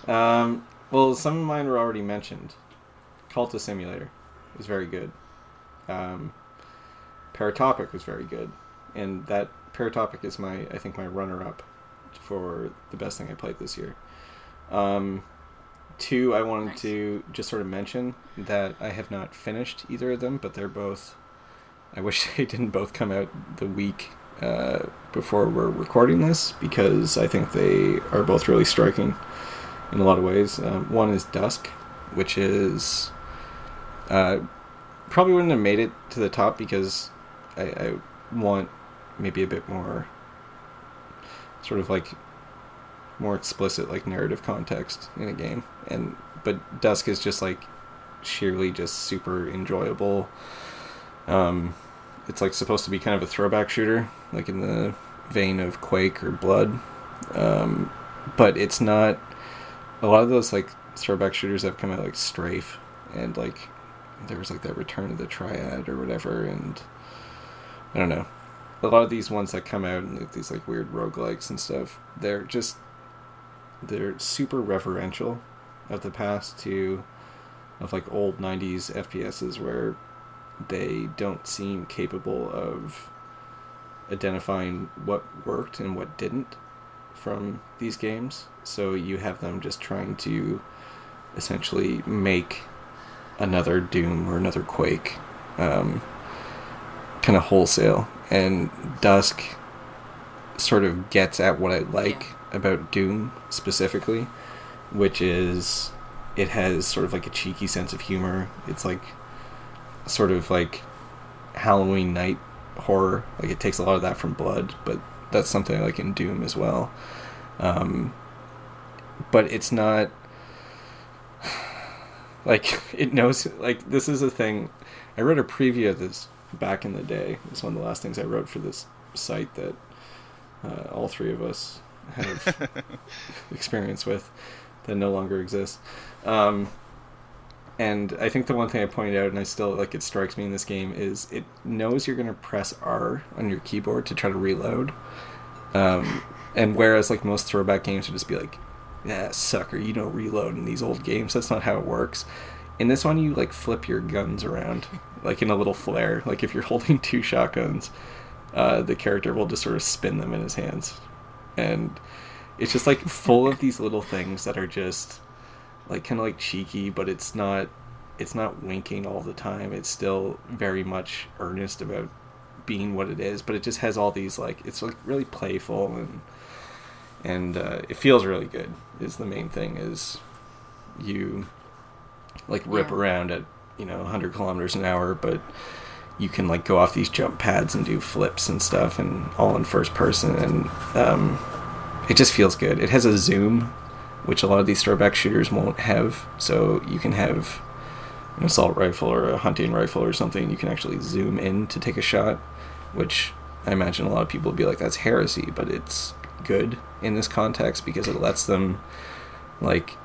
it. 0.08 0.10
Um, 0.10 0.66
well, 0.92 1.14
some 1.14 1.38
of 1.38 1.46
mine 1.46 1.68
were 1.68 1.78
already 1.78 2.02
mentioned. 2.02 2.56
Cultist 3.34 3.62
Simulator 3.62 4.10
was 4.58 4.68
very 4.68 4.86
good. 4.86 5.12
Um, 5.88 6.34
Paratopic 7.34 7.92
was 7.92 8.04
very 8.04 8.24
good, 8.24 8.52
and 8.96 9.26
that 9.28 9.50
Paratopic 9.74 10.24
is 10.24 10.38
my, 10.38 10.68
I 10.72 10.78
think, 10.78 10.98
my 10.98 11.08
runner-up 11.08 11.64
for 12.20 12.72
the 12.92 12.98
best 12.98 13.18
thing 13.18 13.30
I 13.30 13.34
played 13.34 13.58
this 13.60 13.78
year. 13.78 13.96
Um, 14.72 15.24
two, 15.98 16.36
I 16.36 16.44
wanted 16.44 16.66
Nice. 16.68 16.82
to 16.82 17.24
just 17.32 17.50
sort 17.50 17.62
of 17.62 17.68
mention 17.68 18.14
that 18.38 18.76
I 18.80 18.90
have 18.90 19.10
not 19.10 19.34
finished 19.34 19.86
either 19.90 20.12
of 20.12 20.20
them, 20.20 20.38
but 20.38 20.54
they're 20.54 20.68
both. 20.68 21.16
I 21.96 22.02
wish 22.02 22.28
they 22.38 22.46
didn't 22.46 22.70
both 22.70 22.94
come 22.94 23.12
out 23.12 23.30
the 23.58 23.66
week 23.66 24.12
uh, 24.42 24.86
before 25.12 25.48
we're 25.48 25.70
recording 25.70 26.22
this 26.22 26.54
because 26.54 27.18
I 27.18 27.28
think 27.28 27.52
they 27.52 28.00
are 28.12 28.24
both 28.24 28.48
really 28.48 28.66
striking 28.66 29.16
in 29.92 30.00
a 30.00 30.04
lot 30.04 30.18
of 30.18 30.24
ways. 30.24 30.60
Um, 30.60 30.92
one 30.92 31.10
is 31.10 31.24
Dusk, 31.26 31.68
which 32.14 32.38
is 32.38 33.12
uh, 34.10 34.40
probably 35.10 35.34
wouldn't 35.34 35.52
have 35.52 35.60
made 35.60 35.80
it 35.80 35.92
to 36.12 36.20
the 36.20 36.30
top 36.30 36.58
because 36.58 37.10
I, 37.56 37.62
I 37.62 37.94
want 38.32 38.70
maybe 39.20 39.44
a 39.44 39.48
bit 39.48 39.68
more 39.70 40.08
sort 41.62 41.80
of 41.80 41.90
like 41.90 42.14
more 43.20 43.36
explicit 43.36 43.90
like 43.90 44.08
narrative 44.08 44.44
context 44.44 45.10
in 45.16 45.28
a 45.28 45.34
game. 45.34 45.64
And 45.88 46.16
but 46.44 46.82
dusk 46.82 47.08
is 47.08 47.20
just 47.20 47.42
like 47.42 47.66
sheerly 48.22 48.72
just 48.72 48.96
super 48.96 49.48
enjoyable. 49.48 50.30
Um 51.28 51.76
it's 52.28 52.42
like 52.42 52.54
supposed 52.54 52.86
to 52.86 52.92
be 52.92 53.00
kind 53.00 53.16
of 53.16 53.22
a 53.22 53.28
throwback 53.28 53.70
shooter 53.70 54.10
like 54.32 54.50
in 54.50 54.62
the 54.62 54.94
vein 55.30 55.60
of 55.60 55.80
quake 55.80 56.24
or 56.24 56.32
blood. 56.32 56.80
Um 57.34 57.92
but 58.36 58.58
it's 58.58 58.82
not 58.82 59.20
a 60.02 60.08
lot 60.08 60.24
of 60.24 60.30
those 60.30 60.52
like 60.52 60.70
throwback 60.96 61.34
shooters 61.34 61.62
have 61.64 61.78
come 61.78 61.92
out 61.92 62.00
like 62.00 62.16
strafe 62.16 62.78
and 63.14 63.38
like 63.38 63.70
there 64.28 64.38
was 64.38 64.52
like 64.52 64.62
that 64.62 64.78
return 64.78 65.12
of 65.12 65.18
the 65.18 65.28
triad 65.28 65.88
or 65.90 65.98
whatever 65.98 66.44
and 66.44 66.82
i 67.94 68.00
don't 68.00 68.10
know. 68.10 68.26
A 68.82 68.88
lot 68.88 69.04
of 69.04 69.10
these 69.10 69.32
ones 69.32 69.54
that 69.54 69.64
come 69.64 69.86
out 69.86 70.04
and 70.04 70.30
these 70.32 70.52
like 70.52 70.68
weird 70.68 70.92
roguelikes 70.92 71.50
and 71.50 71.60
stuff 71.60 72.00
they're 72.20 72.44
just 72.44 72.78
they're 73.82 74.18
super 74.20 74.62
referential 74.62 75.40
of 75.90 76.02
the 76.02 76.12
past 76.12 76.58
to 76.60 77.04
of 77.80 77.94
like 77.94 78.12
old 78.12 78.40
90s 78.40 78.92
fps's 78.94 79.60
where 79.60 79.96
they 80.68 81.10
don't 81.18 81.48
seem 81.48 81.86
capable 81.86 82.50
of 82.52 83.10
identifying 84.12 84.90
what 85.06 85.24
worked 85.46 85.80
and 85.80 85.96
what 85.96 86.18
didn't 86.18 86.56
from 87.14 87.62
these 87.80 87.98
games. 87.98 88.46
So 88.64 88.94
you 88.94 89.18
have 89.18 89.40
them 89.40 89.62
just 89.62 89.82
trying 89.82 90.16
to 90.18 90.62
essentially 91.36 92.02
make 92.06 92.62
another 93.40 93.80
doom 93.80 94.30
or 94.30 94.38
another 94.38 94.62
quake 94.62 95.18
um, 95.58 96.02
kind 97.22 97.36
of 97.36 97.44
wholesale. 97.44 98.08
And 98.30 98.70
dusk 99.02 99.44
sort 100.58 100.84
of 100.84 101.10
gets 101.10 101.40
at 101.40 101.60
what 101.60 101.72
i 101.72 101.80
like 101.80 102.28
about 102.52 102.92
doom 102.92 103.32
specifically 103.50 104.28
which 104.94 105.22
is 105.22 105.92
it 106.36 106.50
has 106.50 106.86
sort 106.88 107.06
of 107.06 107.14
like 107.14 107.28
a 107.28 107.30
cheeky 107.30 107.68
sense 107.68 107.94
of 107.94 108.02
humor. 108.02 108.50
It's 108.68 108.86
like 108.86 109.02
sort 110.06 110.32
of 110.32 110.50
like 110.50 110.82
halloween 111.54 112.14
night 112.14 112.38
horror. 112.78 113.24
Like 113.40 113.52
it 113.52 113.60
takes 113.60 113.78
a 113.78 113.84
lot 113.84 113.96
of 113.96 114.02
that 114.04 114.18
from 114.18 114.34
blood 114.34 114.76
but 114.86 115.00
that's 115.32 115.50
something 115.50 115.76
I 115.76 115.82
like 115.82 116.00
in 116.00 116.14
doom 116.14 116.44
as 116.44 116.56
well. 116.56 116.92
Um, 117.60 118.14
but 119.32 119.52
it's 119.52 119.72
not 119.72 120.10
like 122.46 122.82
it 122.94 123.14
knows 123.14 123.48
like 123.60 123.90
this 123.90 124.10
is 124.10 124.22
a 124.22 124.30
thing. 124.30 124.70
I 125.18 125.22
read 125.22 125.40
a 125.40 125.44
preview 125.44 125.90
of 125.90 126.00
this 126.00 126.28
back 126.54 126.86
in 126.86 126.94
the 126.94 127.04
day. 127.04 127.38
It's 127.52 127.64
one 127.64 127.74
of 127.74 127.80
the 127.80 127.86
last 127.86 128.02
things 128.02 128.20
I 128.20 128.24
wrote 128.24 128.50
for 128.50 128.60
this 128.60 128.86
site 129.14 129.54
that 129.56 129.76
uh, 130.64 130.90
all 130.92 131.08
three 131.08 131.32
of 131.32 131.42
us 131.42 131.80
have 132.14 132.72
experience 133.52 134.06
with 134.06 134.30
that 134.86 134.96
no 134.96 135.12
longer 135.12 135.40
exists. 135.40 135.80
Um, 136.26 136.70
and 137.80 138.16
I 138.20 138.30
think 138.30 138.46
the 138.46 138.54
one 138.54 138.70
thing 138.70 138.84
I 138.84 138.86
pointed 138.86 139.18
out, 139.18 139.30
and 139.30 139.40
I 139.40 139.44
still 139.44 139.72
like 139.72 139.96
it 139.96 140.04
strikes 140.04 140.38
me 140.38 140.46
in 140.46 140.52
this 140.52 140.66
game, 140.66 140.94
is 140.94 141.32
it 141.32 141.44
knows 141.66 142.06
you're 142.06 142.16
going 142.16 142.28
to 142.28 142.34
press 142.34 142.74
R 142.82 143.24
on 143.36 143.50
your 143.50 143.60
keyboard 143.62 144.06
to 144.08 144.16
try 144.16 144.30
to 144.30 144.38
reload. 144.38 144.94
Um, 145.74 146.24
and 146.56 146.76
whereas 146.76 147.10
like 147.10 147.26
most 147.26 147.48
throwback 147.48 147.84
games 147.84 148.08
would 148.08 148.14
just 148.14 148.28
be 148.28 148.36
like, 148.36 148.58
"Yeah, 149.06 149.32
sucker, 149.32 149.78
you 149.78 149.94
don't 149.94 150.14
reload 150.14 150.56
in 150.56 150.66
these 150.66 150.84
old 150.84 151.04
games." 151.04 151.34
That's 151.34 151.50
not 151.50 151.64
how 151.64 151.78
it 151.78 151.86
works. 151.86 152.26
In 152.80 152.88
this 152.88 153.06
one, 153.06 153.18
you 153.18 153.34
like 153.34 153.54
flip 153.54 153.88
your 153.88 154.00
guns 154.00 154.44
around, 154.44 154.88
like 155.24 155.42
in 155.42 155.50
a 155.50 155.56
little 155.56 155.74
flare. 155.74 156.24
Like 156.26 156.44
if 156.44 156.54
you're 156.54 156.64
holding 156.72 157.00
two 157.00 157.22
shotguns, 157.22 157.92
uh, 158.54 158.82
the 158.82 158.96
character 158.96 159.34
will 159.34 159.48
just 159.48 159.64
sort 159.64 159.76
of 159.76 159.84
spin 159.84 160.18
them 160.18 160.34
in 160.34 160.42
his 160.42 160.56
hands, 160.56 161.00
and 161.58 162.00
it's 162.58 162.72
just 162.74 162.88
like 162.88 163.00
full 163.00 163.48
of 163.48 163.60
these 163.60 163.80
little 163.80 164.02
things 164.02 164.44
that 164.46 164.58
are 164.58 164.68
just 164.68 165.20
like 165.90 166.04
kind 166.04 166.20
of 166.20 166.26
like 166.26 166.38
cheeky, 166.38 166.90
but 166.90 167.10
it's 167.10 167.36
not 167.36 167.70
it's 168.20 168.36
not 168.36 168.64
winking 168.64 169.06
all 169.06 169.22
the 169.22 169.34
time. 169.34 169.74
It's 169.74 169.90
still 169.90 170.40
very 170.50 170.84
much 170.84 171.28
earnest 171.40 171.82
about 171.82 172.10
being 172.66 172.96
what 172.96 173.10
it 173.10 173.20
is, 173.20 173.42
but 173.42 173.56
it 173.56 173.64
just 173.64 173.80
has 173.80 173.98
all 173.98 174.12
these 174.12 174.38
like 174.40 174.66
it's 174.66 174.82
like 174.82 174.96
really 175.06 175.26
playful 175.26 175.96
and 175.96 176.22
and 177.24 177.56
uh, 177.58 177.82
it 177.90 177.98
feels 177.98 178.26
really 178.26 178.46
good. 178.48 178.72
Is 179.00 179.18
the 179.18 179.26
main 179.26 179.50
thing 179.50 179.78
is 179.78 180.18
you 181.00 181.46
like 182.48 182.64
rip 182.66 182.90
Yeah. 182.90 182.96
around 182.96 183.32
at 183.32 183.44
you 183.78 183.86
know 183.86 183.98
100 184.04 184.34
kilometers 184.34 184.76
an 184.76 184.86
hour, 184.86 185.14
but 185.14 185.42
you 186.20 186.30
can 186.30 186.48
like 186.48 186.64
go 186.66 186.78
off 186.78 186.94
these 186.94 187.10
jump 187.10 187.40
pads 187.40 187.74
and 187.76 187.86
do 187.86 188.00
flips 188.00 188.48
and 188.50 188.62
stuff, 188.62 189.00
and 189.00 189.26
all 189.38 189.56
in 189.56 189.64
first 189.64 189.94
person, 189.94 190.36
and 190.36 190.70
um, 190.96 191.40
it 192.10 192.16
just 192.18 192.34
feels 192.34 192.56
good. 192.56 192.80
It 192.80 192.90
has 192.90 193.06
a 193.06 193.18
zoom, 193.18 193.62
which 194.26 194.44
a 194.44 194.48
lot 194.48 194.60
of 194.60 194.66
these 194.68 194.82
throwback 194.84 195.16
shooters 195.16 195.52
won't 195.52 195.80
have. 195.80 196.26
So 196.38 196.82
you 196.88 197.00
can 197.00 197.14
have 197.14 197.60
an 198.38 198.44
assault 198.46 198.78
rifle 198.78 199.10
or 199.10 199.30
a 199.30 199.38
hunting 199.38 199.72
rifle 199.74 200.04
or 200.04 200.14
something. 200.14 200.50
You 200.52 200.58
can 200.58 200.70
actually 200.70 201.00
zoom 201.00 201.40
in 201.40 201.66
to 201.68 201.80
take 201.80 201.98
a 201.98 202.02
shot, 202.02 202.38
which 202.94 203.32
I 203.66 203.72
imagine 203.72 204.06
a 204.06 204.10
lot 204.10 204.22
of 204.22 204.30
people 204.30 204.52
would 204.52 204.58
be 204.58 204.66
like, 204.66 204.78
"That's 204.78 204.98
heresy," 204.98 205.50
but 205.56 205.68
it's 205.70 206.14
good 206.44 206.78
in 207.02 207.16
this 207.16 207.28
context 207.28 207.86
because 207.86 208.08
it 208.08 208.20
lets 208.20 208.46
them 208.46 208.82
like 209.62 209.98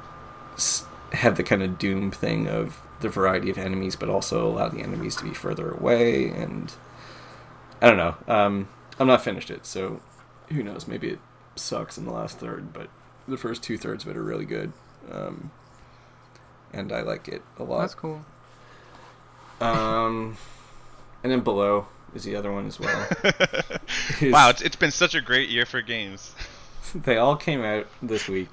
have 1.12 1.36
the 1.36 1.42
kind 1.42 1.62
of 1.62 1.78
doom 1.78 2.10
thing 2.10 2.48
of 2.48 2.80
the 3.00 3.08
variety 3.08 3.50
of 3.50 3.58
enemies, 3.58 3.96
but 3.96 4.08
also 4.08 4.46
allow 4.46 4.68
the 4.68 4.80
enemies 4.80 5.16
to 5.16 5.24
be 5.24 5.34
further 5.34 5.70
away. 5.70 6.28
And 6.28 6.72
I 7.80 7.88
don't 7.88 7.96
know. 7.96 8.16
Um, 8.26 8.68
I'm 8.98 9.06
not 9.06 9.22
finished 9.22 9.50
it, 9.50 9.66
so 9.66 10.00
who 10.48 10.62
knows? 10.62 10.88
Maybe 10.88 11.08
it 11.08 11.20
sucks 11.54 11.98
in 11.98 12.04
the 12.04 12.12
last 12.12 12.38
third, 12.38 12.72
but 12.72 12.88
the 13.26 13.36
first 13.36 13.62
two 13.62 13.78
thirds 13.78 14.04
of 14.04 14.10
it 14.10 14.16
are 14.16 14.22
really 14.22 14.44
good. 14.44 14.72
Um, 15.10 15.50
and 16.72 16.92
I 16.92 17.02
like 17.02 17.28
it 17.28 17.42
a 17.58 17.62
lot. 17.62 17.80
That's 17.80 17.94
cool. 17.94 18.24
Um, 19.60 20.36
and 21.22 21.32
then 21.32 21.40
below 21.40 21.88
is 22.14 22.24
the 22.24 22.36
other 22.36 22.52
one 22.52 22.66
as 22.66 22.78
well. 22.78 23.06
Is- 24.20 24.32
wow, 24.32 24.50
it's, 24.50 24.62
it's 24.62 24.76
been 24.76 24.90
such 24.90 25.14
a 25.14 25.20
great 25.20 25.48
year 25.48 25.66
for 25.66 25.82
games. 25.82 26.34
they 26.94 27.16
all 27.16 27.36
came 27.36 27.62
out 27.62 27.86
this 28.02 28.28
week. 28.28 28.48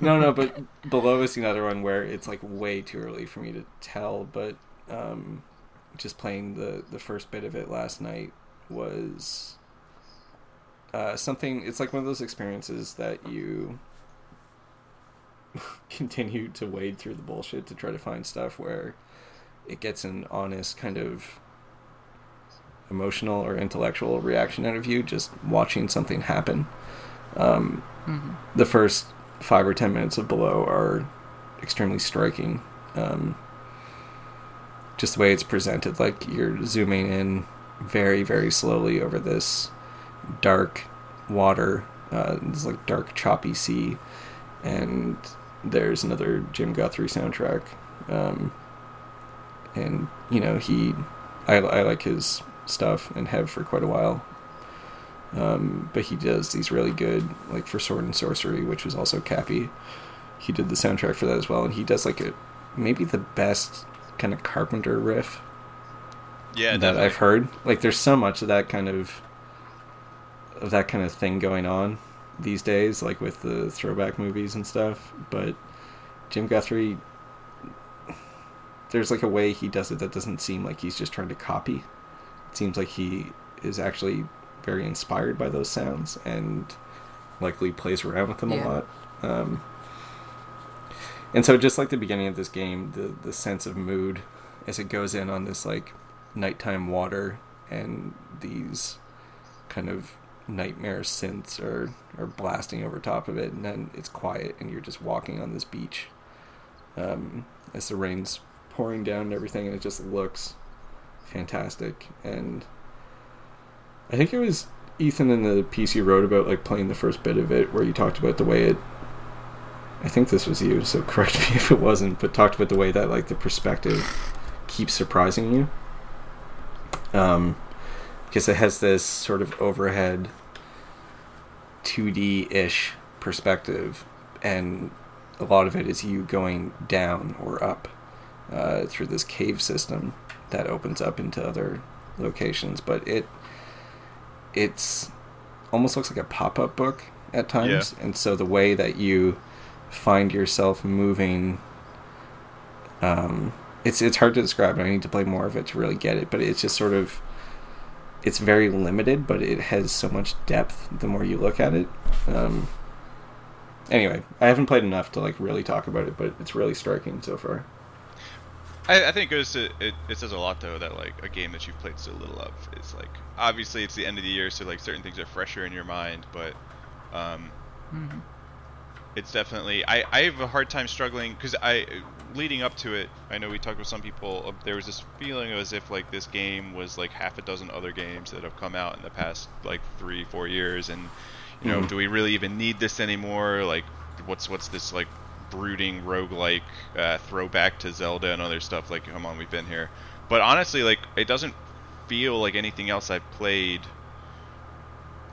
No, 0.00 0.18
no, 0.20 0.32
but 0.32 0.60
below 0.88 1.22
is 1.22 1.36
another 1.36 1.64
one 1.64 1.82
where 1.82 2.04
it's 2.04 2.28
like 2.28 2.38
way 2.42 2.80
too 2.82 2.98
early 2.98 3.26
for 3.26 3.40
me 3.40 3.52
to 3.52 3.64
tell. 3.80 4.24
But 4.24 4.56
um, 4.88 5.42
just 5.96 6.18
playing 6.18 6.54
the 6.54 6.84
the 6.90 6.98
first 7.00 7.30
bit 7.30 7.44
of 7.44 7.54
it 7.54 7.68
last 7.68 8.00
night 8.00 8.32
was 8.70 9.56
uh, 10.94 11.16
something. 11.16 11.66
It's 11.66 11.80
like 11.80 11.92
one 11.92 12.00
of 12.00 12.06
those 12.06 12.20
experiences 12.20 12.94
that 12.94 13.26
you 13.28 13.80
continue 15.90 16.48
to 16.48 16.66
wade 16.66 16.98
through 16.98 17.14
the 17.14 17.22
bullshit 17.22 17.66
to 17.66 17.74
try 17.74 17.90
to 17.90 17.98
find 17.98 18.24
stuff 18.24 18.58
where 18.58 18.94
it 19.66 19.80
gets 19.80 20.04
an 20.04 20.26
honest 20.30 20.76
kind 20.76 20.96
of 20.96 21.40
emotional 22.90 23.40
or 23.44 23.56
intellectual 23.56 24.20
reaction 24.20 24.64
out 24.64 24.76
of 24.76 24.86
you 24.86 25.02
just 25.02 25.30
watching 25.44 25.88
something 25.88 26.22
happen. 26.22 26.66
Um, 27.36 27.82
hmm 28.04 28.30
the 28.56 28.64
first 28.64 29.06
five 29.40 29.66
or 29.66 29.74
ten 29.74 29.92
minutes 29.92 30.18
of 30.18 30.26
Below 30.26 30.64
are 30.64 31.06
extremely 31.62 31.98
striking. 31.98 32.62
Um, 32.94 33.36
just 34.96 35.14
the 35.14 35.20
way 35.20 35.32
it's 35.32 35.44
presented, 35.44 36.00
like 36.00 36.26
you're 36.28 36.64
zooming 36.64 37.12
in 37.12 37.46
very, 37.80 38.22
very 38.24 38.50
slowly 38.50 39.00
over 39.00 39.18
this 39.18 39.70
dark 40.40 40.84
water, 41.30 41.84
uh, 42.10 42.38
this 42.42 42.66
like 42.66 42.84
dark, 42.86 43.14
choppy 43.14 43.54
sea, 43.54 43.96
and 44.64 45.16
there's 45.62 46.02
another 46.02 46.44
Jim 46.52 46.72
Guthrie 46.72 47.06
soundtrack. 47.06 47.62
Um, 48.08 48.52
and 49.74 50.08
you 50.30 50.40
know 50.40 50.58
he, 50.58 50.94
I, 51.46 51.56
I 51.56 51.82
like 51.82 52.02
his 52.02 52.42
stuff 52.68 53.10
and 53.16 53.28
have 53.28 53.50
for 53.50 53.64
quite 53.64 53.82
a 53.82 53.86
while. 53.88 54.24
Um, 55.32 55.90
but 55.92 56.04
he 56.04 56.16
does 56.16 56.52
these 56.52 56.70
really 56.70 56.92
good, 56.92 57.28
like 57.50 57.66
for 57.66 57.78
Sword 57.78 58.04
and 58.04 58.14
Sworcery, 58.14 58.66
which 58.66 58.84
was 58.84 58.94
also 58.94 59.20
Capy. 59.20 59.70
He 60.38 60.52
did 60.52 60.68
the 60.68 60.74
soundtrack 60.74 61.16
for 61.16 61.26
that 61.26 61.36
as 61.38 61.48
well, 61.48 61.64
and 61.64 61.74
he 61.74 61.84
does 61.84 62.06
like 62.06 62.20
a 62.20 62.34
maybe 62.76 63.04
the 63.04 63.18
best 63.18 63.86
kind 64.18 64.32
of 64.32 64.42
Carpenter 64.42 64.98
riff 64.98 65.42
Yeah, 66.54 66.76
that 66.80 66.96
definitely. 66.96 66.98
I've 66.98 67.16
heard. 67.16 67.48
Like, 67.64 67.80
there's 67.80 67.98
so 67.98 68.16
much 68.16 68.42
of 68.42 68.48
that 68.48 68.68
kind 68.68 68.88
of 68.88 69.22
of 70.60 70.70
that 70.70 70.88
kind 70.88 71.04
of 71.04 71.12
thing 71.12 71.38
going 71.38 71.66
on 71.66 71.98
these 72.38 72.62
days, 72.62 73.02
like 73.02 73.20
with 73.20 73.42
the 73.42 73.70
throwback 73.70 74.18
movies 74.18 74.54
and 74.54 74.66
stuff. 74.66 75.12
But 75.30 75.56
Jim 76.30 76.46
Guthrie, 76.46 76.98
there's 78.90 79.10
like 79.10 79.22
a 79.22 79.28
way 79.28 79.52
he 79.52 79.68
does 79.68 79.90
it 79.90 79.98
that 79.98 80.12
doesn't 80.12 80.40
seem 80.40 80.64
like 80.64 80.80
he's 80.80 80.96
just 80.98 81.12
trying 81.12 81.28
to 81.28 81.34
copy. 81.34 81.84
Seems 82.58 82.76
like 82.76 82.88
he 82.88 83.26
is 83.62 83.78
actually 83.78 84.24
very 84.64 84.84
inspired 84.84 85.38
by 85.38 85.48
those 85.48 85.68
sounds 85.68 86.18
and 86.24 86.66
likely 87.40 87.70
plays 87.70 88.04
around 88.04 88.30
with 88.30 88.38
them 88.38 88.50
Yeah. 88.50 88.64
a 88.64 88.68
lot. 88.68 88.86
Um, 89.22 89.62
and 91.32 91.46
so, 91.46 91.56
just 91.56 91.78
like 91.78 91.90
the 91.90 91.96
beginning 91.96 92.26
of 92.26 92.34
this 92.34 92.48
game, 92.48 92.90
the 92.96 93.14
the 93.22 93.32
sense 93.32 93.64
of 93.64 93.76
mood 93.76 94.22
as 94.66 94.80
it 94.80 94.88
goes 94.88 95.14
in 95.14 95.30
on 95.30 95.44
this 95.44 95.64
like 95.64 95.92
nighttime 96.34 96.88
water 96.88 97.38
and 97.70 98.12
these 98.40 98.98
kind 99.68 99.88
of 99.88 100.16
nightmare 100.48 101.02
synths 101.02 101.60
are 101.62 101.94
are 102.18 102.26
blasting 102.26 102.82
over 102.82 102.98
top 102.98 103.28
of 103.28 103.38
it, 103.38 103.52
and 103.52 103.64
then 103.64 103.90
it's 103.94 104.08
quiet, 104.08 104.56
and 104.58 104.68
you're 104.68 104.80
just 104.80 105.00
walking 105.00 105.40
on 105.40 105.54
this 105.54 105.64
beach 105.64 106.06
um, 106.96 107.44
as 107.72 107.88
the 107.88 107.94
rain's 107.94 108.40
pouring 108.70 109.04
down 109.04 109.22
and 109.22 109.32
everything, 109.32 109.66
and 109.68 109.76
it 109.76 109.80
just 109.80 110.04
looks 110.04 110.54
fantastic. 111.28 112.08
And 112.24 112.64
I 114.10 114.16
think 114.16 114.32
it 114.32 114.38
was 114.38 114.66
Ethan 114.98 115.30
in 115.30 115.42
the 115.42 115.62
piece 115.62 115.94
you 115.94 116.04
wrote 116.04 116.24
about 116.24 116.46
like 116.46 116.64
playing 116.64 116.88
the 116.88 116.94
first 116.94 117.22
bit 117.22 117.36
of 117.36 117.52
it, 117.52 117.72
where 117.72 117.84
you 117.84 117.92
talked 117.92 118.18
about 118.18 118.38
the 118.38 118.44
way 118.44 118.64
it. 118.64 118.76
I 120.02 120.08
think 120.08 120.28
this 120.28 120.46
was 120.46 120.62
you, 120.62 120.84
so 120.84 121.02
correct 121.06 121.38
me 121.50 121.56
if 121.56 121.70
it 121.70 121.80
wasn't, 121.80 122.20
but 122.20 122.34
talked 122.34 122.56
about 122.56 122.68
the 122.68 122.78
way 122.78 122.92
that 122.92 123.10
like 123.10 123.28
the 123.28 123.34
perspective 123.34 124.04
keeps 124.66 124.94
surprising 124.94 125.52
you. 125.52 125.68
Um, 127.18 127.56
because 128.26 128.48
it 128.48 128.56
has 128.56 128.80
this 128.80 129.02
sort 129.02 129.40
of 129.40 129.58
overhead 129.58 130.28
2D 131.84 132.52
ish 132.52 132.92
perspective, 133.20 134.04
and 134.42 134.90
a 135.40 135.44
lot 135.44 135.66
of 135.66 135.74
it 135.74 135.86
is 135.86 136.04
you 136.04 136.22
going 136.24 136.74
down 136.86 137.34
or 137.42 137.62
up 137.64 137.88
uh, 138.52 138.84
through 138.86 139.06
this 139.06 139.24
cave 139.24 139.62
system 139.62 140.12
that 140.50 140.66
opens 140.66 141.00
up 141.00 141.18
into 141.20 141.46
other 141.46 141.82
locations. 142.18 142.80
But 142.80 143.06
it 143.06 143.26
it's 144.54 145.10
almost 145.72 145.96
looks 145.96 146.10
like 146.10 146.18
a 146.18 146.24
pop 146.24 146.58
up 146.58 146.76
book 146.76 147.04
at 147.32 147.48
times, 147.48 147.94
yeah. 147.96 148.04
and 148.04 148.16
so 148.16 148.34
the 148.34 148.44
way 148.44 148.74
that 148.74 148.96
you 148.96 149.38
find 149.90 150.32
yourself 150.32 150.84
moving 150.84 151.58
um, 153.00 153.52
it's 153.84 154.02
it's 154.02 154.16
hard 154.16 154.34
to 154.34 154.42
describe. 154.42 154.78
I 154.78 154.88
need 154.88 155.02
to 155.02 155.08
play 155.08 155.24
more 155.24 155.46
of 155.46 155.56
it 155.56 155.68
to 155.68 155.78
really 155.78 155.94
get 155.94 156.16
it, 156.16 156.30
but 156.30 156.40
it's 156.40 156.60
just 156.60 156.76
sort 156.76 156.92
of 156.92 157.20
it's 158.22 158.38
very 158.38 158.68
limited, 158.68 159.26
but 159.26 159.42
it 159.42 159.60
has 159.60 159.92
so 159.92 160.08
much 160.08 160.34
depth 160.46 160.88
the 160.98 161.06
more 161.06 161.24
you 161.24 161.38
look 161.38 161.60
at 161.60 161.74
it. 161.74 161.88
Um, 162.26 162.68
anyway, 163.90 164.22
I 164.40 164.46
haven't 164.46 164.66
played 164.66 164.84
enough 164.84 165.12
to 165.12 165.20
like 165.20 165.38
really 165.38 165.62
talk 165.62 165.86
about 165.86 166.08
it, 166.08 166.16
but 166.16 166.34
it's 166.40 166.54
really 166.54 166.74
striking 166.74 167.22
so 167.22 167.36
far. 167.36 167.64
I, 168.88 169.06
I 169.06 169.12
think 169.12 169.30
it 169.30 169.34
goes 169.34 169.52
to 169.52 169.70
it, 169.84 169.96
it 170.08 170.18
says 170.18 170.32
a 170.32 170.38
lot 170.38 170.60
though 170.60 170.78
that 170.78 170.96
like 170.96 171.20
a 171.22 171.28
game 171.28 171.52
that 171.52 171.66
you've 171.66 171.78
played 171.78 171.98
so 171.98 172.14
little 172.14 172.38
of 172.38 172.54
is 172.76 172.94
like 172.94 173.20
obviously 173.36 173.84
it's 173.84 173.94
the 173.94 174.06
end 174.06 174.18
of 174.18 174.24
the 174.24 174.30
year 174.30 174.50
so 174.50 174.64
like 174.64 174.80
certain 174.80 175.02
things 175.02 175.18
are 175.18 175.26
fresher 175.26 175.64
in 175.66 175.72
your 175.72 175.84
mind 175.84 176.26
but 176.32 176.56
um 177.12 177.52
hmm 177.90 178.20
it's 179.16 179.32
definitely 179.32 179.84
I, 179.88 180.04
I 180.12 180.22
have 180.22 180.38
a 180.40 180.46
hard 180.46 180.70
time 180.70 180.86
struggling 180.86 181.32
because 181.32 181.56
I 181.60 181.86
leading 182.32 182.62
up 182.62 182.74
to 182.76 182.94
it 182.94 183.10
I 183.30 183.38
know 183.38 183.50
we 183.50 183.58
talked 183.58 183.78
with 183.78 183.88
some 183.88 184.02
people 184.02 184.44
uh, 184.46 184.52
there 184.64 184.76
was 184.76 184.86
this 184.86 185.00
feeling 185.16 185.50
as 185.50 185.72
if 185.72 185.90
like 185.90 186.10
this 186.10 186.26
game 186.28 186.72
was 186.72 186.96
like 186.96 187.12
half 187.12 187.36
a 187.38 187.42
dozen 187.42 187.70
other 187.70 187.92
games 187.92 188.30
that 188.30 188.44
have 188.44 188.54
come 188.54 188.74
out 188.74 188.96
in 188.96 189.02
the 189.02 189.10
past 189.10 189.48
like 189.64 189.82
three 189.96 190.24
four 190.24 190.46
years 190.46 190.88
and 190.88 191.10
you 191.60 191.66
know 191.66 191.82
Mhm. 191.82 191.84
do 191.84 191.96
we 191.96 192.06
really 192.06 192.34
even 192.34 192.56
need 192.58 192.78
this 192.78 193.00
anymore 193.00 193.64
like 193.64 193.86
what's 194.24 194.48
what's 194.48 194.68
this 194.68 194.92
like 194.92 195.08
brooding 195.50 196.02
roguelike 196.02 196.62
uh, 196.96 197.18
throwback 197.18 197.78
to 197.80 197.92
Zelda 197.92 198.32
and 198.32 198.42
other 198.42 198.60
stuff 198.60 198.90
like 198.90 199.04
come 199.04 199.26
on 199.26 199.36
we've 199.38 199.50
been 199.50 199.66
here 199.66 199.90
but 200.28 200.40
honestly 200.40 200.82
like 200.82 201.00
it 201.16 201.26
doesn't 201.26 201.54
feel 202.08 202.40
like 202.40 202.54
anything 202.54 202.90
else 202.90 203.10
I've 203.10 203.30
played 203.30 203.88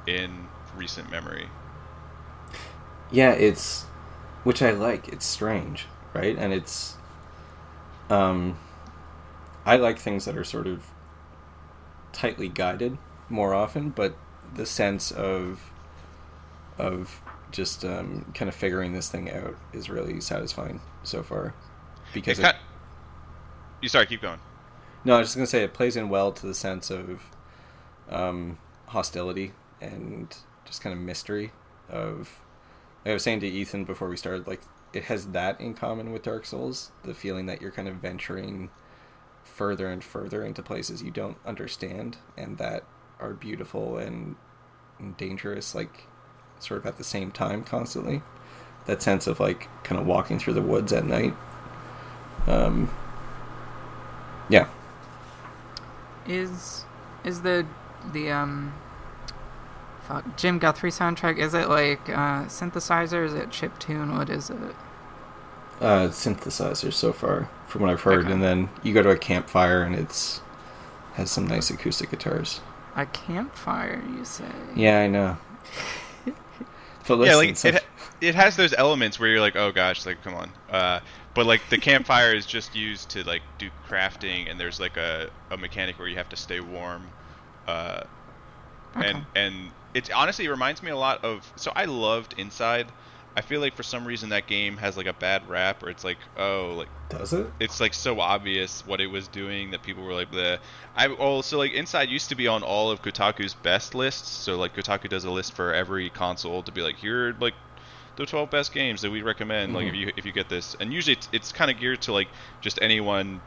in 0.08 0.50
recent 0.74 1.10
memory 1.10 1.54
Yeah, 3.12 3.32
it's 3.32 3.84
which 4.44 4.62
I 4.62 4.72
like. 4.72 5.08
It's 5.10 5.26
strange, 5.26 5.88
right? 6.14 6.38
And 6.38 6.54
it's 6.54 6.98
um 8.10 8.58
I 9.66 9.76
like 9.76 10.00
things 10.00 10.26
that 10.26 10.38
are 10.38 10.44
sort 10.46 10.66
of 10.68 10.94
tightly 12.12 12.50
guided 12.50 12.98
more 13.30 13.54
often, 13.54 13.90
but 13.92 14.18
the 14.54 14.66
sense 14.66 15.12
of 15.12 15.72
of 16.78 17.22
just 17.52 17.86
um, 17.86 18.32
kind 18.34 18.50
of 18.50 18.56
figuring 18.56 18.94
this 18.94 19.10
thing 19.10 19.32
out 19.32 19.56
is 19.74 19.90
really 19.90 20.22
satisfying 20.22 20.82
so 21.04 21.24
far. 21.24 21.56
Because 22.14 22.40
It 22.40 22.46
it, 22.46 22.56
you 23.82 23.90
sorry, 23.90 24.06
keep 24.06 24.22
going. 24.22 24.40
no, 25.04 25.16
I 25.16 25.20
was 25.20 25.28
just 25.28 25.36
gonna 25.36 25.48
say 25.48 25.64
it 25.64 25.74
plays 25.74 25.96
in 25.96 26.10
well 26.10 26.32
to 26.32 26.46
the 26.48 26.54
sense 26.54 26.90
of 26.90 27.22
um, 28.10 28.60
hostility 28.88 29.54
and 29.82 30.36
just 30.66 30.82
kind 30.82 30.94
of 30.94 31.00
mystery 31.02 31.54
of. 31.90 32.42
Like 33.06 33.12
I 33.12 33.14
was 33.16 33.24
saying 33.24 33.42
to 33.42 33.48
Ethan 33.48 33.86
before 33.86 34.10
we 34.10 34.18
started, 34.18 34.48
like 34.48 34.62
it 34.94 35.06
has 35.06 35.28
that 35.30 35.60
in 35.62 35.74
common 35.76 36.12
with 36.12 36.24
Dark 36.24 36.46
Souls, 36.46 36.92
the 37.04 37.14
feeling 37.14 37.46
that 37.48 37.62
you're 37.62 37.72
kind 37.72 37.88
of 37.88 37.96
venturing 37.98 38.72
further 39.44 39.90
and 39.90 40.04
further 40.04 40.44
into 40.44 40.64
places 40.64 41.04
you 41.04 41.12
don't 41.12 41.38
understand 41.46 42.18
and 42.38 42.58
that 42.58 42.84
are 43.20 43.34
beautiful 43.34 43.98
and, 43.98 44.36
and 45.00 45.18
dangerous, 45.18 45.76
like 45.76 46.08
sort 46.60 46.80
of 46.80 46.86
at 46.86 46.98
the 46.98 47.04
same 47.04 47.32
time 47.32 47.64
constantly. 47.64 48.24
That 48.86 49.02
sense 49.02 49.28
of 49.28 49.40
like 49.40 49.70
kind 49.84 50.00
of 50.00 50.08
walking 50.08 50.40
through 50.40 50.54
the 50.54 50.62
woods 50.62 50.94
at 50.94 51.06
night. 51.06 51.36
Um, 52.48 52.92
yeah, 54.50 54.68
Is 56.26 56.86
is 57.24 57.42
the 57.42 57.68
the 58.04 58.32
um 58.32 58.74
fuck 60.00 60.38
Jim 60.38 60.60
Guthrie 60.60 60.92
soundtrack? 60.92 61.38
Is 61.38 61.54
it 61.54 61.70
like 61.70 62.10
uh, 62.10 62.46
synthesizer? 62.46 63.26
Is 63.26 63.34
it 63.34 63.52
chip 63.52 63.80
tune? 63.80 64.16
What 64.18 64.30
is 64.30 64.50
it? 64.50 64.76
uh, 65.82 66.08
synthesizers 66.10 66.94
so 66.94 67.12
far, 67.14 67.50
from 67.68 67.82
what 67.82 67.92
I've 67.92 68.02
heard. 68.02 68.26
Okay. 68.26 68.32
And 68.32 68.42
then 68.42 68.70
you 68.84 68.94
go 68.94 69.02
to 69.04 69.10
a 69.10 69.18
campfire 69.18 69.84
and 69.84 69.96
it's 69.96 70.42
has 71.14 71.32
some 71.32 71.48
nice 71.48 71.70
acoustic 71.70 72.10
guitars. 72.12 72.62
A 72.96 73.06
campfire, 73.06 74.02
you 74.10 74.26
say? 74.26 74.52
Yeah, 74.76 75.00
I 75.00 75.08
know. 75.08 75.38
But 77.08 77.20
listen, 77.20 77.32
yeah, 77.32 77.36
like 77.36 77.58
some- 77.58 77.76
it, 77.76 77.84
it 78.22 78.36
has 78.36 78.56
those 78.56 78.74
elements 78.74 79.20
where 79.20 79.30
you're 79.30 79.42
like, 79.42 79.56
oh 79.56 79.72
gosh, 79.72 80.06
like 80.06 80.22
come 80.24 80.34
on. 80.36 80.52
Uh, 80.70 81.00
but 81.34 81.46
like 81.46 81.70
the 81.70 81.78
campfire 81.78 82.34
is 82.34 82.46
just 82.46 82.76
used 82.76 83.10
to 83.12 83.24
like 83.24 83.44
do 83.58 83.70
crafting, 83.88 84.50
and 84.50 84.60
there's 84.60 84.80
like 84.80 84.98
a, 84.98 85.30
a 85.52 85.58
mechanic 85.58 86.00
where 86.00 86.08
you 86.08 86.18
have 86.18 86.30
to 86.30 86.36
stay 86.38 86.60
warm. 86.60 87.14
Uh, 87.68 88.04
Okay. 88.98 89.10
and 89.10 89.26
and 89.36 89.72
it 89.94 90.10
honestly 90.12 90.48
reminds 90.48 90.82
me 90.82 90.90
a 90.92 90.98
lot 90.98 91.24
of. 91.24 91.52
So 91.58 91.72
I 91.76 91.86
loved 91.86 92.34
Inside. 92.38 92.94
I 93.36 93.42
feel 93.42 93.62
like 93.62 93.76
for 93.76 93.84
some 93.84 94.06
reason 94.06 94.30
that 94.30 94.48
game 94.48 94.78
has 94.78 94.96
like 94.98 95.08
a 95.08 95.14
bad 95.14 95.48
rap, 95.50 95.84
or 95.84 95.90
it's 95.90 96.04
like, 96.04 96.20
oh, 96.38 96.74
like 96.78 96.90
does 97.10 97.34
it? 97.34 97.54
it's 97.60 97.80
like 97.80 97.94
so 97.94 98.20
obvious 98.20 98.86
what 98.86 99.00
it 99.00 99.08
was 99.08 99.28
doing 99.28 99.72
that 99.72 99.84
people 99.84 100.04
were 100.04 100.14
like 100.14 100.32
the 100.32 100.60
I 100.96 101.08
also 101.08 101.58
like 101.58 101.74
Inside 101.74 102.10
used 102.10 102.30
to 102.30 102.36
be 102.36 102.48
on 102.48 102.64
all 102.64 102.90
of 102.92 103.02
Kotaku's 103.02 103.54
best 103.54 103.94
lists. 103.96 104.30
So 104.30 104.58
like 104.58 104.74
Kotaku 104.76 105.10
does 105.10 105.24
a 105.26 105.32
list 105.32 105.54
for 105.54 105.74
every 105.74 106.10
console 106.10 106.64
to 106.64 106.72
be 106.72 106.82
like 106.82 106.96
here 106.96 107.36
like 107.40 107.56
the 108.16 108.26
12 108.26 108.50
best 108.50 108.72
games 108.74 109.02
that 109.02 109.12
we 109.12 109.22
recommend 109.22 109.74
like 109.74 109.88
if 109.88 109.94
Mhm. 109.94 109.98
you 110.00 110.12
if 110.18 110.26
you 110.26 110.32
get 110.32 110.50
this. 110.50 110.74
And 110.80 110.92
usually 110.94 111.14
it's, 111.18 111.30
it's 111.32 111.52
kind 111.52 111.70
of 111.70 111.78
geared 111.78 112.02
to 112.04 112.14
like 112.14 112.30
just 112.62 112.80
anyone 112.82 113.42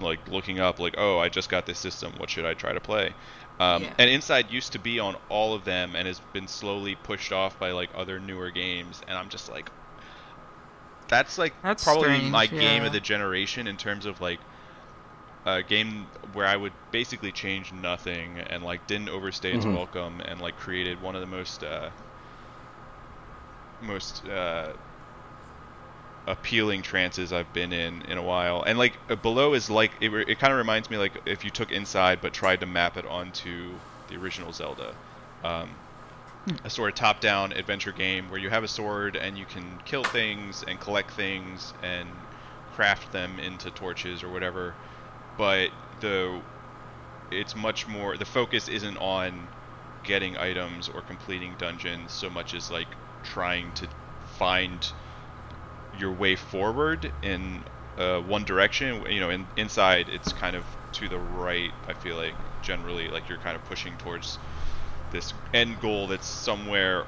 like 0.00 0.28
looking 0.28 0.60
up 0.60 0.78
like 0.78 0.94
oh 0.96 1.18
I 1.18 1.28
just 1.28 1.48
got 1.48 1.66
this 1.66 1.78
system 1.78 2.12
what 2.18 2.30
should 2.30 2.44
I 2.44 2.54
try 2.54 2.72
to 2.72 2.80
play. 2.80 3.14
Um, 3.60 3.82
Yeah. 3.82 3.94
And 3.98 4.10
Inside 4.10 4.50
used 4.50 4.72
to 4.72 4.78
be 4.78 4.98
on 4.98 5.16
all 5.28 5.54
of 5.54 5.64
them 5.64 5.96
and 5.96 6.06
has 6.06 6.20
been 6.20 6.48
slowly 6.48 6.94
pushed 6.94 7.32
off 7.32 7.58
by 7.58 7.72
like 7.72 7.90
other 7.94 8.20
newer 8.20 8.50
games 8.50 9.02
and 9.08 9.16
I'm 9.18 9.28
just 9.28 9.48
like 9.48 9.70
that's 11.08 11.38
like 11.38 11.54
That's 11.62 11.82
probably 11.82 12.08
strange, 12.08 12.32
my 12.32 12.46
game 12.46 12.84
of 12.84 12.92
the 12.92 13.00
generation 13.00 13.66
in 13.66 13.76
terms 13.76 14.06
of 14.06 14.20
like 14.20 14.40
a 15.44 15.62
game 15.64 16.12
where 16.32 16.46
I 16.46 16.56
would 16.56 16.74
basically 16.92 17.32
change 17.32 17.72
nothing 17.72 18.38
and 18.38 18.62
like 18.62 18.86
didn't 18.86 19.08
overstay 19.08 19.52
its 19.52 19.66
Mhm. 19.66 19.72
welcome 19.72 20.20
and 20.20 20.40
like 20.40 20.56
created 20.56 21.00
one 21.00 21.14
of 21.16 21.20
the 21.20 21.26
most 21.26 21.64
uh, 21.64 21.90
most 23.80 24.24
uh, 24.26 24.72
appealing 26.28 26.82
trances 26.82 27.32
I've 27.32 27.52
been 27.52 27.72
in 27.72 28.02
in 28.02 28.18
a 28.18 28.22
while. 28.22 28.62
And 28.62 28.78
like 28.78 28.98
uh, 29.08 29.16
below 29.16 29.54
is 29.54 29.70
like 29.70 29.92
it, 30.00 30.12
it 30.12 30.38
kind 30.38 30.52
of 30.52 30.58
reminds 30.58 30.90
me 30.90 30.98
like 30.98 31.20
if 31.26 31.44
you 31.44 31.50
took 31.50 31.72
Inside 31.72 32.20
but 32.20 32.32
tried 32.32 32.60
to 32.60 32.66
map 32.66 32.96
it 32.96 33.06
onto 33.06 33.78
the 34.08 34.16
original 34.16 34.52
Zelda. 34.52 34.94
Um, 35.42 35.70
a 36.64 36.70
sort 36.70 36.88
of 36.88 36.94
top-down 36.94 37.52
adventure 37.52 37.92
game 37.92 38.30
where 38.30 38.40
you 38.40 38.48
have 38.48 38.64
a 38.64 38.68
sword 38.68 39.16
and 39.16 39.36
you 39.36 39.44
can 39.44 39.78
kill 39.84 40.02
things 40.02 40.62
and 40.62 40.80
collect 40.80 41.10
things 41.10 41.74
and 41.82 42.08
craft 42.74 43.12
them 43.12 43.38
into 43.38 43.70
torches 43.70 44.22
or 44.22 44.28
whatever. 44.28 44.74
But 45.36 45.70
the 46.00 46.40
it's 47.30 47.54
much 47.54 47.86
more 47.86 48.16
the 48.16 48.24
focus 48.24 48.68
isn't 48.68 48.96
on 48.98 49.48
getting 50.04 50.36
items 50.36 50.88
or 50.88 51.02
completing 51.02 51.54
dungeons 51.58 52.12
so 52.12 52.30
much 52.30 52.54
as 52.54 52.70
like 52.70 52.88
trying 53.22 53.72
to 53.72 53.88
find 54.38 54.92
your 55.98 56.12
way 56.12 56.36
forward 56.36 57.12
in 57.22 57.62
uh, 57.96 58.20
one 58.20 58.44
direction. 58.44 59.04
You 59.10 59.20
know, 59.20 59.30
in, 59.30 59.46
inside 59.56 60.08
it's 60.08 60.32
kind 60.32 60.56
of 60.56 60.64
to 60.92 61.08
the 61.08 61.18
right. 61.18 61.70
I 61.86 61.94
feel 61.94 62.16
like 62.16 62.34
generally 62.62 63.08
like 63.08 63.28
you're 63.28 63.38
kind 63.38 63.56
of 63.56 63.64
pushing 63.64 63.96
towards 63.98 64.38
this 65.10 65.32
end 65.54 65.80
goal 65.80 66.06
that's 66.06 66.26
somewhere 66.26 67.06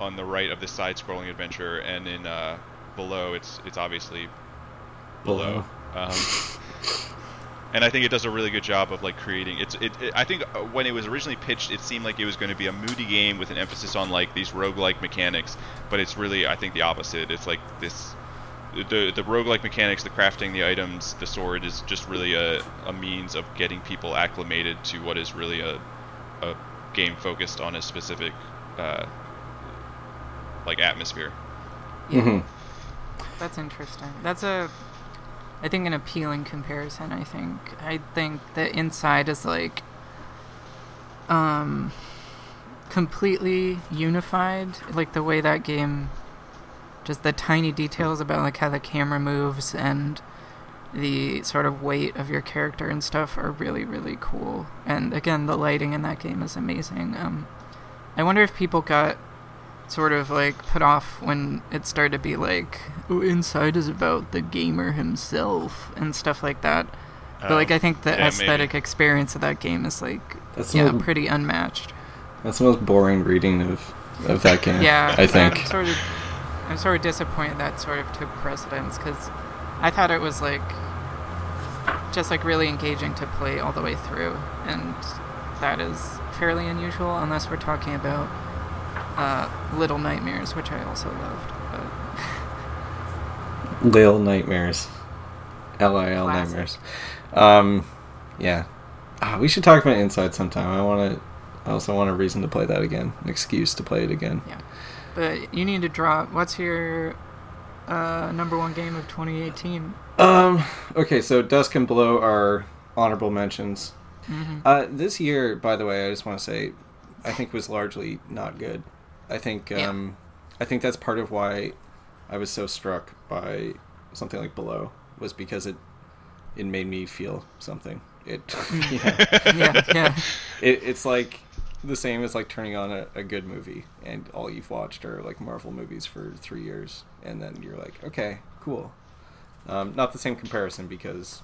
on 0.00 0.16
the 0.16 0.24
right 0.24 0.50
of 0.50 0.60
this 0.60 0.70
side-scrolling 0.70 1.30
adventure, 1.30 1.78
and 1.78 2.08
in 2.08 2.26
uh, 2.26 2.58
below 2.96 3.34
it's 3.34 3.60
it's 3.64 3.78
obviously 3.78 4.28
below. 5.24 5.64
Um, 5.94 6.12
and 7.74 7.84
I 7.84 7.90
think 7.90 8.04
it 8.04 8.10
does 8.10 8.24
a 8.24 8.30
really 8.30 8.50
good 8.50 8.62
job 8.62 8.92
of 8.92 9.02
like 9.02 9.16
creating. 9.16 9.58
It's 9.58 9.74
it, 9.76 9.92
it. 10.00 10.12
I 10.14 10.24
think 10.24 10.42
uh, 10.54 10.60
when 10.60 10.86
it 10.86 10.92
was 10.92 11.06
originally 11.06 11.36
pitched, 11.36 11.70
it 11.70 11.80
seemed 11.80 12.04
like 12.04 12.20
it 12.20 12.24
was 12.26 12.36
going 12.36 12.50
to 12.50 12.56
be 12.56 12.66
a 12.66 12.72
moody 12.72 13.04
game 13.04 13.38
with 13.38 13.50
an 13.50 13.56
emphasis 13.58 13.96
on 13.96 14.10
like 14.10 14.34
these 14.34 14.50
roguelike 14.50 15.00
mechanics, 15.00 15.56
but 15.90 16.00
it's 16.00 16.16
really 16.16 16.46
I 16.46 16.56
think 16.56 16.74
the 16.74 16.82
opposite. 16.82 17.30
It's 17.30 17.46
like 17.46 17.60
this. 17.80 18.14
The, 18.74 19.12
the 19.14 19.22
roguelike 19.22 19.62
mechanics, 19.62 20.02
the 20.02 20.08
crafting, 20.08 20.54
the 20.54 20.64
items, 20.64 21.12
the 21.14 21.26
sword 21.26 21.62
is 21.62 21.82
just 21.82 22.08
really 22.08 22.32
a, 22.32 22.62
a 22.86 22.92
means 22.94 23.34
of 23.34 23.44
getting 23.54 23.82
people 23.82 24.16
acclimated 24.16 24.82
to 24.84 25.02
what 25.02 25.18
is 25.18 25.34
really 25.34 25.60
a, 25.60 25.78
a 26.40 26.56
game 26.94 27.14
focused 27.16 27.60
on 27.60 27.76
a 27.76 27.82
specific 27.82 28.32
uh, 28.78 29.04
like 30.64 30.80
atmosphere. 30.80 31.30
hmm 32.08 32.38
That's 33.38 33.58
interesting. 33.58 34.08
That's 34.22 34.42
a, 34.42 34.70
I 35.62 35.68
think, 35.68 35.86
an 35.86 35.92
appealing 35.92 36.44
comparison. 36.44 37.12
I 37.12 37.24
think. 37.24 37.58
I 37.80 37.98
think 38.14 38.40
the 38.54 38.74
Inside 38.76 39.28
is 39.28 39.44
like, 39.44 39.82
um, 41.28 41.92
completely 42.90 43.78
unified. 43.90 44.68
Like 44.94 45.12
the 45.12 45.22
way 45.22 45.40
that 45.40 45.64
game, 45.64 46.10
just 47.04 47.22
the 47.22 47.32
tiny 47.32 47.72
details 47.72 48.20
about 48.20 48.40
like 48.40 48.58
how 48.58 48.68
the 48.68 48.80
camera 48.80 49.18
moves 49.18 49.74
and 49.74 50.20
the 50.92 51.42
sort 51.42 51.64
of 51.64 51.82
weight 51.82 52.14
of 52.16 52.28
your 52.28 52.42
character 52.42 52.88
and 52.88 53.02
stuff 53.02 53.38
are 53.38 53.50
really 53.50 53.84
really 53.84 54.18
cool. 54.20 54.66
And 54.84 55.14
again, 55.14 55.46
the 55.46 55.56
lighting 55.56 55.94
in 55.94 56.02
that 56.02 56.20
game 56.20 56.42
is 56.42 56.54
amazing. 56.54 57.16
Um, 57.16 57.46
I 58.16 58.22
wonder 58.22 58.42
if 58.42 58.54
people 58.54 58.82
got 58.82 59.16
sort 59.92 60.12
of 60.12 60.30
like 60.30 60.66
put 60.66 60.82
off 60.82 61.20
when 61.22 61.62
it 61.70 61.86
started 61.86 62.12
to 62.12 62.18
be 62.18 62.36
like, 62.36 62.80
oh, 63.10 63.20
Inside 63.20 63.76
is 63.76 63.88
about 63.88 64.32
the 64.32 64.40
gamer 64.42 64.92
himself 64.92 65.92
and 65.96 66.14
stuff 66.16 66.42
like 66.42 66.60
that. 66.62 66.86
But 67.40 67.52
like, 67.52 67.70
I 67.70 67.78
think 67.78 68.02
the 68.02 68.12
Um, 68.12 68.18
yeah, 68.18 68.28
aesthetic 68.28 68.72
maybe. 68.72 68.78
experience 68.78 69.34
of 69.34 69.40
that 69.42 69.60
game 69.60 69.84
is 69.86 70.00
like, 70.02 70.36
That's 70.54 70.74
yeah, 70.74 70.90
most, 70.92 71.04
pretty 71.04 71.26
unmatched. 71.26 71.92
that's 72.42 72.58
the 72.58 72.64
most 72.64 72.84
boring 72.84 73.24
reading 73.24 73.62
of 73.62 73.94
of 74.28 74.42
that 74.42 74.62
game. 74.62 74.82
Yeah, 74.82 75.14
I 75.18 75.26
think. 75.26 75.58
I'm 75.60 75.66
sort 75.66 75.88
of, 75.88 75.96
I'm 76.68 76.76
sort 76.76 76.96
of 76.96 77.02
disappointed 77.02 77.58
that 77.58 77.80
sort 77.80 77.98
of 77.98 78.12
took 78.12 78.28
precedence 78.36 78.98
because 78.98 79.30
I 79.80 79.90
thought 79.90 80.10
it 80.10 80.20
was 80.20 80.40
like, 80.40 80.62
just 82.12 82.30
like 82.30 82.44
really 82.44 82.68
engaging 82.68 83.14
to 83.16 83.26
play 83.26 83.58
all 83.58 83.72
the 83.72 83.82
way 83.82 83.94
through, 83.96 84.36
and 84.66 84.94
that 85.60 85.80
is 85.80 86.18
fairly 86.38 86.66
unusual 86.66 87.16
unless 87.18 87.48
we're 87.50 87.56
talking 87.56 87.94
about 87.94 88.28
uh, 89.16 89.48
Little 89.76 89.98
Nightmares, 89.98 90.54
which 90.54 90.70
I 90.72 90.82
also 90.84 91.08
loved. 91.10 91.52
But 93.82 93.82
Lil 93.92 94.18
Nightmares. 94.18 94.88
L 95.80 95.96
I 95.96 96.12
L 96.12 96.26
Nightmares. 96.28 96.78
Um, 97.32 97.84
yeah. 98.38 98.64
Ah, 99.20 99.38
we 99.40 99.48
should 99.48 99.64
talk 99.64 99.82
about 99.84 99.96
Inside 99.96 100.34
sometime. 100.34 100.68
I 100.68 100.82
want 100.82 101.14
to. 101.14 101.20
I 101.64 101.70
also 101.70 101.94
want 101.94 102.10
a 102.10 102.12
reason 102.12 102.42
to 102.42 102.48
play 102.48 102.66
that 102.66 102.82
again, 102.82 103.12
an 103.22 103.28
excuse 103.30 103.72
to 103.74 103.82
play 103.84 104.02
it 104.02 104.10
again. 104.10 104.42
yeah, 104.48 104.60
but 105.14 105.54
you 105.54 105.64
need 105.64 105.82
to 105.82 105.88
drop. 105.88 106.32
What's 106.32 106.58
your 106.58 107.14
uh, 107.86 108.32
number 108.34 108.58
one 108.58 108.72
game 108.72 108.96
of 108.96 109.06
2018? 109.08 109.94
Um. 110.18 110.64
Okay, 110.96 111.20
so 111.22 111.40
Dusk 111.40 111.74
and 111.76 111.86
Below 111.86 112.18
are 112.20 112.66
honorable 112.96 113.30
mentions. 113.30 113.92
hmm 114.26 114.58
Uh, 114.64 114.86
this 114.90 115.20
year, 115.20 115.54
by 115.56 115.76
the 115.76 115.86
way, 115.86 116.06
I 116.06 116.10
just 116.10 116.26
want 116.26 116.38
to 116.38 116.44
say, 116.44 116.72
I 117.24 117.32
think 117.32 117.52
was 117.52 117.68
largely 117.68 118.18
not 118.28 118.58
good. 118.58 118.82
I 119.34 119.38
think 119.38 119.70
Yeah. 119.70 119.88
um, 119.88 120.16
I 120.60 120.64
think 120.64 120.82
that's 120.82 120.96
part 120.96 121.18
of 121.18 121.30
why 121.30 121.72
I 122.28 122.36
was 122.36 122.50
so 122.50 122.66
struck 122.66 123.14
by 123.28 123.74
something 124.12 124.38
like 124.40 124.54
Below 124.54 124.92
was 125.18 125.32
because 125.32 125.66
it 125.66 125.76
it 126.56 126.66
made 126.66 126.86
me 126.86 127.06
feel 127.06 127.44
something. 127.58 128.00
It 128.26 128.42
you 128.90 128.98
know, 128.98 129.16
yeah, 129.56 129.82
yeah, 129.94 130.16
it 130.60 130.82
it's 130.82 131.04
like 131.04 131.40
the 131.82 131.96
same 131.96 132.22
as 132.22 132.34
like 132.34 132.48
turning 132.48 132.76
on 132.76 132.92
a, 132.92 133.06
a 133.14 133.24
good 133.24 133.44
movie 133.44 133.84
and 134.04 134.28
all 134.32 134.48
you've 134.48 134.70
watched 134.70 135.04
are 135.04 135.20
like 135.22 135.40
Marvel 135.40 135.72
movies 135.72 136.06
for 136.06 136.32
three 136.36 136.62
years 136.62 137.02
and 137.24 137.42
then 137.42 137.60
you're 137.60 137.76
like, 137.76 137.94
okay, 138.04 138.38
cool. 138.60 138.92
Um, 139.68 139.92
not 139.96 140.12
the 140.12 140.18
same 140.18 140.36
comparison 140.36 140.86
because 140.86 141.42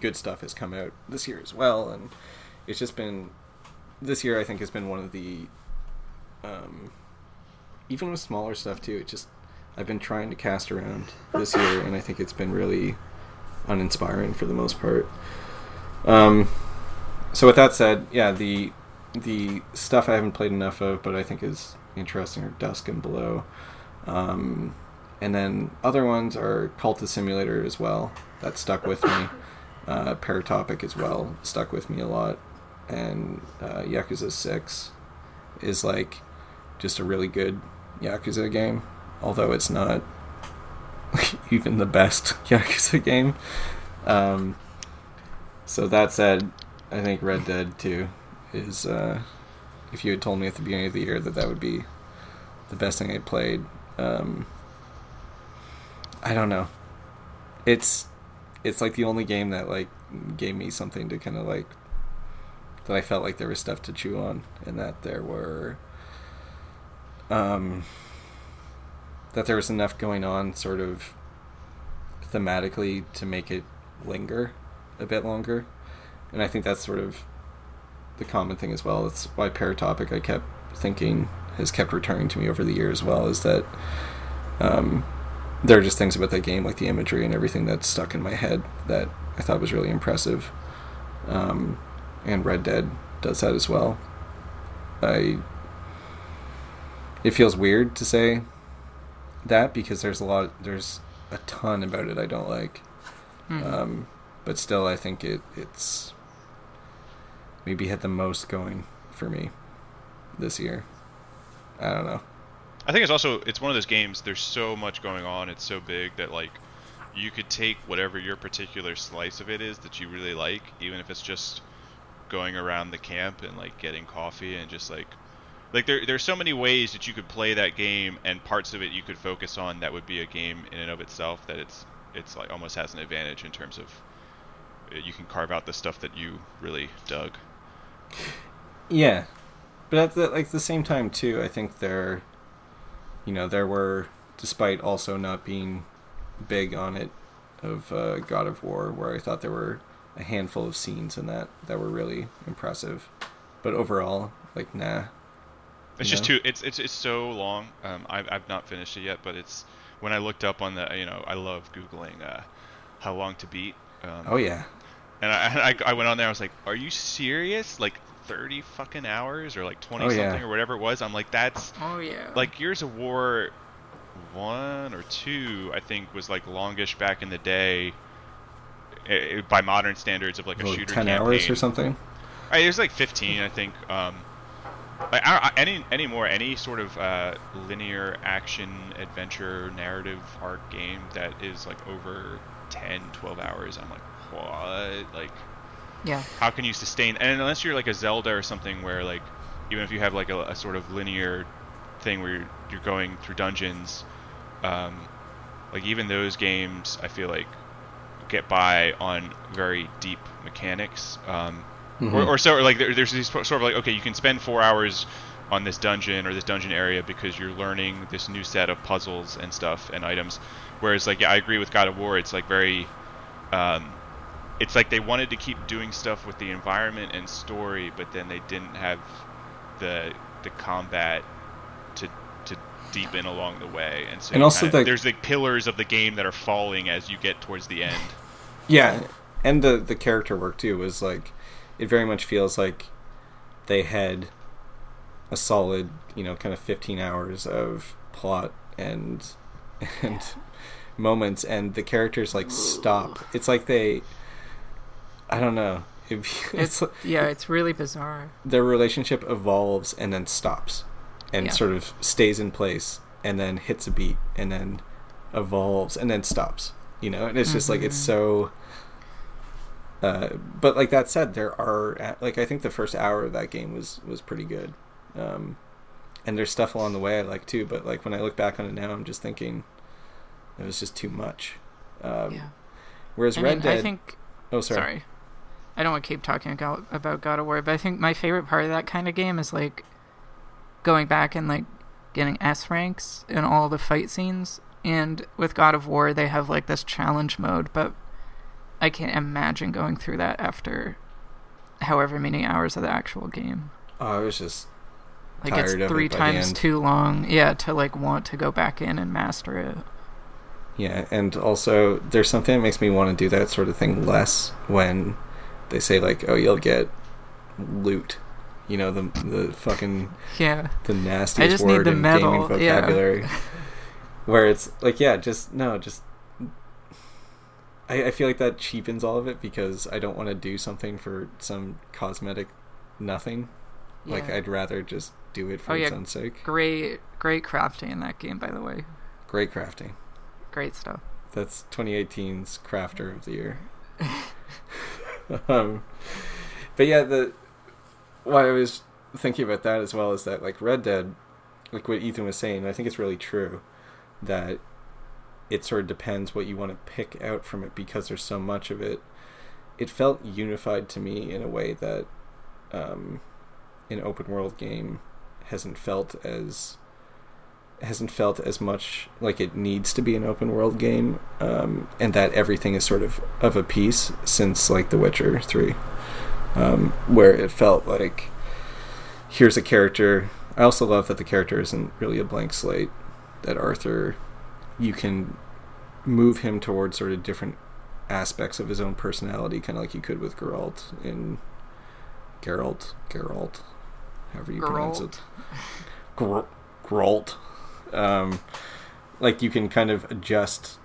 good 0.00 0.16
stuff 0.16 0.40
has 0.40 0.54
come 0.54 0.72
out 0.74 0.92
this 1.08 1.26
year 1.28 1.40
as 1.42 1.52
well, 1.54 1.90
and 1.90 2.10
it's 2.68 2.78
just 2.78 2.94
been 2.96 3.30
this 4.00 4.22
year. 4.24 4.38
I 4.40 4.44
think 4.44 4.60
has 4.60 4.70
been 4.70 4.88
one 4.88 5.00
of 5.00 5.10
the 5.10 5.46
um, 6.44 6.92
even 7.88 8.10
with 8.10 8.20
smaller 8.20 8.54
stuff 8.54 8.80
too. 8.80 8.96
It 8.96 9.08
just 9.08 9.28
I've 9.76 9.86
been 9.86 9.98
trying 9.98 10.30
to 10.30 10.36
cast 10.36 10.72
around 10.72 11.12
this 11.32 11.54
year, 11.54 11.80
and 11.80 11.94
I 11.94 12.00
think 12.00 12.18
it's 12.18 12.32
been 12.32 12.52
really 12.52 12.96
uninspiring 13.66 14.34
for 14.34 14.46
the 14.46 14.54
most 14.54 14.80
part. 14.80 15.08
Um, 16.04 16.48
so 17.32 17.46
with 17.46 17.56
that 17.56 17.74
said, 17.74 18.06
yeah, 18.10 18.32
the 18.32 18.72
the 19.14 19.62
stuff 19.74 20.08
I 20.08 20.14
haven't 20.14 20.32
played 20.32 20.52
enough 20.52 20.80
of, 20.80 21.02
but 21.02 21.14
I 21.14 21.22
think 21.22 21.42
is 21.42 21.76
interesting 21.96 22.44
are 22.44 22.50
Dusk 22.58 22.88
and 22.88 23.00
Below. 23.00 23.44
Um, 24.06 24.74
and 25.20 25.34
then 25.34 25.70
other 25.82 26.04
ones 26.04 26.36
are 26.36 26.70
Cultist 26.78 27.08
Simulator 27.08 27.64
as 27.64 27.80
well. 27.80 28.12
That 28.40 28.58
stuck 28.58 28.86
with 28.86 29.04
me. 29.04 29.28
Uh, 29.86 30.14
Paratopic 30.16 30.84
as 30.84 30.94
well 30.94 31.34
stuck 31.42 31.72
with 31.72 31.88
me 31.88 31.98
a 32.02 32.06
lot. 32.06 32.38
And 32.90 33.40
uh, 33.58 33.84
Yakuza 33.84 34.30
6 34.30 34.90
is 35.62 35.82
like 35.82 36.18
just 36.78 36.98
a 36.98 37.04
really 37.04 37.26
good 37.26 37.58
Yakuza 38.00 38.50
game, 38.50 38.82
although 39.22 39.52
it's 39.52 39.70
not 39.70 40.02
even 41.50 41.78
the 41.78 41.86
best 41.86 42.24
Yakuza 42.46 43.02
game. 43.02 43.34
Um, 44.06 44.56
so 45.66 45.86
that 45.86 46.12
said, 46.12 46.50
I 46.90 47.00
think 47.02 47.22
Red 47.22 47.44
Dead 47.44 47.78
2 47.78 48.08
is. 48.52 48.86
Uh, 48.86 49.22
if 49.92 50.04
you 50.04 50.10
had 50.10 50.22
told 50.22 50.38
me 50.38 50.46
at 50.46 50.54
the 50.54 50.62
beginning 50.62 50.86
of 50.86 50.92
the 50.92 51.00
year 51.00 51.18
that 51.18 51.34
that 51.34 51.48
would 51.48 51.60
be 51.60 51.84
the 52.68 52.76
best 52.76 52.98
thing 52.98 53.10
I 53.10 53.18
played, 53.18 53.64
um, 53.96 54.46
I 56.22 56.34
don't 56.34 56.48
know. 56.48 56.68
It's 57.64 58.06
it's 58.64 58.80
like 58.80 58.94
the 58.94 59.04
only 59.04 59.24
game 59.24 59.50
that 59.50 59.68
like 59.68 59.88
gave 60.36 60.54
me 60.54 60.70
something 60.70 61.08
to 61.08 61.18
kind 61.18 61.36
of 61.36 61.46
like 61.46 61.66
that 62.84 62.96
I 62.96 63.00
felt 63.00 63.22
like 63.22 63.36
there 63.36 63.48
was 63.48 63.58
stuff 63.58 63.82
to 63.82 63.92
chew 63.92 64.18
on, 64.18 64.42
and 64.64 64.78
that 64.78 65.02
there 65.02 65.22
were 65.22 65.78
um 67.30 67.84
that 69.34 69.46
there 69.46 69.56
was 69.56 69.70
enough 69.70 69.96
going 69.98 70.24
on, 70.24 70.54
sort 70.54 70.80
of 70.80 71.14
thematically, 72.32 73.04
to 73.12 73.26
make 73.26 73.50
it 73.50 73.62
linger 74.04 74.52
a 74.98 75.06
bit 75.06 75.24
longer, 75.24 75.66
and 76.32 76.42
I 76.42 76.48
think 76.48 76.64
that's 76.64 76.84
sort 76.84 76.98
of 76.98 77.22
the 78.16 78.24
common 78.24 78.56
thing 78.56 78.72
as 78.72 78.84
well. 78.84 79.06
It's 79.06 79.26
why 79.36 79.48
Paratopic 79.48 80.12
I 80.12 80.20
kept 80.20 80.44
thinking 80.74 81.28
has 81.56 81.70
kept 81.70 81.92
returning 81.92 82.28
to 82.28 82.38
me 82.38 82.48
over 82.48 82.64
the 82.64 82.72
years. 82.72 83.00
As 83.00 83.04
well 83.04 83.26
is 83.26 83.42
that 83.42 83.64
um, 84.60 85.04
there 85.62 85.78
are 85.78 85.82
just 85.82 85.98
things 85.98 86.16
about 86.16 86.30
that 86.30 86.42
game, 86.42 86.64
like 86.64 86.78
the 86.78 86.88
imagery 86.88 87.24
and 87.24 87.34
everything 87.34 87.64
that's 87.66 87.86
stuck 87.86 88.14
in 88.14 88.22
my 88.22 88.34
head 88.34 88.62
that 88.86 89.08
I 89.36 89.42
thought 89.42 89.60
was 89.60 89.72
really 89.72 89.90
impressive. 89.90 90.50
Um, 91.26 91.78
and 92.24 92.44
Red 92.44 92.62
Dead 92.62 92.90
does 93.20 93.40
that 93.40 93.54
as 93.54 93.68
well. 93.68 93.98
I. 95.02 95.38
It 97.24 97.32
feels 97.32 97.56
weird 97.56 97.96
to 97.96 98.04
say 98.04 98.42
that 99.44 99.74
because 99.74 100.02
there's 100.02 100.20
a 100.20 100.24
lot, 100.24 100.62
there's 100.62 101.00
a 101.30 101.38
ton 101.38 101.82
about 101.82 102.08
it 102.08 102.18
I 102.18 102.26
don't 102.26 102.48
like. 102.48 102.80
Mhm. 103.50 103.72
Um, 103.72 104.08
but 104.44 104.58
still, 104.58 104.86
I 104.86 104.96
think 104.96 105.24
it 105.24 105.40
it's 105.56 106.12
maybe 107.66 107.88
had 107.88 108.00
the 108.00 108.08
most 108.08 108.48
going 108.48 108.84
for 109.10 109.28
me 109.28 109.50
this 110.38 110.58
year. 110.58 110.84
I 111.80 111.90
don't 111.90 112.06
know. 112.06 112.20
I 112.86 112.92
think 112.92 113.02
it's 113.02 113.10
also 113.10 113.40
it's 113.40 113.60
one 113.60 113.70
of 113.70 113.74
those 113.74 113.86
games. 113.86 114.22
There's 114.22 114.40
so 114.40 114.74
much 114.76 115.02
going 115.02 115.24
on. 115.24 115.48
It's 115.48 115.64
so 115.64 115.80
big 115.80 116.16
that 116.16 116.32
like 116.32 116.50
you 117.14 117.30
could 117.30 117.50
take 117.50 117.76
whatever 117.86 118.18
your 118.18 118.36
particular 118.36 118.94
slice 118.96 119.40
of 119.40 119.50
it 119.50 119.60
is 119.60 119.78
that 119.78 120.00
you 120.00 120.08
really 120.08 120.34
like, 120.34 120.62
even 120.80 121.00
if 121.00 121.10
it's 121.10 121.22
just 121.22 121.62
going 122.28 122.56
around 122.56 122.90
the 122.90 122.98
camp 122.98 123.42
and 123.42 123.56
like 123.56 123.76
getting 123.78 124.04
coffee 124.06 124.56
and 124.56 124.70
just 124.70 124.90
like 124.90 125.06
like 125.72 125.86
there 125.86 126.04
there's 126.06 126.22
so 126.22 126.36
many 126.36 126.52
ways 126.52 126.92
that 126.92 127.06
you 127.06 127.12
could 127.12 127.28
play 127.28 127.54
that 127.54 127.76
game 127.76 128.18
and 128.24 128.42
parts 128.44 128.74
of 128.74 128.82
it 128.82 128.92
you 128.92 129.02
could 129.02 129.18
focus 129.18 129.58
on 129.58 129.80
that 129.80 129.92
would 129.92 130.06
be 130.06 130.20
a 130.20 130.26
game 130.26 130.64
in 130.72 130.78
and 130.78 130.90
of 130.90 131.00
itself 131.00 131.46
that 131.46 131.58
it's 131.58 131.84
it's 132.14 132.36
like 132.36 132.50
almost 132.50 132.74
has 132.74 132.94
an 132.94 133.00
advantage 133.00 133.44
in 133.44 133.50
terms 133.50 133.78
of 133.78 133.84
uh, 134.92 134.98
you 135.04 135.12
can 135.12 135.26
carve 135.26 135.50
out 135.50 135.66
the 135.66 135.72
stuff 135.72 136.00
that 136.00 136.16
you 136.16 136.40
really 136.60 136.90
dug. 137.06 137.32
Yeah, 138.88 139.24
but 139.90 139.98
at 139.98 140.14
the 140.14 140.28
like 140.28 140.50
the 140.50 140.60
same 140.60 140.82
time 140.82 141.10
too, 141.10 141.42
I 141.42 141.48
think 141.48 141.78
there, 141.78 142.22
you 143.24 143.32
know, 143.32 143.48
there 143.48 143.66
were, 143.66 144.08
despite 144.36 144.80
also 144.80 145.16
not 145.16 145.44
being 145.44 145.84
big 146.46 146.74
on 146.74 146.96
it, 146.96 147.10
of 147.62 147.92
uh, 147.92 148.18
God 148.20 148.46
of 148.46 148.62
War, 148.62 148.90
where 148.90 149.14
I 149.14 149.18
thought 149.18 149.40
there 149.40 149.50
were 149.50 149.80
a 150.16 150.22
handful 150.22 150.66
of 150.66 150.76
scenes 150.76 151.18
in 151.18 151.26
that 151.26 151.48
that 151.66 151.78
were 151.78 151.88
really 151.88 152.28
impressive, 152.46 153.08
but 153.62 153.74
overall, 153.74 154.32
like 154.54 154.74
nah. 154.74 155.04
It's 155.98 156.08
just 156.10 156.22
know? 156.24 156.38
too. 156.38 156.40
It's 156.44 156.62
it's 156.62 156.78
it's 156.78 156.92
so 156.92 157.30
long. 157.30 157.68
Um, 157.82 158.06
I've 158.08 158.28
I've 158.30 158.48
not 158.48 158.68
finished 158.68 158.96
it 158.96 159.00
yet, 159.02 159.18
but 159.22 159.34
it's 159.34 159.64
when 160.00 160.12
I 160.12 160.18
looked 160.18 160.44
up 160.44 160.62
on 160.62 160.74
the 160.74 160.88
you 160.96 161.06
know 161.06 161.24
I 161.26 161.34
love 161.34 161.70
googling 161.72 162.22
uh, 162.22 162.42
how 163.00 163.14
long 163.14 163.34
to 163.36 163.46
beat. 163.46 163.74
Um, 164.02 164.24
Oh 164.26 164.36
yeah, 164.36 164.64
And 165.22 165.32
I, 165.32 165.74
I 165.86 165.90
I 165.90 165.92
went 165.94 166.08
on 166.08 166.16
there. 166.18 166.26
I 166.26 166.30
was 166.30 166.40
like, 166.40 166.52
are 166.66 166.74
you 166.76 166.90
serious? 166.90 167.80
Like 167.80 168.00
thirty 168.24 168.62
fucking 168.62 169.06
hours 169.06 169.56
or 169.56 169.64
like 169.64 169.80
twenty 169.80 170.06
Oh, 170.06 170.10
yeah. 170.10 170.32
something 170.32 170.42
or 170.42 170.48
whatever 170.48 170.74
it 170.74 170.78
was. 170.78 171.02
I'm 171.02 171.12
like, 171.12 171.30
that's 171.30 171.72
Oh 171.80 171.98
yeah. 171.98 172.30
like 172.34 172.56
Gears 172.56 172.82
of 172.82 172.94
War 172.94 173.50
one 174.32 174.94
or 174.94 175.02
two. 175.04 175.70
I 175.74 175.80
think 175.80 176.12
was 176.14 176.28
like 176.28 176.46
longish 176.46 176.96
back 176.98 177.22
in 177.22 177.28
the 177.30 177.38
day. 177.38 177.94
eh, 179.06 179.40
by 179.48 179.60
modern 179.62 179.96
standards 179.96 180.38
of 180.38 180.46
like 180.46 180.62
a 180.62 180.66
Like 180.66 180.78
shooter 180.78 180.94
ten 180.94 181.06
campaign. 181.06 181.18
hours 181.26 181.50
or 181.50 181.56
something. 181.56 181.96
Uh, 182.52 182.56
It 182.58 182.66
was 182.66 182.78
like 182.78 182.90
15, 182.92 183.42
I 183.42 183.48
think. 183.48 183.74
Um, 183.90 184.26
like, 185.12 185.22
I, 185.24 185.36
I, 185.44 185.50
any 185.56 185.86
anymore, 185.90 186.26
any 186.26 186.56
sort 186.56 186.80
of 186.80 186.96
uh, 186.96 187.34
linear 187.52 188.16
action 188.22 188.92
adventure 188.96 189.70
narrative 189.70 190.36
arc 190.40 190.68
game 190.70 191.10
that 191.14 191.34
is 191.40 191.66
like 191.66 191.86
over 191.86 192.42
10, 192.70 193.12
12 193.12 193.38
hours, 193.38 193.78
I'm 193.78 193.88
like, 193.90 194.02
what? 194.30 195.06
Like, 195.12 195.32
yeah. 196.04 196.22
how 196.40 196.50
can 196.50 196.64
you 196.64 196.72
sustain? 196.72 197.16
And 197.16 197.40
unless 197.40 197.64
you're 197.64 197.74
like 197.74 197.86
a 197.86 197.94
Zelda 197.94 198.30
or 198.30 198.42
something, 198.42 198.82
where 198.82 199.04
like, 199.04 199.22
even 199.70 199.84
if 199.84 199.90
you 199.90 200.00
have 200.00 200.14
like 200.14 200.28
a, 200.30 200.42
a 200.44 200.54
sort 200.54 200.76
of 200.76 200.90
linear 200.90 201.46
thing 202.00 202.20
where 202.20 202.30
you're, 202.30 202.50
you're 202.70 202.80
going 202.80 203.16
through 203.18 203.34
dungeons, 203.36 204.04
um, 204.62 205.08
like 205.72 205.84
even 205.84 206.08
those 206.08 206.36
games, 206.36 206.98
I 207.02 207.08
feel 207.08 207.28
like 207.28 207.48
get 208.28 208.48
by 208.48 208.94
on 209.00 209.32
very 209.50 209.90
deep 210.00 210.28
mechanics. 210.42 211.18
Um, 211.26 211.66
Mhm. 212.00 212.14
or, 212.14 212.22
or 212.24 212.38
so 212.38 212.54
or 212.54 212.62
like 212.62 212.78
there, 212.78 212.94
there's 212.94 213.10
these 213.10 213.28
sort 213.28 213.50
of 213.52 213.62
like 213.62 213.74
okay 213.74 213.90
you 213.92 214.00
can 214.00 214.14
spend 214.14 214.40
four 214.40 214.62
hours 214.62 215.06
on 215.50 215.64
this 215.64 215.78
dungeon 215.78 216.26
or 216.26 216.34
this 216.34 216.44
dungeon 216.44 216.70
area 216.72 217.02
because 217.02 217.38
you're 217.38 217.50
learning 217.52 218.06
this 218.10 218.28
new 218.28 218.44
set 218.44 218.68
of 218.70 218.80
puzzles 218.84 219.36
and 219.40 219.52
stuff 219.52 219.90
and 219.92 220.04
items. 220.04 220.36
Whereas 220.80 221.06
like 221.06 221.20
yeah 221.20 221.30
i 221.30 221.36
agree 221.36 221.58
with 221.58 221.70
god 221.70 221.88
of 221.88 221.98
war. 221.98 222.18
It's 222.18 222.32
like 222.32 222.46
very 222.46 222.86
um, 223.52 223.90
it's 224.60 224.74
like 224.76 224.90
they 224.90 225.00
wanted 225.00 225.30
to 225.30 225.36
keep 225.36 225.66
doing 225.66 225.90
stuff 225.92 226.26
with 226.26 226.38
the 226.38 226.50
environment 226.50 227.12
and 227.14 227.28
story 227.28 227.90
but 227.96 228.12
then 228.12 228.28
they 228.28 228.40
didn't 228.48 228.74
have 228.76 228.98
the 229.80 230.12
the 230.44 230.50
combat 230.50 231.22
to 231.96 232.08
to 232.44 232.56
deepen 232.92 233.26
along 233.26 233.58
the 233.58 233.66
way. 233.66 234.06
And 234.12 234.22
so 234.22 234.34
And 234.34 234.42
also 234.42 234.66
kinda- 234.66 234.78
the- 234.78 234.84
there's 234.84 235.04
like 235.04 235.20
pillars 235.22 235.66
of 235.66 235.76
the 235.76 235.84
game 235.84 236.14
that 236.16 236.26
are 236.26 236.32
falling 236.32 236.88
as 236.88 237.10
you 237.10 237.16
get 237.18 237.40
towards 237.40 237.66
the 237.66 237.82
end. 237.82 238.02
Yeah, 238.68 239.00
and 239.42 239.62
the 239.62 239.78
the 239.78 239.94
character 239.96 240.36
work 240.36 240.58
too 240.58 240.76
was 240.78 241.00
like, 241.02 241.32
it 241.78 241.88
very 241.88 242.04
much 242.04 242.24
feels 242.24 242.58
like 242.58 242.86
they 243.66 243.82
had 243.82 244.28
a 245.30 245.36
solid, 245.36 245.90
you 246.14 246.24
know, 246.24 246.34
kind 246.36 246.52
of 246.52 246.58
15 246.58 246.98
hours 246.98 247.46
of 247.46 247.94
plot 248.12 248.52
and 248.78 249.26
and 250.02 250.20
moments 250.96 251.44
and 251.44 251.74
the 251.74 251.82
characters 251.82 252.34
like 252.34 252.50
stop. 252.50 253.18
It's 253.32 253.46
like 253.48 253.66
they 253.66 254.02
I 255.30 255.40
don't 255.40 255.54
know. 255.54 255.84
It, 256.08 256.26
It's 256.54 256.82
yeah, 257.04 257.26
it's 257.26 257.48
really 257.48 257.72
bizarre. 257.74 258.30
their 258.44 258.62
relationship 258.64 259.22
evolves 259.28 259.92
and 259.94 260.12
then 260.12 260.26
stops 260.26 260.84
and 261.32 261.46
Yeah. 261.46 261.52
sort 261.52 261.72
of 261.72 261.92
stays 262.00 262.40
in 262.40 262.50
place 262.50 263.00
and 263.22 263.38
then 263.38 263.58
hits 263.58 263.86
a 263.86 263.90
beat 263.90 264.16
and 264.36 264.50
then 264.50 264.80
evolves 265.34 265.94
and 265.96 266.10
then 266.10 266.22
stops 266.22 266.72
you 267.02 267.10
know 267.10 267.26
and 267.26 267.36
it's 267.36 267.52
just 267.52 267.68
like 267.68 267.82
it's 267.82 267.98
Mhm. 268.00 268.06
so 268.06 268.50
uh, 270.02 270.28
but 270.60 270.76
like 270.76 270.90
that 270.90 271.08
said 271.08 271.34
there 271.34 271.58
are 271.60 272.16
like 272.20 272.38
i 272.38 272.44
think 272.44 272.62
the 272.62 272.70
first 272.70 272.94
hour 272.94 273.24
of 273.24 273.32
that 273.32 273.50
game 273.50 273.72
was 273.72 274.00
was 274.06 274.20
pretty 274.20 274.44
good 274.44 274.74
um, 275.16 275.56
and 276.26 276.38
there's 276.38 276.50
stuff 276.50 276.74
along 276.74 276.92
the 276.92 276.98
way 276.98 277.18
i 277.18 277.22
like 277.22 277.46
too 277.46 277.66
but 277.66 277.84
like 277.84 278.04
when 278.04 278.14
i 278.14 278.20
look 278.20 278.36
back 278.36 278.60
on 278.60 278.66
it 278.66 278.72
now 278.72 278.90
i'm 278.92 279.04
just 279.04 279.22
thinking 279.22 279.64
it 280.58 280.64
was 280.64 280.80
just 280.80 280.96
too 280.96 281.08
much 281.08 281.54
um, 282.02 282.34
yeah. 282.34 282.48
whereas 283.16 283.36
I 283.36 283.42
red 283.42 283.54
mean, 283.54 283.62
dead 283.62 283.78
I 283.78 283.82
think 283.82 284.16
oh 284.52 284.60
sorry, 284.60 284.80
sorry. 284.80 285.04
I 285.78 285.84
don't 285.84 285.92
want 285.92 286.04
to 286.04 286.08
keep 286.08 286.22
talking 286.22 286.50
about, 286.50 286.86
about 286.90 287.20
God 287.20 287.38
of 287.38 287.46
War, 287.46 287.62
but 287.62 287.70
I 287.70 287.76
think 287.76 288.00
my 288.00 288.12
favorite 288.12 288.48
part 288.48 288.64
of 288.64 288.70
that 288.70 288.84
kind 288.84 289.06
of 289.06 289.14
game 289.14 289.38
is 289.38 289.52
like 289.52 289.84
going 290.82 291.06
back 291.06 291.36
and 291.36 291.46
like 291.46 291.66
getting 292.14 292.36
S 292.40 292.68
ranks 292.68 293.24
in 293.28 293.44
all 293.44 293.68
the 293.68 293.78
fight 293.78 294.10
scenes. 294.10 294.60
And 294.84 295.24
with 295.36 295.54
God 295.54 295.76
of 295.76 295.86
War, 295.86 296.12
they 296.12 296.26
have 296.26 296.48
like 296.48 296.66
this 296.66 296.82
challenge 296.82 297.38
mode, 297.38 297.72
but 297.72 297.94
I 298.80 298.90
can't 298.90 299.14
imagine 299.16 299.72
going 299.72 299.96
through 299.96 300.18
that 300.18 300.38
after 300.40 300.96
however 301.82 302.18
many 302.18 302.44
hours 302.44 302.76
of 302.76 302.82
the 302.82 302.90
actual 302.90 303.28
game. 303.28 303.70
oh 304.00 304.16
i 304.16 304.18
was 304.18 304.38
just 304.38 304.66
Like 305.44 305.54
Tired 305.54 305.66
of 305.66 305.72
it's 305.74 305.82
it 305.82 305.88
three 305.88 306.08
the 306.08 306.16
times 306.16 306.52
too 306.52 306.78
long, 306.80 307.24
yeah, 307.30 307.54
to 307.54 307.72
like 307.74 307.94
want 307.96 308.26
to 308.26 308.36
go 308.36 308.50
back 308.50 308.82
in 308.82 308.98
and 308.98 309.12
master 309.12 309.58
it. 309.58 309.78
Yeah, 310.76 311.06
and 311.10 311.36
also 311.36 311.98
there's 311.98 312.28
something 312.28 312.56
that 312.56 312.62
makes 312.62 312.80
me 312.80 312.90
want 312.90 313.16
to 313.16 313.24
do 313.24 313.28
that 313.30 313.48
sort 313.48 313.68
of 313.68 313.76
thing 313.76 314.04
less 314.06 314.50
when 314.68 315.16
they 315.70 315.80
say 315.80 316.00
like, 316.00 316.28
"Oh, 316.28 316.34
you'll 316.34 316.56
get 316.58 316.88
loot," 317.58 318.18
you 318.68 318.76
know, 318.76 318.90
the 318.90 319.02
the 319.24 319.52
fucking 319.52 320.10
Yeah, 320.38 320.68
the 320.84 320.94
nastiest 320.94 321.50
just 321.50 321.64
need 321.64 321.78
word 321.78 321.86
the 321.86 321.92
in 321.92 322.00
metal, 322.00 322.48
gaming 322.48 322.60
yeah. 322.60 322.80
vocabulary. 322.80 323.26
Where 324.26 324.46
it's 324.46 324.70
like, 324.82 325.00
yeah, 325.00 325.16
just 325.16 325.52
no, 325.54 325.78
just. 325.78 326.02
I, 327.88 328.04
I 328.04 328.10
feel 328.10 328.26
like 328.28 328.38
that 328.38 328.58
cheapens 328.58 329.02
all 329.02 329.16
of 329.18 329.26
it 329.26 329.40
because 329.40 329.86
I 329.90 329.98
don't 329.98 330.16
want 330.16 330.28
to 330.28 330.34
do 330.34 330.58
something 330.58 330.98
for 330.98 331.28
some 331.38 331.78
cosmetic 331.92 332.48
nothing. 332.98 333.48
Like. 334.06 334.30
I'd 334.30 334.48
rather 334.48 334.82
just 334.82 335.12
do 335.34 335.50
it 335.50 335.60
for 335.60 335.72
Oh, 335.72 335.74
its 335.74 335.90
yeah. 335.90 335.96
own 335.96 336.06
sake. 336.06 336.42
great, 336.44 337.00
great 337.18 337.44
crafting 337.44 337.90
in 337.90 338.00
that 338.00 338.18
game, 338.18 338.38
by 338.38 338.50
the 338.50 338.60
way. 338.62 338.84
Great 339.26 339.52
crafting. 339.52 339.92
Great 340.50 340.74
stuff. 340.74 341.00
That's 341.32 341.66
2018's 341.70 342.58
crafter 342.66 343.14
of 343.14 343.24
the 343.26 343.32
year. 343.32 343.58
um, 345.48 345.84
but 346.76 346.86
yeah, 346.86 347.02
the 347.02 347.32
what 348.24 348.44
I 348.46 348.50
was 348.50 348.82
thinking 349.16 349.44
about 349.44 349.62
that 349.62 349.80
as 349.80 349.92
well 349.94 350.12
is 350.12 350.24
that 350.24 350.42
like 350.42 350.60
Red 350.62 350.82
Dead, 350.82 351.14
like 351.72 351.86
what 351.88 351.98
Ethan 352.02 352.24
was 352.24 352.36
saying, 352.36 352.66
I 352.66 352.72
think 352.72 352.86
it's 352.86 352.98
really 352.98 353.16
true 353.16 353.60
that 354.22 354.58
it 355.50 355.64
sort 355.64 355.82
of 355.82 355.86
depends 355.86 356.34
what 356.34 356.46
you 356.46 356.56
want 356.56 356.72
to 356.72 356.92
pick 356.92 357.22
out 357.22 357.44
from 357.44 357.64
it 357.64 357.74
because 357.74 358.08
there's 358.08 358.22
so 358.22 358.38
much 358.38 358.70
of 358.70 358.82
it. 358.82 359.00
It 359.78 359.88
felt 359.88 360.24
unified 360.24 360.88
to 360.90 361.00
me 361.00 361.32
in 361.32 361.42
a 361.42 361.48
way 361.48 361.72
that 361.74 362.06
um, 362.72 363.20
an 363.90 364.00
open 364.02 364.26
world 364.26 364.56
game 364.56 365.00
hasn't 365.46 365.78
felt 365.78 366.14
as 366.24 366.76
hasn't 367.80 368.10
felt 368.10 368.40
as 368.40 368.60
much 368.60 369.08
like 369.20 369.40
it 369.40 369.54
needs 369.54 369.92
to 369.92 370.02
be 370.02 370.16
an 370.16 370.24
open 370.24 370.50
world 370.50 370.78
game, 370.78 371.20
um, 371.40 371.88
and 372.00 372.12
that 372.12 372.32
everything 372.32 372.74
is 372.74 372.84
sort 372.84 373.02
of 373.02 373.20
of 373.40 373.56
a 373.56 373.62
piece 373.62 374.12
since 374.24 374.68
like 374.68 374.90
The 374.90 374.98
Witcher 374.98 375.40
Three, 375.40 375.74
um, 376.54 376.90
where 377.06 377.34
it 377.34 377.50
felt 377.50 377.86
like 377.86 378.30
here's 379.28 379.56
a 379.56 379.62
character. 379.62 380.28
I 380.56 380.64
also 380.64 380.86
love 380.86 381.06
that 381.06 381.18
the 381.18 381.24
character 381.24 381.60
isn't 381.60 381.92
really 382.00 382.18
a 382.18 382.24
blank 382.24 382.52
slate. 382.52 382.90
That 383.42 383.56
Arthur, 383.56 384.16
you 384.78 384.92
can 384.92 385.36
move 386.04 386.38
him 386.38 386.60
towards 386.60 386.96
sort 386.98 387.12
of 387.12 387.22
different 387.22 387.56
aspects 388.08 388.58
of 388.60 388.68
his 388.68 388.80
own 388.80 388.94
personality, 388.94 389.60
kind 389.60 389.76
of 389.78 389.82
like 389.84 389.94
you 389.94 390.00
could 390.00 390.18
with 390.20 390.36
Geralt 390.36 390.92
in 391.04 391.38
Geralt, 392.42 392.94
Geralt, 393.10 393.60
however 394.32 394.52
you 394.52 394.60
pronounce 394.60 395.00
it. 395.00 395.20
Gr- 396.16 396.40
Geralt. 396.84 397.34
Um, 397.92 398.40
like 399.20 399.42
you 399.42 399.50
can 399.50 399.68
kind 399.68 399.90
of 399.90 400.04
adjust 400.10 400.78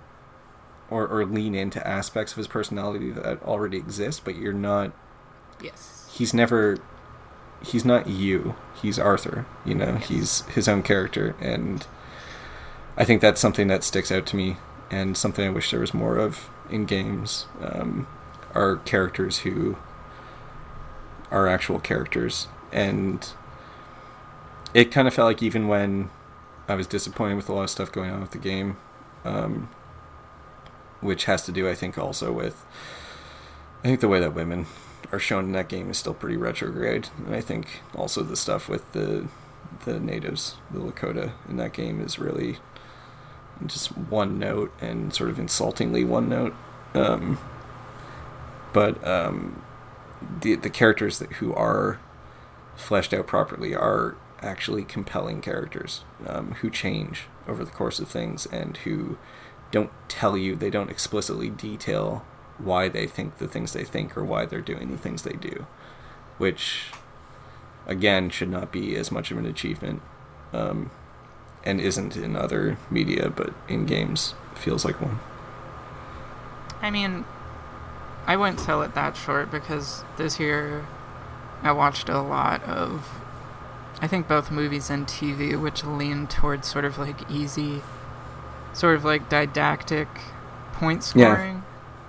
or, 0.90 1.06
or 1.06 1.24
lean 1.24 1.54
into 1.54 1.86
aspects 1.86 2.32
of 2.32 2.38
his 2.38 2.46
personality 2.48 3.10
that 3.12 3.42
already 3.42 3.76
exist, 3.78 4.22
but 4.24 4.36
you're 4.36 4.52
not. 4.52 4.92
Yes. 5.62 6.10
He's 6.12 6.34
never. 6.34 6.78
He's 7.64 7.84
not 7.84 8.06
you. 8.08 8.56
He's 8.82 8.98
Arthur. 8.98 9.46
You 9.64 9.74
know, 9.74 9.94
Yes. 9.94 10.08
he's 10.08 10.40
his 10.48 10.68
own 10.68 10.82
character, 10.82 11.34
and 11.40 11.86
I 12.96 13.04
think 13.04 13.20
that's 13.20 13.40
something 13.40 13.68
that 13.68 13.84
sticks 13.84 14.12
out 14.12 14.26
to 14.26 14.36
me, 14.36 14.56
and 14.90 15.16
something 15.16 15.46
I 15.46 15.50
wish 15.50 15.70
there 15.70 15.80
was 15.80 15.94
more 15.94 16.16
of 16.16 16.48
in 16.70 16.84
games. 16.84 17.46
Um, 17.60 18.06
are 18.54 18.76
characters 18.76 19.38
who 19.38 19.76
are 21.30 21.48
actual 21.48 21.80
characters, 21.80 22.46
and 22.72 23.28
it 24.72 24.92
kind 24.92 25.08
of 25.08 25.14
felt 25.14 25.26
like 25.26 25.42
even 25.42 25.66
when 25.66 26.10
I 26.68 26.74
was 26.74 26.86
disappointed 26.86 27.34
with 27.34 27.48
a 27.48 27.52
lot 27.52 27.64
of 27.64 27.70
stuff 27.70 27.90
going 27.90 28.10
on 28.10 28.20
with 28.20 28.30
the 28.30 28.38
game, 28.38 28.76
um, 29.24 29.68
which 31.00 31.24
has 31.24 31.44
to 31.46 31.52
do, 31.52 31.68
I 31.68 31.74
think, 31.74 31.98
also 31.98 32.32
with 32.32 32.64
I 33.82 33.88
think 33.88 34.00
the 34.00 34.08
way 34.08 34.20
that 34.20 34.34
women 34.34 34.66
are 35.12 35.18
shown 35.18 35.44
in 35.44 35.52
that 35.52 35.68
game 35.68 35.90
is 35.90 35.98
still 35.98 36.14
pretty 36.14 36.36
retrograde, 36.36 37.08
and 37.26 37.34
I 37.34 37.40
think 37.40 37.82
also 37.94 38.22
the 38.22 38.36
stuff 38.36 38.68
with 38.68 38.90
the 38.92 39.26
the 39.84 39.98
natives, 39.98 40.56
the 40.70 40.78
Lakota 40.78 41.32
in 41.48 41.56
that 41.56 41.72
game 41.72 42.00
is 42.00 42.18
really 42.18 42.58
just 43.66 43.96
one 43.96 44.38
note 44.38 44.72
and 44.80 45.14
sort 45.14 45.30
of 45.30 45.38
insultingly 45.38 46.04
one 46.04 46.28
note. 46.28 46.54
Um, 46.94 47.38
but 48.72 49.04
um, 49.06 49.62
the 50.40 50.56
the 50.56 50.70
characters 50.70 51.18
that 51.18 51.34
who 51.34 51.54
are 51.54 51.98
fleshed 52.76 53.14
out 53.14 53.26
properly 53.26 53.74
are 53.74 54.16
actually 54.42 54.84
compelling 54.84 55.40
characters 55.40 56.04
um, 56.26 56.52
who 56.60 56.70
change 56.70 57.24
over 57.48 57.64
the 57.64 57.70
course 57.70 57.98
of 57.98 58.08
things 58.08 58.46
and 58.46 58.76
who 58.78 59.16
don't 59.70 59.90
tell 60.08 60.36
you 60.36 60.54
they 60.54 60.70
don't 60.70 60.90
explicitly 60.90 61.48
detail 61.48 62.24
why 62.58 62.88
they 62.88 63.06
think 63.06 63.38
the 63.38 63.48
things 63.48 63.72
they 63.72 63.84
think 63.84 64.16
or 64.16 64.24
why 64.24 64.44
they're 64.44 64.60
doing 64.60 64.90
the 64.90 64.98
things 64.98 65.22
they 65.22 65.32
do 65.32 65.66
which 66.38 66.86
again 67.86 68.28
should 68.28 68.50
not 68.50 68.70
be 68.70 68.96
as 68.96 69.10
much 69.10 69.30
of 69.30 69.38
an 69.38 69.46
achievement 69.46 70.02
um, 70.52 70.90
and 71.64 71.80
isn't 71.80 72.16
in 72.16 72.36
other 72.36 72.76
media 72.90 73.30
but 73.30 73.52
in 73.68 73.86
games 73.86 74.34
feels 74.54 74.84
like 74.84 75.00
one 75.00 75.18
I 76.82 76.90
mean, 76.90 77.24
I 78.26 78.36
wouldn't 78.36 78.60
sell 78.60 78.82
it 78.82 78.94
that 78.94 79.16
short 79.16 79.50
because 79.50 80.04
this 80.18 80.38
year 80.38 80.84
I 81.62 81.72
watched 81.72 82.10
a 82.10 82.20
lot 82.20 82.62
of, 82.64 83.08
I 84.02 84.06
think 84.06 84.28
both 84.28 84.50
movies 84.50 84.90
and 84.90 85.06
TV, 85.06 85.58
which 85.58 85.82
lean 85.82 86.26
towards 86.26 86.68
sort 86.68 86.84
of 86.84 86.98
like 86.98 87.30
easy, 87.30 87.80
sort 88.74 88.96
of 88.96 89.04
like 89.04 89.30
didactic 89.30 90.08
point 90.74 91.10
Yeah. 91.14 91.34
scoring 91.36 91.62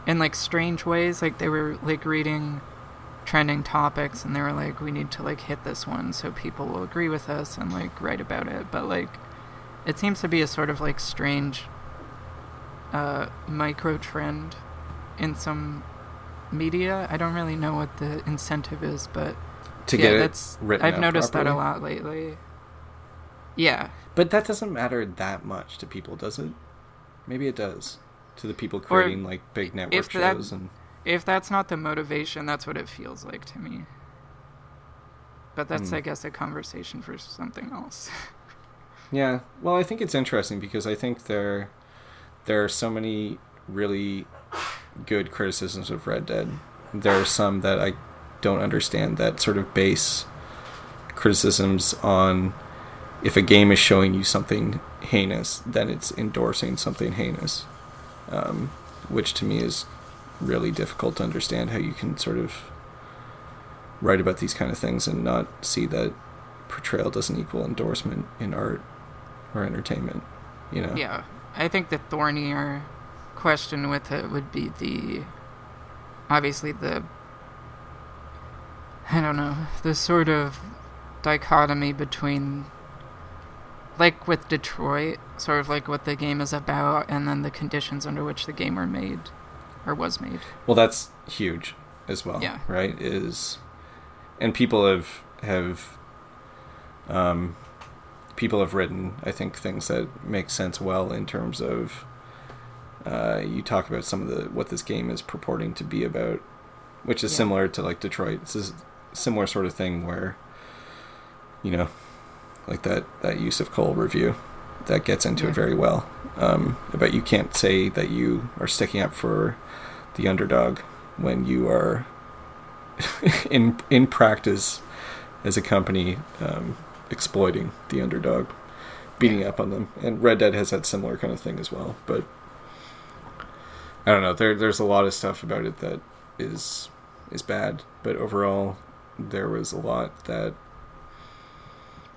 in 0.06 0.19
like 0.19 0.36
strange 0.36 0.86
ways. 0.86 1.22
Like 1.22 1.38
they 1.38 1.48
were 1.48 1.77
like 1.82 2.03
reading 2.03 2.60
trending 3.23 3.64
topics 3.64 4.26
and 4.26 4.36
they 4.36 4.41
were 4.41 4.52
like, 4.52 4.82
we 4.82 4.91
need 4.91 5.10
to 5.11 5.23
like 5.23 5.40
hit 5.41 5.64
this 5.64 5.88
one 5.88 6.11
so 6.11 6.32
people 6.32 6.65
will 6.68 6.84
agree 6.84 7.07
with 7.07 7.30
us 7.30 7.57
and 7.57 7.72
like 7.72 8.02
write 8.02 8.19
about 8.19 8.49
it. 8.49 8.65
But 8.72 8.90
like, 8.90 9.10
it 9.86 9.99
seems 9.99 10.22
to 10.22 10.28
be 10.28 10.41
a 10.41 10.48
sort 10.48 10.70
of 10.70 10.82
like 10.82 10.99
strange 10.99 11.64
uh, 12.94 13.28
micro 13.48 13.98
trend 13.98 14.56
in 15.18 15.36
some 15.36 15.84
media. 16.52 17.07
I 17.10 17.18
don't 17.18 17.34
really 17.34 17.56
know 17.56 17.76
what 17.76 17.98
the 17.98 18.24
incentive 18.28 18.84
is, 18.84 19.07
but 19.14 19.36
to 19.88 19.98
yeah, 19.98 20.03
get 20.03 20.14
it 20.14 20.20
that's 20.20 20.57
I've 20.82 20.99
noticed 20.99 21.34
that 21.34 21.48
a 21.48 21.53
lot 21.53 21.82
lately. 21.82 22.38
Yeah, 23.57 23.90
But 24.16 24.32
that 24.32 24.45
doesn't 24.45 24.74
matter 24.74 25.06
that 25.06 25.45
much 25.45 25.78
to 25.78 25.86
people, 25.86 26.18
does 26.18 26.38
it? 26.40 26.52
Maybe 27.26 27.48
it 27.48 27.56
does 27.56 27.99
to 28.36 28.48
the 28.48 28.53
people 28.53 28.80
Or 28.90 29.03
creating 29.03 29.24
like 29.24 29.41
big 29.53 29.74
network 29.74 29.94
if 29.94 30.12
that- 30.12 30.36
shows 30.36 30.52
and 30.52 30.70
if 31.06 31.24
that's 31.24 31.49
not 31.52 31.68
the 31.70 31.78
motivation, 31.78 32.45
that's 32.45 32.66
what 32.68 32.76
it 32.78 32.90
feels 32.90 33.24
like 33.24 33.45
to 33.45 33.60
me. 33.60 33.86
But 35.56 35.70
that's, 35.70 35.90
Hmm. 35.90 35.95
I 35.95 36.02
guess, 36.02 36.26
a 36.26 36.32
conversation 36.32 37.02
for 37.02 37.18
something 37.18 37.70
else. 37.72 38.10
yeah. 39.11 39.40
Well, 39.61 39.76
I 39.76 39.84
think 39.84 40.02
it's 40.02 40.15
interesting 40.15 40.60
because 40.60 40.86
I 40.88 40.95
think 40.95 41.26
there 41.26 41.69
there 42.45 42.64
are 42.64 42.69
so 42.69 42.90
many 42.90 43.38
really 43.68 44.26
good 45.06 45.32
criticisms 45.32 45.90
of 45.90 46.07
Red 46.07 46.26
Dead. 46.26 46.49
There 46.94 47.14
are 47.14 47.26
some 47.26 47.61
that 47.61 47.80
I 47.80 47.94
don't 48.41 48.61
understand 48.61 49.18
that 49.18 49.40
sort 49.40 49.57
of 49.57 49.73
base 49.73 50.26
criticisms 51.15 51.94
on 52.03 52.53
if 53.23 53.36
a 53.36 53.41
game 53.41 53.72
is 53.72 53.80
showing 53.80 54.14
you 54.14 54.23
something 54.23 54.80
heinous, 55.02 55.64
then 55.65 55.90
it's 55.90 56.11
endorsing 56.11 56.77
something 56.77 57.14
heinous, 57.14 57.65
um, 58.30 58.68
which 59.10 59.34
to 59.36 59.45
me 59.45 59.57
is 59.57 59.86
really 60.40 60.72
difficult 60.72 61.15
to 61.15 61.23
understand 61.23 61.72
how 61.72 61.77
you 61.77 61.94
can 61.94 62.18
sort 62.18 62.38
of 62.38 62.69
write 64.02 64.19
about 64.19 64.38
these 64.38 64.53
kind 64.53 64.72
of 64.72 64.77
things 64.77 65.07
and 65.07 65.23
not 65.23 65.48
see 65.65 65.86
that 65.88 66.14
portrayal 66.68 67.10
doesn't 67.10 67.40
equal 67.40 67.65
endorsement 67.65 68.26
in 68.40 68.53
art 68.53 68.82
or 69.56 69.64
entertainment. 69.64 70.23
You 70.72 70.82
know? 70.82 70.94
Yeah, 70.95 71.23
I 71.56 71.68
think 71.68 71.90
the 71.90 71.98
thornier 71.98 72.84
question 73.36 73.90
with 73.90 74.11
it 74.11 74.30
would 74.30 74.52
be 74.52 74.69
the 74.80 75.23
obviously 76.30 76.72
the 76.72 77.03
I 79.11 79.22
don't 79.22 79.38
know 79.38 79.56
the 79.84 79.95
sort 79.95 80.30
of 80.30 80.60
dichotomy 81.22 81.94
between 81.94 82.65
like 83.98 84.27
with 84.27 84.48
Detroit, 84.49 85.19
sort 85.38 85.60
of 85.60 85.69
like 85.69 85.88
what 85.88 86.06
the 86.06 86.15
game 86.15 86.41
is 86.41 86.52
about, 86.52 87.06
and 87.10 87.27
then 87.27 87.44
the 87.44 87.52
conditions 87.52 88.06
under 88.06 88.23
which 88.23 88.45
the 88.45 88.52
game 88.52 88.76
were 88.76 88.88
made 88.88 89.19
or 89.86 89.95
was 89.95 90.19
made. 90.19 90.41
Well, 90.68 90.76
that's 90.76 91.10
huge 91.30 91.76
as 92.07 92.26
well. 92.26 92.41
Yeah. 92.41 92.60
Right. 92.68 92.99
Is 92.99 93.60
and 94.40 94.53
people 94.53 94.88
have 94.88 95.22
have 95.41 95.98
um, 97.07 97.56
people 98.36 98.60
have 98.60 98.74
written 98.74 99.14
I 99.24 99.32
think 99.32 99.56
things 99.56 99.88
that 99.88 100.07
make 100.26 100.49
sense 100.49 100.82
well 100.82 101.12
in 101.14 101.26
terms 101.26 101.62
of 101.62 102.06
uh, 103.06 103.41
you 103.45 103.62
talk 103.62 103.88
about 103.90 104.03
some 104.03 104.22
of 104.24 104.28
the 104.30 104.49
what 104.49 104.70
this 104.70 104.82
game 104.82 105.10
is 105.12 105.22
purporting 105.22 105.74
to 105.76 105.84
be 105.84 106.03
about, 106.03 106.40
which 107.03 107.24
is 107.24 107.32
Yeah. 107.32 107.38
similar 107.38 107.68
to 107.68 107.82
like 107.84 107.99
Detroit. 107.99 108.40
It's 108.41 108.56
a 108.56 108.74
similar 109.14 109.45
sort 109.48 109.66
of 109.68 109.74
thing 109.74 110.06
where 110.07 110.36
you 111.64 111.72
know 111.72 111.88
like 112.68 112.82
that 112.82 113.06
that 113.22 113.38
Yussef 113.38 113.70
Cole 113.70 113.94
review 113.94 114.36
that 114.88 115.06
gets 115.06 115.26
into 115.26 115.44
Yeah. 115.44 115.49
it 115.52 115.56
very 115.56 115.76
well. 115.76 116.07
Um, 116.38 116.78
but 116.94 117.14
you 117.14 117.22
can't 117.22 117.56
say 117.56 117.90
that 117.90 118.10
you 118.10 118.49
are 118.60 118.68
sticking 118.68 119.02
up 119.02 119.14
for 119.14 119.56
the 120.16 120.28
underdog 120.28 120.80
when 121.18 121.45
you 121.45 121.70
are 121.70 122.06
in 123.52 123.78
in 123.90 124.07
practice 124.07 124.82
as 125.44 125.57
a 125.57 125.62
company 125.62 126.18
um, 126.41 126.76
exploiting 127.10 127.72
the 127.90 128.02
underdog, 128.02 128.48
beating 129.19 129.44
up 129.44 129.60
on 129.60 129.69
them. 129.69 129.90
And 130.02 130.22
Red 130.22 130.40
Dead 130.40 130.53
has 130.53 130.69
that 130.72 130.86
similar 130.86 131.18
kind 131.18 131.34
of 131.34 131.40
thing 131.40 131.60
as 131.60 131.72
well. 131.72 131.95
But 132.06 132.23
I 134.06 134.11
don't 134.11 134.22
know. 134.22 134.34
There 134.34 134.56
there's 134.56 134.80
a 134.80 134.86
lot 134.86 135.06
of 135.06 135.14
stuff 135.14 135.44
about 135.44 135.65
it 135.65 135.77
that 135.80 135.99
is 136.38 136.90
is 137.32 137.41
bad, 137.41 137.84
but 138.03 138.15
overall 138.15 138.77
there 139.18 139.49
was 139.49 139.72
a 139.72 139.77
lot 139.77 140.26
that 140.26 140.53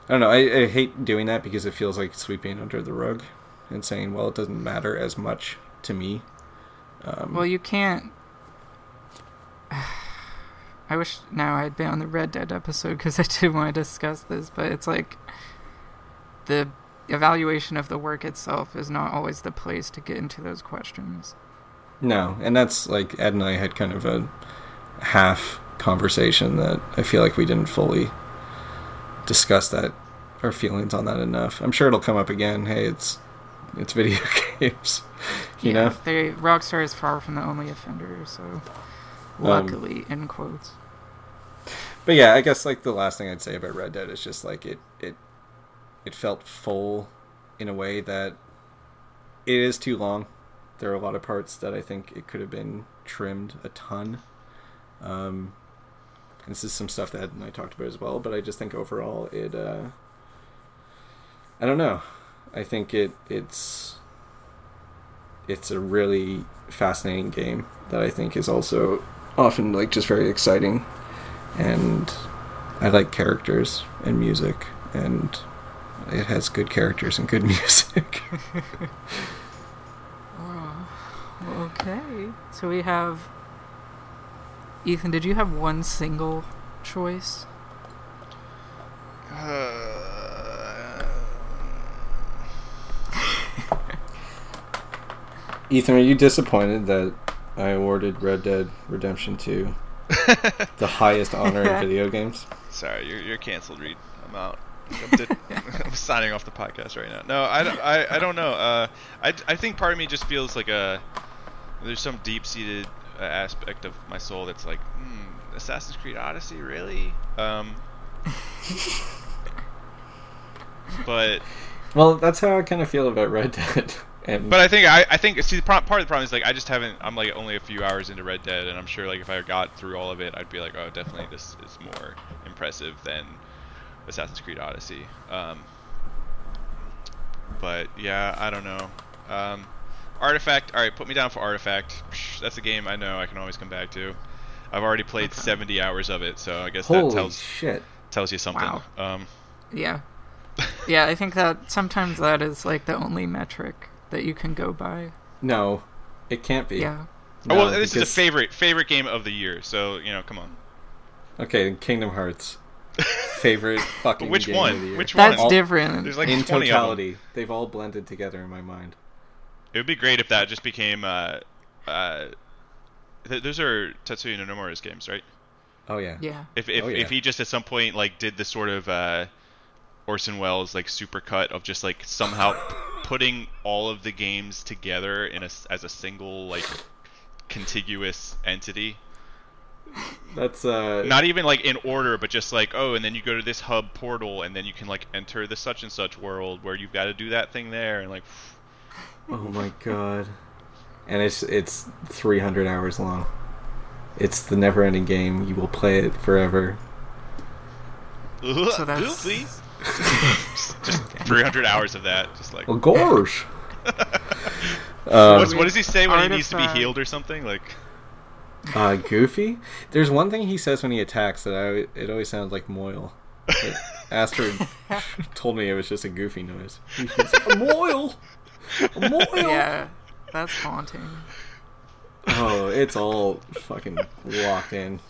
I 0.08 0.12
don't 0.12 0.20
know. 0.20 0.30
I, 0.30 0.62
I 0.62 0.66
hate 0.66 1.04
doing 1.04 1.26
that 1.26 1.42
because 1.42 1.66
it 1.66 1.74
feels 1.74 1.98
like 1.98 2.14
sweeping 2.14 2.60
under 2.60 2.82
the 2.82 2.92
rug 2.92 3.22
and 3.70 3.84
saying, 3.84 4.14
"Well, 4.14 4.28
it 4.28 4.34
doesn't 4.34 4.62
matter 4.62 4.96
as 4.96 5.18
much 5.18 5.58
to 5.82 5.94
me." 5.94 6.22
Um, 7.04 7.34
Well, 7.34 7.46
you 7.46 7.58
can't. 7.58 8.10
I 10.90 10.96
wish 10.96 11.18
now 11.30 11.56
I'd 11.56 11.76
been 11.76 11.88
on 11.88 11.98
the 11.98 12.06
Red 12.06 12.30
Dead 12.30 12.50
episode 12.52 12.98
because 12.98 13.18
I 13.18 13.22
did 13.22 13.52
want 13.52 13.74
to 13.74 13.80
discuss 13.80 14.22
this, 14.22 14.50
but 14.50 14.72
it's 14.72 14.86
like 14.86 15.18
the 16.46 16.68
evaluation 17.08 17.76
of 17.76 17.88
the 17.88 17.98
work 17.98 18.24
itself 18.24 18.74
is 18.74 18.90
not 18.90 19.12
always 19.12 19.42
the 19.42 19.50
place 19.50 19.90
to 19.90 20.00
get 20.00 20.16
into 20.16 20.40
those 20.40 20.62
questions. 20.62 21.34
No, 22.00 22.36
and 22.40 22.56
that's 22.56 22.88
like 22.88 23.18
Ed 23.18 23.34
and 23.34 23.42
I 23.42 23.52
had 23.52 23.74
kind 23.74 23.92
of 23.92 24.04
a 24.04 24.28
half 25.00 25.60
conversation 25.78 26.56
that 26.56 26.80
I 26.96 27.02
feel 27.02 27.22
like 27.22 27.36
we 27.36 27.44
didn't 27.44 27.68
fully 27.68 28.10
discuss 29.26 29.68
that 29.70 29.92
our 30.42 30.52
feelings 30.52 30.94
on 30.94 31.04
that 31.06 31.18
enough. 31.18 31.60
I'm 31.60 31.72
sure 31.72 31.88
it'll 31.88 32.00
come 32.00 32.16
up 32.16 32.30
again. 32.30 32.66
Hey, 32.66 32.86
it's 32.86 33.18
it's 33.76 33.92
video 33.92 34.18
games, 34.60 35.02
you 35.60 35.72
yeah, 35.72 35.88
know. 35.88 35.94
they 36.04 36.30
Rockstar 36.30 36.82
is 36.82 36.94
far 36.94 37.20
from 37.20 37.34
the 37.34 37.42
only 37.42 37.68
offender, 37.68 38.18
so 38.24 38.62
luckily, 39.38 40.04
in 40.08 40.28
quotes. 40.28 40.70
But 42.04 42.14
yeah, 42.14 42.34
I 42.34 42.40
guess 42.40 42.64
like 42.64 42.82
the 42.82 42.92
last 42.92 43.18
thing 43.18 43.28
I'd 43.28 43.42
say 43.42 43.54
about 43.54 43.74
Red 43.74 43.92
Dead 43.92 44.08
is 44.10 44.22
just 44.22 44.44
like 44.44 44.64
it 44.64 44.78
it 45.00 45.14
it 46.04 46.14
felt 46.14 46.42
full 46.42 47.08
in 47.58 47.68
a 47.68 47.74
way 47.74 48.00
that 48.00 48.34
it 49.46 49.56
is 49.56 49.78
too 49.78 49.96
long. 49.96 50.26
There 50.78 50.90
are 50.90 50.94
a 50.94 51.00
lot 51.00 51.14
of 51.14 51.22
parts 51.22 51.56
that 51.56 51.74
I 51.74 51.82
think 51.82 52.12
it 52.16 52.26
could 52.26 52.40
have 52.40 52.50
been 52.50 52.86
trimmed 53.04 53.54
a 53.64 53.68
ton. 53.70 54.22
Um, 55.00 55.52
and 56.44 56.54
this 56.54 56.64
is 56.64 56.72
some 56.72 56.88
stuff 56.88 57.10
that 57.10 57.22
Ed 57.22 57.32
and 57.34 57.44
I 57.44 57.50
talked 57.50 57.74
about 57.74 57.88
as 57.88 58.00
well, 58.00 58.20
but 58.20 58.32
I 58.32 58.40
just 58.40 58.58
think 58.58 58.74
overall 58.74 59.28
it 59.32 59.54
uh, 59.54 59.88
I 61.60 61.66
don't 61.66 61.78
know. 61.78 62.02
I 62.54 62.62
think 62.62 62.94
it 62.94 63.12
it's 63.28 63.96
it's 65.46 65.70
a 65.70 65.80
really 65.80 66.44
fascinating 66.68 67.30
game 67.30 67.66
that 67.90 68.02
I 68.02 68.10
think 68.10 68.36
is 68.36 68.48
also 68.48 69.02
often 69.38 69.72
like 69.72 69.90
just 69.90 70.06
very 70.06 70.28
exciting 70.28 70.84
and 71.56 72.12
I 72.80 72.88
like 72.88 73.10
characters 73.10 73.82
and 74.04 74.20
music, 74.20 74.66
and 74.94 75.36
it 76.12 76.26
has 76.26 76.48
good 76.48 76.70
characters 76.70 77.18
and 77.18 77.28
good 77.28 77.42
music. 77.54 78.22
Okay, 81.80 82.30
so 82.50 82.68
we 82.68 82.82
have 82.82 83.28
Ethan. 84.84 85.10
Did 85.12 85.24
you 85.24 85.34
have 85.34 85.52
one 85.52 85.82
single 85.84 86.44
choice? 86.82 87.46
Uh, 89.32 91.04
Ethan, 95.70 95.94
are 95.94 96.00
you 96.00 96.14
disappointed 96.16 96.86
that 96.86 97.12
I 97.58 97.70
awarded 97.70 98.22
Red 98.22 98.42
Dead 98.42 98.70
Redemption 98.88 99.36
2 99.36 99.74
the 100.78 100.86
highest 100.86 101.34
honor 101.34 101.62
in 101.62 101.80
video 101.80 102.08
games? 102.08 102.46
Sorry, 102.70 103.06
you're, 103.06 103.20
you're 103.20 103.36
canceled, 103.36 103.80
Reid. 103.80 103.96
I'm 104.28 104.34
out. 104.36 104.58
I'm, 104.90 105.10
di- 105.18 105.36
I'm 105.84 105.92
signing 105.94 106.32
off 106.32 106.44
the 106.46 106.50
podcast 106.50 106.96
right 106.96 107.10
now. 107.10 107.22
No, 107.26 107.42
I, 107.44 107.62
don't- 107.62 107.80
I, 107.80 108.06
I 108.16 108.18
don't 108.18 108.36
know. 108.36 108.52
Uh, 108.52 108.86
I, 109.22 109.34
I 109.46 109.56
think 109.56 109.76
part 109.76 109.92
of 109.92 109.98
me 109.98 110.06
just 110.06 110.24
feels 110.24 110.56
like 110.56 110.68
a 110.68 111.02
there's 111.84 112.00
some 112.00 112.18
deep-seated 112.24 112.86
uh, 113.20 113.22
aspect 113.24 113.84
of 113.84 113.92
my 114.08 114.18
soul 114.18 114.46
that's 114.46 114.64
like, 114.66 114.80
hmm, 114.80 115.56
Assassin's 115.56 115.96
Creed 115.96 116.16
Odyssey, 116.16 116.56
really? 116.56 117.12
Um, 117.36 117.74
but 121.06 121.40
Well, 121.94 122.16
that's 122.16 122.40
how 122.40 122.58
I 122.58 122.62
kind 122.62 122.82
of 122.82 122.88
feel 122.88 123.08
about 123.08 123.30
Red 123.30 123.52
Dead. 123.52 123.94
And 124.28 124.50
but 124.50 124.60
I 124.60 124.68
think 124.68 124.86
I, 124.86 125.06
I 125.10 125.16
think 125.16 125.42
see 125.42 125.56
the 125.56 125.62
pro- 125.62 125.80
part 125.80 126.00
of 126.00 126.06
the 126.06 126.10
problem 126.10 126.24
is 126.24 126.32
like 126.32 126.44
I 126.44 126.52
just 126.52 126.68
haven't 126.68 126.96
I'm 127.00 127.14
like 127.16 127.32
only 127.34 127.56
a 127.56 127.60
few 127.60 127.82
hours 127.82 128.10
into 128.10 128.22
Red 128.22 128.42
Dead 128.42 128.66
and 128.66 128.78
I'm 128.78 128.86
sure 128.86 129.06
like 129.06 129.20
if 129.20 129.30
I 129.30 129.40
got 129.42 129.76
through 129.76 129.96
all 129.96 130.10
of 130.10 130.20
it 130.20 130.34
I'd 130.36 130.50
be 130.50 130.60
like 130.60 130.74
oh 130.76 130.90
definitely 130.90 131.26
this 131.30 131.56
is 131.64 131.78
more 131.82 132.14
impressive 132.44 132.94
than 133.04 133.24
Assassin's 134.06 134.40
Creed 134.40 134.58
Odyssey. 134.58 135.06
Um, 135.30 135.60
but 137.60 137.88
yeah, 137.98 138.34
I 138.38 138.50
don't 138.50 138.64
know. 138.64 138.90
Um, 139.28 139.66
Artifact, 140.20 140.74
all 140.74 140.80
right, 140.80 140.94
put 140.94 141.08
me 141.08 141.14
down 141.14 141.30
for 141.30 141.40
Artifact. 141.40 142.02
Psh, 142.10 142.40
That's 142.40 142.58
a 142.58 142.60
game 142.60 142.88
I 142.88 142.96
know 142.96 143.18
I 143.18 143.26
can 143.26 143.38
always 143.38 143.56
come 143.56 143.68
back 143.68 143.90
to. 143.92 144.14
I've 144.72 144.82
already 144.82 145.04
played 145.04 145.30
Okay. 145.32 145.40
70 145.40 145.80
hours 145.80 146.10
of 146.10 146.22
it, 146.22 146.38
so 146.38 146.60
I 146.60 146.70
guess 146.70 146.88
that 146.88 147.10
tells 147.10 147.38
shit! 147.38 147.82
tells 148.10 148.32
you 148.32 148.38
something. 148.38 148.62
Wow. 148.62 148.82
Um, 148.96 149.26
Yeah. 149.72 150.00
Yeah, 150.88 151.04
I 151.06 151.14
think 151.14 151.34
that 151.34 151.70
sometimes 151.70 152.18
that 152.18 152.40
is 152.42 152.64
like 152.64 152.86
the 152.86 152.96
only 152.96 153.26
metric 153.26 153.88
that 154.10 154.24
you 154.24 154.34
can 154.34 154.54
go 154.54 154.72
by. 154.72 155.12
No, 155.42 155.82
it 156.30 156.42
can't 156.42 156.68
be. 156.68 156.78
Yeah. 156.78 157.06
oh, 157.08 157.46
No, 157.46 157.54
well, 157.56 157.70
this 157.70 157.94
is 157.96 158.02
a 158.02 158.06
favorite 158.06 158.52
favorite 158.52 158.88
game 158.88 159.06
of 159.06 159.24
the 159.24 159.30
year, 159.32 159.62
so 159.62 159.96
you 159.98 160.12
know, 160.12 160.22
come 160.22 160.38
on. 160.38 160.56
Okay, 161.40 161.76
Kingdom 161.80 162.10
Hearts, 162.10 162.58
favorite 163.40 163.80
fucking. 164.02 164.28
Which 164.28 164.46
game 164.46 164.56
one? 164.56 164.72
Of 164.74 164.80
the 164.80 164.86
year. 164.88 164.96
Which 164.98 165.14
one? 165.14 165.30
That's 165.30 165.42
All- 165.42 165.50
different. 165.50 166.04
There's 166.04 166.18
like 166.18 166.28
in 166.28 166.42
20 166.44 166.44
of 166.44 166.48
them. 166.48 166.60
totality, 166.68 167.16
they've 167.34 167.50
all 167.50 167.66
blended 167.66 168.06
together 168.06 168.42
in 168.42 168.48
my 168.50 168.60
mind. 168.60 168.96
It 169.72 169.78
would 169.78 169.86
be 169.86 169.94
great 169.96 170.18
if 170.20 170.28
that 170.28 170.48
just 170.48 170.62
became. 170.62 171.04
Uh, 171.04 171.40
uh, 171.86 172.26
th- 173.28 173.42
those 173.42 173.60
are 173.60 173.92
Tetsuya 174.04 174.38
Nomura's 174.44 174.80
games, 174.80 175.08
right? 175.08 175.22
Oh 175.88 175.98
yeah. 175.98 176.18
yeah. 176.20 176.44
If 176.56 176.68
if, 176.68 176.84
Oh, 176.84 176.88
yeah. 176.88 176.98
if 176.98 177.10
he 177.10 177.20
just 177.20 177.38
at 177.40 177.46
some 177.46 177.62
point 177.62 177.94
like 177.94 178.18
did 178.18 178.36
the 178.36 178.44
sort 178.44 178.68
of 178.68 178.88
uh, 178.88 179.26
Orson 180.08 180.38
Welles 180.38 180.74
like 180.74 180.86
supercut 180.86 181.48
of 181.48 181.62
just 181.62 181.84
like 181.84 182.02
somehow 182.02 182.54
p- 182.54 182.74
putting 183.04 183.46
all 183.62 183.90
of 183.90 184.02
the 184.02 184.10
games 184.10 184.64
together 184.64 185.26
in 185.26 185.42
a 185.42 185.46
s 185.46 185.66
as 185.68 185.84
a 185.84 185.88
single 185.88 186.48
like 186.48 186.64
contiguous 187.48 188.34
entity. 188.44 188.96
That's 190.34 190.64
uh. 190.64 191.02
Not 191.06 191.24
even 191.24 191.44
like 191.44 191.60
in 191.60 191.76
order, 191.84 192.16
but 192.18 192.30
just 192.30 192.52
like 192.54 192.70
oh, 192.74 192.94
and 192.94 193.04
then 193.04 193.14
you 193.14 193.22
go 193.22 193.36
to 193.36 193.42
this 193.42 193.60
hub 193.60 193.92
portal, 193.94 194.42
and 194.42 194.56
then 194.56 194.64
you 194.64 194.72
can 194.72 194.88
like 194.88 195.06
enter 195.12 195.46
the 195.46 195.56
such 195.56 195.82
and 195.82 195.92
such 195.92 196.18
world 196.18 196.64
where 196.64 196.74
you've 196.74 196.92
got 196.92 197.04
to 197.04 197.14
do 197.14 197.28
that 197.30 197.52
thing 197.52 197.70
there, 197.70 198.00
and 198.00 198.10
like 198.10 198.24
Oh 199.28 199.36
my 199.36 199.72
god. 199.84 200.26
And 201.06 201.22
it's 201.22 201.42
it's 201.42 201.86
300 202.06 202.66
hours 202.66 202.98
long. 202.98 203.26
It's 204.18 204.42
the 204.42 204.56
never-ending 204.56 205.04
game. 205.04 205.46
You 205.46 205.54
will 205.54 205.68
play 205.68 205.98
it 206.00 206.14
forever. 206.14 206.76
So 208.42 208.52
that's- 208.84 209.24
Goofy. 209.24 209.46
Just, 209.84 210.84
just 210.84 211.02
300 211.26 211.64
hours 211.64 211.94
of 211.94 212.02
that. 212.04 212.34
Just 212.36 212.54
like. 212.54 212.68
Well, 212.68 212.78
gosh. 212.78 213.44
uh, 213.86 215.36
What's, 215.38 215.54
what 215.54 215.64
does 215.64 215.74
he 215.74 215.82
say 215.82 216.06
when 216.06 216.20
he 216.22 216.36
needs 216.36 216.50
to 216.50 216.56
be 216.56 216.66
healed 216.68 216.98
or 216.98 217.04
something? 217.04 217.44
Like. 217.44 217.62
uh, 218.74 218.96
Goofy. 218.96 219.58
There's 219.92 220.10
one 220.10 220.30
thing 220.30 220.46
he 220.48 220.58
says 220.58 220.82
when 220.82 220.92
he 220.92 221.00
attacks 221.00 221.44
that 221.44 221.54
I 221.54 221.98
it 221.98 222.10
always 222.10 222.28
sounds 222.28 222.52
like 222.52 222.68
Moyle. 222.68 223.12
But 223.46 223.74
Astrid 224.10 224.54
told 225.34 225.56
me 225.56 225.70
it 225.70 225.74
was 225.74 225.88
just 225.88 226.04
a 226.04 226.08
Goofy 226.10 226.42
noise. 226.42 226.80
He 226.96 227.04
goes, 227.16 227.32
a 227.32 227.56
Moyle. 227.56 228.14
A 228.94 229.08
Moyle. 229.08 229.26
Yeah, 229.48 229.88
that's 230.32 230.52
haunting. 230.52 231.08
Oh, 232.26 232.68
it's 232.68 232.94
all 232.94 233.40
fucking 233.52 233.98
locked 234.26 234.74
in. 234.74 235.00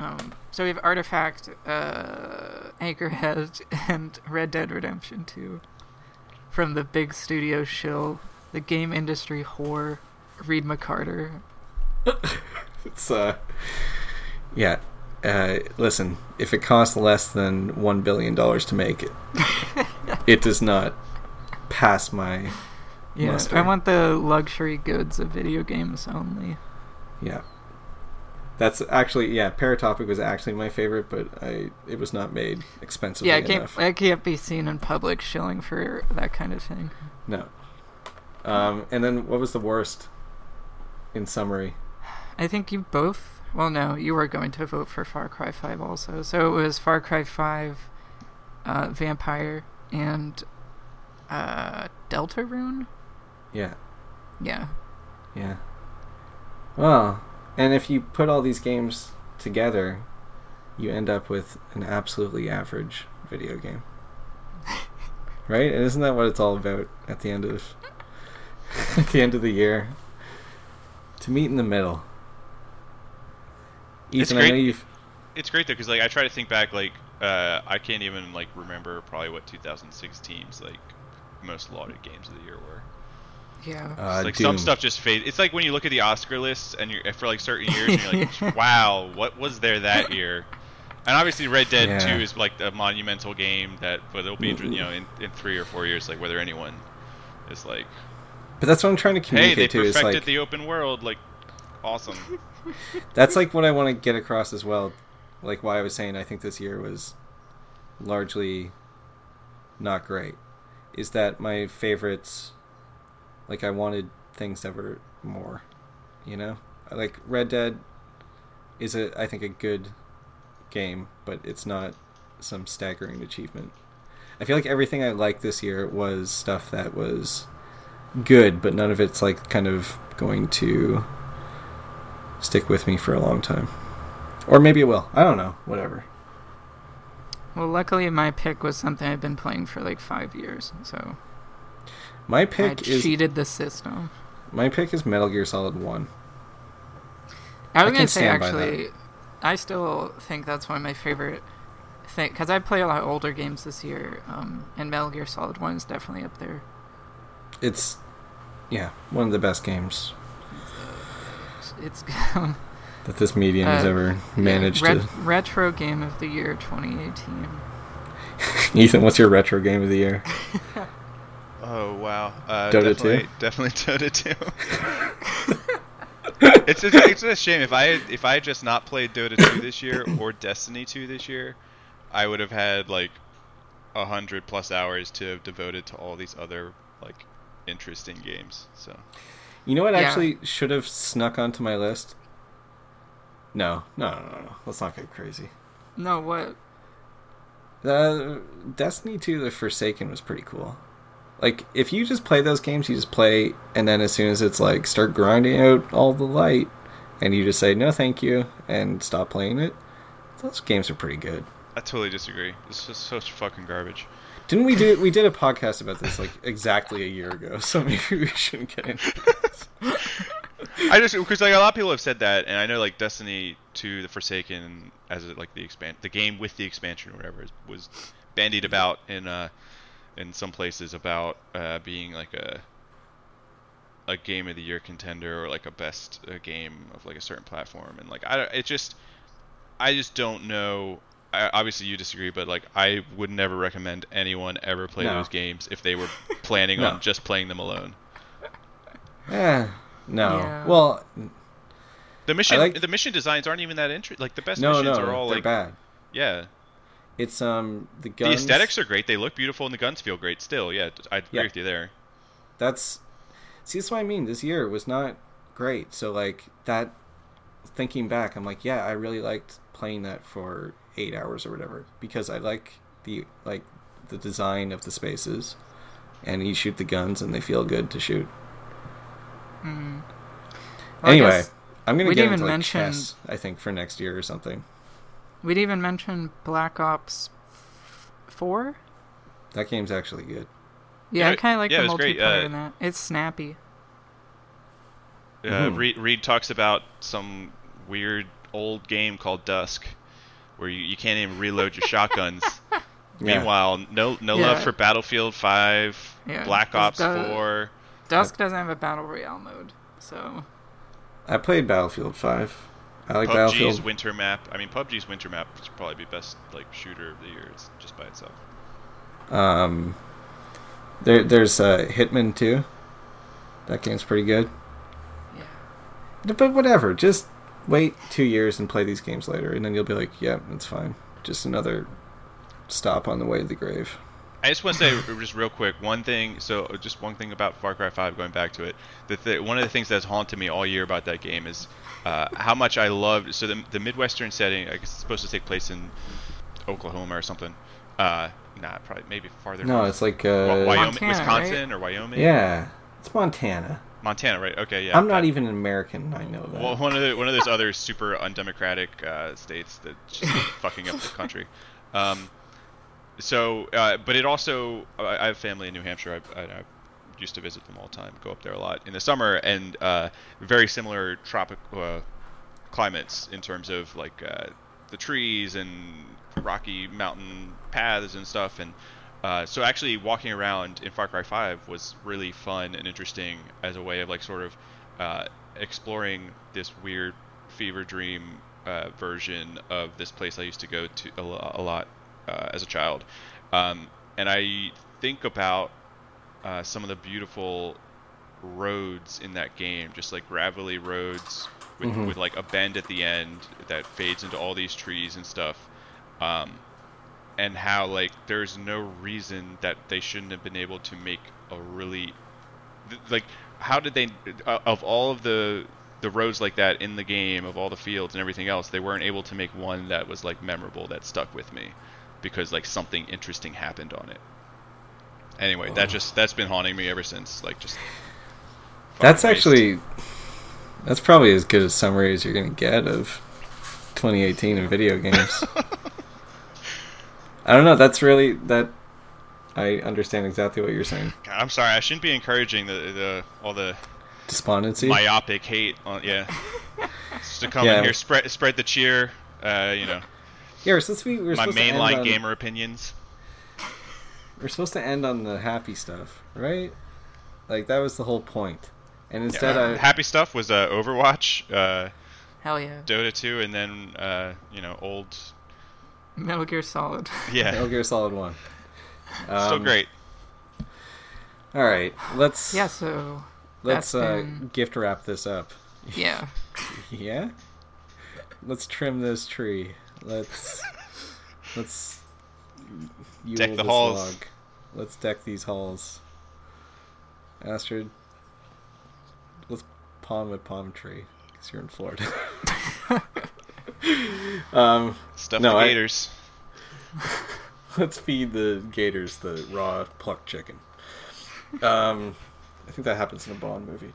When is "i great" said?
74.38-74.50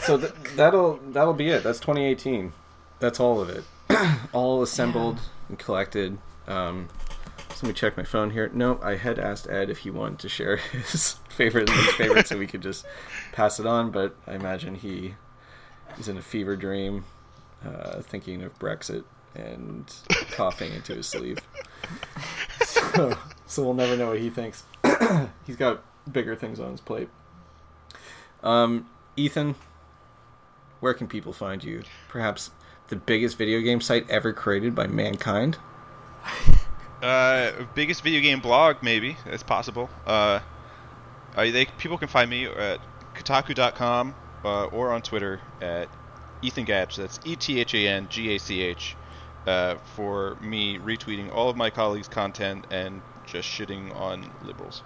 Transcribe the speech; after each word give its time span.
So 0.00 0.18
th- 0.18 0.32
that'll 0.56 0.98
that'll 1.08 1.34
be 1.34 1.48
it. 1.48 1.62
That's 1.64 1.80
2018. 1.80 2.52
That's 2.98 3.20
all 3.20 3.40
of 3.40 3.48
it. 3.50 3.64
all 4.32 4.62
assembled 4.62 5.20
and 5.48 5.58
collected. 5.58 6.18
Um, 6.46 6.88
so 7.50 7.66
let 7.66 7.68
me 7.68 7.72
check 7.74 7.96
my 7.96 8.04
phone 8.04 8.30
here. 8.30 8.50
No, 8.52 8.78
I 8.82 8.96
had 8.96 9.18
asked 9.18 9.48
Ed 9.48 9.70
if 9.70 9.78
he 9.78 9.90
wanted 9.90 10.18
to 10.20 10.28
share 10.28 10.56
his 10.90 11.18
favorite 11.28 11.68
and 11.70 11.78
least 11.78 11.96
favorite, 11.96 12.26
so 12.26 12.38
we 12.38 12.46
could 12.46 12.62
just 12.62 12.84
pass 13.32 13.58
it 13.58 13.66
on. 13.66 13.90
But 13.90 14.16
I 14.26 14.34
imagine 14.34 14.74
he 14.74 15.14
is 15.98 16.08
in 16.08 16.16
a 16.16 16.22
fever 16.22 16.56
dream, 16.56 17.04
uh, 17.64 18.02
thinking 18.02 18.42
of 18.42 18.58
Brexit 18.58 19.04
and 19.34 19.92
coughing 20.32 20.72
into 20.72 20.94
his 20.94 21.06
sleeve. 21.08 21.38
So, 22.94 23.16
so 23.46 23.62
we'll 23.62 23.74
never 23.74 23.94
know 23.96 24.08
what 24.08 24.20
he 24.20 24.30
thinks. 24.30 24.64
He's 25.46 25.56
got 25.56 25.82
bigger 26.10 26.34
things 26.34 26.58
on 26.58 26.70
his 26.70 26.80
plate. 26.80 27.10
Um, 28.42 28.88
Ethan, 29.16 29.54
where 30.80 30.94
can 30.94 31.06
people 31.06 31.34
find 31.34 31.62
you? 31.62 31.82
Perhaps 32.08 32.50
the 32.88 32.96
biggest 32.96 33.36
video 33.36 33.60
game 33.60 33.80
site 33.80 34.08
ever 34.10 34.32
created 34.32 34.74
by 34.74 34.86
mankind. 34.86 35.58
Uh, 37.02 37.66
biggest 37.74 38.02
video 38.02 38.22
game 38.22 38.40
blog, 38.40 38.76
maybe 38.82 39.18
It's 39.26 39.42
possible. 39.42 39.90
Uh, 40.06 40.40
they 41.36 41.66
people 41.78 41.98
can 41.98 42.08
find 42.08 42.28
me 42.28 42.46
at 42.46 42.80
Kotaku.com 43.14 44.14
uh, 44.44 44.64
or 44.64 44.92
on 44.92 45.02
Twitter 45.02 45.40
at 45.60 45.88
Ethan 46.42 46.64
Gach. 46.64 46.96
That's 46.96 47.20
E 47.24 47.36
T 47.36 47.60
H 47.60 47.74
A 47.74 47.88
N 47.88 48.08
G 48.08 48.34
A 48.34 48.38
C 48.38 48.62
H. 48.62 48.96
Uh, 49.46 49.76
for 49.94 50.36
me 50.40 50.78
retweeting 50.78 51.32
all 51.32 51.48
of 51.48 51.56
my 51.56 51.70
colleagues' 51.70 52.08
content 52.08 52.66
and 52.70 53.02
just 53.26 53.48
shitting 53.48 53.94
on 53.94 54.28
liberals. 54.44 54.82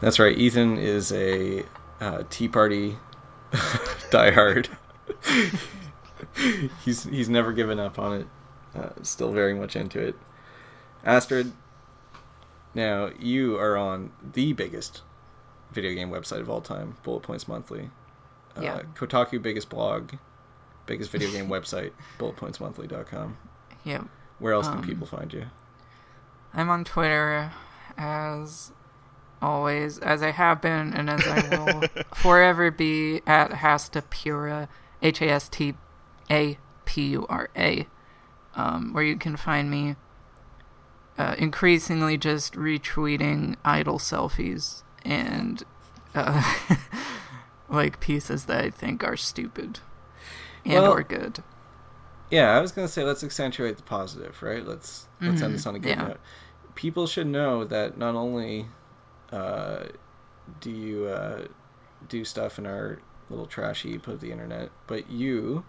That's 0.00 0.18
right. 0.18 0.36
Ethan 0.36 0.78
is 0.78 1.10
a 1.10 1.64
uh, 2.00 2.22
Tea 2.30 2.48
Party 2.48 2.98
diehard. 4.10 4.68
he's 6.84 7.04
he's 7.04 7.28
never 7.28 7.52
given 7.52 7.78
up 7.78 7.98
on 7.98 8.20
it. 8.20 8.26
Uh, 8.74 8.90
still 9.02 9.32
very 9.32 9.54
much 9.54 9.76
into 9.76 10.00
it. 10.00 10.14
Astrid, 11.04 11.52
now 12.74 13.10
you 13.18 13.56
are 13.58 13.76
on 13.76 14.12
the 14.34 14.52
biggest 14.52 15.02
video 15.72 15.94
game 15.94 16.10
website 16.10 16.40
of 16.40 16.50
all 16.50 16.60
time, 16.60 16.96
Bullet 17.02 17.22
Points 17.22 17.48
Monthly. 17.48 17.90
Uh, 18.56 18.60
Yeah. 18.62 18.82
Kotaku 18.94 19.40
biggest 19.40 19.68
blog, 19.68 20.12
biggest 20.86 21.10
video 21.10 21.30
game 21.30 21.48
website, 21.48 21.92
bulletpointsmonthly.com. 22.18 23.36
Yep. 23.84 24.04
Where 24.38 24.52
else 24.52 24.68
can 24.68 24.78
Um, 24.78 24.84
people 24.84 25.06
find 25.06 25.32
you? 25.32 25.46
I'm 26.52 26.68
on 26.68 26.84
Twitter 26.84 27.52
as 27.96 28.72
always, 29.40 29.98
as 29.98 30.22
I 30.22 30.30
have 30.32 30.60
been, 30.60 30.92
and 30.92 31.08
as 31.08 31.26
I 31.26 31.56
will 31.56 31.82
forever 32.14 32.70
be 32.70 33.22
at 33.26 33.50
Hastapura, 33.52 34.68
H 35.06 35.22
A 35.22 35.30
S 35.30 35.48
T 35.48 35.74
A 36.30 36.58
P 36.84 37.08
U 37.08 37.26
R 37.28 37.48
A, 37.56 37.86
um, 38.54 38.92
where 38.92 39.04
you 39.04 39.16
can 39.16 39.36
find 39.36 39.70
me 39.70 39.96
uh, 41.16 41.34
increasingly 41.38 42.18
just 42.18 42.54
retweeting 42.54 43.56
idle 43.64 43.98
selfies 43.98 44.82
and 45.04 45.62
uh, 46.14 46.42
like 47.68 48.00
pieces 48.00 48.46
that 48.46 48.64
I 48.64 48.70
think 48.70 49.04
are 49.04 49.16
stupid 49.16 49.80
and 50.64 50.74
Well, 50.74 50.92
or 50.92 51.02
good. 51.02 51.42
Yeah, 52.30 52.56
I 52.56 52.60
was 52.60 52.72
gonna 52.72 52.88
say 52.88 53.04
let's 53.04 53.22
accentuate 53.22 53.76
the 53.76 53.84
positive, 53.84 54.42
right? 54.42 54.66
Let's 54.66 55.06
let's 55.20 55.40
end 55.40 55.54
this 55.54 55.66
on 55.66 55.76
a 55.76 55.78
good 55.78 55.90
yeah. 55.90 56.08
note. 56.08 56.20
People 56.74 57.06
should 57.06 57.28
know 57.28 57.64
that 57.64 57.96
not 57.96 58.16
only 58.16 58.66
uh, 59.30 59.84
do 60.60 60.70
you 60.70 61.06
uh, 61.06 61.46
do 62.08 62.24
stuff 62.24 62.58
in 62.58 62.66
our 62.66 62.98
little 63.30 63.46
trash 63.46 63.82
heap 63.82 64.06
of 64.06 64.20
the 64.20 64.30
internet, 64.32 64.70
but 64.86 65.10
you 65.10 65.64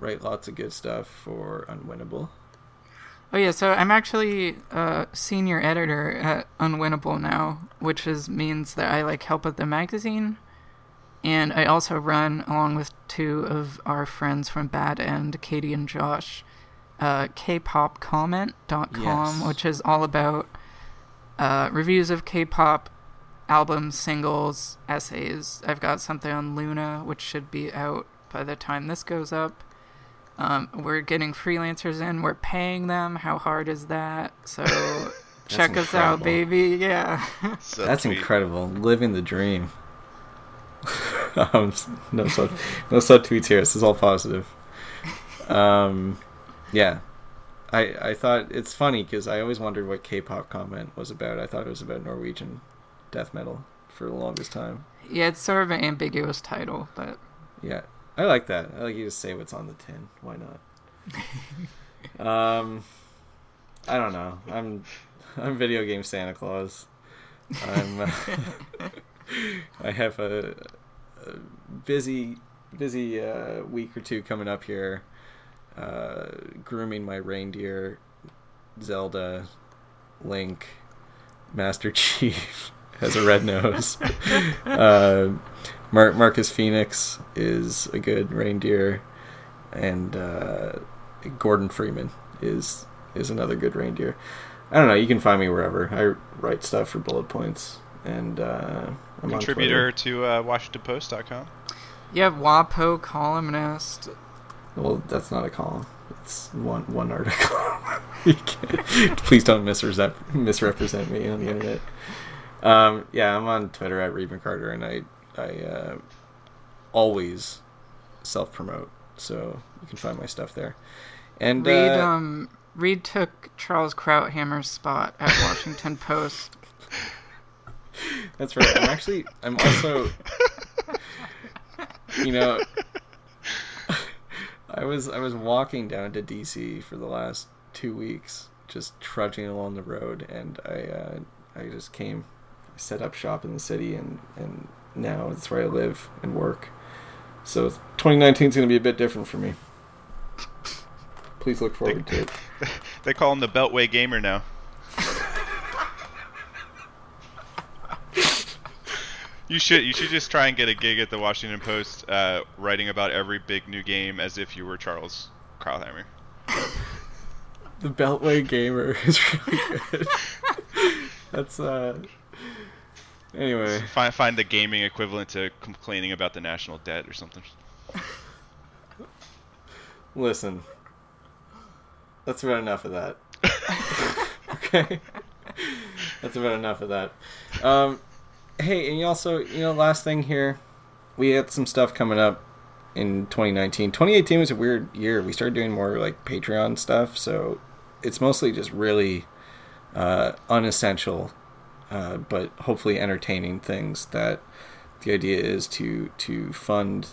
write 0.00 0.22
lots 0.22 0.48
of 0.48 0.54
good 0.54 0.72
stuff 0.72 1.06
for 1.08 1.66
Unwinnable. 1.68 2.28
Oh 3.32 3.36
yeah, 3.36 3.50
so 3.50 3.72
I'm 3.72 3.90
actually 3.90 4.56
a 4.70 5.06
senior 5.12 5.60
editor 5.60 6.12
at 6.16 6.46
Unwinnable 6.58 7.20
now, 7.20 7.60
which 7.78 8.06
is 8.06 8.28
means 8.28 8.74
that 8.74 8.90
I 8.90 9.02
like 9.02 9.24
help 9.24 9.44
with 9.44 9.56
the 9.56 9.66
magazine, 9.66 10.38
and 11.22 11.52
I 11.52 11.64
also 11.64 11.96
run 11.98 12.42
along 12.46 12.76
with 12.76 12.90
two 13.06 13.40
of 13.40 13.80
our 13.84 14.06
friends 14.06 14.48
from 14.48 14.68
Bad 14.68 14.98
End, 14.98 15.40
Katie 15.42 15.74
and 15.74 15.86
Josh, 15.88 16.42
uh, 17.00 17.28
kpopcomment.com, 17.28 19.38
Yes. 19.38 19.46
which 19.46 19.64
is 19.64 19.82
all 19.84 20.04
about 20.04 20.48
uh, 21.38 21.68
reviews 21.72 22.10
of 22.10 22.24
K-pop 22.24 22.88
albums, 23.48 23.98
singles, 23.98 24.78
essays. 24.88 25.62
I've 25.66 25.80
got 25.80 26.00
something 26.00 26.30
on 26.30 26.54
Luna, 26.54 27.02
which 27.04 27.20
should 27.20 27.50
be 27.50 27.72
out 27.72 28.06
by 28.32 28.44
the 28.44 28.56
time 28.56 28.86
this 28.86 29.02
goes 29.02 29.32
up. 29.32 29.64
Um, 30.36 30.68
we're 30.72 31.00
getting 31.00 31.32
freelancers 31.32 32.00
in. 32.00 32.22
We're 32.22 32.34
paying 32.34 32.86
them. 32.86 33.16
How 33.16 33.38
hard 33.38 33.68
is 33.68 33.86
that? 33.86 34.32
So 34.44 34.64
check 35.48 35.76
us 35.76 35.94
out, 35.94 36.22
baby. 36.22 36.76
Yeah. 36.76 37.24
So 37.60 37.84
That's 37.84 38.02
tweet. 38.02 38.18
incredible, 38.18 38.68
living 38.68 39.12
the 39.12 39.22
dream. 39.22 39.70
um, 41.36 41.72
no 42.12 42.28
sub, 42.28 42.50
no 42.90 43.00
sub 43.00 43.24
tweets 43.24 43.46
here. 43.46 43.60
This 43.60 43.74
is 43.74 43.82
all 43.82 43.94
positive. 43.94 44.46
Um, 45.48 46.18
yeah, 46.72 47.00
I 47.72 48.10
I 48.10 48.14
thought 48.14 48.52
it's 48.52 48.74
funny 48.74 49.02
because 49.02 49.26
I 49.26 49.40
always 49.40 49.58
wondered 49.58 49.88
what 49.88 50.04
K-pop 50.04 50.50
comment 50.50 50.96
was 50.96 51.10
about. 51.10 51.40
I 51.40 51.46
thought 51.46 51.66
it 51.66 51.70
was 51.70 51.82
about 51.82 52.04
Norwegian 52.04 52.60
death 53.10 53.32
metal 53.34 53.64
for 53.88 54.04
the 54.06 54.14
longest 54.14 54.52
time. 54.52 54.84
yeah, 55.10 55.28
it's 55.28 55.40
sort 55.40 55.62
of 55.62 55.70
an 55.70 55.82
ambiguous 55.84 56.40
title, 56.40 56.88
but 56.94 57.18
Yeah, 57.62 57.82
I 58.16 58.24
like 58.24 58.46
that. 58.46 58.70
I 58.76 58.82
like 58.84 58.96
you 58.96 59.04
to 59.04 59.10
say 59.10 59.34
what's 59.34 59.52
on 59.52 59.66
the 59.66 59.74
tin. 59.74 60.08
Why 60.22 60.36
not? 60.36 60.60
um, 62.60 62.84
I 63.86 63.96
don't 63.98 64.12
know. 64.12 64.38
I'm 64.50 64.84
I'm 65.36 65.56
video 65.56 65.84
game 65.84 66.02
Santa 66.02 66.34
Claus. 66.34 66.86
I'm. 67.66 68.00
Uh, 68.00 68.10
I 69.80 69.90
have 69.90 70.18
a, 70.18 70.54
a 71.26 71.32
busy 71.84 72.36
busy 72.76 73.20
uh, 73.20 73.62
week 73.62 73.96
or 73.96 74.00
two 74.00 74.22
coming 74.22 74.48
up 74.48 74.64
here. 74.64 75.02
Uh, 75.76 76.26
grooming 76.64 77.04
my 77.04 77.16
reindeer, 77.16 77.98
Zelda, 78.82 79.46
Link, 80.24 80.66
Master 81.54 81.90
Chief 81.92 82.70
has 83.00 83.16
a 83.16 83.24
red 83.24 83.44
nose. 83.44 83.98
uh, 84.66 85.32
Mar- 85.90 86.12
Marcus 86.12 86.50
Phoenix 86.50 87.18
is 87.34 87.86
a 87.88 87.98
good 87.98 88.30
reindeer, 88.32 89.00
and 89.72 90.14
uh, 90.16 90.72
Gordon 91.38 91.68
Freeman 91.68 92.10
is 92.42 92.86
is 93.14 93.30
another 93.30 93.56
good 93.56 93.74
reindeer. 93.74 94.16
I 94.70 94.76
don't 94.78 94.88
know. 94.88 94.94
You 94.94 95.06
can 95.06 95.18
find 95.20 95.40
me 95.40 95.48
wherever. 95.48 95.88
I 95.90 96.14
write 96.40 96.62
stuff 96.62 96.90
for 96.90 96.98
Bullet 96.98 97.28
Points, 97.28 97.78
and 98.04 98.38
uh, 98.38 98.90
I'm 99.22 99.30
Contributor 99.30 99.90
Twitter. 99.90 99.92
to 99.92 100.24
uh, 100.24 100.42
WashingtonPost.com. 100.42 101.46
you 102.12 102.22
have 102.22 102.34
WAPO 102.34 103.00
columnist. 103.00 104.10
Well, 104.76 105.02
that's 105.08 105.30
not 105.30 105.44
a 105.44 105.50
column. 105.50 105.86
It's 106.22 106.52
one 106.52 106.82
one 106.92 107.10
article. 107.12 107.56
You 108.24 108.34
can't- 108.34 109.16
Please 109.18 109.44
don't 109.44 109.64
misrepresent 109.64 110.12
misrepresent 110.34 111.08
me 111.10 111.28
on 111.28 111.38
the 111.38 111.50
internet. 111.50 111.80
Um, 112.62 113.06
yeah, 113.12 113.36
I'm 113.36 113.46
on 113.46 113.70
Twitter 113.70 114.00
at 114.00 114.12
Reid 114.12 114.30
McCarter, 114.30 114.72
and 114.72 114.84
I 114.84 115.02
I 115.40 115.64
uh, 115.64 115.98
always 116.92 117.60
self 118.22 118.52
promote, 118.52 118.90
so 119.16 119.60
you 119.82 119.88
can 119.88 119.98
find 119.98 120.18
my 120.18 120.26
stuff 120.26 120.54
there. 120.54 120.76
And 121.40 121.64
Reid, 121.64 121.92
uh, 121.92 122.04
um, 122.04 122.48
Reid 122.74 123.04
took 123.04 123.50
Charles 123.56 123.94
Krauthammer's 123.94 124.68
spot 124.68 125.14
at 125.20 125.32
Washington 125.42 125.96
Post. 125.98 126.56
That's 128.36 128.56
right. 128.56 128.76
I'm 128.76 128.88
actually. 128.88 129.24
I'm 129.42 129.56
also. 129.56 130.10
You 132.24 132.32
know, 132.32 132.58
I 134.70 134.84
was 134.84 135.08
I 135.08 135.18
was 135.18 135.34
walking 135.34 135.86
down 135.88 136.12
to 136.12 136.22
DC 136.22 136.82
for 136.82 136.96
the 136.96 137.06
last 137.06 137.48
two 137.72 137.94
weeks, 137.94 138.48
just 138.66 139.00
trudging 139.00 139.46
along 139.46 139.74
the 139.74 139.82
road, 139.82 140.26
and 140.28 140.58
I 140.64 140.80
uh, 140.82 141.18
I 141.54 141.68
just 141.68 141.92
came, 141.92 142.24
set 142.78 143.02
up 143.02 143.14
shop 143.14 143.44
in 143.44 143.52
the 143.52 143.60
city, 143.60 143.94
and 143.94 144.18
and 144.36 144.68
now 144.94 145.30
it's 145.30 145.50
where 145.50 145.62
I 145.62 145.66
live 145.66 146.08
and 146.22 146.34
work. 146.34 146.68
So 147.44 147.68
2019 147.68 148.48
is 148.48 148.56
going 148.56 148.68
to 148.68 148.72
be 148.72 148.76
a 148.76 148.80
bit 148.80 148.96
different 148.96 149.28
for 149.28 149.38
me. 149.38 149.54
Please 151.40 151.60
look 151.60 151.74
forward 151.74 152.06
to 152.08 152.22
it. 152.22 152.30
They 153.04 153.14
call 153.14 153.32
him 153.32 153.38
the 153.38 153.48
Beltway 153.48 153.88
Gamer 153.88 154.20
now. 154.20 154.42
You 159.50 159.58
should 159.58 159.82
you 159.82 159.94
should 159.94 160.10
just 160.10 160.30
try 160.30 160.48
and 160.48 160.56
get 160.58 160.68
a 160.68 160.74
gig 160.74 160.98
at 160.98 161.08
the 161.08 161.18
Washington 161.18 161.58
Post, 161.58 162.04
uh, 162.10 162.42
writing 162.58 162.90
about 162.90 163.12
every 163.12 163.38
big 163.38 163.66
new 163.66 163.82
game 163.82 164.20
as 164.20 164.36
if 164.36 164.58
you 164.58 164.66
were 164.66 164.76
Charles 164.76 165.28
Krauthammer. 165.60 166.04
The 167.80 167.90
Beltway 167.90 168.46
Gamer 168.46 168.96
is 169.06 169.20
really 169.32 169.60
good. 169.92 170.08
That's 171.30 171.60
uh. 171.60 172.00
Anyway, 173.34 173.80
Find 173.92 174.14
find 174.14 174.36
the 174.38 174.44
gaming 174.44 174.82
equivalent 174.82 175.28
to 175.30 175.50
complaining 175.60 176.12
about 176.12 176.34
the 176.34 176.40
national 176.40 176.78
debt 176.78 177.06
or 177.08 177.12
something. 177.12 177.42
listen. 180.14 180.62
That's 182.24 182.42
about 182.42 182.60
enough 182.60 182.84
of 182.84 182.92
that. 182.92 183.16
okay. 184.54 185.00
That's 186.20 186.36
about 186.36 186.52
enough 186.52 186.80
of 186.82 186.88
that. 186.90 187.12
Um, 187.62 188.00
hey, 188.60 188.90
and 188.90 188.98
you 188.98 189.06
also, 189.06 189.38
you 189.38 189.60
know, 189.60 189.72
last 189.72 190.04
thing 190.04 190.24
here, 190.24 190.58
we 191.16 191.30
had 191.30 191.50
some 191.50 191.66
stuff 191.66 191.94
coming 191.94 192.18
up 192.18 192.44
in 192.94 193.26
2019. 193.26 193.92
2018 193.92 194.40
was 194.40 194.50
a 194.50 194.56
weird 194.56 194.94
year. 194.94 195.22
We 195.22 195.32
started 195.32 195.54
doing 195.54 195.70
more 195.70 195.98
like 195.98 196.24
Patreon 196.24 196.78
stuff, 196.78 197.16
so 197.16 197.60
it's 198.02 198.20
mostly 198.20 198.52
just 198.52 198.72
really 198.72 199.24
uh, 199.94 200.32
unessential, 200.48 201.30
uh, 201.90 202.18
but 202.18 202.50
hopefully 202.60 202.98
entertaining 202.98 203.60
things. 203.60 204.06
That 204.06 204.40
the 205.02 205.12
idea 205.12 205.40
is 205.40 205.66
to 205.68 206.10
to 206.18 206.52
fund 206.52 207.08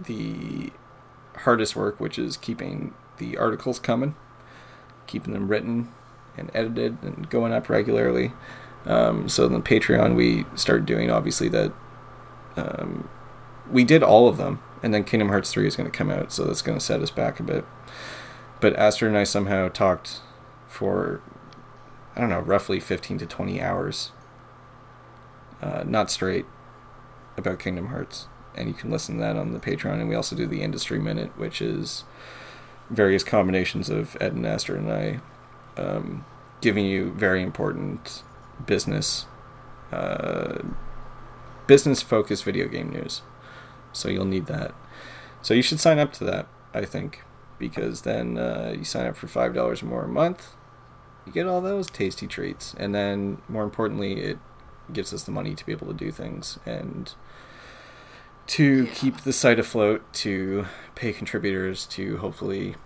the 0.00 0.72
hardest 1.38 1.74
work, 1.76 2.00
which 2.00 2.18
is 2.18 2.36
keeping 2.36 2.94
the 3.18 3.36
articles 3.36 3.78
coming, 3.78 4.14
keeping 5.06 5.32
them 5.32 5.48
written 5.48 5.92
and 6.36 6.50
edited 6.54 7.02
and 7.02 7.28
going 7.30 7.52
up 7.52 7.68
regularly. 7.68 8.32
Um, 8.86 9.28
so 9.28 9.48
then 9.48 9.62
Patreon, 9.62 10.14
we 10.14 10.44
started 10.56 10.86
doing 10.86 11.10
obviously 11.10 11.48
that. 11.48 11.72
Um, 12.56 13.08
we 13.70 13.82
did 13.82 14.02
all 14.02 14.28
of 14.28 14.36
them, 14.36 14.60
and 14.82 14.92
then 14.92 15.04
Kingdom 15.04 15.28
Hearts 15.28 15.50
three 15.50 15.66
is 15.66 15.74
going 15.74 15.90
to 15.90 15.96
come 15.96 16.10
out, 16.10 16.32
so 16.32 16.44
that's 16.44 16.60
going 16.62 16.78
to 16.78 16.84
set 16.84 17.00
us 17.00 17.10
back 17.10 17.40
a 17.40 17.42
bit. 17.42 17.64
But 18.60 18.76
Astrid 18.76 19.10
and 19.10 19.18
I 19.18 19.24
somehow 19.24 19.68
talked 19.68 20.20
for 20.66 21.22
I 22.14 22.20
don't 22.20 22.30
know, 22.30 22.40
roughly 22.40 22.80
fifteen 22.80 23.18
to 23.18 23.26
twenty 23.26 23.60
hours, 23.60 24.12
uh, 25.60 25.84
not 25.86 26.10
straight, 26.10 26.46
about 27.36 27.58
Kingdom 27.58 27.88
Hearts 27.88 28.28
and 28.56 28.68
you 28.68 28.74
can 28.74 28.90
listen 28.90 29.16
to 29.16 29.20
that 29.20 29.36
on 29.36 29.52
the 29.52 29.58
Patreon. 29.58 30.00
And 30.00 30.08
we 30.08 30.14
also 30.14 30.36
do 30.36 30.46
the 30.46 30.62
Industry 30.62 30.98
Minute, 30.98 31.36
which 31.36 31.60
is 31.60 32.04
various 32.90 33.24
combinations 33.24 33.88
of 33.88 34.16
Ed 34.20 34.34
and 34.34 34.46
Esther 34.46 34.76
and 34.76 34.90
I 34.90 35.20
um, 35.76 36.24
giving 36.60 36.84
you 36.84 37.12
very 37.12 37.42
important 37.42 38.22
business 38.64 39.26
uh, 39.90 40.62
business 41.66 42.02
focused 42.02 42.44
video 42.44 42.68
game 42.68 42.90
news. 42.90 43.22
So 43.92 44.08
you'll 44.08 44.24
need 44.24 44.46
that. 44.46 44.74
So 45.42 45.54
you 45.54 45.62
should 45.62 45.80
sign 45.80 45.98
up 45.98 46.12
to 46.14 46.24
that, 46.24 46.46
I 46.72 46.84
think, 46.84 47.22
because 47.58 48.02
then 48.02 48.38
uh, 48.38 48.74
you 48.76 48.84
sign 48.84 49.06
up 49.06 49.16
for 49.16 49.28
five 49.28 49.54
dollars 49.54 49.82
or 49.82 49.86
more 49.86 50.04
a 50.04 50.08
month, 50.08 50.54
you 51.26 51.32
get 51.32 51.46
all 51.46 51.60
those 51.60 51.88
tasty 51.88 52.26
treats, 52.26 52.74
and 52.78 52.94
then 52.94 53.38
more 53.48 53.62
importantly, 53.64 54.20
it 54.20 54.38
gives 54.92 55.12
us 55.14 55.22
the 55.22 55.32
money 55.32 55.54
to 55.54 55.64
be 55.64 55.72
able 55.72 55.86
to 55.86 55.94
do 55.94 56.10
things 56.10 56.58
and 56.66 57.14
to 58.46 58.84
Yeah. 58.84 58.90
keep 58.92 59.20
the 59.22 59.32
site 59.32 59.58
afloat, 59.58 60.02
to 60.14 60.66
pay 60.94 61.12
contributors, 61.12 61.86
to 61.86 62.18
hopefully 62.18 62.76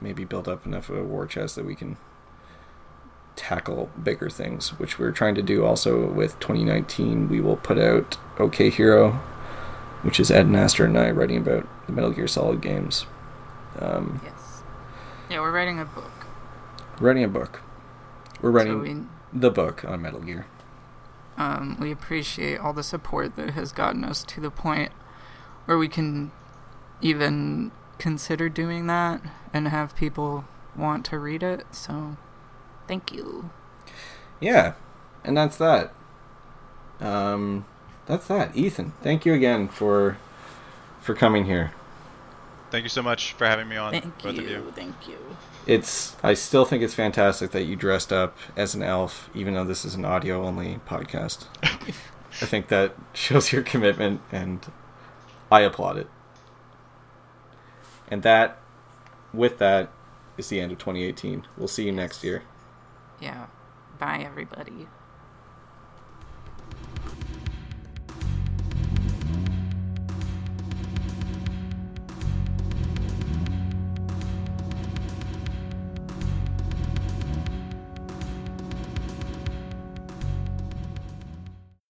maybe 0.00 0.24
build 0.24 0.46
up 0.48 0.64
enough 0.64 0.88
of 0.88 0.96
a 0.98 1.02
war 1.02 1.26
chest 1.26 1.56
that 1.56 1.64
we 1.64 1.74
can 1.74 1.96
tackle 3.34 3.88
bigger 4.02 4.28
things, 4.30 4.70
which 4.78 4.98
we're 4.98 5.10
trying 5.12 5.34
to 5.34 5.42
do 5.42 5.64
also 5.64 6.06
with 6.06 6.38
2019. 6.40 7.28
We 7.28 7.40
will 7.40 7.56
put 7.56 7.78
out 7.78 8.16
OK 8.38 8.70
Hero, 8.70 9.12
which 10.02 10.18
is 10.20 10.30
Ed 10.30 10.46
and 10.46 10.56
Astrid 10.56 10.90
and 10.90 10.98
I 10.98 11.10
writing 11.10 11.38
about 11.38 11.66
the 11.86 11.92
Metal 11.92 12.10
Gear 12.10 12.28
Solid 12.28 12.60
games. 12.60 13.06
Um, 13.80 14.20
Yes. 14.24 14.62
Yeah, 15.30 15.40
we're 15.40 15.50
writing 15.52 15.78
a 15.80 15.84
book. 15.84 16.10
writing 17.00 17.22
a 17.24 17.28
book. 17.28 17.60
We're 18.40 18.50
writing 18.50 18.72
So 18.74 18.78
we, 18.78 19.38
the 19.40 19.50
book 19.50 19.84
on 19.84 20.02
Metal 20.02 20.20
Gear. 20.20 20.46
um, 21.36 21.76
we 21.80 21.90
appreciate 21.92 22.58
all 22.58 22.72
the 22.72 22.82
support 22.82 23.36
that 23.36 23.50
has 23.50 23.72
gotten 23.72 24.04
us 24.04 24.24
to 24.24 24.40
the 24.40 24.50
point 24.50 24.92
where 25.66 25.78
we 25.78 25.88
can 25.88 26.30
even 27.00 27.70
consider 27.98 28.48
doing 28.48 28.86
that 28.86 29.20
and 29.52 29.68
have 29.68 29.94
people 29.96 30.44
want 30.76 31.04
to 31.06 31.18
read 31.18 31.42
it. 31.42 31.66
So, 31.74 32.16
thank 32.86 33.12
you. 33.12 33.50
Yeah, 34.40 34.74
and 35.24 35.36
that's 35.36 35.56
that. 35.58 35.92
Um, 37.00 37.64
that's 38.06 38.26
that. 38.28 38.56
Ethan, 38.56 38.92
thank 39.02 39.26
you 39.26 39.34
again 39.34 39.68
for 39.68 40.16
for 41.00 41.14
coming 41.14 41.44
here. 41.46 41.72
Thank 42.70 42.82
you 42.84 42.88
so 42.90 43.02
much 43.02 43.32
for 43.32 43.46
having 43.46 43.68
me 43.68 43.76
on, 43.76 43.92
Thank 43.92 44.22
both 44.22 44.34
you. 44.36 44.42
of 44.42 44.48
you. 44.50 44.72
Thank 44.74 45.08
you. 45.08 45.18
It's 45.68 46.16
I 46.22 46.34
still 46.34 46.64
think 46.64 46.82
it's 46.82 46.94
fantastic 46.94 47.52
that 47.52 47.64
you 47.64 47.76
dressed 47.76 48.12
up 48.12 48.36
as 48.56 48.74
an 48.74 48.82
elf, 48.82 49.30
even 49.34 49.54
though 49.54 49.64
this 49.64 49.84
is 49.84 49.94
an 49.94 50.04
audio 50.04 50.42
only 50.42 50.80
podcast. 50.86 51.46
I 51.62 52.46
think 52.46 52.68
that 52.68 52.94
shows 53.12 53.52
your 53.52 53.62
commitment, 53.62 54.22
and 54.32 54.66
I 55.52 55.60
applaud 55.60 55.98
it. 55.98 56.08
And 58.10 58.22
that, 58.22 58.58
with 59.34 59.58
that, 59.58 59.90
is 60.38 60.48
the 60.48 60.60
end 60.60 60.72
of 60.72 60.78
2018. 60.78 61.46
We'll 61.56 61.68
see 61.68 61.84
you 61.84 61.92
next 61.92 62.24
year. 62.24 62.42
Yeah. 63.20 63.46
Bye, 63.98 64.24
everybody. 64.24 64.86